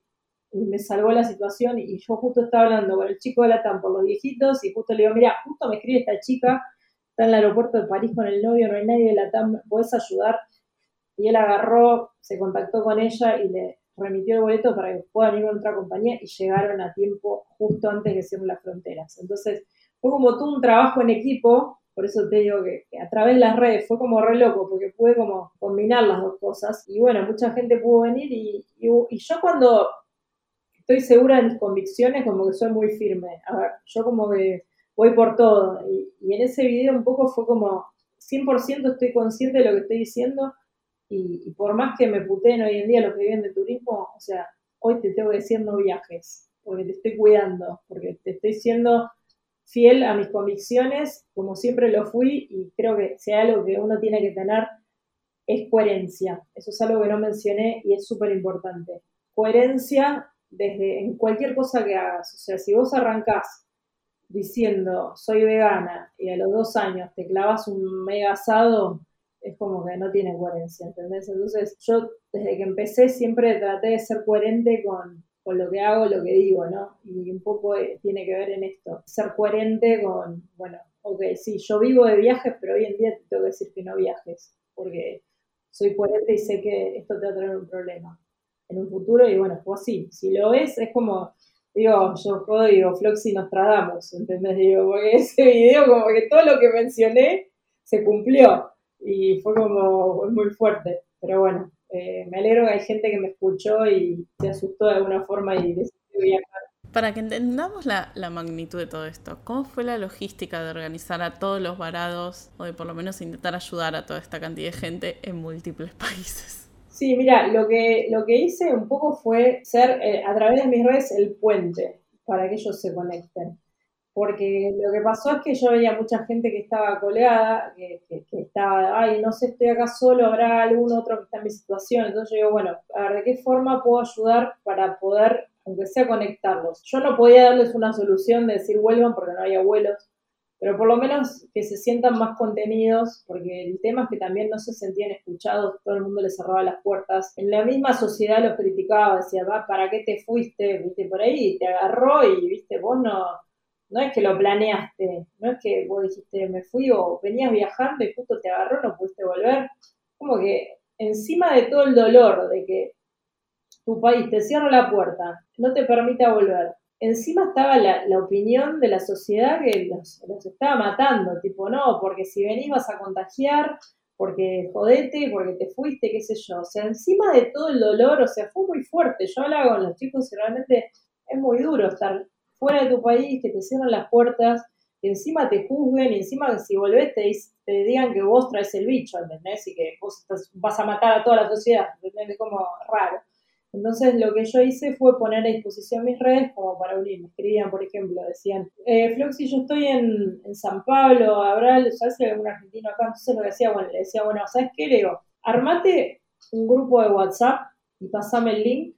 me 0.51 0.80
salvó 0.80 1.11
la 1.11 1.24
situación 1.24 1.78
y 1.78 1.99
yo 1.99 2.15
justo 2.15 2.41
estaba 2.41 2.63
hablando 2.63 2.95
con 2.95 3.07
el 3.07 3.20
chico 3.20 3.43
de 3.43 3.49
la 3.49 3.61
TAM 3.61 3.82
por 3.82 3.91
los 3.91 4.03
viejitos 4.03 4.63
y 4.63 4.74
justo 4.74 4.93
le 4.93 5.03
digo, 5.03 5.13
mira, 5.13 5.36
justo 5.45 5.70
me 5.70 5.76
escribe 5.76 5.99
esta 5.99 6.20
chica 6.20 6.63
está 7.20 7.26
en 7.26 7.36
el 7.36 7.43
aeropuerto 7.43 7.82
de 7.82 7.88
París 7.88 8.11
con 8.15 8.28
el 8.28 8.41
novio, 8.41 8.70
no 8.70 8.78
hay 8.78 8.86
nadie 8.86 9.09
de 9.09 9.13
la 9.13 9.30
TAM, 9.30 9.61
¿puedes 9.67 9.93
ayudar? 9.93 10.39
Y 11.17 11.28
él 11.28 11.36
agarró, 11.36 12.11
se 12.22 12.39
contactó 12.39 12.82
con 12.82 12.97
ella 12.97 13.43
y 13.43 13.49
le 13.49 13.80
remitió 13.97 14.36
el 14.36 14.41
boleto 14.41 14.74
para 14.74 14.93
que 14.93 15.03
puedan 15.11 15.38
ir 15.38 15.45
a 15.45 15.51
otra 15.51 15.76
compañía 15.76 16.17
y 16.22 16.28
llegaron 16.28 16.80
a 16.80 16.93
tiempo 16.93 17.45
justo 17.57 17.89
antes 17.89 18.15
de 18.15 18.24
cierren 18.24 18.47
las 18.47 18.61
fronteras. 18.63 19.20
Entonces, 19.20 19.65
fue 19.99 20.11
como 20.11 20.38
todo 20.38 20.55
un 20.55 20.61
trabajo 20.61 21.01
en 21.01 21.09
equipo, 21.09 21.82
por 21.93 22.05
eso 22.05 22.30
te 22.30 22.38
digo 22.38 22.63
que, 22.63 22.86
a 22.97 23.09
través 23.09 23.34
de 23.34 23.41
las 23.41 23.57
redes 23.57 23.86
fue 23.86 23.97
como 23.97 24.22
re 24.22 24.38
loco, 24.38 24.70
porque 24.70 24.93
pude 24.95 25.15
como 25.15 25.51
combinar 25.59 26.03
las 26.03 26.22
dos 26.22 26.39
cosas. 26.39 26.86
Y 26.88 27.01
bueno, 27.01 27.26
mucha 27.26 27.51
gente 27.51 27.80
pudo 27.80 28.03
venir 28.03 28.32
y, 28.32 28.65
y 28.80 29.17
yo 29.17 29.41
cuando 29.41 29.89
estoy 30.78 31.01
segura 31.01 31.36
de 31.36 31.49
mis 31.49 31.59
convicciones, 31.59 32.24
como 32.24 32.47
que 32.47 32.53
soy 32.53 32.72
muy 32.72 32.91
firme. 32.91 33.41
A 33.45 33.57
ver, 33.57 33.72
yo 33.88 34.05
como 34.05 34.30
que 34.30 34.68
voy 34.99 35.13
por 35.13 35.37
todo. 35.37 35.79
Y, 35.89 36.33
en 36.33 36.41
ese 36.41 36.67
video 36.67 36.93
un 36.93 37.05
poco 37.05 37.29
fue 37.29 37.45
como 37.45 37.85
100% 38.19 38.91
estoy 38.91 39.13
consciente 39.13 39.59
de 39.59 39.65
lo 39.65 39.71
que 39.71 39.80
estoy 39.80 39.99
diciendo 39.99 40.53
y, 41.09 41.51
por 41.51 41.73
más 41.73 41.97
que 41.97 42.07
me 42.07 42.21
puteen 42.21 42.61
hoy 42.61 42.80
en 42.80 42.89
día 42.89 43.01
los 43.01 43.15
que 43.15 43.23
viven 43.23 43.41
de 43.41 43.53
turismo, 43.53 44.09
o 44.13 44.19
sea, 44.19 44.45
hoy 44.80 44.99
te 44.99 45.13
tengo 45.13 45.31
que 45.31 45.38
decir 45.38 45.61
no 45.61 45.77
viajes, 45.77 46.49
porque 46.61 46.84
te 46.84 46.91
estoy 46.91 47.17
cuidando, 47.17 47.80
porque 47.88 48.19
te 48.23 48.31
estoy 48.31 48.53
siendo 48.53 49.09
fiel 49.65 50.03
a 50.03 50.15
mis 50.15 50.27
convicciones, 50.27 51.26
como 51.34 51.55
siempre 51.55 51.89
lo 51.89 52.05
fui, 52.05 52.47
y 52.51 52.71
creo 52.76 52.97
que 52.97 53.17
sea 53.17 53.41
algo 53.41 53.63
que 53.65 53.80
uno 53.80 53.99
tiene 53.99 54.19
que 54.19 54.31
tener 54.31 54.67
es 55.47 55.69
coherencia. 55.71 56.43
Eso 56.53 56.71
es 56.71 56.81
algo 56.81 57.01
que 57.01 57.07
no 57.07 57.17
mencioné 57.17 57.81
y 57.85 57.93
es 57.93 58.05
súper 58.05 58.31
importante. 58.34 59.01
Coherencia 59.34 60.27
desde 60.49 60.99
en 60.99 61.15
cualquier 61.17 61.55
cosa 61.55 61.85
que 61.85 61.95
hagas. 61.95 62.35
O 62.35 62.38
sea, 62.38 62.57
si 62.59 62.73
vos 62.73 62.93
arrancás 62.93 63.68
diciendo 64.30 65.14
soy 65.15 65.43
vegana 65.43 66.14
y 66.18 66.30
a 66.30 66.38
los 66.38 66.51
dos 66.51 66.76
años 66.76 67.10
te 67.15 67.27
clavas 67.27 67.68
un 67.68 68.06
mega 68.06 68.34
asado, 68.34 69.01
es 69.41 69.57
como 69.57 69.85
que 69.85 69.97
no 69.97 70.11
tiene 70.11 70.38
coherencia, 70.38 70.88
¿entendés? 70.88 71.27
Entonces 71.30 71.77
yo 71.80 72.10
desde 72.31 72.57
que 72.57 72.64
empecé 72.64 73.10
siempre 73.10 73.60
traté 73.60 73.89
de 73.89 73.99
ser 73.99 74.23
coherente 74.26 74.84
con, 74.85 75.23
lo 75.45 75.72
que 75.72 75.80
hago, 75.81 76.06
lo 76.06 76.23
que 76.23 76.31
digo, 76.31 76.68
¿no? 76.68 76.99
Y 77.03 77.31
un 77.31 77.41
poco 77.41 77.76
eh, 77.76 77.97
tiene 78.03 78.23
que 78.23 78.35
ver 78.35 78.51
en 78.51 78.64
esto, 78.64 79.01
ser 79.07 79.34
coherente 79.35 80.03
con, 80.03 80.47
bueno, 80.56 80.77
ok, 81.01 81.23
sí, 81.35 81.57
yo 81.57 81.80
vivo 81.80 82.06
de 82.06 82.18
viajes, 82.18 82.53
pero 82.61 82.76
hoy 82.76 82.85
en 82.85 82.97
día 82.97 83.18
te 83.18 83.23
tengo 83.27 83.43
que 83.43 83.47
decir 83.47 83.73
que 83.73 83.81
no 83.81 83.95
viajes, 83.95 84.53
porque 84.76 85.23
soy 85.72 85.95
coherente 85.95 86.34
y 86.34 86.38
sé 86.38 86.61
que 86.61 86.97
esto 86.97 87.19
te 87.19 87.26
va 87.26 87.31
a 87.31 87.35
traer 87.35 87.57
un 87.57 87.68
problema 87.68 88.19
en 88.69 88.77
un 88.77 88.89
futuro 88.89 89.27
y 89.27 89.38
bueno, 89.38 89.60
fue 89.64 89.76
así. 89.76 90.07
Si 90.11 90.31
lo 90.31 90.51
ves, 90.51 90.77
es 90.77 90.91
como, 90.93 91.34
digo, 91.73 92.13
yo 92.23 92.45
puedo, 92.45 92.65
digo, 92.65 92.95
Floxy 92.95 93.33
Nostradamus, 93.33 94.13
¿entendés? 94.13 94.57
Digo, 94.57 94.87
porque 94.87 95.11
ese 95.15 95.43
video 95.43 95.85
como 95.85 96.07
que 96.07 96.27
todo 96.29 96.43
lo 96.43 96.59
que 96.59 96.69
mencioné 96.69 97.51
se 97.83 98.03
cumplió 98.03 98.71
y 98.99 99.39
fue 99.41 99.53
como 99.53 100.25
muy 100.31 100.49
fuerte, 100.51 101.01
pero 101.19 101.39
bueno, 101.39 101.71
eh, 101.89 102.27
me 102.29 102.39
alegro 102.39 102.65
que 102.65 102.73
hay 102.73 102.79
gente 102.81 103.09
que 103.09 103.19
me 103.19 103.29
escuchó 103.29 103.85
y 103.87 104.27
se 104.39 104.49
asustó 104.49 104.87
de 104.87 104.95
alguna 104.95 105.23
forma 105.25 105.55
y 105.55 105.73
decidió 105.73 106.21
viajar. 106.21 106.61
Para 106.93 107.13
que 107.13 107.19
entendamos 107.19 107.85
la, 107.85 108.11
la, 108.15 108.29
magnitud 108.29 108.79
de 108.79 108.87
todo 108.87 109.05
esto, 109.05 109.39
¿cómo 109.43 109.63
fue 109.63 109.83
la 109.83 109.97
logística 109.97 110.63
de 110.63 110.71
organizar 110.71 111.21
a 111.21 111.35
todos 111.35 111.61
los 111.61 111.77
varados 111.77 112.49
o 112.57 112.63
de 112.63 112.73
por 112.73 112.87
lo 112.87 112.95
menos 112.95 113.21
intentar 113.21 113.53
ayudar 113.55 113.95
a 113.95 114.07
toda 114.07 114.19
esta 114.19 114.39
cantidad 114.39 114.71
de 114.71 114.77
gente 114.77 115.17
en 115.21 115.35
múltiples 115.35 115.93
países? 115.95 116.68
Sí, 116.99 117.15
mira, 117.15 117.47
lo 117.47 117.65
que, 117.65 118.07
lo 118.11 118.26
que 118.26 118.35
hice 118.35 118.73
un 118.73 118.89
poco 118.89 119.13
fue 119.15 119.61
ser 119.63 120.01
eh, 120.03 120.21
a 120.26 120.35
través 120.35 120.61
de 120.61 120.67
mis 120.67 120.85
redes 120.85 121.13
el 121.13 121.34
puente 121.35 122.01
para 122.26 122.49
que 122.49 122.55
ellos 122.55 122.81
se 122.81 122.93
conecten. 122.93 123.57
Porque 124.13 124.73
lo 124.77 124.91
que 124.91 124.99
pasó 125.01 125.31
es 125.38 125.41
que 125.41 125.55
yo 125.55 125.71
veía 125.71 125.93
mucha 125.93 126.26
gente 126.26 126.51
que 126.51 126.59
estaba 126.59 126.99
coleada, 126.99 127.73
que, 127.77 128.03
estaba, 128.34 128.99
ay, 129.01 129.21
no 129.21 129.31
sé, 129.31 129.47
estoy 129.47 129.69
acá 129.69 129.88
solo, 129.88 130.26
habrá 130.26 130.63
algún 130.63 130.91
otro 130.91 131.19
que 131.19 131.23
está 131.23 131.38
en 131.38 131.43
mi 131.45 131.51
situación. 131.51 132.07
Entonces 132.07 132.31
yo 132.31 132.38
digo, 132.38 132.51
bueno, 132.51 132.77
a 132.93 133.03
ver, 133.03 133.13
¿de 133.13 133.23
qué 133.23 133.38
forma 133.38 133.81
puedo 133.81 134.01
ayudar 134.01 134.55
para 134.65 134.99
poder 134.99 135.47
aunque 135.65 135.85
sea 135.85 136.07
conectarlos. 136.07 136.81
Yo 136.84 136.99
no 136.99 137.15
podía 137.15 137.43
darles 137.43 137.76
una 137.76 137.93
solución 137.93 138.47
de 138.47 138.53
decir 138.53 138.80
vuelvan 138.80 139.13
porque 139.13 139.34
no 139.34 139.41
había 139.41 139.61
vuelos, 139.61 140.09
pero 140.60 140.77
por 140.77 140.88
lo 140.88 140.98
menos 140.98 141.48
que 141.53 141.64
se 141.64 141.77
sientan 141.77 142.19
más 142.19 142.38
contenidos, 142.38 143.23
porque 143.26 143.64
el 143.64 143.80
tema 143.81 144.03
es 144.03 144.10
que 144.10 144.18
también 144.18 144.49
no 144.49 144.60
se 144.60 144.73
sentían 144.73 145.11
escuchados, 145.11 145.76
todo 145.84 145.95
el 145.95 146.03
mundo 146.03 146.22
les 146.22 146.36
cerraba 146.36 146.64
las 146.64 146.84
puertas. 146.84 147.34
En 147.38 147.49
la 147.49 147.64
misma 147.64 147.94
sociedad 147.94 148.44
los 148.44 148.57
criticaba, 148.57 149.18
decía, 149.18 149.45
va, 149.45 149.65
¿para 149.65 149.90
qué 149.90 150.03
te 150.06 150.22
fuiste? 150.26 150.80
Viste, 150.80 151.06
por 151.06 151.22
ahí 151.22 151.57
te 151.57 151.68
agarró 151.68 152.23
y, 152.26 152.49
viste, 152.49 152.77
vos 152.80 152.98
no, 153.02 153.26
no 153.90 154.02
es 154.02 154.14
que 154.14 154.22
lo 154.22 154.38
planeaste, 154.38 155.27
no 155.40 155.52
es 155.52 155.57
que 155.61 155.88
vos 155.88 156.03
dijiste, 156.03 156.49
me 156.49 156.64
fui 156.64 156.91
o 156.91 157.19
venías 157.23 157.52
viajando 157.52 158.03
y 158.03 158.14
justo 158.14 158.40
te 158.41 158.49
agarró, 158.49 158.81
no 158.81 158.98
pudiste 158.98 159.23
volver. 159.23 159.69
Como 160.18 160.40
que 160.40 160.77
encima 160.98 161.56
de 161.56 161.64
todo 161.64 161.84
el 161.84 161.95
dolor 161.95 162.49
de 162.49 162.65
que 162.65 162.91
tu 163.86 163.99
país 164.02 164.30
te 164.30 164.41
cierra 164.41 164.69
la 164.69 164.91
puerta, 164.91 165.45
no 165.57 165.73
te 165.73 165.86
permite 165.86 166.30
volver. 166.30 166.73
Encima 167.01 167.45
estaba 167.49 167.77
la, 167.77 168.19
opinión 168.19 168.80
de 168.80 168.89
la 168.89 168.99
sociedad 168.99 169.61
que 169.63 169.89
los, 169.89 170.21
estaba 170.45 170.76
matando, 170.76 171.39
tipo, 171.41 171.69
no, 171.69 171.99
porque 172.01 172.26
si 172.26 172.43
venís 172.43 172.69
vas 172.69 172.89
a 172.89 172.99
contagiar, 172.99 173.80
porque 174.17 174.69
jodete, 174.73 175.30
porque 175.31 175.53
te 175.53 175.69
fuiste, 175.69 176.11
qué 176.11 176.19
sé 176.19 176.35
yo. 176.35 176.59
O 176.59 176.65
sea, 176.65 176.84
encima 176.84 177.31
de 177.31 177.51
todo 177.53 177.69
el 177.69 177.80
dolor, 177.80 178.21
o 178.21 178.27
sea, 178.27 178.49
fue 178.49 178.67
muy 178.67 178.84
fuerte. 178.84 179.26
Yo 179.27 179.43
hablaba 179.43 179.76
con 179.76 179.84
los 179.84 179.95
chicos 179.95 180.31
y 180.34 180.35
realmente 180.35 180.91
es 181.27 181.39
muy 181.39 181.61
duro 181.61 181.88
estar 181.88 182.27
fuera 182.57 182.84
de 182.84 182.89
tu 182.89 183.01
país, 183.01 183.41
que 183.41 183.49
te 183.49 183.61
cierran 183.61 183.91
las 183.91 184.09
puertas, 184.09 184.61
que 185.01 185.07
encima 185.07 185.49
te 185.49 185.67
juzguen 185.67 186.11
y 186.11 186.17
encima 186.17 186.51
que 186.51 186.59
si 186.59 186.76
volvés 186.76 187.15
te, 187.15 187.31
te, 187.65 187.71
digan 187.85 188.13
que 188.13 188.21
vos 188.21 188.49
traes 188.49 188.73
el 188.76 188.85
bicho, 188.85 189.17
¿entendés? 189.19 189.65
Y 189.67 189.76
que 189.76 189.97
vos 190.01 190.26
vas 190.55 190.80
a 190.80 190.85
matar 190.85 191.19
a 191.19 191.23
toda 191.23 191.43
la 191.43 191.49
sociedad, 191.49 191.88
¿entendés? 192.01 192.38
Como 192.38 192.59
raro. 192.91 193.21
Entonces 193.71 194.15
lo 194.15 194.33
que 194.33 194.45
yo 194.45 194.61
hice 194.61 194.95
fue 194.95 195.19
poner 195.19 195.45
a 195.45 195.49
disposición 195.49 196.05
mis 196.05 196.17
redes 196.19 196.51
como 196.55 196.77
para 196.79 196.97
unirme. 196.97 197.27
Escribían, 197.27 197.69
por 197.69 197.83
ejemplo, 197.83 198.21
decían, 198.27 198.69
eh, 198.85 199.15
Floxy, 199.15 199.47
yo 199.47 199.57
estoy 199.61 199.85
en, 199.85 200.41
San 200.55 200.83
Pablo, 200.83 201.43
habrá, 201.43 201.79
¿sabes 201.91 202.15
si 202.15 202.25
algún 202.25 202.47
argentino 202.47 202.89
acá? 202.89 203.05
Entonces 203.05 203.35
lo 203.35 203.41
que 203.41 203.47
decía, 203.49 203.71
bueno, 203.71 203.89
le 203.91 203.99
decía, 203.99 204.23
bueno, 204.23 204.41
¿sabes 204.47 204.69
qué? 204.75 204.87
Le 204.87 204.97
digo, 204.97 205.21
armate 205.43 206.21
un 206.51 206.67
grupo 206.67 207.01
de 207.01 207.09
WhatsApp 207.09 207.71
y 207.99 208.07
pasame 208.07 208.53
el 208.53 208.63
link. 208.63 208.95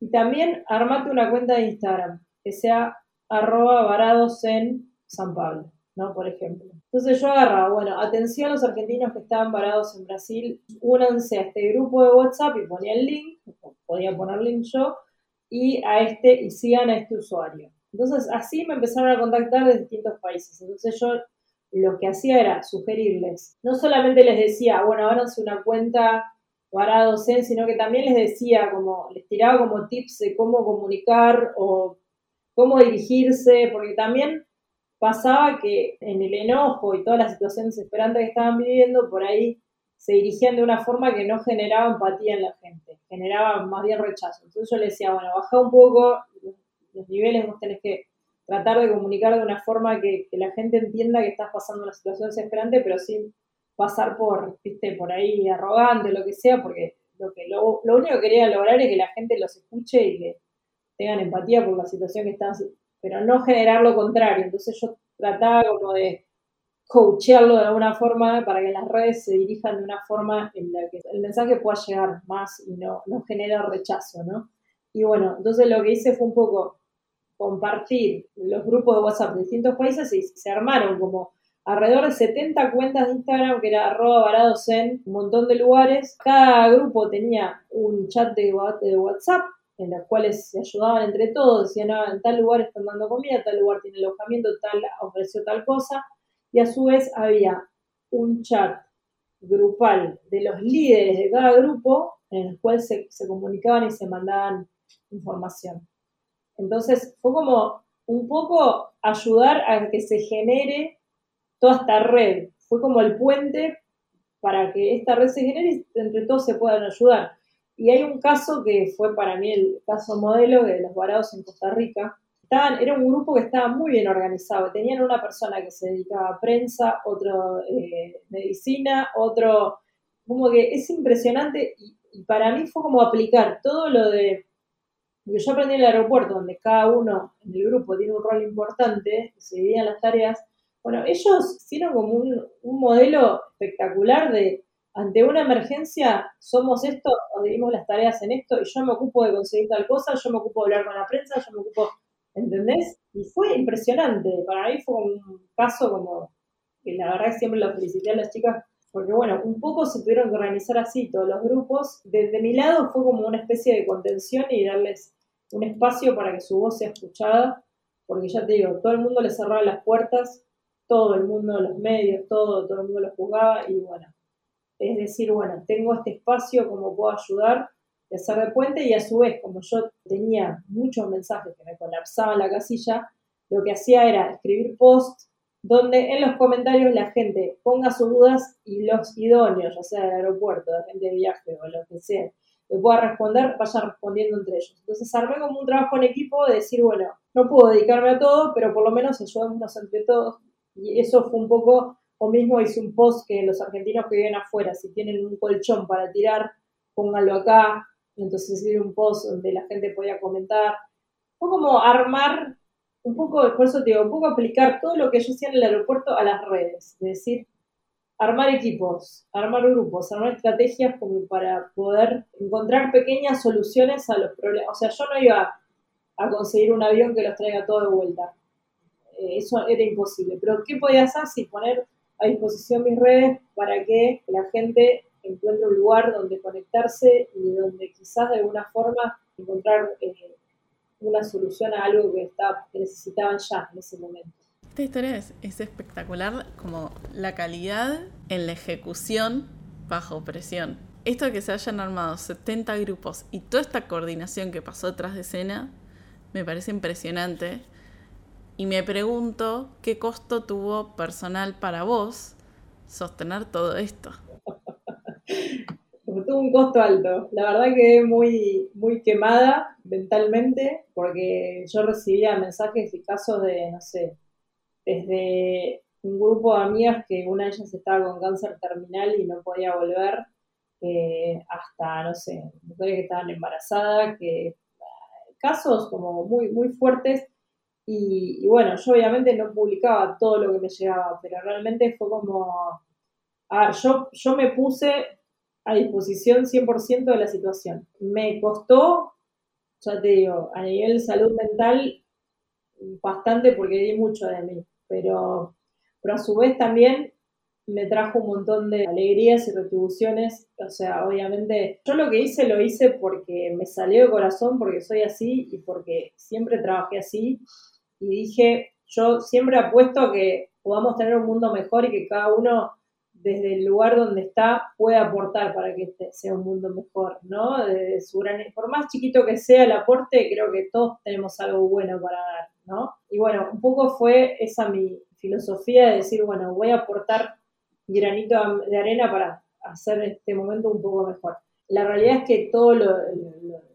Y 0.00 0.10
también 0.10 0.64
armate 0.66 1.10
una 1.10 1.30
cuenta 1.30 1.54
de 1.54 1.66
Instagram 1.66 2.24
que 2.42 2.52
sea 2.52 2.96
arroba 3.28 3.82
varados 3.82 4.42
en 4.44 4.92
San 5.06 5.34
Pablo. 5.34 5.70
¿no? 5.94 6.14
Por 6.14 6.26
ejemplo. 6.26 6.70
Entonces 6.92 7.20
yo 7.20 7.28
agarraba, 7.28 7.72
bueno, 7.72 8.00
atención 8.00 8.48
a 8.48 8.54
los 8.54 8.64
argentinos 8.64 9.12
que 9.12 9.20
estaban 9.20 9.52
parados 9.52 9.96
en 9.96 10.06
Brasil, 10.06 10.60
únanse 10.80 11.38
a 11.38 11.42
este 11.42 11.72
grupo 11.72 12.02
de 12.02 12.10
WhatsApp 12.10 12.56
y 12.56 12.66
ponía 12.66 12.94
el 12.94 13.06
link, 13.06 13.38
podía 13.86 14.16
poner 14.16 14.40
link 14.40 14.64
yo, 14.72 14.96
y 15.48 15.82
a 15.84 16.00
este, 16.00 16.42
y 16.42 16.50
sigan 16.50 16.90
a 16.90 16.98
este 16.98 17.16
usuario. 17.16 17.70
Entonces 17.92 18.28
así 18.32 18.66
me 18.66 18.74
empezaron 18.74 19.10
a 19.10 19.20
contactar 19.20 19.66
de 19.66 19.78
distintos 19.78 20.18
países. 20.20 20.60
Entonces 20.60 20.98
yo 21.00 21.14
lo 21.72 21.98
que 21.98 22.08
hacía 22.08 22.40
era 22.40 22.62
sugerirles, 22.64 23.56
no 23.62 23.76
solamente 23.76 24.24
les 24.24 24.38
decía, 24.38 24.82
bueno, 24.82 25.08
ábranse 25.08 25.40
una 25.40 25.62
cuenta 25.62 26.24
parados 26.70 27.28
en, 27.28 27.44
sino 27.44 27.66
que 27.66 27.76
también 27.76 28.06
les 28.06 28.30
decía, 28.30 28.70
como, 28.72 29.08
les 29.12 29.28
tiraba 29.28 29.58
como 29.58 29.86
tips 29.88 30.18
de 30.18 30.36
cómo 30.36 30.64
comunicar 30.64 31.52
o 31.56 31.98
cómo 32.54 32.78
dirigirse, 32.78 33.70
porque 33.72 33.94
también 33.94 34.44
pasaba 35.00 35.58
que 35.58 35.96
en 36.00 36.22
el 36.22 36.34
enojo 36.34 36.94
y 36.94 37.02
toda 37.02 37.16
la 37.16 37.28
situación 37.30 37.66
desesperante 37.66 38.20
que 38.20 38.26
estaban 38.26 38.58
viviendo, 38.58 39.08
por 39.08 39.24
ahí 39.24 39.58
se 39.96 40.12
dirigían 40.12 40.56
de 40.56 40.62
una 40.62 40.84
forma 40.84 41.14
que 41.14 41.24
no 41.24 41.40
generaba 41.40 41.94
empatía 41.94 42.34
en 42.34 42.42
la 42.42 42.52
gente, 42.60 43.00
generaba 43.08 43.64
más 43.64 43.82
bien 43.82 43.98
rechazo. 43.98 44.44
Entonces 44.44 44.68
yo 44.70 44.76
le 44.76 44.86
decía, 44.86 45.12
bueno, 45.12 45.30
baja 45.34 45.58
un 45.58 45.70
poco 45.70 46.18
los 46.92 47.08
niveles, 47.08 47.46
vos 47.46 47.58
tenés 47.58 47.80
que 47.82 48.08
tratar 48.44 48.80
de 48.80 48.90
comunicar 48.92 49.34
de 49.34 49.42
una 49.42 49.62
forma 49.62 50.00
que, 50.00 50.28
la 50.32 50.50
gente 50.52 50.76
entienda 50.76 51.22
que 51.22 51.28
estás 51.28 51.48
pasando 51.52 51.84
una 51.84 51.92
situación 51.92 52.28
desesperante, 52.28 52.82
pero 52.82 52.98
sin 52.98 53.34
pasar 53.76 54.18
por, 54.18 54.58
viste, 54.62 54.92
por 54.96 55.12
ahí 55.12 55.48
arrogante, 55.48 56.12
lo 56.12 56.24
que 56.26 56.34
sea, 56.34 56.62
porque 56.62 56.96
lo, 57.18 57.32
que, 57.32 57.48
lo, 57.48 57.80
lo 57.84 57.96
único 57.96 58.16
que 58.16 58.28
quería 58.28 58.48
lograr 58.48 58.80
es 58.80 58.88
que 58.88 58.96
la 58.96 59.08
gente 59.08 59.38
los 59.38 59.56
escuche 59.56 60.02
y 60.02 60.18
que 60.18 60.36
tengan 60.98 61.20
empatía 61.20 61.64
por 61.64 61.78
la 61.78 61.86
situación 61.86 62.24
que 62.24 62.32
están 62.32 62.54
pero 63.00 63.24
no 63.24 63.42
generar 63.42 63.82
lo 63.82 63.94
contrario. 63.94 64.44
Entonces 64.44 64.78
yo 64.80 64.96
trataba 65.16 65.62
como 65.64 65.92
de 65.92 66.26
coachearlo 66.86 67.56
de 67.56 67.66
alguna 67.66 67.94
forma 67.94 68.44
para 68.44 68.60
que 68.60 68.72
las 68.72 68.88
redes 68.88 69.24
se 69.24 69.34
dirijan 69.34 69.78
de 69.78 69.84
una 69.84 70.02
forma 70.08 70.50
en 70.54 70.72
la 70.72 70.88
que 70.90 71.00
el 71.12 71.20
mensaje 71.20 71.56
pueda 71.56 71.78
llegar 71.86 72.22
más 72.26 72.62
y 72.66 72.76
no, 72.76 73.02
no 73.06 73.22
genera 73.22 73.62
rechazo, 73.62 74.24
¿no? 74.24 74.50
Y 74.92 75.04
bueno, 75.04 75.36
entonces 75.38 75.68
lo 75.68 75.82
que 75.82 75.92
hice 75.92 76.14
fue 76.16 76.26
un 76.26 76.34
poco 76.34 76.80
compartir 77.36 78.26
los 78.34 78.66
grupos 78.66 78.96
de 78.96 79.02
WhatsApp 79.02 79.34
de 79.34 79.42
distintos 79.42 79.76
países 79.76 80.12
y 80.12 80.22
se 80.22 80.50
armaron 80.50 80.98
como 80.98 81.32
alrededor 81.64 82.06
de 82.06 82.12
70 82.12 82.72
cuentas 82.72 83.06
de 83.06 83.14
Instagram 83.14 83.60
que 83.60 83.68
era 83.68 83.90
arroba 83.90 84.22
varados 84.22 84.68
en 84.68 85.00
un 85.06 85.12
montón 85.12 85.46
de 85.46 85.54
lugares. 85.54 86.18
Cada 86.22 86.68
grupo 86.68 87.08
tenía 87.08 87.62
un 87.70 88.08
chat 88.08 88.34
de 88.34 88.52
WhatsApp 88.52 89.42
en 89.80 89.90
las 89.90 90.06
cuales 90.06 90.50
se 90.50 90.60
ayudaban 90.60 91.04
entre 91.04 91.28
todos, 91.28 91.68
decían, 91.68 91.90
ah, 91.90 92.10
en 92.12 92.20
tal 92.22 92.40
lugar 92.40 92.60
están 92.60 92.84
dando 92.84 93.08
comida, 93.08 93.42
tal 93.42 93.58
lugar 93.58 93.80
tiene 93.82 93.98
alojamiento, 93.98 94.50
tal 94.60 94.82
ofreció 95.00 95.42
tal 95.44 95.64
cosa, 95.64 96.04
y 96.52 96.60
a 96.60 96.66
su 96.66 96.84
vez 96.84 97.10
había 97.16 97.62
un 98.10 98.42
chat 98.42 98.80
grupal 99.40 100.20
de 100.30 100.42
los 100.42 100.60
líderes 100.60 101.18
de 101.18 101.30
cada 101.30 101.52
grupo 101.52 102.14
en 102.30 102.48
el 102.48 102.60
cual 102.60 102.80
se, 102.80 103.06
se 103.10 103.26
comunicaban 103.26 103.86
y 103.86 103.90
se 103.90 104.06
mandaban 104.06 104.68
información. 105.10 105.86
Entonces 106.56 107.16
fue 107.20 107.32
como 107.32 107.82
un 108.06 108.28
poco 108.28 108.92
ayudar 109.02 109.62
a 109.66 109.90
que 109.90 110.00
se 110.00 110.18
genere 110.18 110.98
toda 111.58 111.76
esta 111.76 112.00
red. 112.00 112.50
Fue 112.68 112.80
como 112.80 113.00
el 113.00 113.16
puente 113.16 113.78
para 114.40 114.72
que 114.72 114.96
esta 114.96 115.14
red 115.14 115.28
se 115.28 115.42
genere 115.42 115.70
y 115.72 115.86
entre 115.94 116.26
todos 116.26 116.44
se 116.44 116.56
puedan 116.56 116.82
ayudar. 116.82 117.32
Y 117.80 117.90
hay 117.90 118.02
un 118.02 118.20
caso 118.20 118.62
que 118.62 118.92
fue 118.94 119.16
para 119.16 119.36
mí 119.36 119.54
el 119.54 119.80
caso 119.86 120.20
modelo 120.20 120.64
de 120.64 120.82
los 120.82 120.94
varados 120.94 121.32
en 121.32 121.42
Costa 121.42 121.70
Rica. 121.70 122.14
Estaban, 122.42 122.78
era 122.78 122.92
un 122.92 123.08
grupo 123.08 123.32
que 123.32 123.40
estaba 123.40 123.68
muy 123.68 123.92
bien 123.92 124.06
organizado. 124.06 124.70
Tenían 124.70 125.02
una 125.02 125.18
persona 125.18 125.62
que 125.62 125.70
se 125.70 125.88
dedicaba 125.88 126.28
a 126.28 126.40
prensa, 126.40 127.00
otro 127.06 127.60
eh, 127.60 128.20
medicina, 128.28 129.08
otro... 129.16 129.78
Como 130.26 130.50
que 130.50 130.74
es 130.74 130.90
impresionante 130.90 131.74
y, 132.12 132.22
para 132.24 132.54
mí 132.54 132.66
fue 132.66 132.82
como 132.82 133.00
aplicar 133.00 133.60
todo 133.62 133.88
lo 133.88 134.10
de 134.10 134.44
lo 135.24 135.32
que 135.32 135.38
yo 135.38 135.52
aprendí 135.52 135.74
en 135.76 135.80
el 135.80 135.86
aeropuerto, 135.86 136.34
donde 136.34 136.58
cada 136.58 136.86
uno 136.90 137.34
en 137.46 137.54
el 137.54 137.64
grupo 137.64 137.96
tiene 137.96 138.12
un 138.12 138.22
rol 138.22 138.42
importante, 138.42 139.32
se 139.38 139.56
dividían 139.56 139.86
las 139.86 140.00
tareas. 140.02 140.38
Bueno, 140.82 141.02
ellos 141.06 141.56
hicieron 141.56 141.94
como 141.94 142.12
un, 142.12 142.46
un 142.62 142.78
modelo 142.78 143.40
espectacular 143.52 144.30
de 144.32 144.66
ante 144.94 145.22
una 145.24 145.42
emergencia 145.42 146.30
somos 146.38 146.84
esto, 146.84 147.10
o 147.34 147.42
dividimos 147.42 147.72
las 147.72 147.86
tareas 147.86 148.20
en 148.22 148.32
esto, 148.32 148.60
y 148.60 148.64
yo 148.64 148.84
me 148.84 148.92
ocupo 148.92 149.24
de 149.24 149.32
conseguir 149.32 149.68
tal 149.68 149.86
cosa, 149.86 150.14
yo 150.14 150.30
me 150.30 150.38
ocupo 150.38 150.66
de 150.66 150.74
hablar 150.74 150.86
con 150.86 150.94
la 151.00 151.06
prensa, 151.06 151.40
yo 151.40 151.52
me 151.52 151.60
ocupo, 151.60 151.90
¿entendés? 152.34 152.98
Y 153.12 153.24
fue 153.24 153.56
impresionante, 153.56 154.30
para 154.46 154.68
mí 154.68 154.82
fue 154.82 154.96
un 154.96 155.48
caso 155.56 155.90
como, 155.90 156.32
que 156.82 156.94
la 156.94 157.12
verdad 157.12 157.36
siempre 157.38 157.60
lo 157.60 157.72
felicité 157.72 158.10
a 158.10 158.16
las 158.16 158.30
chicas, 158.30 158.64
porque 158.92 159.12
bueno, 159.12 159.40
un 159.44 159.60
poco 159.60 159.86
se 159.86 160.02
tuvieron 160.02 160.30
que 160.30 160.36
organizar 160.36 160.78
así 160.78 161.10
todos 161.10 161.28
los 161.28 161.42
grupos, 161.42 162.00
desde 162.04 162.42
mi 162.42 162.54
lado 162.54 162.90
fue 162.92 163.04
como 163.04 163.26
una 163.26 163.38
especie 163.38 163.74
de 163.74 163.86
contención 163.86 164.46
y 164.50 164.64
darles 164.64 165.14
un 165.52 165.62
espacio 165.62 166.14
para 166.16 166.32
que 166.32 166.40
su 166.40 166.58
voz 166.58 166.78
sea 166.78 166.90
escuchada, 166.90 167.64
porque 168.06 168.28
ya 168.28 168.44
te 168.44 168.54
digo, 168.54 168.80
todo 168.80 168.92
el 168.92 168.98
mundo 168.98 169.20
le 169.20 169.30
cerraba 169.30 169.62
las 169.62 169.84
puertas, 169.84 170.44
todo 170.88 171.14
el 171.14 171.24
mundo, 171.24 171.60
los 171.60 171.78
medios, 171.78 172.26
todo, 172.28 172.66
todo 172.66 172.80
el 172.80 172.86
mundo 172.86 173.00
los 173.00 173.14
juzgaba, 173.14 173.70
y 173.70 173.78
bueno, 173.78 174.06
es 174.80 174.96
decir, 174.96 175.30
bueno, 175.30 175.62
tengo 175.66 175.94
este 175.94 176.16
espacio, 176.16 176.68
¿cómo 176.68 176.96
puedo 176.96 177.16
ayudar? 177.16 177.68
De 178.08 178.16
hacer 178.16 178.44
de 178.44 178.50
puente 178.50 178.82
y 178.82 178.94
a 178.94 179.00
su 179.00 179.18
vez, 179.18 179.40
como 179.40 179.60
yo 179.62 179.90
tenía 180.04 180.64
muchos 180.68 181.08
mensajes 181.08 181.54
que 181.56 181.64
me 181.64 181.76
colapsaban 181.76 182.38
la 182.38 182.50
casilla, 182.50 183.08
lo 183.50 183.62
que 183.62 183.72
hacía 183.72 184.08
era 184.08 184.32
escribir 184.32 184.76
posts 184.76 185.30
donde 185.62 186.12
en 186.12 186.22
los 186.22 186.36
comentarios 186.36 186.94
la 186.94 187.10
gente 187.10 187.58
ponga 187.62 187.90
sus 187.90 188.08
dudas 188.08 188.58
y 188.64 188.86
los 188.86 189.16
idóneos, 189.18 189.74
ya 189.76 189.82
sea 189.82 190.04
del 190.06 190.14
aeropuerto, 190.14 190.72
de 190.72 190.84
gente 190.90 191.06
de 191.06 191.14
viaje 191.14 191.58
o 191.60 191.68
lo 191.68 191.84
que 191.86 192.00
sea, 192.00 192.30
que 192.68 192.78
pueda 192.78 193.00
responder, 193.00 193.56
vaya 193.58 193.80
respondiendo 193.80 194.38
entre 194.38 194.56
ellos. 194.56 194.76
Entonces 194.80 195.14
armé 195.14 195.34
como 195.38 195.60
un 195.60 195.66
trabajo 195.66 195.96
en 195.96 196.04
equipo 196.04 196.46
de 196.46 196.54
decir, 196.54 196.82
bueno, 196.82 197.10
no 197.34 197.48
puedo 197.48 197.72
dedicarme 197.72 198.10
a 198.10 198.18
todo, 198.18 198.52
pero 198.54 198.72
por 198.72 198.84
lo 198.84 198.90
menos 198.90 199.20
ayudémonos 199.20 199.76
entre 199.76 200.04
todos. 200.04 200.38
Y 200.74 200.98
eso 200.98 201.28
fue 201.28 201.40
un 201.40 201.48
poco, 201.48 201.98
o 202.22 202.28
mismo 202.28 202.60
hice 202.60 202.80
un 202.80 202.94
post 202.94 203.26
que 203.26 203.42
los 203.42 203.62
argentinos 203.62 204.04
que 204.10 204.16
viven 204.16 204.34
afuera, 204.34 204.74
si 204.74 204.92
tienen 204.92 205.24
un 205.24 205.38
colchón 205.38 205.86
para 205.86 206.12
tirar, 206.12 206.50
pónganlo 206.94 207.34
acá. 207.34 207.88
Entonces 208.14 208.62
hice 208.62 208.78
un 208.78 208.92
post 208.92 209.24
donde 209.26 209.52
la 209.52 209.66
gente 209.66 209.94
podía 209.94 210.20
comentar. 210.20 210.74
Fue 211.38 211.48
como 211.48 211.80
armar 211.80 212.56
un 213.04 213.16
poco, 213.16 213.56
por 213.56 213.64
eso 213.64 213.78
te 213.82 213.92
digo, 213.92 214.02
un 214.02 214.10
poco 214.10 214.26
aplicar 214.26 214.80
todo 214.82 214.96
lo 214.96 215.10
que 215.10 215.20
yo 215.20 215.32
hacía 215.32 215.48
en 215.48 215.54
el 215.54 215.62
aeropuerto 215.62 216.14
a 216.14 216.22
las 216.22 216.46
redes, 216.46 216.98
es 217.00 217.08
decir, 217.08 217.46
armar 218.18 218.54
equipos, 218.54 219.26
armar 219.32 219.62
grupos, 219.70 220.12
armar 220.12 220.34
estrategias 220.34 221.00
como 221.00 221.26
para 221.26 221.72
poder 221.74 222.26
encontrar 222.38 222.92
pequeñas 222.92 223.40
soluciones 223.40 224.10
a 224.10 224.18
los 224.18 224.32
problemas. 224.36 224.72
O 224.72 224.74
sea, 224.74 224.90
yo 224.90 225.04
no 225.10 225.22
iba 225.22 225.54
a 226.18 226.28
conseguir 226.28 226.70
un 226.70 226.82
avión 226.82 227.14
que 227.14 227.22
los 227.22 227.34
traiga 227.34 227.64
todo 227.64 227.80
de 227.80 227.96
vuelta. 227.96 228.34
Eh, 229.18 229.38
eso 229.38 229.66
era 229.66 229.82
imposible. 229.82 230.36
Pero 230.38 230.62
¿qué 230.66 230.76
podía 230.76 231.04
hacer 231.04 231.26
si 231.26 231.46
poner 231.46 231.86
a 232.20 232.26
disposición 232.26 232.84
mis 232.84 232.98
redes 232.98 233.40
para 233.54 233.84
que 233.84 234.22
la 234.26 234.44
gente 234.50 235.04
encuentre 235.22 235.66
un 235.66 235.74
lugar 235.74 236.12
donde 236.12 236.40
conectarse 236.40 237.28
y 237.34 237.52
donde 237.52 237.92
quizás 237.92 238.30
de 238.30 238.36
alguna 238.36 238.68
forma 238.72 239.18
encontrar 239.36 239.96
eh, 240.00 240.14
una 241.00 241.22
solución 241.24 241.72
a 241.74 241.84
algo 241.84 242.12
que, 242.12 242.24
está, 242.24 242.66
que 242.72 242.80
necesitaban 242.80 243.38
ya 243.38 243.68
en 243.72 243.78
ese 243.78 243.98
momento. 243.98 244.28
Esta 244.68 244.82
historia 244.82 245.16
es, 245.16 245.34
es 245.42 245.60
espectacular, 245.60 246.46
como 246.56 246.92
la 247.12 247.34
calidad 247.34 248.06
en 248.28 248.46
la 248.46 248.52
ejecución 248.52 249.48
bajo 249.88 250.24
presión. 250.24 250.78
Esto 251.04 251.24
de 251.24 251.32
que 251.32 251.40
se 251.40 251.52
hayan 251.52 251.80
armado 251.80 252.16
70 252.16 252.76
grupos 252.78 253.24
y 253.30 253.40
toda 253.40 253.62
esta 253.62 253.88
coordinación 253.88 254.52
que 254.52 254.62
pasó 254.62 254.94
tras 254.94 255.14
de 255.14 255.22
escena 255.22 255.72
me 256.32 256.44
parece 256.44 256.70
impresionante. 256.70 257.62
Y 258.60 258.66
me 258.66 258.82
pregunto 258.82 259.70
qué 259.80 259.98
costo 259.98 260.44
tuvo 260.44 260.94
personal 260.94 261.54
para 261.58 261.82
vos 261.82 262.36
sostener 262.86 263.46
todo 263.46 263.78
esto. 263.78 264.10
tuvo 266.04 266.40
un 266.40 266.52
costo 266.52 266.82
alto. 266.82 267.30
La 267.32 267.52
verdad 267.52 267.74
que 267.74 268.04
muy, 268.04 268.68
muy 268.74 269.00
quemada 269.00 269.78
mentalmente 269.84 270.84
porque 270.92 271.64
yo 271.72 271.86
recibía 271.86 272.38
mensajes 272.38 272.92
y 272.92 273.00
casos 273.00 273.40
de, 273.40 273.72
no 273.72 273.80
sé, 273.80 274.18
desde 274.84 275.82
un 276.02 276.20
grupo 276.20 276.54
de 276.54 276.64
amigas 276.64 277.06
que 277.08 277.24
una 277.26 277.44
de 277.44 277.52
ellas 277.52 277.72
estaba 277.72 278.12
con 278.12 278.20
cáncer 278.20 278.58
terminal 278.60 279.18
y 279.18 279.24
no 279.24 279.40
podía 279.42 279.74
volver, 279.74 280.26
eh, 280.82 281.42
hasta, 281.48 282.04
no 282.04 282.14
sé, 282.14 282.44
mujeres 282.60 282.96
que 282.96 283.02
estaban 283.04 283.30
embarazadas, 283.30 284.18
que 284.18 284.54
casos 285.40 285.88
como 285.88 286.24
muy, 286.26 286.50
muy 286.50 286.68
fuertes. 286.68 287.26
Y, 287.92 288.46
bueno, 288.46 288.76
yo 288.76 288.92
obviamente 288.92 289.34
no 289.34 289.52
publicaba 289.52 290.16
todo 290.16 290.38
lo 290.38 290.52
que 290.52 290.60
me 290.60 290.68
llegaba, 290.68 291.18
pero 291.20 291.38
realmente 291.42 291.96
fue 291.98 292.08
como, 292.08 292.80
a 293.48 293.66
ver, 293.66 293.74
yo, 293.82 294.08
yo 294.12 294.36
me 294.36 294.52
puse 294.52 294.92
a 295.64 295.74
disposición 295.74 296.46
100% 296.46 297.10
de 297.10 297.16
la 297.16 297.26
situación. 297.26 297.88
Me 297.98 298.40
costó, 298.40 299.14
ya 299.80 300.00
te 300.00 300.06
digo, 300.06 300.52
a 300.54 300.62
nivel 300.62 301.00
salud 301.00 301.32
mental, 301.32 302.04
bastante 303.02 303.54
porque 303.54 303.78
di 303.78 303.96
mucho 303.96 304.28
de 304.28 304.42
mí, 304.42 304.64
pero, 304.86 305.56
pero 306.00 306.14
a 306.14 306.18
su 306.18 306.36
vez 306.36 306.56
también 306.56 307.12
me 307.66 307.86
trajo 307.86 308.20
un 308.20 308.28
montón 308.28 308.70
de 308.70 308.86
alegrías 308.86 309.48
y 309.48 309.52
retribuciones. 309.52 310.48
O 310.64 310.70
sea, 310.70 311.06
obviamente, 311.08 311.80
yo 311.84 311.94
lo 311.94 312.08
que 312.08 312.20
hice 312.20 312.46
lo 312.46 312.60
hice 312.60 312.90
porque 312.90 313.52
me 313.56 313.66
salió 313.66 314.04
de 314.04 314.10
corazón, 314.10 314.60
porque 314.60 314.80
soy 314.80 315.02
así 315.02 315.48
y 315.50 315.58
porque 315.58 316.12
siempre 316.14 316.58
trabajé 316.58 316.98
así. 316.98 317.40
Y 318.00 318.08
dije, 318.08 318.72
yo 318.86 319.20
siempre 319.20 319.58
apuesto 319.58 320.00
a 320.00 320.12
que 320.12 320.50
podamos 320.62 320.96
tener 320.96 321.16
un 321.16 321.26
mundo 321.26 321.52
mejor 321.52 321.84
y 321.84 321.90
que 321.90 322.08
cada 322.08 322.34
uno 322.34 322.72
desde 323.22 323.54
el 323.54 323.66
lugar 323.66 323.96
donde 323.96 324.22
está 324.22 324.72
puede 324.76 324.96
aportar 324.96 325.54
para 325.54 325.74
que 325.74 325.82
este 325.82 326.10
sea 326.12 326.34
un 326.34 326.42
mundo 326.42 326.70
mejor, 326.70 327.18
¿no? 327.22 327.64
De 327.66 328.00
su 328.00 328.18
gran, 328.18 328.40
por 328.54 328.68
más 328.68 328.86
chiquito 328.90 329.26
que 329.26 329.36
sea 329.36 329.64
el 329.64 329.72
aporte, 329.72 330.30
creo 330.32 330.50
que 330.50 330.68
todos 330.72 330.98
tenemos 331.04 331.38
algo 331.40 331.68
bueno 331.68 332.00
para 332.00 332.16
dar, 332.16 332.48
¿no? 332.64 332.94
Y 333.10 333.18
bueno, 333.18 333.48
un 333.52 333.60
poco 333.60 333.90
fue 333.90 334.36
esa 334.42 334.68
mi 334.68 334.98
filosofía 335.18 335.90
de 335.90 335.96
decir, 335.96 336.24
bueno, 336.24 336.54
voy 336.54 336.70
a 336.70 336.76
aportar 336.76 337.34
granito 337.86 338.58
de 338.68 338.76
arena 338.76 339.10
para 339.10 339.44
hacer 339.62 340.02
este 340.02 340.34
momento 340.34 340.70
un 340.70 340.80
poco 340.80 341.06
mejor. 341.06 341.36
La 341.68 341.84
realidad 341.84 342.18
es 342.18 342.24
que 342.24 342.48
todo 342.50 342.74
lo, 342.74 342.96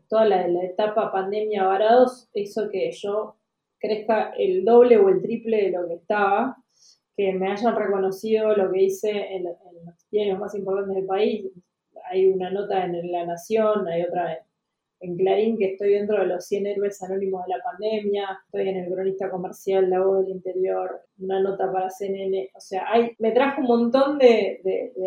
toda 0.10 0.26
la, 0.26 0.48
la 0.48 0.64
etapa 0.64 1.12
pandemia 1.12 1.66
varados 1.66 2.30
hizo 2.34 2.70
que 2.70 2.92
yo 2.92 3.36
crezca 3.80 4.34
el 4.38 4.66
doble 4.66 4.98
o 4.98 5.10
el 5.10 5.22
triple 5.22 5.64
de 5.64 5.72
lo 5.72 5.88
que 5.88 5.96
estaba 5.96 6.58
que 7.16 7.34
me 7.34 7.50
hayan 7.52 7.76
reconocido 7.76 8.56
lo 8.56 8.72
que 8.72 8.84
hice 8.84 9.36
en, 9.36 9.46
los 9.46 9.56
diarios 10.12 10.40
más 10.40 10.54
importantes 10.56 10.96
del 10.96 11.06
país. 11.06 11.46
Hay 12.10 12.28
una 12.28 12.50
nota 12.50 12.86
en 12.86 13.12
La 13.12 13.26
Nación, 13.26 13.88
hay 13.88 14.04
otra 14.04 14.34
en, 15.00 15.18
Clarín 15.18 15.58
que 15.58 15.74
estoy 15.74 15.94
dentro 15.94 16.20
de 16.20 16.26
los 16.26 16.46
100 16.48 16.66
héroes 16.66 17.02
anónimos 17.04 17.46
de 17.46 17.56
la 17.56 17.64
pandemia, 17.64 18.40
estoy 18.46 18.70
en 18.70 18.78
el 18.78 18.92
cronista 18.92 19.30
comercial 19.30 19.88
La 19.90 20.02
Voz 20.02 20.26
del 20.26 20.36
Interior, 20.36 21.00
una 21.20 21.42
nota 21.42 21.72
para 21.72 21.92
CNN, 21.92 22.50
o 22.56 22.60
sea, 22.60 22.86
hay, 22.92 23.12
me 23.20 23.32
trajo 23.32 23.62
un 23.62 23.68
montón 23.68 24.18
de, 24.18 24.62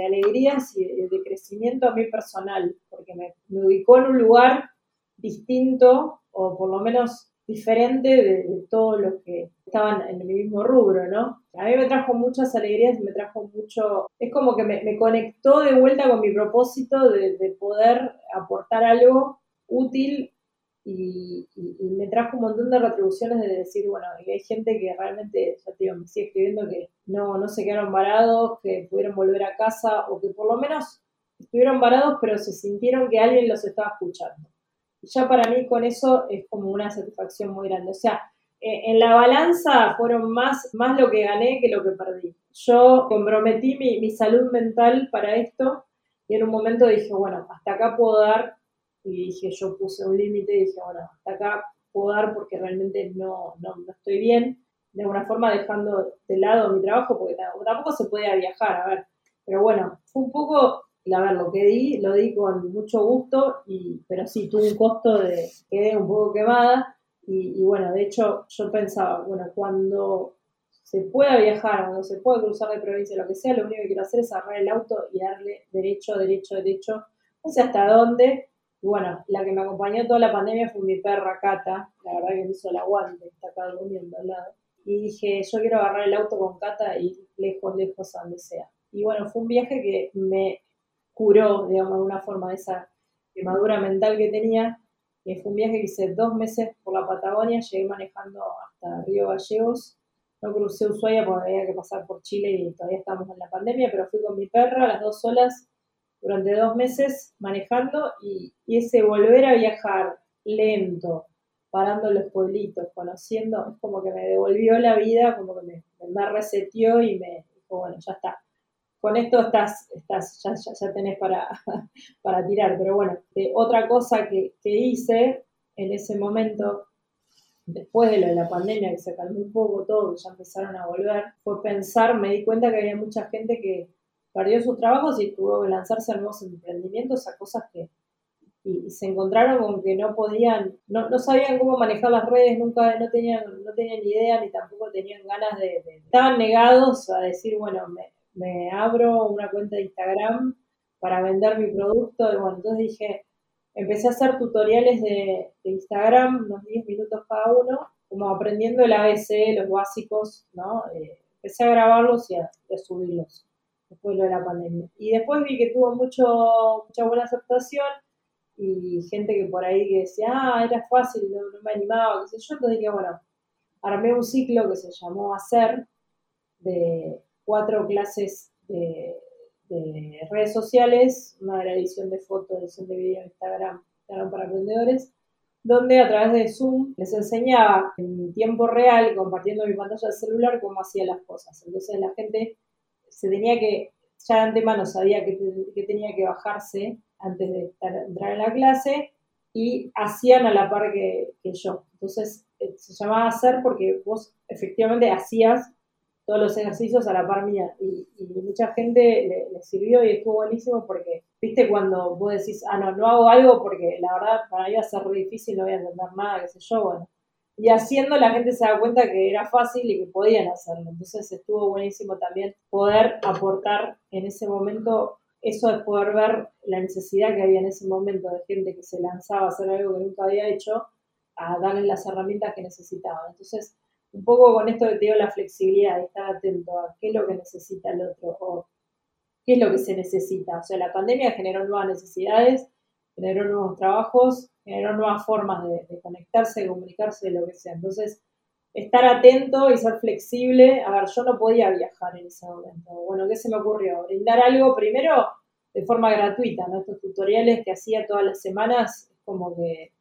alegrías 0.06 0.76
y 0.76 0.84
de, 0.84 1.22
crecimiento 1.24 1.88
a 1.88 1.94
mí 1.94 2.04
personal, 2.04 2.76
porque 2.88 3.14
me 3.14 3.64
ubicó 3.64 3.98
en 3.98 4.04
un 4.04 4.18
lugar 4.18 4.70
distinto, 5.16 6.20
o 6.30 6.56
por 6.56 6.70
lo 6.70 6.78
menos 6.78 7.27
diferente 7.48 8.08
de, 8.08 8.66
todos 8.68 9.00
los 9.00 9.14
que 9.24 9.50
estaban 9.64 10.06
en 10.06 10.20
el 10.20 10.26
mismo 10.26 10.62
rubro, 10.62 11.08
¿no? 11.08 11.42
A 11.54 11.64
mí 11.64 11.76
me 11.76 11.86
trajo 11.86 12.12
muchas 12.12 12.54
alegrías, 12.54 13.00
me 13.00 13.12
trajo 13.12 13.50
mucho, 13.54 14.06
es 14.18 14.30
como 14.30 14.54
que 14.54 14.64
me, 14.64 14.98
conectó 14.98 15.60
de 15.60 15.80
vuelta 15.80 16.08
con 16.10 16.20
mi 16.20 16.32
propósito 16.34 17.10
de, 17.10 17.56
poder 17.58 18.12
aportar 18.34 18.84
algo 18.84 19.40
útil 19.66 20.30
y, 20.84 21.48
me 21.80 22.06
trajo 22.08 22.36
un 22.36 22.42
montón 22.42 22.70
de 22.70 22.78
retribuciones 22.78 23.40
de 23.40 23.48
decir, 23.48 23.88
bueno, 23.88 24.06
hay 24.18 24.40
gente 24.40 24.78
que 24.78 24.94
realmente, 24.96 25.56
ya 25.66 25.72
te 25.72 25.84
digo, 25.84 25.96
me 25.96 26.06
sigue 26.06 26.26
escribiendo 26.26 26.68
que 26.68 26.90
no, 27.06 27.38
no 27.38 27.48
se 27.48 27.64
quedaron 27.64 27.90
varados, 27.90 28.58
que 28.62 28.86
pudieron 28.90 29.16
volver 29.16 29.42
a 29.42 29.56
casa 29.56 30.06
o 30.10 30.20
que 30.20 30.28
por 30.28 30.46
lo 30.46 30.58
menos 30.58 31.02
estuvieron 31.38 31.80
varados 31.80 32.18
pero 32.20 32.36
se 32.36 32.52
sintieron 32.52 33.08
que 33.08 33.18
alguien 33.18 33.48
los 33.48 33.64
estaba 33.64 33.92
escuchando 33.92 34.48
ya 35.02 35.28
para 35.28 35.50
mí 35.50 35.66
con 35.66 35.84
eso 35.84 36.26
es 36.28 36.46
como 36.48 36.70
una 36.70 36.90
satisfacción 36.90 37.50
muy 37.50 37.68
grande. 37.68 37.90
O 37.90 37.94
sea, 37.94 38.22
eh, 38.60 38.82
en 38.86 38.98
la 38.98 39.14
balanza 39.14 39.94
fueron 39.96 40.30
más, 40.30 40.70
más 40.74 41.00
lo 41.00 41.10
que 41.10 41.24
gané 41.24 41.60
que 41.60 41.68
lo 41.68 41.82
que 41.82 41.90
perdí. 41.90 42.34
Yo 42.52 43.06
comprometí 43.08 43.76
mi, 43.76 44.00
mi 44.00 44.10
salud 44.10 44.50
mental 44.50 45.08
para 45.12 45.36
esto 45.36 45.84
y 46.26 46.34
en 46.34 46.44
un 46.44 46.50
momento 46.50 46.86
dije, 46.86 47.08
bueno, 47.10 47.46
hasta 47.50 47.72
acá 47.72 47.96
puedo 47.96 48.20
dar, 48.20 48.56
y 49.04 49.26
dije, 49.26 49.50
yo 49.50 49.78
puse 49.78 50.06
un 50.06 50.16
límite 50.16 50.54
y 50.54 50.64
dije, 50.66 50.80
bueno, 50.84 51.00
hasta 51.12 51.32
acá 51.32 51.64
puedo 51.92 52.14
dar 52.14 52.34
porque 52.34 52.58
realmente 52.58 53.10
no, 53.14 53.54
no, 53.60 53.76
no 53.76 53.92
estoy 53.92 54.18
bien, 54.18 54.62
de 54.92 55.02
alguna 55.02 55.26
forma 55.26 55.52
dejando 55.52 56.12
de 56.26 56.36
lado 56.36 56.74
mi 56.74 56.82
trabajo, 56.82 57.18
porque 57.18 57.36
tampoco 57.64 57.92
se 57.92 58.08
podía 58.08 58.34
viajar, 58.36 58.82
a 58.82 58.88
ver, 58.88 59.06
pero 59.44 59.62
bueno, 59.62 59.98
fue 60.04 60.24
un 60.24 60.32
poco 60.32 60.87
a 61.12 61.20
ver, 61.20 61.32
lo 61.32 61.50
que 61.50 61.64
di, 61.64 62.00
lo 62.00 62.12
di 62.14 62.34
con 62.34 62.72
mucho 62.72 63.04
gusto, 63.04 63.62
y, 63.66 64.00
pero 64.06 64.26
sí, 64.26 64.48
tuvo 64.48 64.64
un 64.64 64.76
costo 64.76 65.18
de 65.18 65.48
quedé 65.70 65.96
un 65.96 66.06
poco 66.06 66.32
quemada. 66.32 66.96
Y, 67.26 67.62
bueno, 67.62 67.92
de 67.92 68.04
hecho, 68.04 68.46
yo 68.48 68.72
pensaba, 68.72 69.20
bueno, 69.20 69.50
cuando 69.54 70.36
se 70.82 71.02
pueda 71.02 71.36
viajar, 71.36 71.84
cuando 71.84 72.02
se 72.02 72.20
pueda 72.20 72.40
cruzar 72.40 72.70
de 72.70 72.80
provincia, 72.80 73.18
lo 73.18 73.28
que 73.28 73.34
sea, 73.34 73.54
lo 73.54 73.66
único 73.66 73.82
que 73.82 73.88
quiero 73.88 74.02
hacer 74.02 74.20
es 74.20 74.32
agarrar 74.32 74.62
el 74.62 74.68
auto 74.70 74.96
y 75.12 75.20
darle 75.20 75.66
derecho, 75.70 76.16
derecho, 76.16 76.54
derecho, 76.54 77.04
no 77.44 77.50
sé 77.50 77.60
hasta 77.60 77.86
dónde. 77.86 78.48
Y 78.80 78.86
bueno, 78.86 79.22
la 79.28 79.44
que 79.44 79.52
me 79.52 79.60
acompañó 79.60 80.06
toda 80.06 80.20
la 80.20 80.32
pandemia 80.32 80.70
fue 80.70 80.80
mi 80.82 81.00
perra 81.00 81.38
Cata, 81.38 81.92
la 82.02 82.14
verdad 82.14 82.28
que 82.28 82.44
me 82.44 82.50
hizo 82.52 82.70
el 82.70 82.76
aguante, 82.76 83.26
está 83.28 83.48
acá 83.48 83.68
durmiendo 83.72 84.16
al 84.16 84.28
lado. 84.28 84.54
Y 84.86 85.02
dije, 85.02 85.42
yo 85.42 85.60
quiero 85.60 85.80
agarrar 85.80 86.08
el 86.08 86.14
auto 86.14 86.38
con 86.38 86.58
Cata 86.58 86.98
y 86.98 87.14
lejos, 87.36 87.76
lejos, 87.76 88.16
a 88.16 88.22
donde 88.22 88.38
sea. 88.38 88.70
Y 88.90 89.04
bueno, 89.04 89.28
fue 89.28 89.42
un 89.42 89.48
viaje 89.48 89.82
que 89.82 90.10
me 90.14 90.62
curó, 91.18 91.66
digamos, 91.66 91.90
de 91.90 91.96
alguna 91.96 92.20
forma 92.20 92.54
esa 92.54 92.88
quemadura 93.34 93.80
mental 93.80 94.16
que 94.16 94.30
tenía. 94.30 94.78
fue 95.24 95.50
un 95.50 95.56
viaje 95.56 95.80
que 95.80 95.84
hice 95.86 96.14
dos 96.14 96.32
meses 96.36 96.70
por 96.84 96.94
la 96.94 97.08
Patagonia, 97.08 97.58
llegué 97.60 97.88
manejando 97.88 98.40
hasta 98.64 99.02
Río 99.04 99.28
Gallegos. 99.28 99.98
No 100.40 100.54
crucé 100.54 100.86
Ushuaia 100.86 101.26
porque 101.26 101.50
había 101.50 101.66
que 101.66 101.74
pasar 101.74 102.06
por 102.06 102.22
Chile 102.22 102.52
y 102.52 102.72
todavía 102.72 102.98
estamos 102.98 103.28
en 103.28 103.38
la 103.40 103.50
pandemia, 103.50 103.88
pero 103.90 104.06
fui 104.08 104.22
con 104.22 104.38
mi 104.38 104.46
perra, 104.46 104.86
las 104.86 105.00
dos 105.00 105.20
solas, 105.20 105.68
durante 106.20 106.54
dos 106.54 106.76
meses 106.76 107.34
manejando 107.40 108.12
y, 108.22 108.54
ese 108.68 109.02
volver 109.02 109.44
a 109.44 109.54
viajar 109.54 110.20
lento, 110.44 111.26
parando 111.70 112.12
los 112.12 112.30
pueblitos, 112.30 112.86
conociendo, 112.94 113.72
es 113.72 113.80
como 113.80 114.04
que 114.04 114.12
me 114.12 114.28
devolvió 114.28 114.78
la 114.78 114.96
vida, 114.96 115.36
como 115.36 115.58
que 115.58 115.66
me, 115.66 115.84
me 116.08 116.30
reseteó 116.30 117.02
y 117.02 117.18
me 117.18 117.44
dijo, 117.56 117.78
bueno, 117.80 117.96
ya 117.98 118.12
está. 118.12 118.38
Con 119.00 119.16
esto 119.16 119.40
estás, 119.40 119.90
estás 119.94 120.42
ya, 120.42 120.54
ya, 120.80 120.92
tenés 120.92 121.18
para, 121.18 121.48
para 122.22 122.46
tirar. 122.46 122.76
Pero 122.78 122.96
bueno, 122.96 123.18
otra 123.54 123.86
cosa 123.88 124.28
que, 124.28 124.54
que 124.62 124.70
hice 124.70 125.44
en 125.76 125.92
ese 125.92 126.18
momento 126.18 126.88
después 127.68 128.10
de 128.10 128.18
lo 128.18 128.26
de 128.28 128.34
la 128.34 128.48
pandemia, 128.48 128.90
que 128.90 128.98
se 128.98 129.14
calmó 129.14 129.40
un 129.40 129.52
poco 129.52 129.84
todo, 129.84 130.16
ya 130.16 130.30
empezaron 130.30 130.74
a 130.76 130.86
volver, 130.86 131.24
fue 131.44 131.62
pensar, 131.62 132.18
me 132.18 132.30
di 132.30 132.44
cuenta 132.44 132.70
que 132.70 132.78
había 132.78 132.96
mucha 132.96 133.26
gente 133.26 133.60
que 133.60 133.90
perdió 134.32 134.60
sus 134.62 134.78
trabajos 134.78 135.20
y 135.20 135.32
tuvo 135.32 135.62
que 135.62 135.68
lanzarse 135.68 136.12
a 136.12 136.16
nuevos 136.16 136.42
emprendimientos, 136.42 137.28
a 137.28 137.36
cosas 137.36 137.64
que, 137.72 137.90
y, 138.64 138.90
se 138.90 139.06
encontraron 139.06 139.62
con 139.62 139.82
que 139.82 139.96
no 139.96 140.14
podían, 140.14 140.78
no, 140.86 141.10
no, 141.10 141.18
sabían 141.18 141.58
cómo 141.58 141.76
manejar 141.76 142.10
las 142.10 142.28
redes, 142.28 142.58
nunca, 142.58 142.98
no 142.98 143.10
tenían, 143.10 143.44
no 143.62 143.74
tenían 143.74 144.00
ni 144.00 144.12
idea 144.12 144.40
ni 144.40 144.50
tampoco 144.50 144.90
tenían 144.90 145.22
ganas 145.26 145.58
de, 145.60 145.82
estaban 146.04 146.38
negados 146.38 147.10
a 147.10 147.20
decir, 147.20 147.58
bueno, 147.58 147.86
me, 147.88 148.12
me 148.34 148.70
abro 148.70 149.26
una 149.28 149.50
cuenta 149.50 149.76
de 149.76 149.82
Instagram 149.82 150.56
para 151.00 151.22
vender 151.22 151.58
mi 151.58 151.72
producto, 151.72 152.32
y 152.32 152.36
bueno, 152.36 152.56
entonces 152.56 152.78
dije, 152.78 153.26
empecé 153.74 154.08
a 154.08 154.10
hacer 154.10 154.38
tutoriales 154.38 155.00
de, 155.02 155.52
Instagram, 155.64 156.46
unos 156.46 156.64
10 156.64 156.86
minutos 156.86 157.24
cada 157.28 157.52
uno, 157.52 157.88
como 158.08 158.28
aprendiendo 158.30 158.82
el 158.82 158.92
ABC, 158.92 159.54
los 159.56 159.68
básicos, 159.68 160.46
¿no? 160.52 160.84
Eh, 160.94 161.18
empecé 161.36 161.64
a 161.64 161.70
grabarlos 161.70 162.30
y 162.30 162.36
a, 162.36 162.50
subirlos 162.76 163.46
después 163.90 164.18
de 164.18 164.30
la 164.30 164.44
pandemia. 164.44 164.88
Y 164.98 165.12
después 165.12 165.44
vi 165.44 165.58
que 165.58 165.70
tuvo 165.72 165.94
mucho, 165.94 166.84
mucha 166.86 167.04
buena 167.06 167.24
aceptación 167.24 167.86
y 168.56 169.02
gente 169.08 169.34
que 169.34 169.44
por 169.46 169.64
ahí 169.64 169.88
que 169.88 170.00
decía, 170.00 170.28
ah, 170.30 170.64
era 170.64 170.86
fácil, 170.88 171.30
no, 171.30 171.38
me 171.62 171.72
animaba, 171.72 172.22
qué 172.22 172.28
sé 172.28 172.38
yo. 172.40 172.54
Entonces 172.54 172.78
dije, 172.78 172.90
bueno, 172.90 173.20
armé 173.82 174.12
un 174.14 174.24
ciclo 174.24 174.68
que 174.68 174.76
se 174.76 174.90
llamó 174.90 175.34
Hacer, 175.34 175.86
de 176.58 177.22
cuatro 177.48 177.86
clases 177.86 178.52
de 178.68 179.16
de 179.68 180.26
redes 180.30 180.52
sociales, 180.52 181.36
una 181.40 181.58
de 181.58 181.64
la 181.66 181.74
edición 181.74 182.10
de 182.10 182.18
fotos, 182.18 182.58
edición 182.62 182.88
de 182.88 182.96
video, 182.96 183.24
Instagram, 183.24 183.82
Instagram 184.00 184.30
para 184.30 184.44
emprendedores, 184.44 185.12
donde 185.62 186.00
a 186.00 186.08
través 186.08 186.32
de 186.32 186.52
Zoom 186.52 186.94
les 186.96 187.12
enseñaba 187.12 187.92
en 187.98 188.32
tiempo 188.32 188.66
real, 188.66 189.14
compartiendo 189.14 189.66
mi 189.66 189.74
pantalla 189.74 190.08
de 190.08 190.12
celular, 190.12 190.60
cómo 190.60 190.80
hacía 190.80 191.04
las 191.04 191.20
cosas. 191.22 191.62
Entonces 191.66 192.00
la 192.00 192.12
gente 192.14 192.56
se 193.08 193.28
tenía 193.28 193.58
que, 193.58 193.92
ya 194.26 194.36
de 194.36 194.40
antemano 194.42 194.86
sabía 194.86 195.24
que, 195.24 195.84
tenía 195.86 196.14
que 196.16 196.24
bajarse 196.24 196.98
antes 197.18 197.50
de 197.50 197.72
entrar 198.06 198.32
en 198.32 198.38
la 198.38 198.52
clase 198.52 199.12
y 199.52 199.90
hacían 199.94 200.46
a 200.46 200.54
la 200.54 200.70
par 200.70 200.92
que, 200.92 201.34
que 201.42 201.52
yo. 201.52 201.84
Entonces 201.94 202.46
eh, 202.60 202.74
se 202.76 202.94
llamaba 202.94 203.28
hacer 203.28 203.56
porque 203.62 204.00
vos 204.04 204.32
efectivamente 204.48 205.10
hacías 205.10 205.72
todos 206.28 206.40
los 206.40 206.56
ejercicios 206.58 207.08
a 207.08 207.14
la 207.14 207.26
par 207.26 207.46
mía 207.46 207.74
y, 207.80 208.06
mucha 208.44 208.74
gente 208.74 209.48
le, 209.50 209.62
sirvió 209.62 210.04
y 210.04 210.10
estuvo 210.10 210.34
buenísimo 210.34 210.86
porque, 210.86 211.24
viste, 211.40 211.70
cuando 211.70 212.16
vos 212.16 212.34
decís, 212.34 212.62
ah, 212.70 212.76
no, 212.76 212.94
no 212.94 213.06
hago 213.06 213.28
algo 213.30 213.62
porque 213.62 213.96
la 213.98 214.12
verdad 214.12 214.40
para 214.50 214.68
mí 214.68 214.74
va 214.74 214.80
a 214.80 214.82
ser 214.82 215.06
muy 215.06 215.24
difícil, 215.24 215.56
no 215.56 215.64
voy 215.64 215.72
a 215.72 215.76
entender 215.76 216.06
nada, 216.14 216.42
qué 216.42 216.48
sé 216.48 216.58
yo, 216.60 216.84
bueno. 216.84 217.08
Y 217.56 217.70
haciendo 217.70 218.14
la 218.16 218.30
gente 218.32 218.52
se 218.52 218.66
da 218.66 218.78
cuenta 218.78 219.10
que 219.10 219.30
era 219.30 219.48
fácil 219.48 219.90
y 219.90 220.00
que 220.00 220.12
podían 220.12 220.48
hacerlo. 220.48 220.90
Entonces 220.90 221.32
estuvo 221.32 221.70
buenísimo 221.70 222.18
también 222.18 222.54
poder 222.68 223.20
aportar 223.24 223.96
en 224.10 224.26
ese 224.26 224.46
momento 224.46 225.16
eso 225.40 225.68
de 225.72 225.78
poder 225.82 226.12
ver 226.12 226.48
la 226.66 226.80
necesidad 226.80 227.34
que 227.34 227.42
había 227.42 227.60
en 227.60 227.68
ese 227.68 227.88
momento 227.88 228.28
de 228.28 228.54
gente 228.54 228.74
que 228.74 228.82
se 228.82 229.00
lanzaba 229.00 229.46
a 229.46 229.48
hacer 229.48 229.70
algo 229.70 229.96
que 229.96 230.04
nunca 230.04 230.24
había 230.24 230.46
hecho, 230.46 230.88
a 231.36 231.58
darles 231.58 231.86
las 231.86 232.06
herramientas 232.06 232.52
que 232.54 232.62
necesitaban. 232.62 233.30
Entonces, 233.30 233.78
un 234.12 234.24
poco 234.24 234.54
con 234.54 234.68
esto 234.68 234.86
que 234.86 234.94
te 234.94 235.06
digo 235.06 235.16
la 235.16 235.30
flexibilidad, 235.30 236.00
estar 236.00 236.36
atento 236.36 236.78
a 236.78 236.96
qué 237.00 237.08
es 237.08 237.14
lo 237.14 237.26
que 237.26 237.34
necesita 237.34 237.90
el 237.90 238.02
otro 238.02 238.36
o 238.40 238.66
qué 239.44 239.54
es 239.54 239.58
lo 239.58 239.70
que 239.70 239.78
se 239.78 239.96
necesita. 239.96 240.58
O 240.58 240.62
sea, 240.62 240.78
la 240.78 240.92
pandemia 240.92 241.32
generó 241.32 241.64
nuevas 241.66 241.88
necesidades, 241.88 242.68
generó 243.14 243.44
nuevos 243.44 243.76
trabajos, 243.76 244.50
generó 244.64 244.96
nuevas 244.96 245.24
formas 245.24 245.64
de, 245.64 246.00
conectarse, 246.00 246.62
de 246.62 246.68
comunicarse, 246.68 247.28
de 247.28 247.38
lo 247.38 247.46
que 247.46 247.54
sea. 247.54 247.72
Entonces, 247.74 248.22
estar 248.74 249.04
atento 249.04 249.70
y 249.70 249.76
ser 249.76 249.98
flexible. 249.98 250.82
A 250.82 250.90
ver, 250.90 251.04
yo 251.14 251.24
no 251.24 251.38
podía 251.38 251.70
viajar 251.70 252.16
en 252.16 252.26
ese 252.26 252.46
momento. 252.46 252.92
Bueno, 252.92 253.28
¿qué 253.28 253.36
se 253.36 253.48
me 253.48 253.56
ocurrió? 253.56 254.04
Brindar 254.04 254.40
algo 254.40 254.74
primero 254.74 255.26
de 255.74 255.84
forma 255.84 256.10
gratuita, 256.10 256.66
¿no? 256.68 256.80
Estos 256.80 257.00
tutoriales 257.00 257.64
que 257.64 257.72
hacía 257.72 258.06
todas 258.06 258.24
las 258.24 258.40
semanas, 258.40 259.10
como 259.24 259.54
que 259.56 259.92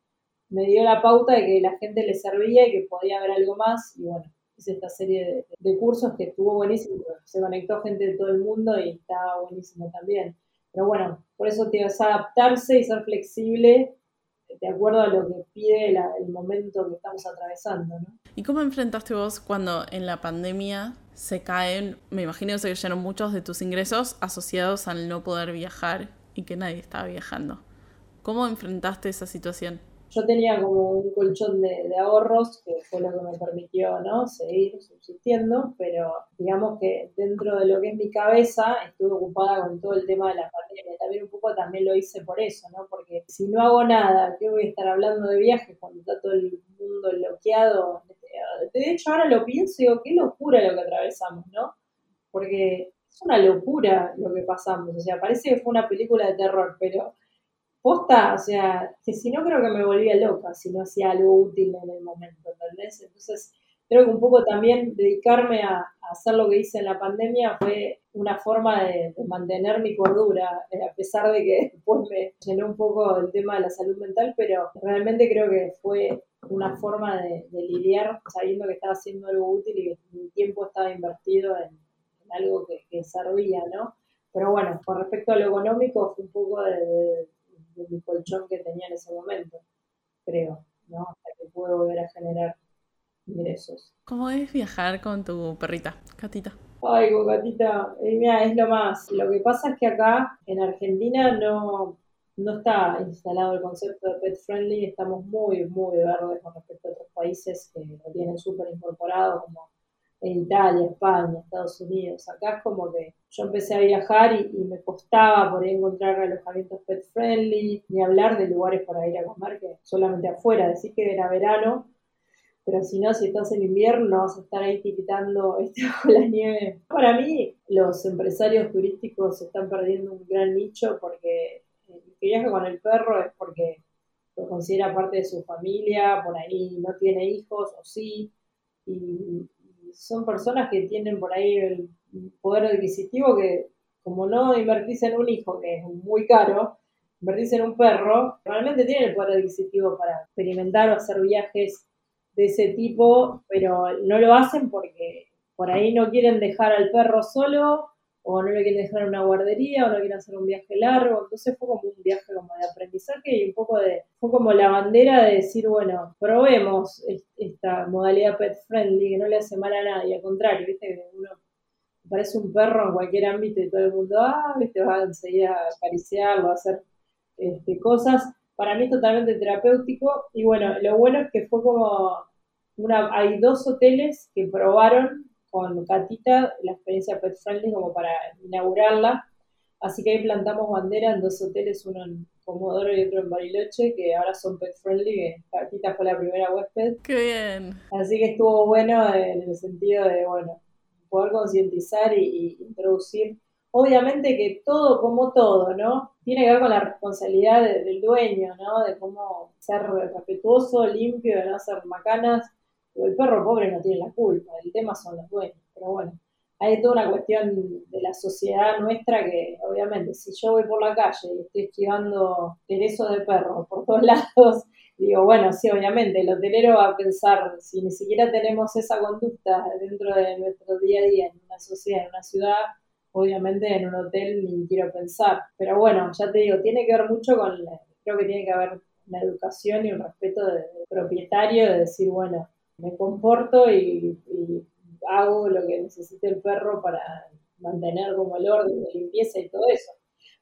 me 0.50 0.66
dio 0.66 0.84
la 0.84 1.02
pauta 1.02 1.34
de 1.34 1.46
que 1.46 1.62
la 1.62 1.78
gente 1.78 2.04
le 2.06 2.14
servía 2.14 2.68
y 2.68 2.72
que 2.72 2.88
podía 2.90 3.20
haber 3.20 3.32
algo 3.32 3.56
más. 3.56 3.96
Y 3.98 4.04
bueno, 4.04 4.24
hice 4.58 4.74
esta 4.74 4.90
serie 4.90 5.46
de, 5.60 5.78
cursos 5.78 6.14
que 6.18 6.26
estuvo 6.26 6.54
buenísimo. 6.56 7.04
Se 7.26 7.42
conectó 7.42 7.82
gente 7.82 8.06
de 8.06 8.18
todo 8.18 8.30
el 8.30 8.40
mundo 8.40 8.78
y 8.80 8.92
estaba 8.92 9.42
buenísimo 9.42 9.92
también. 9.92 10.36
Pero 10.72 10.88
bueno, 10.88 11.24
por 11.36 11.48
eso 11.48 11.70
te 11.70 11.84
vas 11.84 12.00
a 12.02 12.06
adaptarse 12.06 12.80
y 12.80 12.84
ser 12.84 13.04
flexible 13.04 13.96
de 14.62 14.68
acuerdo 14.68 15.02
a 15.02 15.08
lo 15.08 15.28
que 15.28 15.46
pide 15.54 15.90
el 15.90 16.30
momento 16.30 16.88
que 16.88 16.96
estamos 16.96 17.26
atravesando. 17.26 18.00
¿no? 18.00 18.08
¿Y 18.36 18.44
cómo 18.44 18.62
enfrentaste 18.62 19.14
vos 19.14 19.40
cuando 19.40 19.86
en 19.92 20.06
la 20.06 20.22
pandemia 20.22 20.96
se 21.14 21.42
caen, 21.42 21.98
me 22.10 22.22
imagino 22.24 22.54
que 22.54 22.60
se 22.60 22.70
cayeron 22.70 23.00
muchos 23.00 23.34
de 23.34 23.42
tus 23.42 23.62
ingresos 23.62 24.18
asociados 24.22 24.88
al 24.88 25.10
no 25.10 25.24
poder 25.24 25.52
viajar 25.52 26.10
y 26.34 26.44
que 26.44 26.56
nadie 26.56 26.80
estaba 26.80 27.08
viajando? 27.08 27.62
¿Cómo 28.24 28.48
enfrentaste 28.48 29.10
esa 29.10 29.26
situación? 29.26 29.80
Yo 30.10 30.26
tenía 30.26 30.62
como 30.62 30.92
un 30.92 31.14
colchón 31.14 31.62
de, 31.62 31.96
ahorros 32.00 32.62
que 32.64 32.76
fue 32.90 33.02
lo 33.02 33.12
que 33.12 33.22
me 33.24 33.38
permitió 33.38 34.00
¿no? 34.00 34.28
seguir 34.28 34.82
subsistiendo, 34.82 35.74
pero 35.78 36.14
digamos 36.38 36.80
que 36.80 37.12
dentro 37.16 37.60
de 37.60 37.66
lo 37.66 37.82
que 37.82 37.90
es 37.90 37.96
mi 37.96 38.10
cabeza 38.10 38.78
estuve 38.88 39.14
ocupada 39.14 39.68
con 39.68 39.82
todo 39.82 39.94
el 39.94 40.06
tema 40.06 40.30
de 40.30 40.36
la 40.36 40.50
pandemia. 40.50 40.98
También 40.98 41.24
un 41.24 41.30
poco 41.30 41.54
también 41.56 41.86
lo 41.86 41.96
hice 41.96 42.24
por 42.24 42.40
eso, 42.40 42.68
¿no? 42.70 42.88
Porque 42.90 43.24
si 43.28 43.48
no 43.48 43.62
hago 43.62 43.84
nada, 43.84 44.36
¿qué 44.40 44.50
voy 44.50 44.66
a 44.66 44.70
estar 44.70 44.88
hablando 44.88 45.28
de 45.28 45.40
viajes 45.40 45.78
cuando 45.80 46.00
está 46.00 46.20
todo 46.22 46.34
el 46.34 46.60
mundo 46.80 47.10
bloqueado? 47.12 48.04
De 48.74 48.92
hecho, 48.92 49.12
ahora 49.12 49.26
lo 49.26 49.46
pienso 49.46 49.76
y 49.82 49.86
digo, 49.86 50.02
qué 50.04 50.14
locura 50.14 50.62
lo 50.62 50.76
que 50.76 50.82
atravesamos, 50.82 51.46
¿no? 51.52 51.74
Porque 52.32 52.92
es 53.10 53.22
una 53.22 53.38
locura 53.40 54.14
lo 54.18 54.34
que 54.34 54.44
pasamos. 54.44 54.96
O 54.96 55.00
sea, 55.00 55.20
parece 55.20 55.50
que 55.50 55.58
fue 55.58 55.72
una 55.72 55.88
película 55.88 56.28
de 56.28 56.36
terror, 56.36 56.78
pero 56.80 57.16
posta, 57.82 58.34
o 58.34 58.38
sea, 58.38 58.96
que 59.04 59.14
si 59.14 59.32
no 59.32 59.44
creo 59.44 59.62
que 59.62 59.70
me 59.70 59.86
volvía 59.86 60.16
loca 60.16 60.54
si 60.54 60.72
no 60.72 60.82
hacía 60.84 61.12
algo 61.12 61.42
útil 61.42 61.74
en 61.82 61.90
el 61.90 62.02
momento, 62.02 62.50
¿entendés? 62.52 63.02
Entonces, 63.02 63.52
creo 63.88 64.06
que 64.06 64.12
un 64.12 64.20
poco 64.20 64.44
también 64.44 64.96
dedicarme 64.96 65.64
a, 65.64 65.86
hacer 66.10 66.36
lo 66.36 66.50
que 66.50 66.60
hice 66.60 66.80
en 66.80 66.86
la 66.86 66.98
pandemia 66.98 67.58
fue 67.60 68.00
una 68.14 68.38
forma 68.38 68.86
de, 68.86 69.14
mantener 69.28 69.82
mi 69.82 69.94
cordura, 69.96 70.66
eh, 70.72 70.80
a 70.90 70.94
pesar 70.96 71.32
de 71.34 71.44
que 71.44 71.70
después 71.74 72.10
me 72.10 72.34
llenó 72.46 72.68
un 72.68 72.78
poco 72.78 73.18
el 73.18 73.32
tema 73.32 73.56
de 73.56 73.62
la 73.62 73.70
salud 73.70 73.98
mental, 73.98 74.34
pero 74.38 74.72
realmente 74.82 75.30
creo 75.30 75.50
que 75.50 75.74
fue 75.82 76.24
una 76.50 76.78
forma 76.78 77.22
de, 77.22 77.46
lidiar 77.52 78.22
sabiendo 78.32 78.68
que 78.68 78.74
estaba 78.74 78.94
haciendo 78.94 79.28
algo 79.28 79.52
útil 79.52 79.78
y 79.78 79.84
que 79.84 79.98
mi 80.12 80.30
tiempo 80.30 80.68
estaba 80.68 80.92
invertido 80.92 81.58
en, 81.58 81.78
algo 82.30 82.66
que, 82.66 82.86
que, 82.90 83.04
servía, 83.04 83.64
¿no? 83.74 83.96
Pero 84.34 84.52
bueno, 84.52 84.82
con 84.86 85.00
respecto 85.00 85.32
a 85.32 85.38
lo 85.38 85.48
económico, 85.48 86.14
fue 86.14 86.26
un 86.26 86.32
poco 86.32 86.62
de 86.62 86.72
de 86.72 87.28
mi 87.90 88.02
colchón 88.02 88.48
que 88.48 88.60
tenía 88.60 88.88
en 88.88 88.94
ese 88.94 89.14
momento, 89.14 89.60
creo, 90.26 90.66
¿no? 90.88 91.08
Hasta 91.10 91.30
que 91.40 91.50
puedo 91.50 91.78
volver 91.78 92.00
a 92.00 92.10
generar 92.10 92.56
ingresos. 93.26 93.94
¿Cómo 94.06 94.30
es 94.30 94.52
viajar 94.54 95.02
con 95.02 95.24
tu 95.24 95.58
perrita, 95.58 95.96
Catita? 96.16 96.54
Ay, 96.82 97.12
con 97.12 97.28
Catita, 97.28 97.96
eh, 98.02 98.16
mira, 98.16 98.44
es 98.44 98.56
lo 98.56 98.68
más. 98.68 99.12
Lo 99.12 99.30
que 99.30 99.40
pasa 99.40 99.72
es 99.72 99.80
que 99.80 99.88
acá 99.88 100.40
en 100.46 100.62
Argentina 100.62 101.38
no, 101.38 101.98
no 102.38 102.58
está 102.58 102.98
instalado 103.02 103.54
el 103.54 103.62
concepto 103.62 104.14
de 104.14 104.20
pet 104.20 104.38
friendly, 104.46 104.86
estamos 104.86 105.26
muy, 105.26 105.66
muy 105.66 105.98
verdes 105.98 106.42
con 106.42 106.54
respecto 106.54 106.88
a 106.88 106.92
otros 106.92 107.08
países 107.14 107.72
que 107.74 107.84
lo 107.84 108.12
tienen 108.14 108.38
súper 108.38 108.70
incorporado, 108.74 109.44
como 109.46 109.70
en 110.22 110.42
Italia, 110.44 110.88
España, 110.88 111.40
Estados 111.40 111.80
Unidos. 111.82 112.28
Acá 112.30 112.58
es 112.58 112.64
como 112.64 112.92
que 112.92 113.14
yo 113.30 113.44
empecé 113.44 113.76
a 113.76 113.80
viajar 113.80 114.34
y, 114.34 114.64
me 114.64 114.82
costaba 114.82 115.52
por 115.52 115.64
ahí 115.64 115.72
encontrar 115.72 116.20
alojamientos 116.20 116.82
pet 116.86 117.04
friendly, 117.14 117.84
ni 117.90 118.02
hablar 118.02 118.38
de 118.38 118.48
lugares 118.48 118.82
para 118.86 119.08
ir 119.08 119.18
a 119.18 119.26
comer 119.26 119.60
que 119.60 119.68
solamente 119.84 120.28
afuera, 120.28 120.70
decir 120.70 120.94
que 120.94 121.14
era 121.14 121.30
verano, 121.30 121.88
pero 122.66 122.84
si 122.84 123.00
no, 123.00 123.14
si 123.14 123.28
estás 123.28 123.52
en 123.54 123.64
invierno 123.64 124.24
vas 124.24 124.38
a 124.38 124.42
estar 124.42 124.62
ahí 124.64 124.82
tiritando 124.82 125.58
este, 125.60 125.84
la 126.12 126.28
nieve. 126.28 126.82
Para 126.88 127.18
mí, 127.20 127.56
los 127.70 128.06
empresarios 128.06 128.72
turísticos 128.72 129.42
están 129.42 129.70
perdiendo 129.70 130.14
un 130.14 130.26
gran 130.28 130.56
nicho 130.56 130.98
porque 131.00 131.64
el 131.88 132.02
que 132.20 132.28
viaja 132.28 132.52
con 132.52 132.66
el 132.66 132.80
perro 132.82 133.24
es 133.24 133.32
porque 133.38 133.84
lo 134.36 134.50
considera 134.50 134.94
parte 134.94 135.18
de 135.18 135.26
su 135.26 135.44
familia, 135.44 136.22
por 136.26 136.38
ahí 136.38 136.78
no 136.80 136.94
tiene 137.00 137.26
hijos 137.30 137.72
o 137.80 137.84
sí, 137.84 138.32
y 138.86 139.48
son 139.98 140.26
personas 140.26 140.70
que 140.70 140.84
tienen 140.84 141.20
por 141.20 141.34
ahí 141.34 141.58
el 141.58 141.90
poder 142.40 142.66
adquisitivo 142.68 143.36
que 143.36 143.68
como 144.04 144.28
no 144.28 144.58
invertís 144.58 145.04
en 145.04 145.18
un 145.18 145.28
hijo, 145.28 145.60
que 145.60 145.78
es 145.78 145.84
muy 145.84 146.26
caro, 146.28 146.78
invertís 147.20 147.52
en 147.54 147.64
un 147.64 147.76
perro, 147.76 148.40
realmente 148.46 148.86
tienen 148.86 149.10
el 149.10 149.16
poder 149.16 149.38
adquisitivo 149.38 149.98
para 149.98 150.22
experimentar 150.22 150.90
o 150.90 150.94
hacer 150.94 151.20
viajes 151.20 151.86
de 152.34 152.46
ese 152.46 152.70
tipo, 152.70 153.44
pero 153.50 153.98
no 154.04 154.20
lo 154.20 154.34
hacen 154.34 154.70
porque 154.70 155.26
por 155.56 155.72
ahí 155.72 155.94
no 155.94 156.10
quieren 156.10 156.40
dejar 156.40 156.72
al 156.72 156.92
perro 156.92 157.22
solo 157.24 157.90
o 158.30 158.44
no 158.44 158.50
le 158.50 158.62
quieren 158.62 158.84
dejar 158.84 159.08
una 159.08 159.24
guardería, 159.24 159.86
o 159.86 159.90
no 159.90 160.00
quieren 160.00 160.18
hacer 160.18 160.38
un 160.38 160.46
viaje 160.46 160.76
largo. 160.76 161.24
Entonces 161.24 161.58
fue 161.58 161.68
como 161.68 161.82
un 161.82 162.04
viaje 162.04 162.34
como 162.34 162.54
de 162.60 162.66
aprendizaje 162.70 163.38
y 163.38 163.48
un 163.48 163.54
poco 163.54 163.80
de, 163.80 164.04
fue 164.20 164.30
como 164.30 164.52
la 164.52 164.70
bandera 164.70 165.24
de 165.24 165.36
decir, 165.36 165.70
bueno, 165.70 166.14
probemos 166.20 167.06
esta 167.38 167.88
modalidad 167.88 168.38
pet 168.38 168.58
friendly 168.68 169.12
que 169.12 169.18
no 169.18 169.28
le 169.28 169.38
hace 169.38 169.56
mal 169.56 169.74
a 169.74 169.84
nadie, 169.84 170.16
al 170.16 170.22
contrario, 170.22 170.68
viste 170.68 170.88
que 170.88 171.18
uno 171.18 171.30
parece 172.10 172.38
un 172.38 172.52
perro 172.52 172.90
en 172.90 172.94
cualquier 172.96 173.26
ámbito 173.28 173.62
y 173.62 173.70
todo 173.70 173.82
el 173.86 173.94
mundo, 173.94 174.20
ah, 174.20 174.56
viste, 174.60 174.84
va 174.84 175.04
enseguida 175.04 175.52
a 175.54 175.70
acariciarlo, 175.78 176.50
a 176.50 176.54
hacer 176.54 176.84
este, 177.38 177.80
cosas. 177.80 178.24
Para 178.58 178.76
mí 178.76 178.86
es 178.86 178.92
totalmente 178.92 179.36
terapéutico 179.36 180.26
y 180.34 180.44
bueno, 180.44 180.78
lo 180.82 180.98
bueno 180.98 181.22
es 181.22 181.32
que 181.32 181.48
fue 181.48 181.64
como 181.64 182.12
una, 182.76 183.10
hay 183.14 183.40
dos 183.40 183.66
hoteles 183.68 184.30
que 184.36 184.48
probaron 184.48 185.27
con 185.50 185.86
Catita 185.86 186.56
la 186.64 186.74
experiencia 186.74 187.20
Pet 187.20 187.36
Friendly 187.36 187.74
como 187.74 187.94
para 187.94 188.10
inaugurarla. 188.44 189.26
Así 189.80 190.04
que 190.04 190.12
ahí 190.12 190.24
plantamos 190.24 190.70
bandera 190.72 191.14
en 191.14 191.22
dos 191.22 191.42
hoteles, 191.42 191.86
uno 191.86 192.04
en 192.04 192.28
Comodoro 192.44 192.94
y 192.94 193.04
otro 193.04 193.20
en 193.20 193.30
Bariloche, 193.30 193.94
que 193.96 194.16
ahora 194.16 194.34
son 194.34 194.58
Pet 194.58 194.76
Friendly, 194.82 195.16
que 195.16 195.44
Catita 195.52 195.96
fue 195.96 196.06
la 196.06 196.18
primera 196.18 196.54
huésped. 196.54 196.98
¡Qué 197.04 197.16
bien! 197.16 197.74
Así 197.92 198.18
que 198.18 198.32
estuvo 198.32 198.66
bueno 198.66 199.14
en 199.14 199.44
el 199.44 199.56
sentido 199.56 200.06
de, 200.06 200.26
bueno, 200.26 200.62
poder 201.10 201.32
concientizar 201.32 202.18
y, 202.18 202.58
introducir. 202.60 203.38
Obviamente 203.72 204.36
que 204.38 204.62
todo, 204.66 205.02
como 205.02 205.34
todo, 205.34 205.76
¿no? 205.76 206.14
Tiene 206.24 206.46
que 206.46 206.52
ver 206.52 206.60
con 206.62 206.70
la 206.70 206.80
responsabilidad 206.80 207.62
del 207.62 208.02
dueño, 208.02 208.56
¿no? 208.56 208.84
De 208.86 208.98
cómo 208.98 209.54
ser 209.60 209.84
respetuoso, 209.84 210.88
limpio, 210.88 211.38
de 211.38 211.46
no 211.46 211.56
hacer 211.56 211.86
macanas 211.86 212.50
el 213.06 213.16
perro 213.16 213.44
pobre 213.44 213.72
no 213.72 213.82
tiene 213.82 214.00
la 214.00 214.12
culpa, 214.12 214.52
el 214.64 214.72
tema 214.72 214.96
son 214.96 215.18
los 215.18 215.30
dueños, 215.30 215.58
pero 215.74 215.92
bueno, 215.92 216.20
hay 216.60 216.82
toda 216.82 216.94
una 216.94 217.12
cuestión 217.12 217.54
de 217.56 218.02
la 218.02 218.14
sociedad 218.14 218.80
nuestra 218.80 219.24
que 219.26 219.60
obviamente 219.70 220.14
si 220.14 220.32
yo 220.42 220.54
voy 220.54 220.64
por 220.64 220.82
la 220.82 220.96
calle 220.96 221.36
y 221.36 221.42
estoy 221.42 221.62
esquivando 221.64 222.58
teresos 222.68 223.12
de 223.12 223.22
perro 223.22 223.68
por 223.70 223.86
todos 223.86 224.02
lados, 224.36 224.64
digo, 224.98 225.24
bueno, 225.24 225.54
sí, 225.54 225.70
obviamente, 225.70 226.22
el 226.22 226.30
hotelero 226.30 226.76
va 226.78 226.90
a 226.90 226.98
pensar, 226.98 227.56
si 227.60 227.82
ni 227.82 227.92
siquiera 227.92 228.32
tenemos 228.32 228.76
esa 228.76 229.00
conducta 229.00 229.66
dentro 229.80 230.14
de 230.16 230.40
nuestro 230.40 230.80
día 230.80 231.02
a 231.02 231.06
día 231.06 231.28
en 231.28 231.40
una 231.46 231.60
sociedad, 231.60 232.04
en 232.04 232.10
una 232.10 232.24
ciudad, 232.24 232.66
obviamente 233.12 233.68
en 233.76 233.88
un 233.88 233.96
hotel 233.96 234.44
ni 234.44 234.68
quiero 234.68 234.92
pensar. 234.92 235.42
Pero 235.58 235.78
bueno, 235.78 236.12
ya 236.18 236.32
te 236.32 236.40
digo, 236.40 236.62
tiene 236.62 236.86
que 236.86 236.94
ver 236.94 237.10
mucho 237.10 237.38
con, 237.38 237.58
creo 238.04 238.18
que 238.18 238.26
tiene 238.26 238.46
que 238.46 238.52
haber 238.52 238.82
una 239.08 239.22
educación 239.22 239.86
y 239.86 239.92
un 239.92 240.02
respeto 240.02 240.46
del 240.46 240.66
propietario 240.90 241.72
de 241.72 241.80
decir, 241.80 242.10
bueno, 242.10 242.48
me 242.78 242.96
comporto 242.96 243.70
y, 243.70 244.18
hago 245.10 245.48
lo 245.48 245.66
que 245.66 245.82
necesite 245.82 246.28
el 246.28 246.42
perro 246.42 246.82
para 246.82 247.00
mantener 247.60 248.16
como 248.16 248.36
el 248.36 248.50
orden 248.50 248.84
de 248.84 248.90
limpieza 248.94 249.40
y 249.40 249.48
todo 249.48 249.64
eso. 249.70 249.92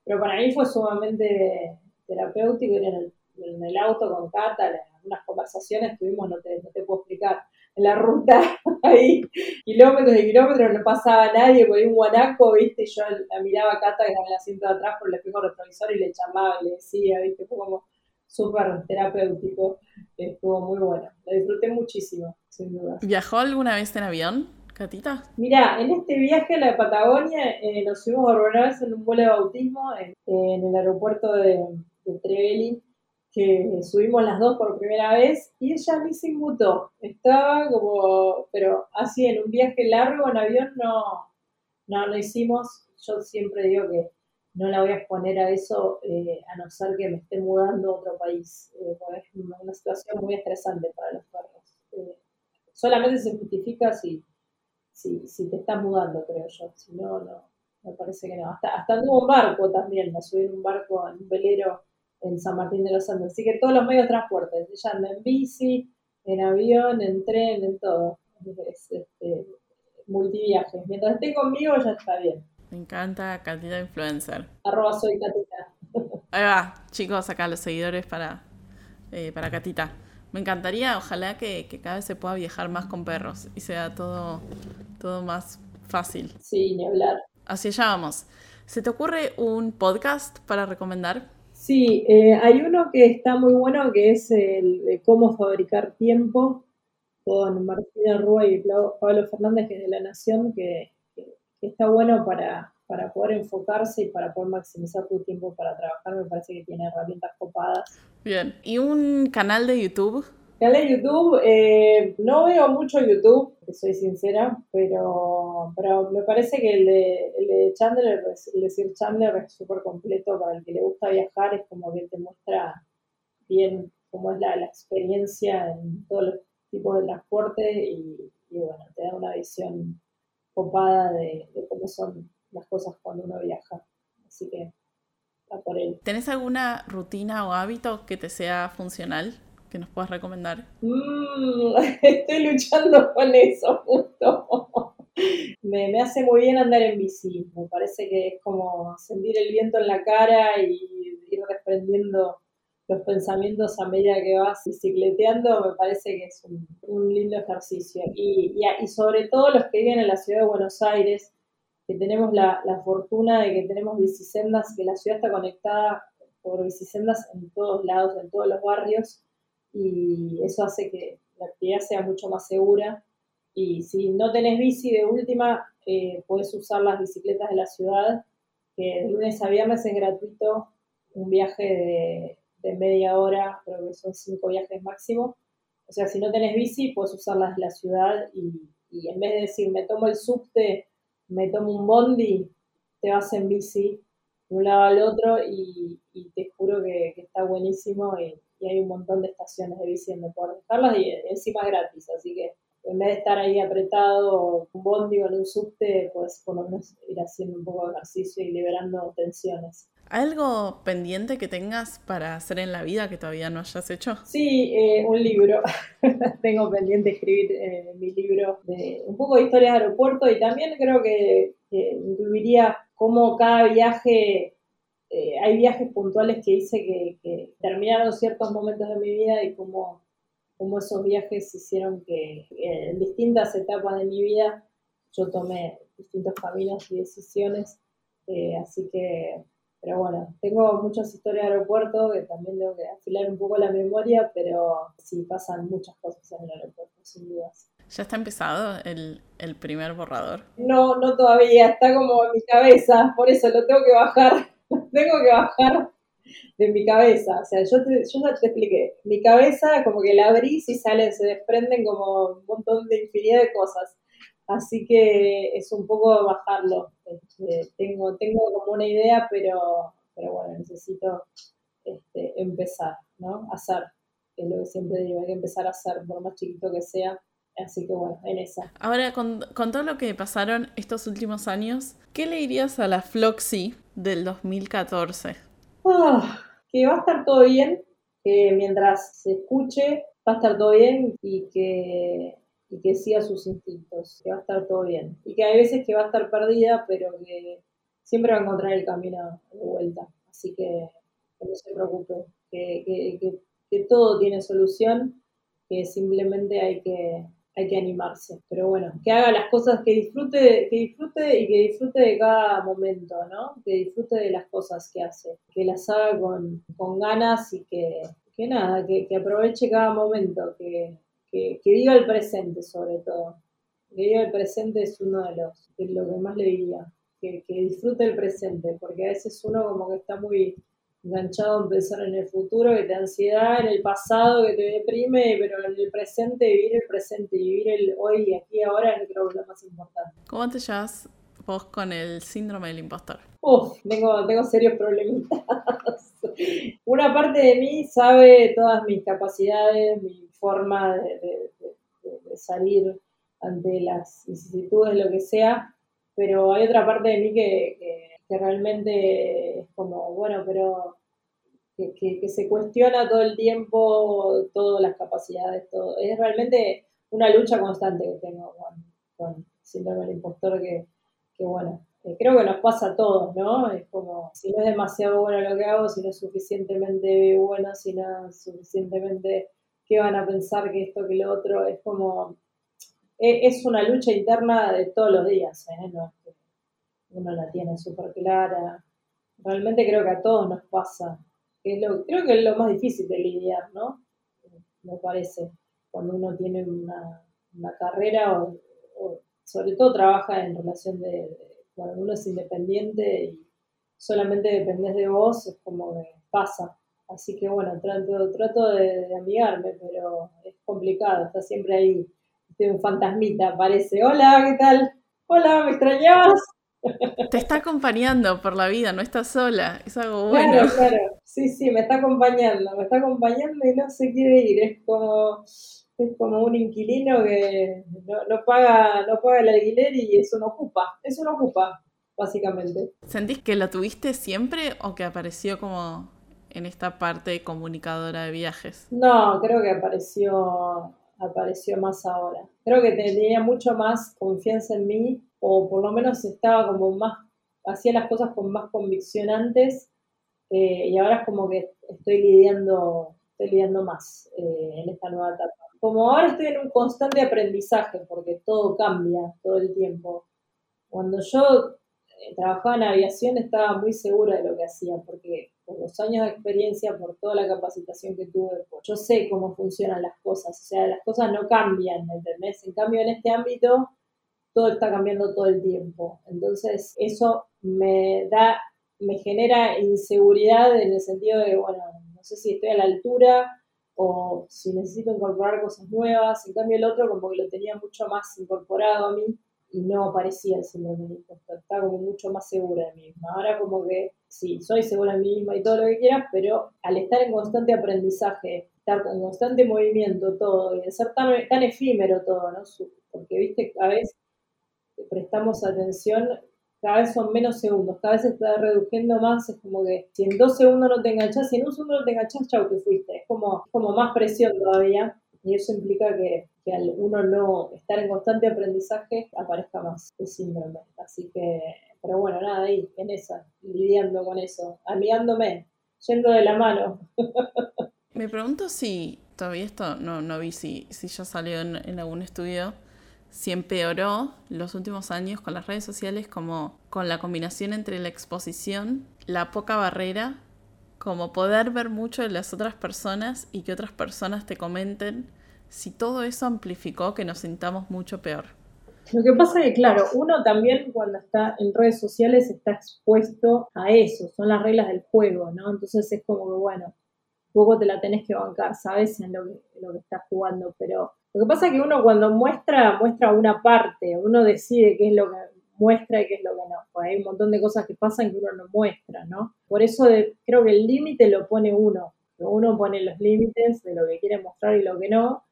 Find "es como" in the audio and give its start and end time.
121.55-121.93, 148.27-148.95, 359.59-360.13, 373.71-374.29, 381.67-382.37, 405.47-405.93, 424.63-425.43, 425.97-426.43, 451.17-451.49, 509.49-509.83, 513.17-513.65, 556.11-556.45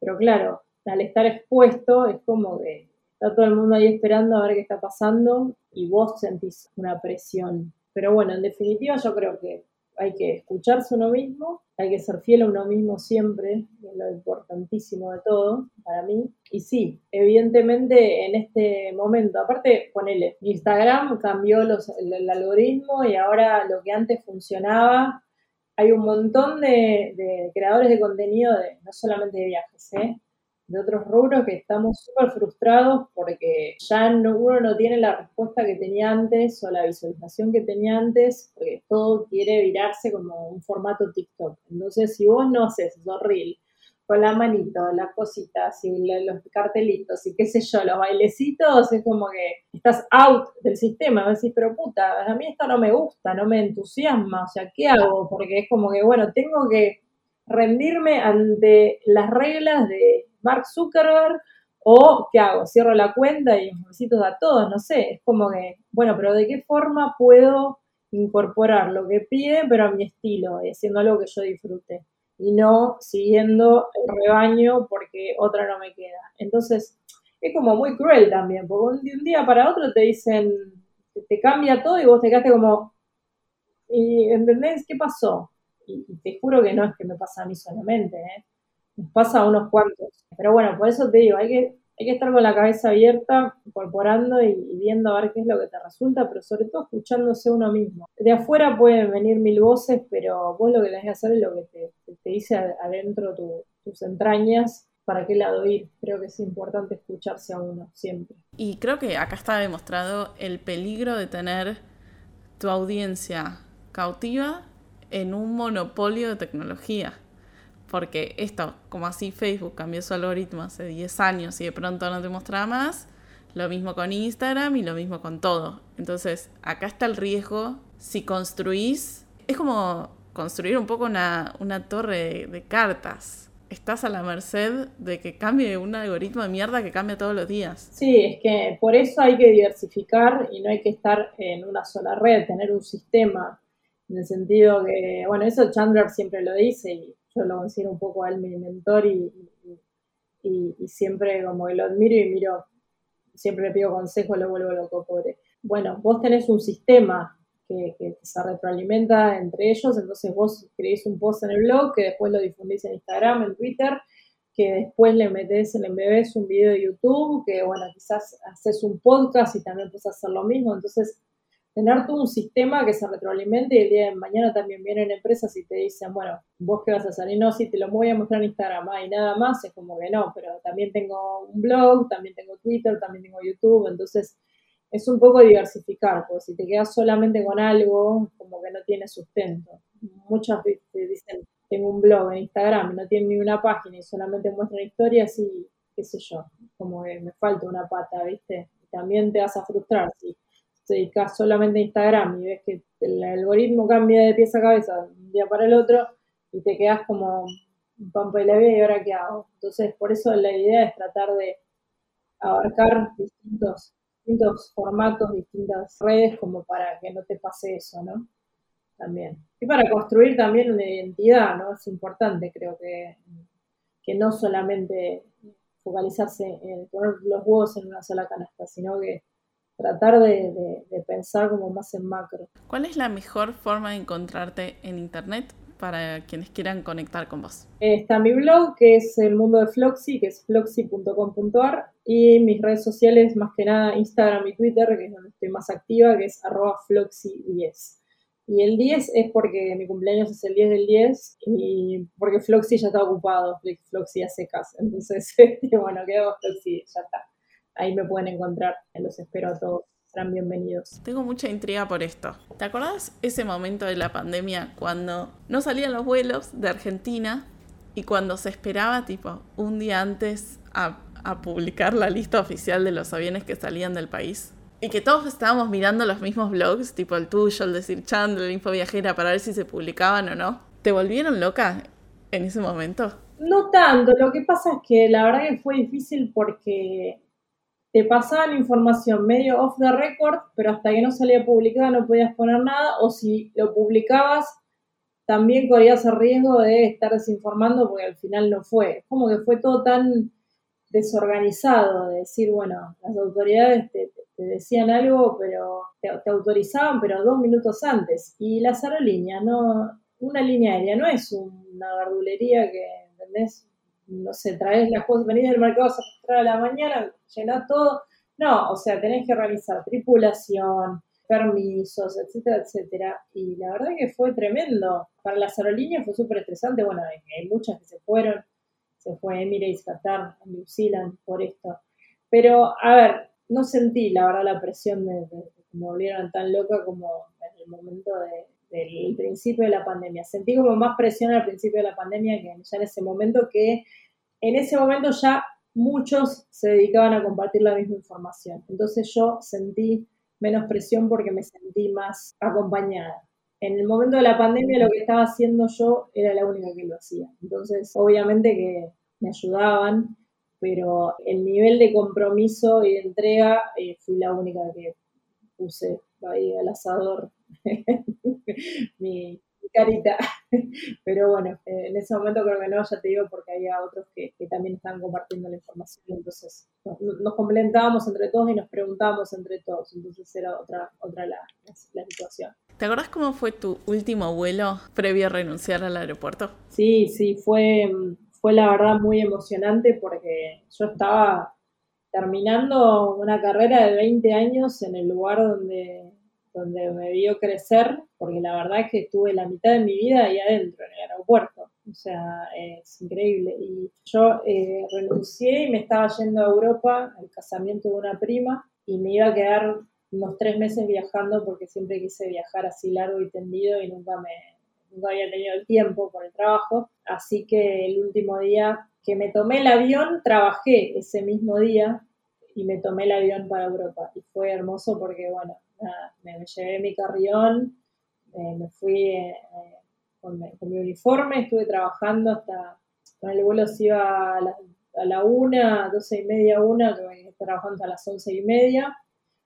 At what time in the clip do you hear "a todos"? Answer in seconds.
64.24-64.70, 259.50-259.82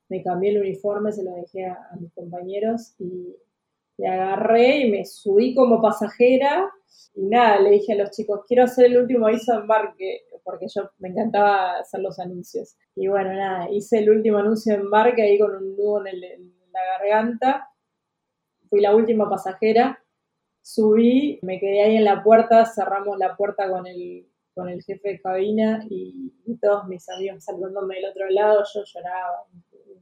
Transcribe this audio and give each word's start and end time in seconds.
Me 0.09 0.23
cambié 0.23 0.51
el 0.51 0.61
uniforme, 0.61 1.13
se 1.13 1.23
lo 1.23 1.35
dejé 1.35 1.67
a 1.67 1.97
mis 2.01 2.13
compañeros 2.13 2.95
y 2.99 3.37
le 4.01 4.09
agarré 4.09 4.79
y 4.79 4.91
me 4.91 5.05
subí 5.05 5.55
como 5.55 5.81
pasajera 5.83 6.71
y 7.15 7.27
nada, 7.27 7.61
le 7.61 7.71
dije 7.71 7.93
a 7.93 7.97
los 7.97 8.11
chicos, 8.11 8.41
quiero 8.47 8.65
hacer 8.65 8.87
el 8.87 8.99
último 8.99 9.27
aviso 9.27 9.53
de 9.53 9.61
embarque, 9.61 10.23
porque 10.45 10.67
yo 10.75 10.91
me 10.99 11.09
encantaba 11.09 11.79
hacer 11.79 12.01
los 12.01 12.19
anuncios. 12.19 12.77
Y 12.95 13.09
bueno, 13.09 13.33
nada, 13.33 13.69
hice 13.71 13.99
el 13.99 14.11
último 14.11 14.39
anuncio 14.39 14.75
de 14.75 14.81
embarque 14.81 15.23
ahí 15.23 15.39
con 15.39 15.55
un 15.55 15.77
nudo 15.77 16.07
en, 16.07 16.21
la 16.73 16.99
garganta. 16.99 17.69
Fui 18.69 18.81
la 18.81 18.95
última 18.95 19.29
pasajera, 19.29 20.03
subí, 20.63 21.41
me 21.43 21.59
quedé 21.59 21.83
ahí 21.83 21.97
en 21.97 22.05
la 22.05 22.23
puerta, 22.23 22.65
cerramos 22.65 23.19
la 23.19 23.37
puerta 23.37 23.69
con 23.69 23.87
el, 23.87 24.29
con 24.55 24.69
el 24.69 24.83
jefe 24.83 25.09
de 25.09 25.21
cabina 25.21 25.85
y, 25.91 26.33
y 26.47 26.57
todos 26.59 26.87
mis 26.87 27.09
amigos 27.09 27.45
saludándome 27.45 27.97
del 27.97 28.11
otro 28.11 28.31
lado, 28.31 28.63
yo 28.73 28.85
lloraba, 28.85 29.45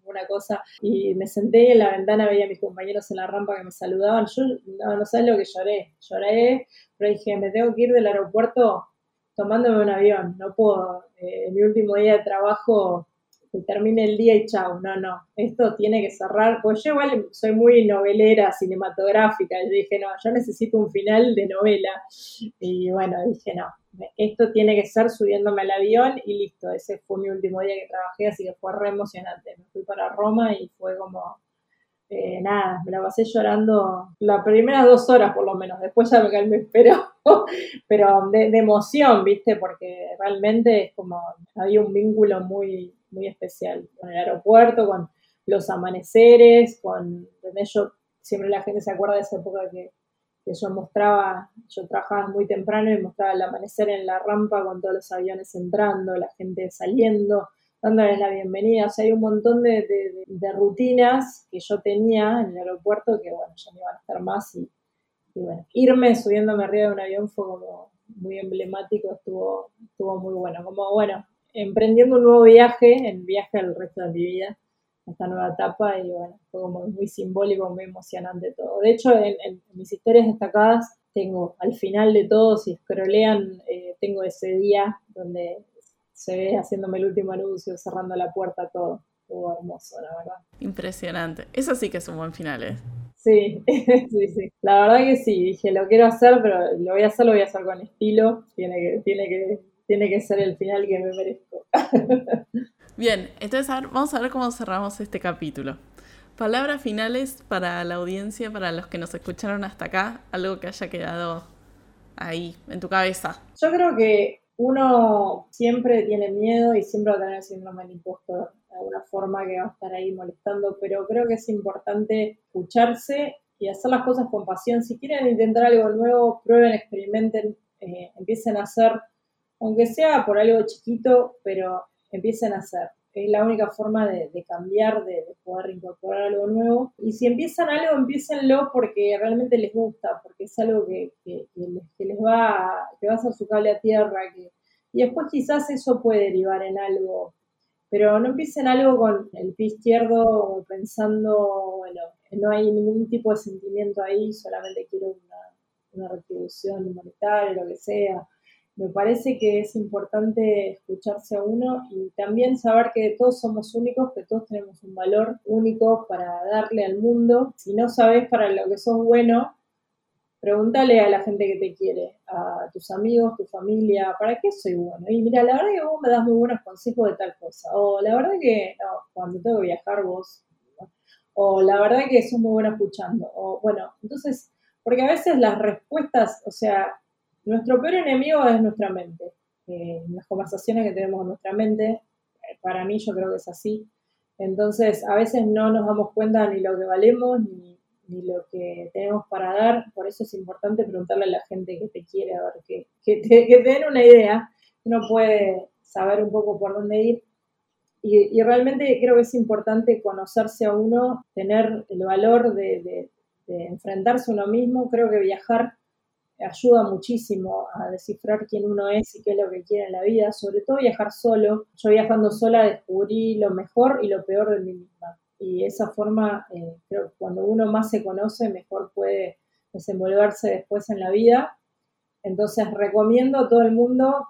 una 0.09 0.27
cosa, 0.27 0.63
y 0.81 1.15
me 1.15 1.27
senté 1.27 1.73
en 1.73 1.79
la 1.81 1.91
ventana, 1.91 2.29
veía 2.29 2.45
a 2.45 2.49
mis 2.49 2.61
compañeros 2.61 3.11
en 3.11 3.17
la 3.19 3.27
rampa 3.27 3.57
que 3.57 3.65
me 3.65 3.71
saludaban, 3.71 4.27
yo 4.27 4.43
no, 4.85 4.97
no 4.97 5.05
sabes 5.05 5.27
lo 5.27 5.37
que 5.37 5.45
lloré, 5.45 5.95
lloré, 6.01 6.67
pero 6.97 7.13
dije, 7.13 7.37
me 7.37 7.51
tengo 7.51 7.75
que 7.75 7.83
ir 7.83 7.93
del 7.93 8.07
aeropuerto 8.07 8.87
tomándome 9.35 9.83
un 9.83 9.91
avión, 9.91 10.37
no 10.39 10.55
puedo, 10.55 11.05
eh, 11.17 11.47
en 11.47 11.55
mi 11.55 11.63
último 11.63 11.95
día 11.95 12.19
de 12.19 12.25
trabajo 12.25 13.08
que 13.51 13.61
termine 13.61 14.05
el 14.05 14.17
día 14.17 14.37
y 14.37 14.47
chau, 14.47 14.81
no, 14.81 14.97
no, 14.97 15.23
esto 15.37 15.75
tiene 15.77 16.03
que 16.03 16.11
cerrar, 16.11 16.61
pues 16.63 16.83
yo 16.83 16.93
igual 16.93 17.27
soy 17.33 17.53
muy 17.53 17.87
novelera, 17.87 18.53
cinematográfica, 18.53 19.63
y 19.63 19.71
dije, 19.71 19.99
no, 19.99 20.09
yo 20.23 20.31
necesito 20.31 20.79
un 20.79 20.91
final 20.91 21.35
de 21.35 21.47
novela, 21.47 21.91
y 22.61 22.91
bueno, 22.91 23.17
dije, 23.27 23.55
no, 23.55 23.67
esto 24.17 24.53
tiene 24.53 24.75
que 24.77 24.87
ser 24.87 25.11
subiéndome 25.11 25.63
al 25.63 25.71
avión 25.71 26.21
y 26.25 26.39
listo, 26.39 26.71
ese 26.73 26.99
fue 27.07 27.21
mi 27.21 27.31
último 27.31 27.61
día 27.61 27.75
que 27.75 27.89
trabajé, 27.89 28.29
así 28.29 28.45
que 28.45 28.55
fue 28.55 28.73
re 28.73 28.91
emocionante, 28.91 29.55
me 29.57 29.65
fui 29.73 29.83
para 29.83 30.11
Roma 30.11 30.53
y 30.53 30.69
fue 30.79 30.97
como 30.97 31.39
eh, 32.11 32.41
nada, 32.41 32.81
me 32.87 32.91
la 32.91 33.03
pasé 33.03 33.25
llorando 33.25 34.15
las 34.21 34.43
primeras 34.43 34.87
dos 34.87 35.11
horas 35.11 35.35
por 35.35 35.45
lo 35.45 35.55
menos, 35.55 35.79
después 35.81 36.11
ya 36.11 36.23
me 36.23 36.31
calmé, 36.31 36.67
pero, 36.73 37.07
pero 37.87 38.31
de, 38.31 38.47
emoción, 38.57 39.25
¿viste? 39.25 39.57
Porque 39.57 40.17
realmente 40.19 40.85
es 40.87 40.95
como, 40.95 41.21
había 41.57 41.83
un 41.83 41.93
vínculo 41.93 42.41
muy, 42.41 42.95
muy 43.11 43.27
especial 43.27 43.89
con 43.99 44.11
el 44.11 44.19
aeropuerto, 44.19 44.87
con 44.87 45.09
los 45.47 45.71
amaneceres, 45.71 46.81
con, 46.83 47.27
yo, 47.75 47.93
siempre 48.21 48.51
la 48.51 48.63
gente 48.63 48.81
se 48.81 48.93
acuerda 48.93 49.15
de 49.15 49.23
esa 49.23 49.37
época 49.37 49.69
que, 49.71 49.93
que 50.45 50.53
yo 50.55 50.71
mostraba, 50.71 51.51
yo 51.69 51.87
trabajaba 51.87 52.29
muy 52.29 52.47
temprano 52.47 52.91
y 52.91 53.01
mostraba 53.01 53.33
el 53.33 53.43
amanecer 53.43 53.89
en 53.89 54.07
la 54.07 54.19
rampa 54.19 54.65
con 54.65 54.81
todos 54.81 54.95
los 54.97 55.13
aviones 55.13 55.55
entrando, 55.55 56.17
la 56.17 56.29
gente 56.37 56.71
saliendo, 56.71 57.49
dándoles 57.83 58.19
la 58.19 58.31
bienvenida. 58.31 58.87
O 58.87 58.91
sea, 58.91 59.05
hay 59.05 59.13
un 59.13 59.21
montón 59.21 59.63
de, 59.63 59.87
rutinas 60.55 61.47
que 61.51 61.59
yo 61.61 61.81
tenía 61.81 62.41
en 62.41 62.51
el 62.51 62.59
aeropuerto 62.59 63.21
que, 63.23 63.31
bueno, 63.31 63.53
ya 63.57 63.73
no 63.73 63.81
iban 63.81 63.95
a 63.95 63.99
estar 63.99 64.21
más. 64.21 64.55
Y, 64.55 64.71
bueno, 65.35 65.67
irme 65.73 66.15
subiéndome 66.17 66.65
arriba 66.65 66.89
de 66.89 66.93
un 66.93 67.01
avión 67.01 67.29
fue 67.29 67.47
como 67.47 67.93
muy 68.17 68.39
emblemático, 68.39 69.13
estuvo, 69.13 69.71
estuvo 69.85 70.19
muy 70.19 70.35
bueno. 70.35 70.65
Como, 70.65 70.93
bueno, 70.93 71.25
emprendiendo 71.63 72.17
un 72.17 72.23
nuevo 72.25 72.43
viaje, 72.43 73.09
el 73.09 73.23
viaje 73.23 73.59
al 73.59 73.75
resto 73.75 74.03
de 74.03 74.09
mi 74.11 74.25
vida, 74.25 74.59
esta 75.07 75.27
nueva 75.27 75.49
etapa, 75.55 75.99
y 75.99 76.11
bueno, 76.11 76.39
fue 76.51 76.61
como 76.61 76.87
muy 76.87 77.09
simbólico, 77.09 77.71
muy 77.71 77.85
emocionante 77.85 78.53
todo. 78.53 78.81
De 78.81 78.91
hecho, 78.91 79.15
en, 79.17 79.63
mis 79.75 79.93
historias 79.93 80.27
destacadas 80.27 80.99
tengo 81.15 81.57
al 81.59 81.75
final 81.75 82.13
de 82.13 82.25
todo, 82.29 82.57
si 82.59 82.77
scrollean, 82.77 83.63
eh, 83.69 83.97
tengo 84.01 84.23
ese 84.23 84.59
día 84.59 85.01
donde 85.09 85.65
se 86.13 86.37
ve 86.37 86.57
haciéndome 86.57 86.99
el 86.99 87.07
último 87.07 87.33
anuncio, 87.33 87.77
cerrando 87.79 88.15
la 88.17 88.33
puerta, 88.33 88.69
todo. 88.73 89.03
Estuvo 89.23 89.59
hermoso, 89.59 90.01
la 90.01 90.09
verdad. 90.17 90.37
Impresionante. 90.61 91.49
Eso 91.53 91.75
sí 91.75 91.91
que 91.91 91.99
es 91.99 92.09
un 92.09 92.17
buen 92.17 92.33
final, 92.33 92.63
¿eh? 92.63 92.77
Sí, 93.15 93.63
sí, 94.11 94.29
sí. 94.29 94.53
La 94.63 94.81
verdad 94.81 95.07
que 95.07 95.17
sí, 95.17 95.45
dije, 95.45 95.71
lo 95.71 95.87
quiero 95.87 96.07
hacer, 96.07 96.41
pero 96.41 96.73
lo 96.79 96.93
voy 96.93 97.03
a 97.03 97.09
hacer, 97.09 97.27
lo 97.27 97.33
voy 97.33 97.43
a 97.43 97.45
hacer 97.45 97.63
con 97.63 97.81
estilo. 97.81 98.45
Tiene 98.55 98.77
que, 98.77 99.03
tiene 99.05 99.29
que, 99.29 99.61
tiene 99.89 100.09
que 100.09 100.21
ser 100.21 100.39
el 100.39 100.57
final 100.57 100.87
que 100.87 100.99
me 100.99 101.11
merezco. 101.17 101.67
Bien, 102.97 103.31
entonces 103.41 103.67
vamos 103.91 104.15
a 104.15 104.21
ver 104.21 104.31
cómo 104.31 104.51
cerramos 104.53 105.01
este 105.01 105.19
capítulo. 105.19 105.79
Palabras 106.37 106.83
finales 106.83 107.43
para 107.49 107.83
la 107.83 107.97
audiencia, 107.97 108.53
para 108.53 108.71
los 108.71 108.87
que 108.87 108.99
nos 108.99 109.13
escucharon 109.15 109.65
hasta 109.65 109.87
acá, 109.87 110.21
algo 110.31 110.61
que 110.61 110.69
haya 110.69 110.89
quedado 110.89 111.43
ahí, 112.17 112.55
en 112.69 112.79
tu 112.79 112.89
cabeza. 112.89 113.43
Yo 113.61 113.71
creo 113.73 113.97
que 113.97 114.43
uno 114.59 115.49
siempre 115.51 116.03
tiene 116.03 116.31
miedo 116.31 116.75
y 116.75 116.83
siempre 116.83 117.13
va 117.13 117.19
a 117.19 117.21
tener 117.23 117.37
el 117.37 117.43
síndrome 117.43 117.85
del 117.85 117.93
impostor 117.93 118.53
de 118.71 118.77
alguna 118.77 119.03
forma 119.11 119.47
que 119.47 119.59
va 119.59 119.67
a 119.67 119.73
estar 119.73 119.95
ahí 119.95 120.13
molestando, 120.13 120.77
pero 120.81 121.07
creo 121.07 121.27
que 121.27 121.35
es 121.35 121.49
importante 121.49 122.41
escucharse 122.45 123.37
y 123.59 123.69
hacer 123.69 123.91
las 123.91 124.05
cosas 124.05 124.27
con 124.31 124.45
pasión. 124.45 124.83
Si 124.83 124.99
quieren 124.99 125.27
intentar 125.27 125.65
algo 125.65 125.89
nuevo, 125.91 126.43
prueben, 126.45 126.73
experimenten, 126.73 127.57
eh, 127.81 128.13
empiecen 128.17 128.57
a 128.57 128.63
hacer, 128.63 128.93
aunque 129.61 129.87
sea 129.87 130.25
por 130.25 130.39
algo 130.39 130.65
chiquito, 130.67 131.37
pero 131.43 131.83
empiecen 132.11 132.53
a 132.53 132.59
hacer. 132.59 132.91
Es 133.15 133.31
la 133.31 133.43
única 133.43 133.69
forma 133.71 134.07
de, 134.07 134.45
cambiar, 134.47 135.05
de, 135.05 135.25
poder 135.43 135.71
incorporar 135.71 136.23
algo 136.29 136.47
nuevo. 136.47 136.95
Y 136.99 137.13
si 137.13 137.27
empiezan 137.27 137.69
algo, 137.69 137.97
empiecenlo 137.97 138.71
porque 138.73 139.17
realmente 139.19 139.59
les 139.59 139.73
gusta, 139.73 140.21
porque 140.23 140.45
es 140.45 140.57
algo 140.61 140.87
que, 140.87 141.13
les, 141.25 142.19
va, 142.19 142.51
a, 142.51 142.91
que 143.01 143.09
va 143.09 143.15
a 143.15 143.17
hacer 143.17 143.33
su 143.33 143.49
cable 143.49 143.73
a 143.73 143.81
tierra. 143.81 144.21
Que, 144.35 144.53
y 144.93 145.03
después 145.03 145.27
quizás 145.31 145.69
eso 145.71 146.01
puede 146.01 146.25
derivar 146.25 146.63
en 146.63 146.79
algo. 146.79 147.35
Pero 147.91 148.21
no 148.21 148.29
empiecen 148.29 148.69
algo 148.69 148.99
con 148.99 149.31
el 149.33 149.55
pie 149.55 149.67
izquierdo 149.67 150.65
pensando, 150.69 151.79
bueno, 151.79 152.03
no 152.33 152.51
hay 152.51 152.71
ningún 152.71 153.09
tipo 153.09 153.31
de 153.31 153.39
sentimiento 153.39 154.03
ahí, 154.03 154.33
solamente 154.33 154.87
quiero 154.91 155.09
una, 155.09 155.37
una 155.93 156.09
retribución 156.09 156.95
monetaria, 156.95 157.55
lo 157.55 157.67
que 157.67 157.77
sea 157.77 158.29
me 158.79 158.89
parece 158.91 159.39
que 159.39 159.61
es 159.61 159.75
importante 159.75 160.71
escucharse 160.71 161.37
a 161.37 161.43
uno 161.43 161.83
y 161.91 162.11
también 162.11 162.57
saber 162.57 162.93
que 162.95 163.17
todos 163.19 163.41
somos 163.41 163.75
únicos, 163.75 164.13
que 164.13 164.23
todos 164.23 164.47
tenemos 164.47 164.81
un 164.85 164.95
valor 164.95 165.41
único 165.47 166.07
para 166.09 166.45
darle 166.45 166.85
al 166.85 166.99
mundo. 166.99 167.55
Si 167.57 167.75
no 167.75 167.89
sabes 167.89 168.29
para 168.29 168.49
lo 168.51 168.69
que 168.69 168.79
sos 168.79 169.05
bueno, 169.05 169.57
pregúntale 170.41 171.01
a 171.01 171.09
la 171.09 171.25
gente 171.25 171.45
que 171.49 171.59
te 171.59 171.75
quiere, 171.75 172.19
a 172.29 172.71
tus 172.73 172.89
amigos, 172.93 173.37
tu 173.37 173.47
familia, 173.47 174.15
¿para 174.17 174.39
qué 174.39 174.53
soy 174.53 174.75
bueno? 174.77 175.07
Y 175.09 175.23
mira, 175.23 175.43
la 175.43 175.55
verdad 175.55 175.73
que 175.75 175.85
vos 175.85 176.01
me 176.01 176.11
das 176.11 176.23
muy 176.23 176.35
buenos 176.35 176.61
consejos 176.63 177.11
de 177.11 177.17
tal 177.17 177.35
cosa. 177.41 177.71
O 177.75 178.01
la 178.01 178.15
verdad 178.15 178.35
que, 178.41 178.77
no, 178.81 179.01
cuando 179.13 179.41
tengo 179.41 179.57
que 179.57 179.67
viajar 179.67 180.05
vos. 180.05 180.45
O 181.35 181.63
la 181.63 181.81
verdad 181.81 182.05
que 182.09 182.29
sos 182.29 182.39
muy 182.39 182.53
bueno 182.53 182.71
escuchando. 182.71 183.29
O 183.35 183.59
bueno, 183.61 183.93
entonces, 184.05 184.53
porque 184.85 185.03
a 185.03 185.11
veces 185.11 185.37
las 185.37 185.59
respuestas, 185.59 186.43
o 186.47 186.53
sea, 186.53 186.95
nuestro 187.49 187.81
peor 187.81 187.95
enemigo 187.95 188.45
es 188.45 188.61
nuestra 188.61 188.91
mente. 188.91 189.33
Eh, 189.67 190.05
las 190.11 190.27
conversaciones 190.27 190.85
que 190.87 190.93
tenemos 190.93 191.23
en 191.23 191.29
nuestra 191.29 191.53
mente, 191.53 191.85
eh, 191.91 192.59
para 192.61 192.85
mí 192.85 192.99
yo 192.99 193.15
creo 193.15 193.31
que 193.31 193.37
es 193.37 193.49
así. 193.49 193.89
Entonces, 194.37 195.03
a 195.09 195.15
veces 195.15 195.47
no 195.47 195.73
nos 195.73 195.87
damos 195.87 196.13
cuenta 196.13 196.49
ni 196.49 196.61
lo 196.61 196.79
que 196.79 196.85
valemos, 196.85 197.41
ni, 197.41 197.79
lo 198.23 198.47
que 198.51 198.91
tenemos 198.93 199.25
para 199.29 199.55
dar. 199.55 199.85
Por 199.95 200.07
eso 200.07 200.25
es 200.25 200.35
importante 200.35 200.85
preguntarle 200.85 201.25
a 201.25 201.29
la 201.29 201.41
gente 201.49 201.79
que 201.79 201.89
te 201.89 202.05
quiere, 202.05 202.35
a 202.35 202.43
ver, 202.43 202.53
que, 202.67 202.87
que, 203.05 203.21
te, 203.21 203.63
den 203.63 203.89
una 203.89 204.05
idea. 204.05 204.51
Uno 204.85 205.01
puede 205.09 205.69
saber 205.81 206.23
un 206.23 206.31
poco 206.31 206.59
por 206.59 206.75
dónde 206.75 207.03
ir. 207.03 207.25
Y, 208.03 208.41
realmente 208.43 208.99
creo 209.01 209.17
que 209.17 209.23
es 209.23 209.35
importante 209.35 210.01
conocerse 210.03 210.67
a 210.67 210.73
uno, 210.75 211.27
tener 211.35 211.85
el 211.89 211.99
valor 212.05 212.55
de, 212.55 213.11
de 213.47 213.65
enfrentarse 213.67 214.31
a 214.31 214.35
uno 214.35 214.47
mismo. 214.47 214.89
Creo 214.89 215.11
que 215.11 215.19
viajar 215.19 215.78
ayuda 216.39 216.85
muchísimo 216.85 217.67
a 217.75 217.91
descifrar 217.91 218.47
quién 218.47 218.65
uno 218.65 218.89
es 218.89 219.15
y 219.15 219.23
qué 219.23 219.33
es 219.33 219.37
lo 219.37 219.51
que 219.51 219.63
quiere 219.63 219.87
en 219.87 219.93
la 219.93 220.03
vida, 220.03 220.33
sobre 220.33 220.61
todo 220.61 220.79
viajar 220.79 221.13
solo. 221.13 221.67
Yo 221.77 221.91
viajando 221.91 222.31
sola 222.31 222.65
descubrí 222.65 223.37
lo 223.37 223.51
mejor 223.51 224.01
y 224.03 224.09
lo 224.09 224.25
peor 224.25 224.51
de 224.51 224.61
mí 224.61 224.75
misma. 224.75 225.19
Y 225.39 225.65
esa 225.65 225.91
forma, 225.91 226.47
eh, 226.53 226.77
creo 226.89 227.09
que 227.09 227.15
cuando 227.19 227.45
uno 227.45 227.71
más 227.71 227.91
se 227.91 228.03
conoce, 228.03 228.49
mejor 228.49 228.93
puede 228.95 229.39
desenvolverse 229.73 230.51
después 230.51 230.89
en 230.91 231.01
la 231.01 231.11
vida. 231.11 231.59
Entonces 232.23 232.71
recomiendo 232.73 233.39
a 233.39 233.49
todo 233.49 233.63
el 233.63 233.73
mundo, 233.73 234.27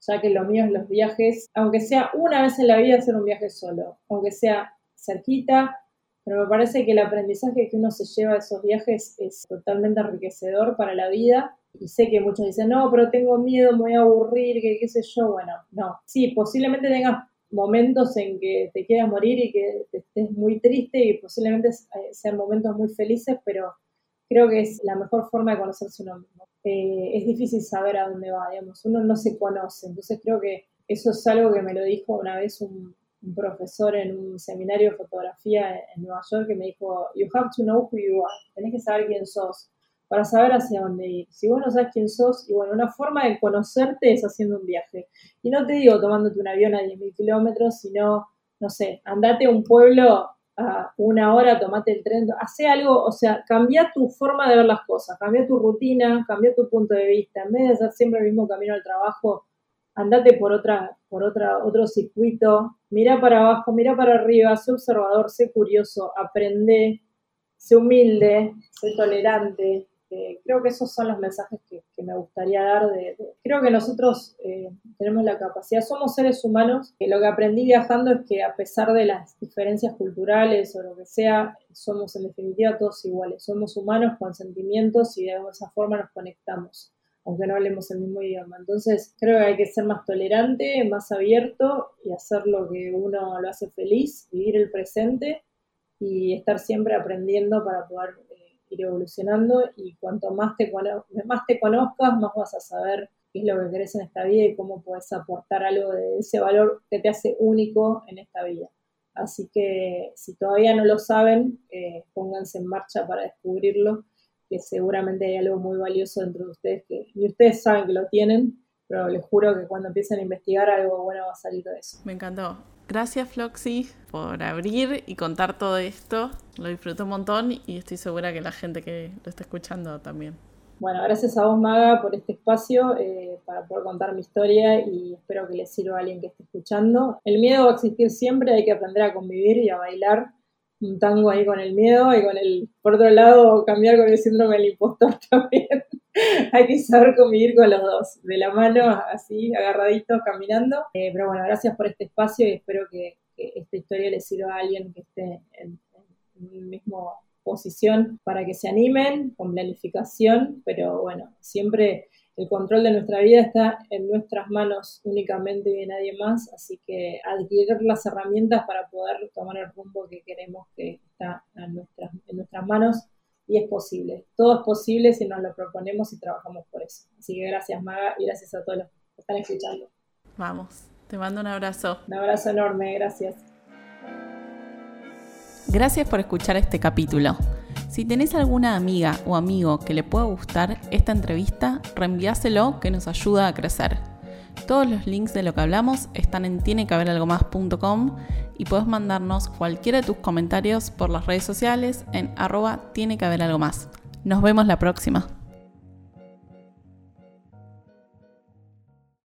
ya 0.00 0.20
que 0.20 0.30
lo 0.30 0.44
mío 0.44 0.64
es 0.64 0.72
los 0.72 0.88
viajes, 0.88 1.48
aunque 1.54 1.80
sea 1.80 2.10
una 2.14 2.42
vez 2.42 2.58
en 2.58 2.66
la 2.68 2.76
vida 2.78 2.98
hacer 2.98 3.16
un 3.16 3.24
viaje 3.24 3.50
solo, 3.50 3.98
aunque 4.08 4.32
sea 4.32 4.74
cerquita, 4.96 5.85
pero 6.26 6.42
me 6.42 6.48
parece 6.48 6.84
que 6.84 6.90
el 6.90 6.98
aprendizaje 6.98 7.68
que 7.68 7.76
uno 7.76 7.92
se 7.92 8.04
lleva 8.04 8.32
de 8.32 8.40
esos 8.40 8.60
viajes 8.60 9.14
es 9.20 9.46
totalmente 9.48 10.00
enriquecedor 10.00 10.76
para 10.76 10.92
la 10.92 11.08
vida. 11.08 11.56
Y 11.78 11.86
sé 11.86 12.10
que 12.10 12.20
muchos 12.20 12.46
dicen, 12.46 12.70
no, 12.70 12.90
pero 12.90 13.10
tengo 13.10 13.38
miedo, 13.38 13.70
me 13.74 13.78
voy 13.78 13.92
a 13.94 14.00
aburrir, 14.00 14.60
que 14.60 14.76
qué 14.80 14.88
sé 14.88 15.02
yo. 15.02 15.30
Bueno, 15.30 15.52
no. 15.70 16.00
Sí, 16.04 16.32
posiblemente 16.32 16.88
tengas 16.88 17.28
momentos 17.52 18.16
en 18.16 18.40
que 18.40 18.72
te 18.74 18.84
quieras 18.84 19.08
morir 19.08 19.38
y 19.38 19.52
que 19.52 19.86
estés 19.92 20.32
muy 20.32 20.58
triste 20.58 20.98
y 20.98 21.18
posiblemente 21.18 21.68
eh, 21.68 22.08
sean 22.10 22.36
momentos 22.36 22.76
muy 22.76 22.88
felices, 22.88 23.38
pero 23.44 23.72
creo 24.28 24.48
que 24.48 24.62
es 24.62 24.80
la 24.82 24.96
mejor 24.96 25.30
forma 25.30 25.52
de 25.52 25.60
conocerse 25.60 26.02
uno 26.02 26.18
mismo. 26.18 26.48
Eh, 26.64 27.18
es 27.18 27.24
difícil 27.24 27.62
saber 27.62 27.98
a 27.98 28.08
dónde 28.08 28.32
va, 28.32 28.50
digamos, 28.50 28.84
uno 28.84 28.98
no 29.04 29.14
se 29.14 29.38
conoce, 29.38 29.86
entonces 29.86 30.18
creo 30.20 30.40
que 30.40 30.64
eso 30.88 31.12
es 31.12 31.24
algo 31.28 31.52
que 31.52 31.62
me 31.62 31.72
lo 31.72 31.84
dijo 31.84 32.18
una 32.18 32.36
vez 32.36 32.60
un, 32.60 32.96
un 33.26 33.34
profesor 33.34 33.96
en 33.96 34.16
un 34.16 34.38
seminario 34.38 34.90
de 34.90 34.96
fotografía 34.96 35.76
en 35.94 36.02
Nueva 36.02 36.22
York 36.30 36.46
que 36.46 36.54
me 36.54 36.66
dijo, 36.66 37.08
you 37.14 37.26
have 37.34 37.50
to 37.56 37.62
know 37.64 37.88
who 37.90 37.98
you 37.98 38.24
are, 38.24 38.34
tenés 38.54 38.72
que 38.72 38.80
saber 38.80 39.06
quién 39.06 39.26
sos 39.26 39.70
para 40.08 40.24
saber 40.24 40.52
hacia 40.52 40.82
dónde 40.82 41.06
ir. 41.06 41.26
Si 41.30 41.48
vos 41.48 41.60
no 41.60 41.70
sabes 41.70 41.88
quién 41.92 42.08
sos, 42.08 42.48
y 42.48 42.52
bueno, 42.52 42.72
una 42.72 42.88
forma 42.88 43.26
de 43.26 43.40
conocerte 43.40 44.12
es 44.12 44.22
haciendo 44.22 44.60
un 44.60 44.66
viaje. 44.66 45.08
Y 45.42 45.50
no 45.50 45.66
te 45.66 45.74
digo 45.74 46.00
tomándote 46.00 46.38
un 46.38 46.48
avión 46.48 46.74
a 46.74 46.80
10.000 46.80 47.14
kilómetros, 47.14 47.80
sino, 47.80 48.28
no 48.60 48.70
sé, 48.70 49.02
andate 49.04 49.46
a 49.46 49.50
un 49.50 49.64
pueblo 49.64 50.30
a 50.58 50.94
una 50.96 51.34
hora, 51.34 51.60
tomate 51.60 51.92
el 51.92 52.02
tren, 52.02 52.28
hace 52.40 52.66
algo, 52.66 53.04
o 53.04 53.12
sea, 53.12 53.44
cambia 53.46 53.90
tu 53.94 54.08
forma 54.08 54.48
de 54.48 54.56
ver 54.56 54.64
las 54.64 54.86
cosas, 54.86 55.18
cambia 55.18 55.46
tu 55.46 55.58
rutina, 55.58 56.24
cambia 56.26 56.54
tu 56.54 56.68
punto 56.70 56.94
de 56.94 57.06
vista. 57.06 57.42
En 57.42 57.52
vez 57.52 57.68
de 57.68 57.74
hacer 57.74 57.92
siempre 57.92 58.20
el 58.20 58.26
mismo 58.26 58.48
camino 58.48 58.72
al 58.72 58.82
trabajo, 58.82 59.44
andate 59.94 60.34
por 60.34 60.52
otra, 60.52 60.96
por 61.08 61.24
otra, 61.24 61.58
otro 61.62 61.86
circuito, 61.86 62.75
mira 62.90 63.20
para 63.20 63.40
abajo, 63.40 63.72
mira 63.72 63.96
para 63.96 64.14
arriba, 64.14 64.56
sé 64.56 64.72
observador, 64.72 65.30
sé 65.30 65.52
curioso, 65.52 66.12
aprende, 66.16 67.02
sé 67.56 67.76
humilde, 67.76 68.52
sé 68.80 68.94
tolerante. 68.96 69.88
creo 70.44 70.62
que 70.62 70.68
esos 70.68 70.94
son 70.94 71.08
los 71.08 71.18
mensajes 71.18 71.60
que, 71.68 71.82
me 72.02 72.16
gustaría 72.16 72.62
dar. 72.62 72.90
De, 72.90 73.16
creo 73.42 73.60
que 73.60 73.70
nosotros 73.70 74.36
eh, 74.44 74.70
tenemos 74.98 75.24
la 75.24 75.38
capacidad, 75.38 75.80
somos 75.80 76.14
seres 76.14 76.44
humanos, 76.44 76.94
que 76.98 77.08
lo 77.08 77.18
que 77.18 77.26
aprendí 77.26 77.64
viajando 77.64 78.12
es 78.12 78.20
que 78.26 78.42
a 78.42 78.54
pesar 78.54 78.92
de 78.92 79.06
las 79.06 79.38
diferencias 79.40 79.94
culturales 79.96 80.76
o 80.76 80.82
lo 80.82 80.96
que 80.96 81.06
sea, 81.06 81.58
somos 81.72 82.14
en 82.16 82.24
definitiva 82.24 82.78
todos 82.78 83.04
iguales, 83.04 83.42
somos 83.42 83.76
humanos 83.76 84.16
con 84.18 84.34
sentimientos 84.34 85.18
y 85.18 85.24
de 85.26 85.36
esa 85.50 85.70
forma 85.70 85.98
nos 85.98 86.10
conectamos 86.10 86.95
aunque 87.26 87.46
no 87.46 87.56
hablemos 87.56 87.90
el 87.90 87.98
mismo 87.98 88.22
idioma. 88.22 88.56
Entonces, 88.56 89.14
creo 89.18 89.40
que 89.40 89.44
hay 89.44 89.56
que 89.56 89.66
ser 89.66 89.84
más 89.84 90.04
tolerante, 90.04 90.84
más 90.88 91.10
abierto 91.10 91.90
y 92.04 92.12
hacer 92.12 92.46
lo 92.46 92.70
que 92.70 92.92
uno 92.94 93.40
lo 93.40 93.48
hace 93.48 93.68
feliz, 93.70 94.28
vivir 94.30 94.56
el 94.56 94.70
presente 94.70 95.42
y 95.98 96.34
estar 96.34 96.60
siempre 96.60 96.94
aprendiendo 96.94 97.64
para 97.64 97.88
poder 97.88 98.10
eh, 98.30 98.58
ir 98.70 98.82
evolucionando 98.82 99.64
y 99.74 99.96
cuanto 99.96 100.30
más 100.34 100.56
te, 100.56 100.72
más 101.24 101.40
te 101.48 101.58
conozcas, 101.58 102.16
más 102.16 102.30
vas 102.36 102.54
a 102.54 102.60
saber 102.60 103.10
qué 103.32 103.40
es 103.40 103.44
lo 103.44 103.60
que 103.60 103.72
querés 103.72 103.96
en 103.96 104.02
esta 104.02 104.24
vida 104.24 104.44
y 104.44 104.54
cómo 104.54 104.82
puedes 104.82 105.12
aportar 105.12 105.64
algo 105.64 105.92
de 105.92 106.18
ese 106.18 106.38
valor 106.38 106.82
que 106.88 107.00
te 107.00 107.08
hace 107.08 107.36
único 107.40 108.04
en 108.06 108.18
esta 108.18 108.44
vida. 108.44 108.68
Así 109.14 109.48
que 109.52 110.12
si 110.14 110.36
todavía 110.36 110.76
no 110.76 110.84
lo 110.84 111.00
saben, 111.00 111.58
eh, 111.70 112.04
pónganse 112.14 112.58
en 112.58 112.66
marcha 112.66 113.04
para 113.06 113.22
descubrirlo, 113.22 114.04
que 114.48 114.58
seguramente 114.58 115.26
hay 115.26 115.36
algo 115.36 115.58
muy 115.58 115.78
valioso 115.78 116.20
dentro 116.20 116.44
de 116.46 116.50
ustedes 116.50 116.84
que 116.88 117.06
ni 117.14 117.26
ustedes 117.26 117.62
saben 117.62 117.86
que 117.86 117.92
lo 117.92 118.06
tienen, 118.06 118.64
pero 118.88 119.08
les 119.08 119.24
juro 119.24 119.54
que 119.54 119.66
cuando 119.66 119.88
empiecen 119.88 120.18
a 120.20 120.22
investigar 120.22 120.70
algo 120.70 121.04
bueno 121.04 121.26
va 121.26 121.32
a 121.32 121.36
salir 121.36 121.64
de 121.64 121.78
eso. 121.78 121.98
Me 122.04 122.12
encantó. 122.12 122.58
Gracias 122.88 123.28
Floxy 123.28 123.88
por 124.12 124.42
abrir 124.42 125.02
y 125.06 125.16
contar 125.16 125.58
todo 125.58 125.78
esto. 125.78 126.30
Lo 126.56 126.68
disfruto 126.68 127.02
un 127.02 127.10
montón 127.10 127.52
y 127.66 127.78
estoy 127.78 127.96
segura 127.96 128.32
que 128.32 128.40
la 128.40 128.52
gente 128.52 128.82
que 128.82 129.10
lo 129.24 129.28
está 129.28 129.42
escuchando 129.42 130.00
también. 130.00 130.36
Bueno, 130.78 131.02
gracias 131.02 131.38
a 131.38 131.46
vos 131.46 131.58
Maga 131.58 132.02
por 132.02 132.14
este 132.14 132.34
espacio 132.34 132.96
eh, 132.98 133.40
para 133.46 133.66
poder 133.66 133.82
contar 133.82 134.12
mi 134.12 134.20
historia 134.20 134.86
y 134.86 135.14
espero 135.14 135.48
que 135.48 135.54
le 135.54 135.66
sirva 135.66 135.96
a 135.96 136.00
alguien 136.00 136.20
que 136.20 136.26
esté 136.26 136.42
escuchando. 136.42 137.18
El 137.24 137.40
miedo 137.40 137.64
va 137.64 137.70
a 137.70 137.74
existir 137.74 138.10
siempre, 138.10 138.52
hay 138.52 138.64
que 138.64 138.72
aprender 138.72 139.02
a 139.02 139.14
convivir 139.14 139.56
y 139.56 139.70
a 139.70 139.78
bailar 139.78 140.26
un 140.80 140.98
tango 140.98 141.30
ahí 141.30 141.44
con 141.46 141.58
el 141.58 141.74
miedo 141.74 142.14
y 142.16 142.22
con 142.22 142.36
el, 142.36 142.68
por 142.82 142.94
otro 142.94 143.08
lado, 143.10 143.64
cambiar 143.64 143.96
con 143.96 144.08
el 144.08 144.18
síndrome 144.18 144.56
del 144.56 144.70
impostor 144.70 145.18
también. 145.30 145.84
hay 146.52 146.66
que 146.66 146.78
saber 146.78 147.14
convivir 147.16 147.54
con 147.54 147.70
los 147.70 147.82
dos, 147.82 148.22
de 148.22 148.38
la 148.38 148.52
mano, 148.52 148.88
así, 149.12 149.54
agarraditos, 149.54 150.20
caminando. 150.24 150.84
Eh, 150.94 151.10
pero 151.12 151.28
bueno, 151.28 151.44
gracias 151.44 151.76
por 151.76 151.86
este 151.86 152.04
espacio 152.04 152.46
y 152.46 152.52
espero 152.52 152.86
que, 152.90 153.18
esta 153.38 153.76
historia 153.76 154.08
le 154.08 154.20
sirva 154.20 154.54
a 154.54 154.60
alguien 154.60 154.94
que 154.94 155.02
esté 155.02 155.42
en, 155.52 155.78
en 156.40 156.70
mismo 156.70 157.12
posición 157.42 158.18
para 158.24 158.46
que 158.46 158.54
se 158.54 158.66
animen 158.66 159.34
con 159.36 159.52
planificación, 159.52 160.62
pero 160.64 161.02
bueno, 161.02 161.36
siempre 161.40 162.08
el 162.36 162.48
control 162.48 162.82
de 162.82 162.90
nuestra 162.92 163.20
vida 163.20 163.40
está 163.40 163.78
en 163.90 164.08
nuestras 164.08 164.48
manos 164.50 165.00
únicamente 165.04 165.70
y 165.70 165.80
de 165.80 165.86
nadie 165.86 166.16
más, 166.18 166.52
así 166.52 166.78
que 166.86 167.20
adquirir 167.24 167.78
las 167.80 168.04
herramientas 168.04 168.64
para 168.66 168.88
poder 168.88 169.30
tomar 169.34 169.56
el 169.56 169.72
rumbo 169.72 170.06
que 170.08 170.22
queremos 170.22 170.66
que 170.76 171.00
está 171.10 171.42
en 171.54 171.74
nuestras, 171.74 172.10
en 172.26 172.36
nuestras 172.36 172.66
manos 172.66 173.04
y 173.46 173.58
es 173.58 173.68
posible. 173.68 174.26
Todo 174.36 174.58
es 174.58 174.64
posible 174.64 175.14
si 175.14 175.26
nos 175.26 175.40
lo 175.40 175.54
proponemos 175.54 176.12
y 176.12 176.20
trabajamos 176.20 176.66
por 176.70 176.82
eso. 176.82 177.08
Así 177.18 177.34
que 177.34 177.46
gracias 177.46 177.82
Maga 177.82 178.14
y 178.18 178.26
gracias 178.26 178.52
a 178.54 178.62
todos 178.64 178.78
los 178.78 178.88
que 178.88 179.20
están 179.22 179.36
escuchando. 179.36 179.88
Vamos, 180.36 180.84
te 181.08 181.16
mando 181.16 181.40
un 181.40 181.46
abrazo. 181.46 182.00
Un 182.06 182.14
abrazo 182.14 182.50
enorme, 182.50 182.94
gracias. 182.94 183.34
Gracias 185.68 186.08
por 186.08 186.20
escuchar 186.20 186.56
este 186.56 186.78
capítulo. 186.78 187.36
Si 187.88 188.04
tenés 188.04 188.34
alguna 188.34 188.76
amiga 188.76 189.18
o 189.26 189.36
amigo 189.36 189.78
que 189.78 189.94
le 189.94 190.02
pueda 190.02 190.24
gustar 190.24 190.78
esta 190.90 191.12
entrevista, 191.12 191.80
reenviáselo 191.94 192.80
que 192.80 192.90
nos 192.90 193.08
ayuda 193.08 193.48
a 193.48 193.54
crecer. 193.54 193.98
Todos 194.66 194.88
los 194.88 195.06
links 195.06 195.32
de 195.32 195.42
lo 195.42 195.54
que 195.54 195.60
hablamos 195.60 196.08
están 196.14 196.44
en 196.44 196.60
tienequehaberalgomás.com 196.60 198.16
y 198.58 198.64
puedes 198.64 198.86
mandarnos 198.86 199.48
cualquiera 199.48 200.00
de 200.00 200.06
tus 200.06 200.16
comentarios 200.16 200.90
por 200.90 201.10
las 201.10 201.26
redes 201.26 201.44
sociales 201.44 202.04
en 202.12 202.32
arroba 202.36 202.92
tiene 202.92 203.18
que 203.18 203.24
haber 203.24 203.42
algo 203.42 203.58
más. 203.58 203.88
Nos 204.24 204.42
vemos 204.42 204.66
la 204.66 204.78
próxima. 204.78 205.35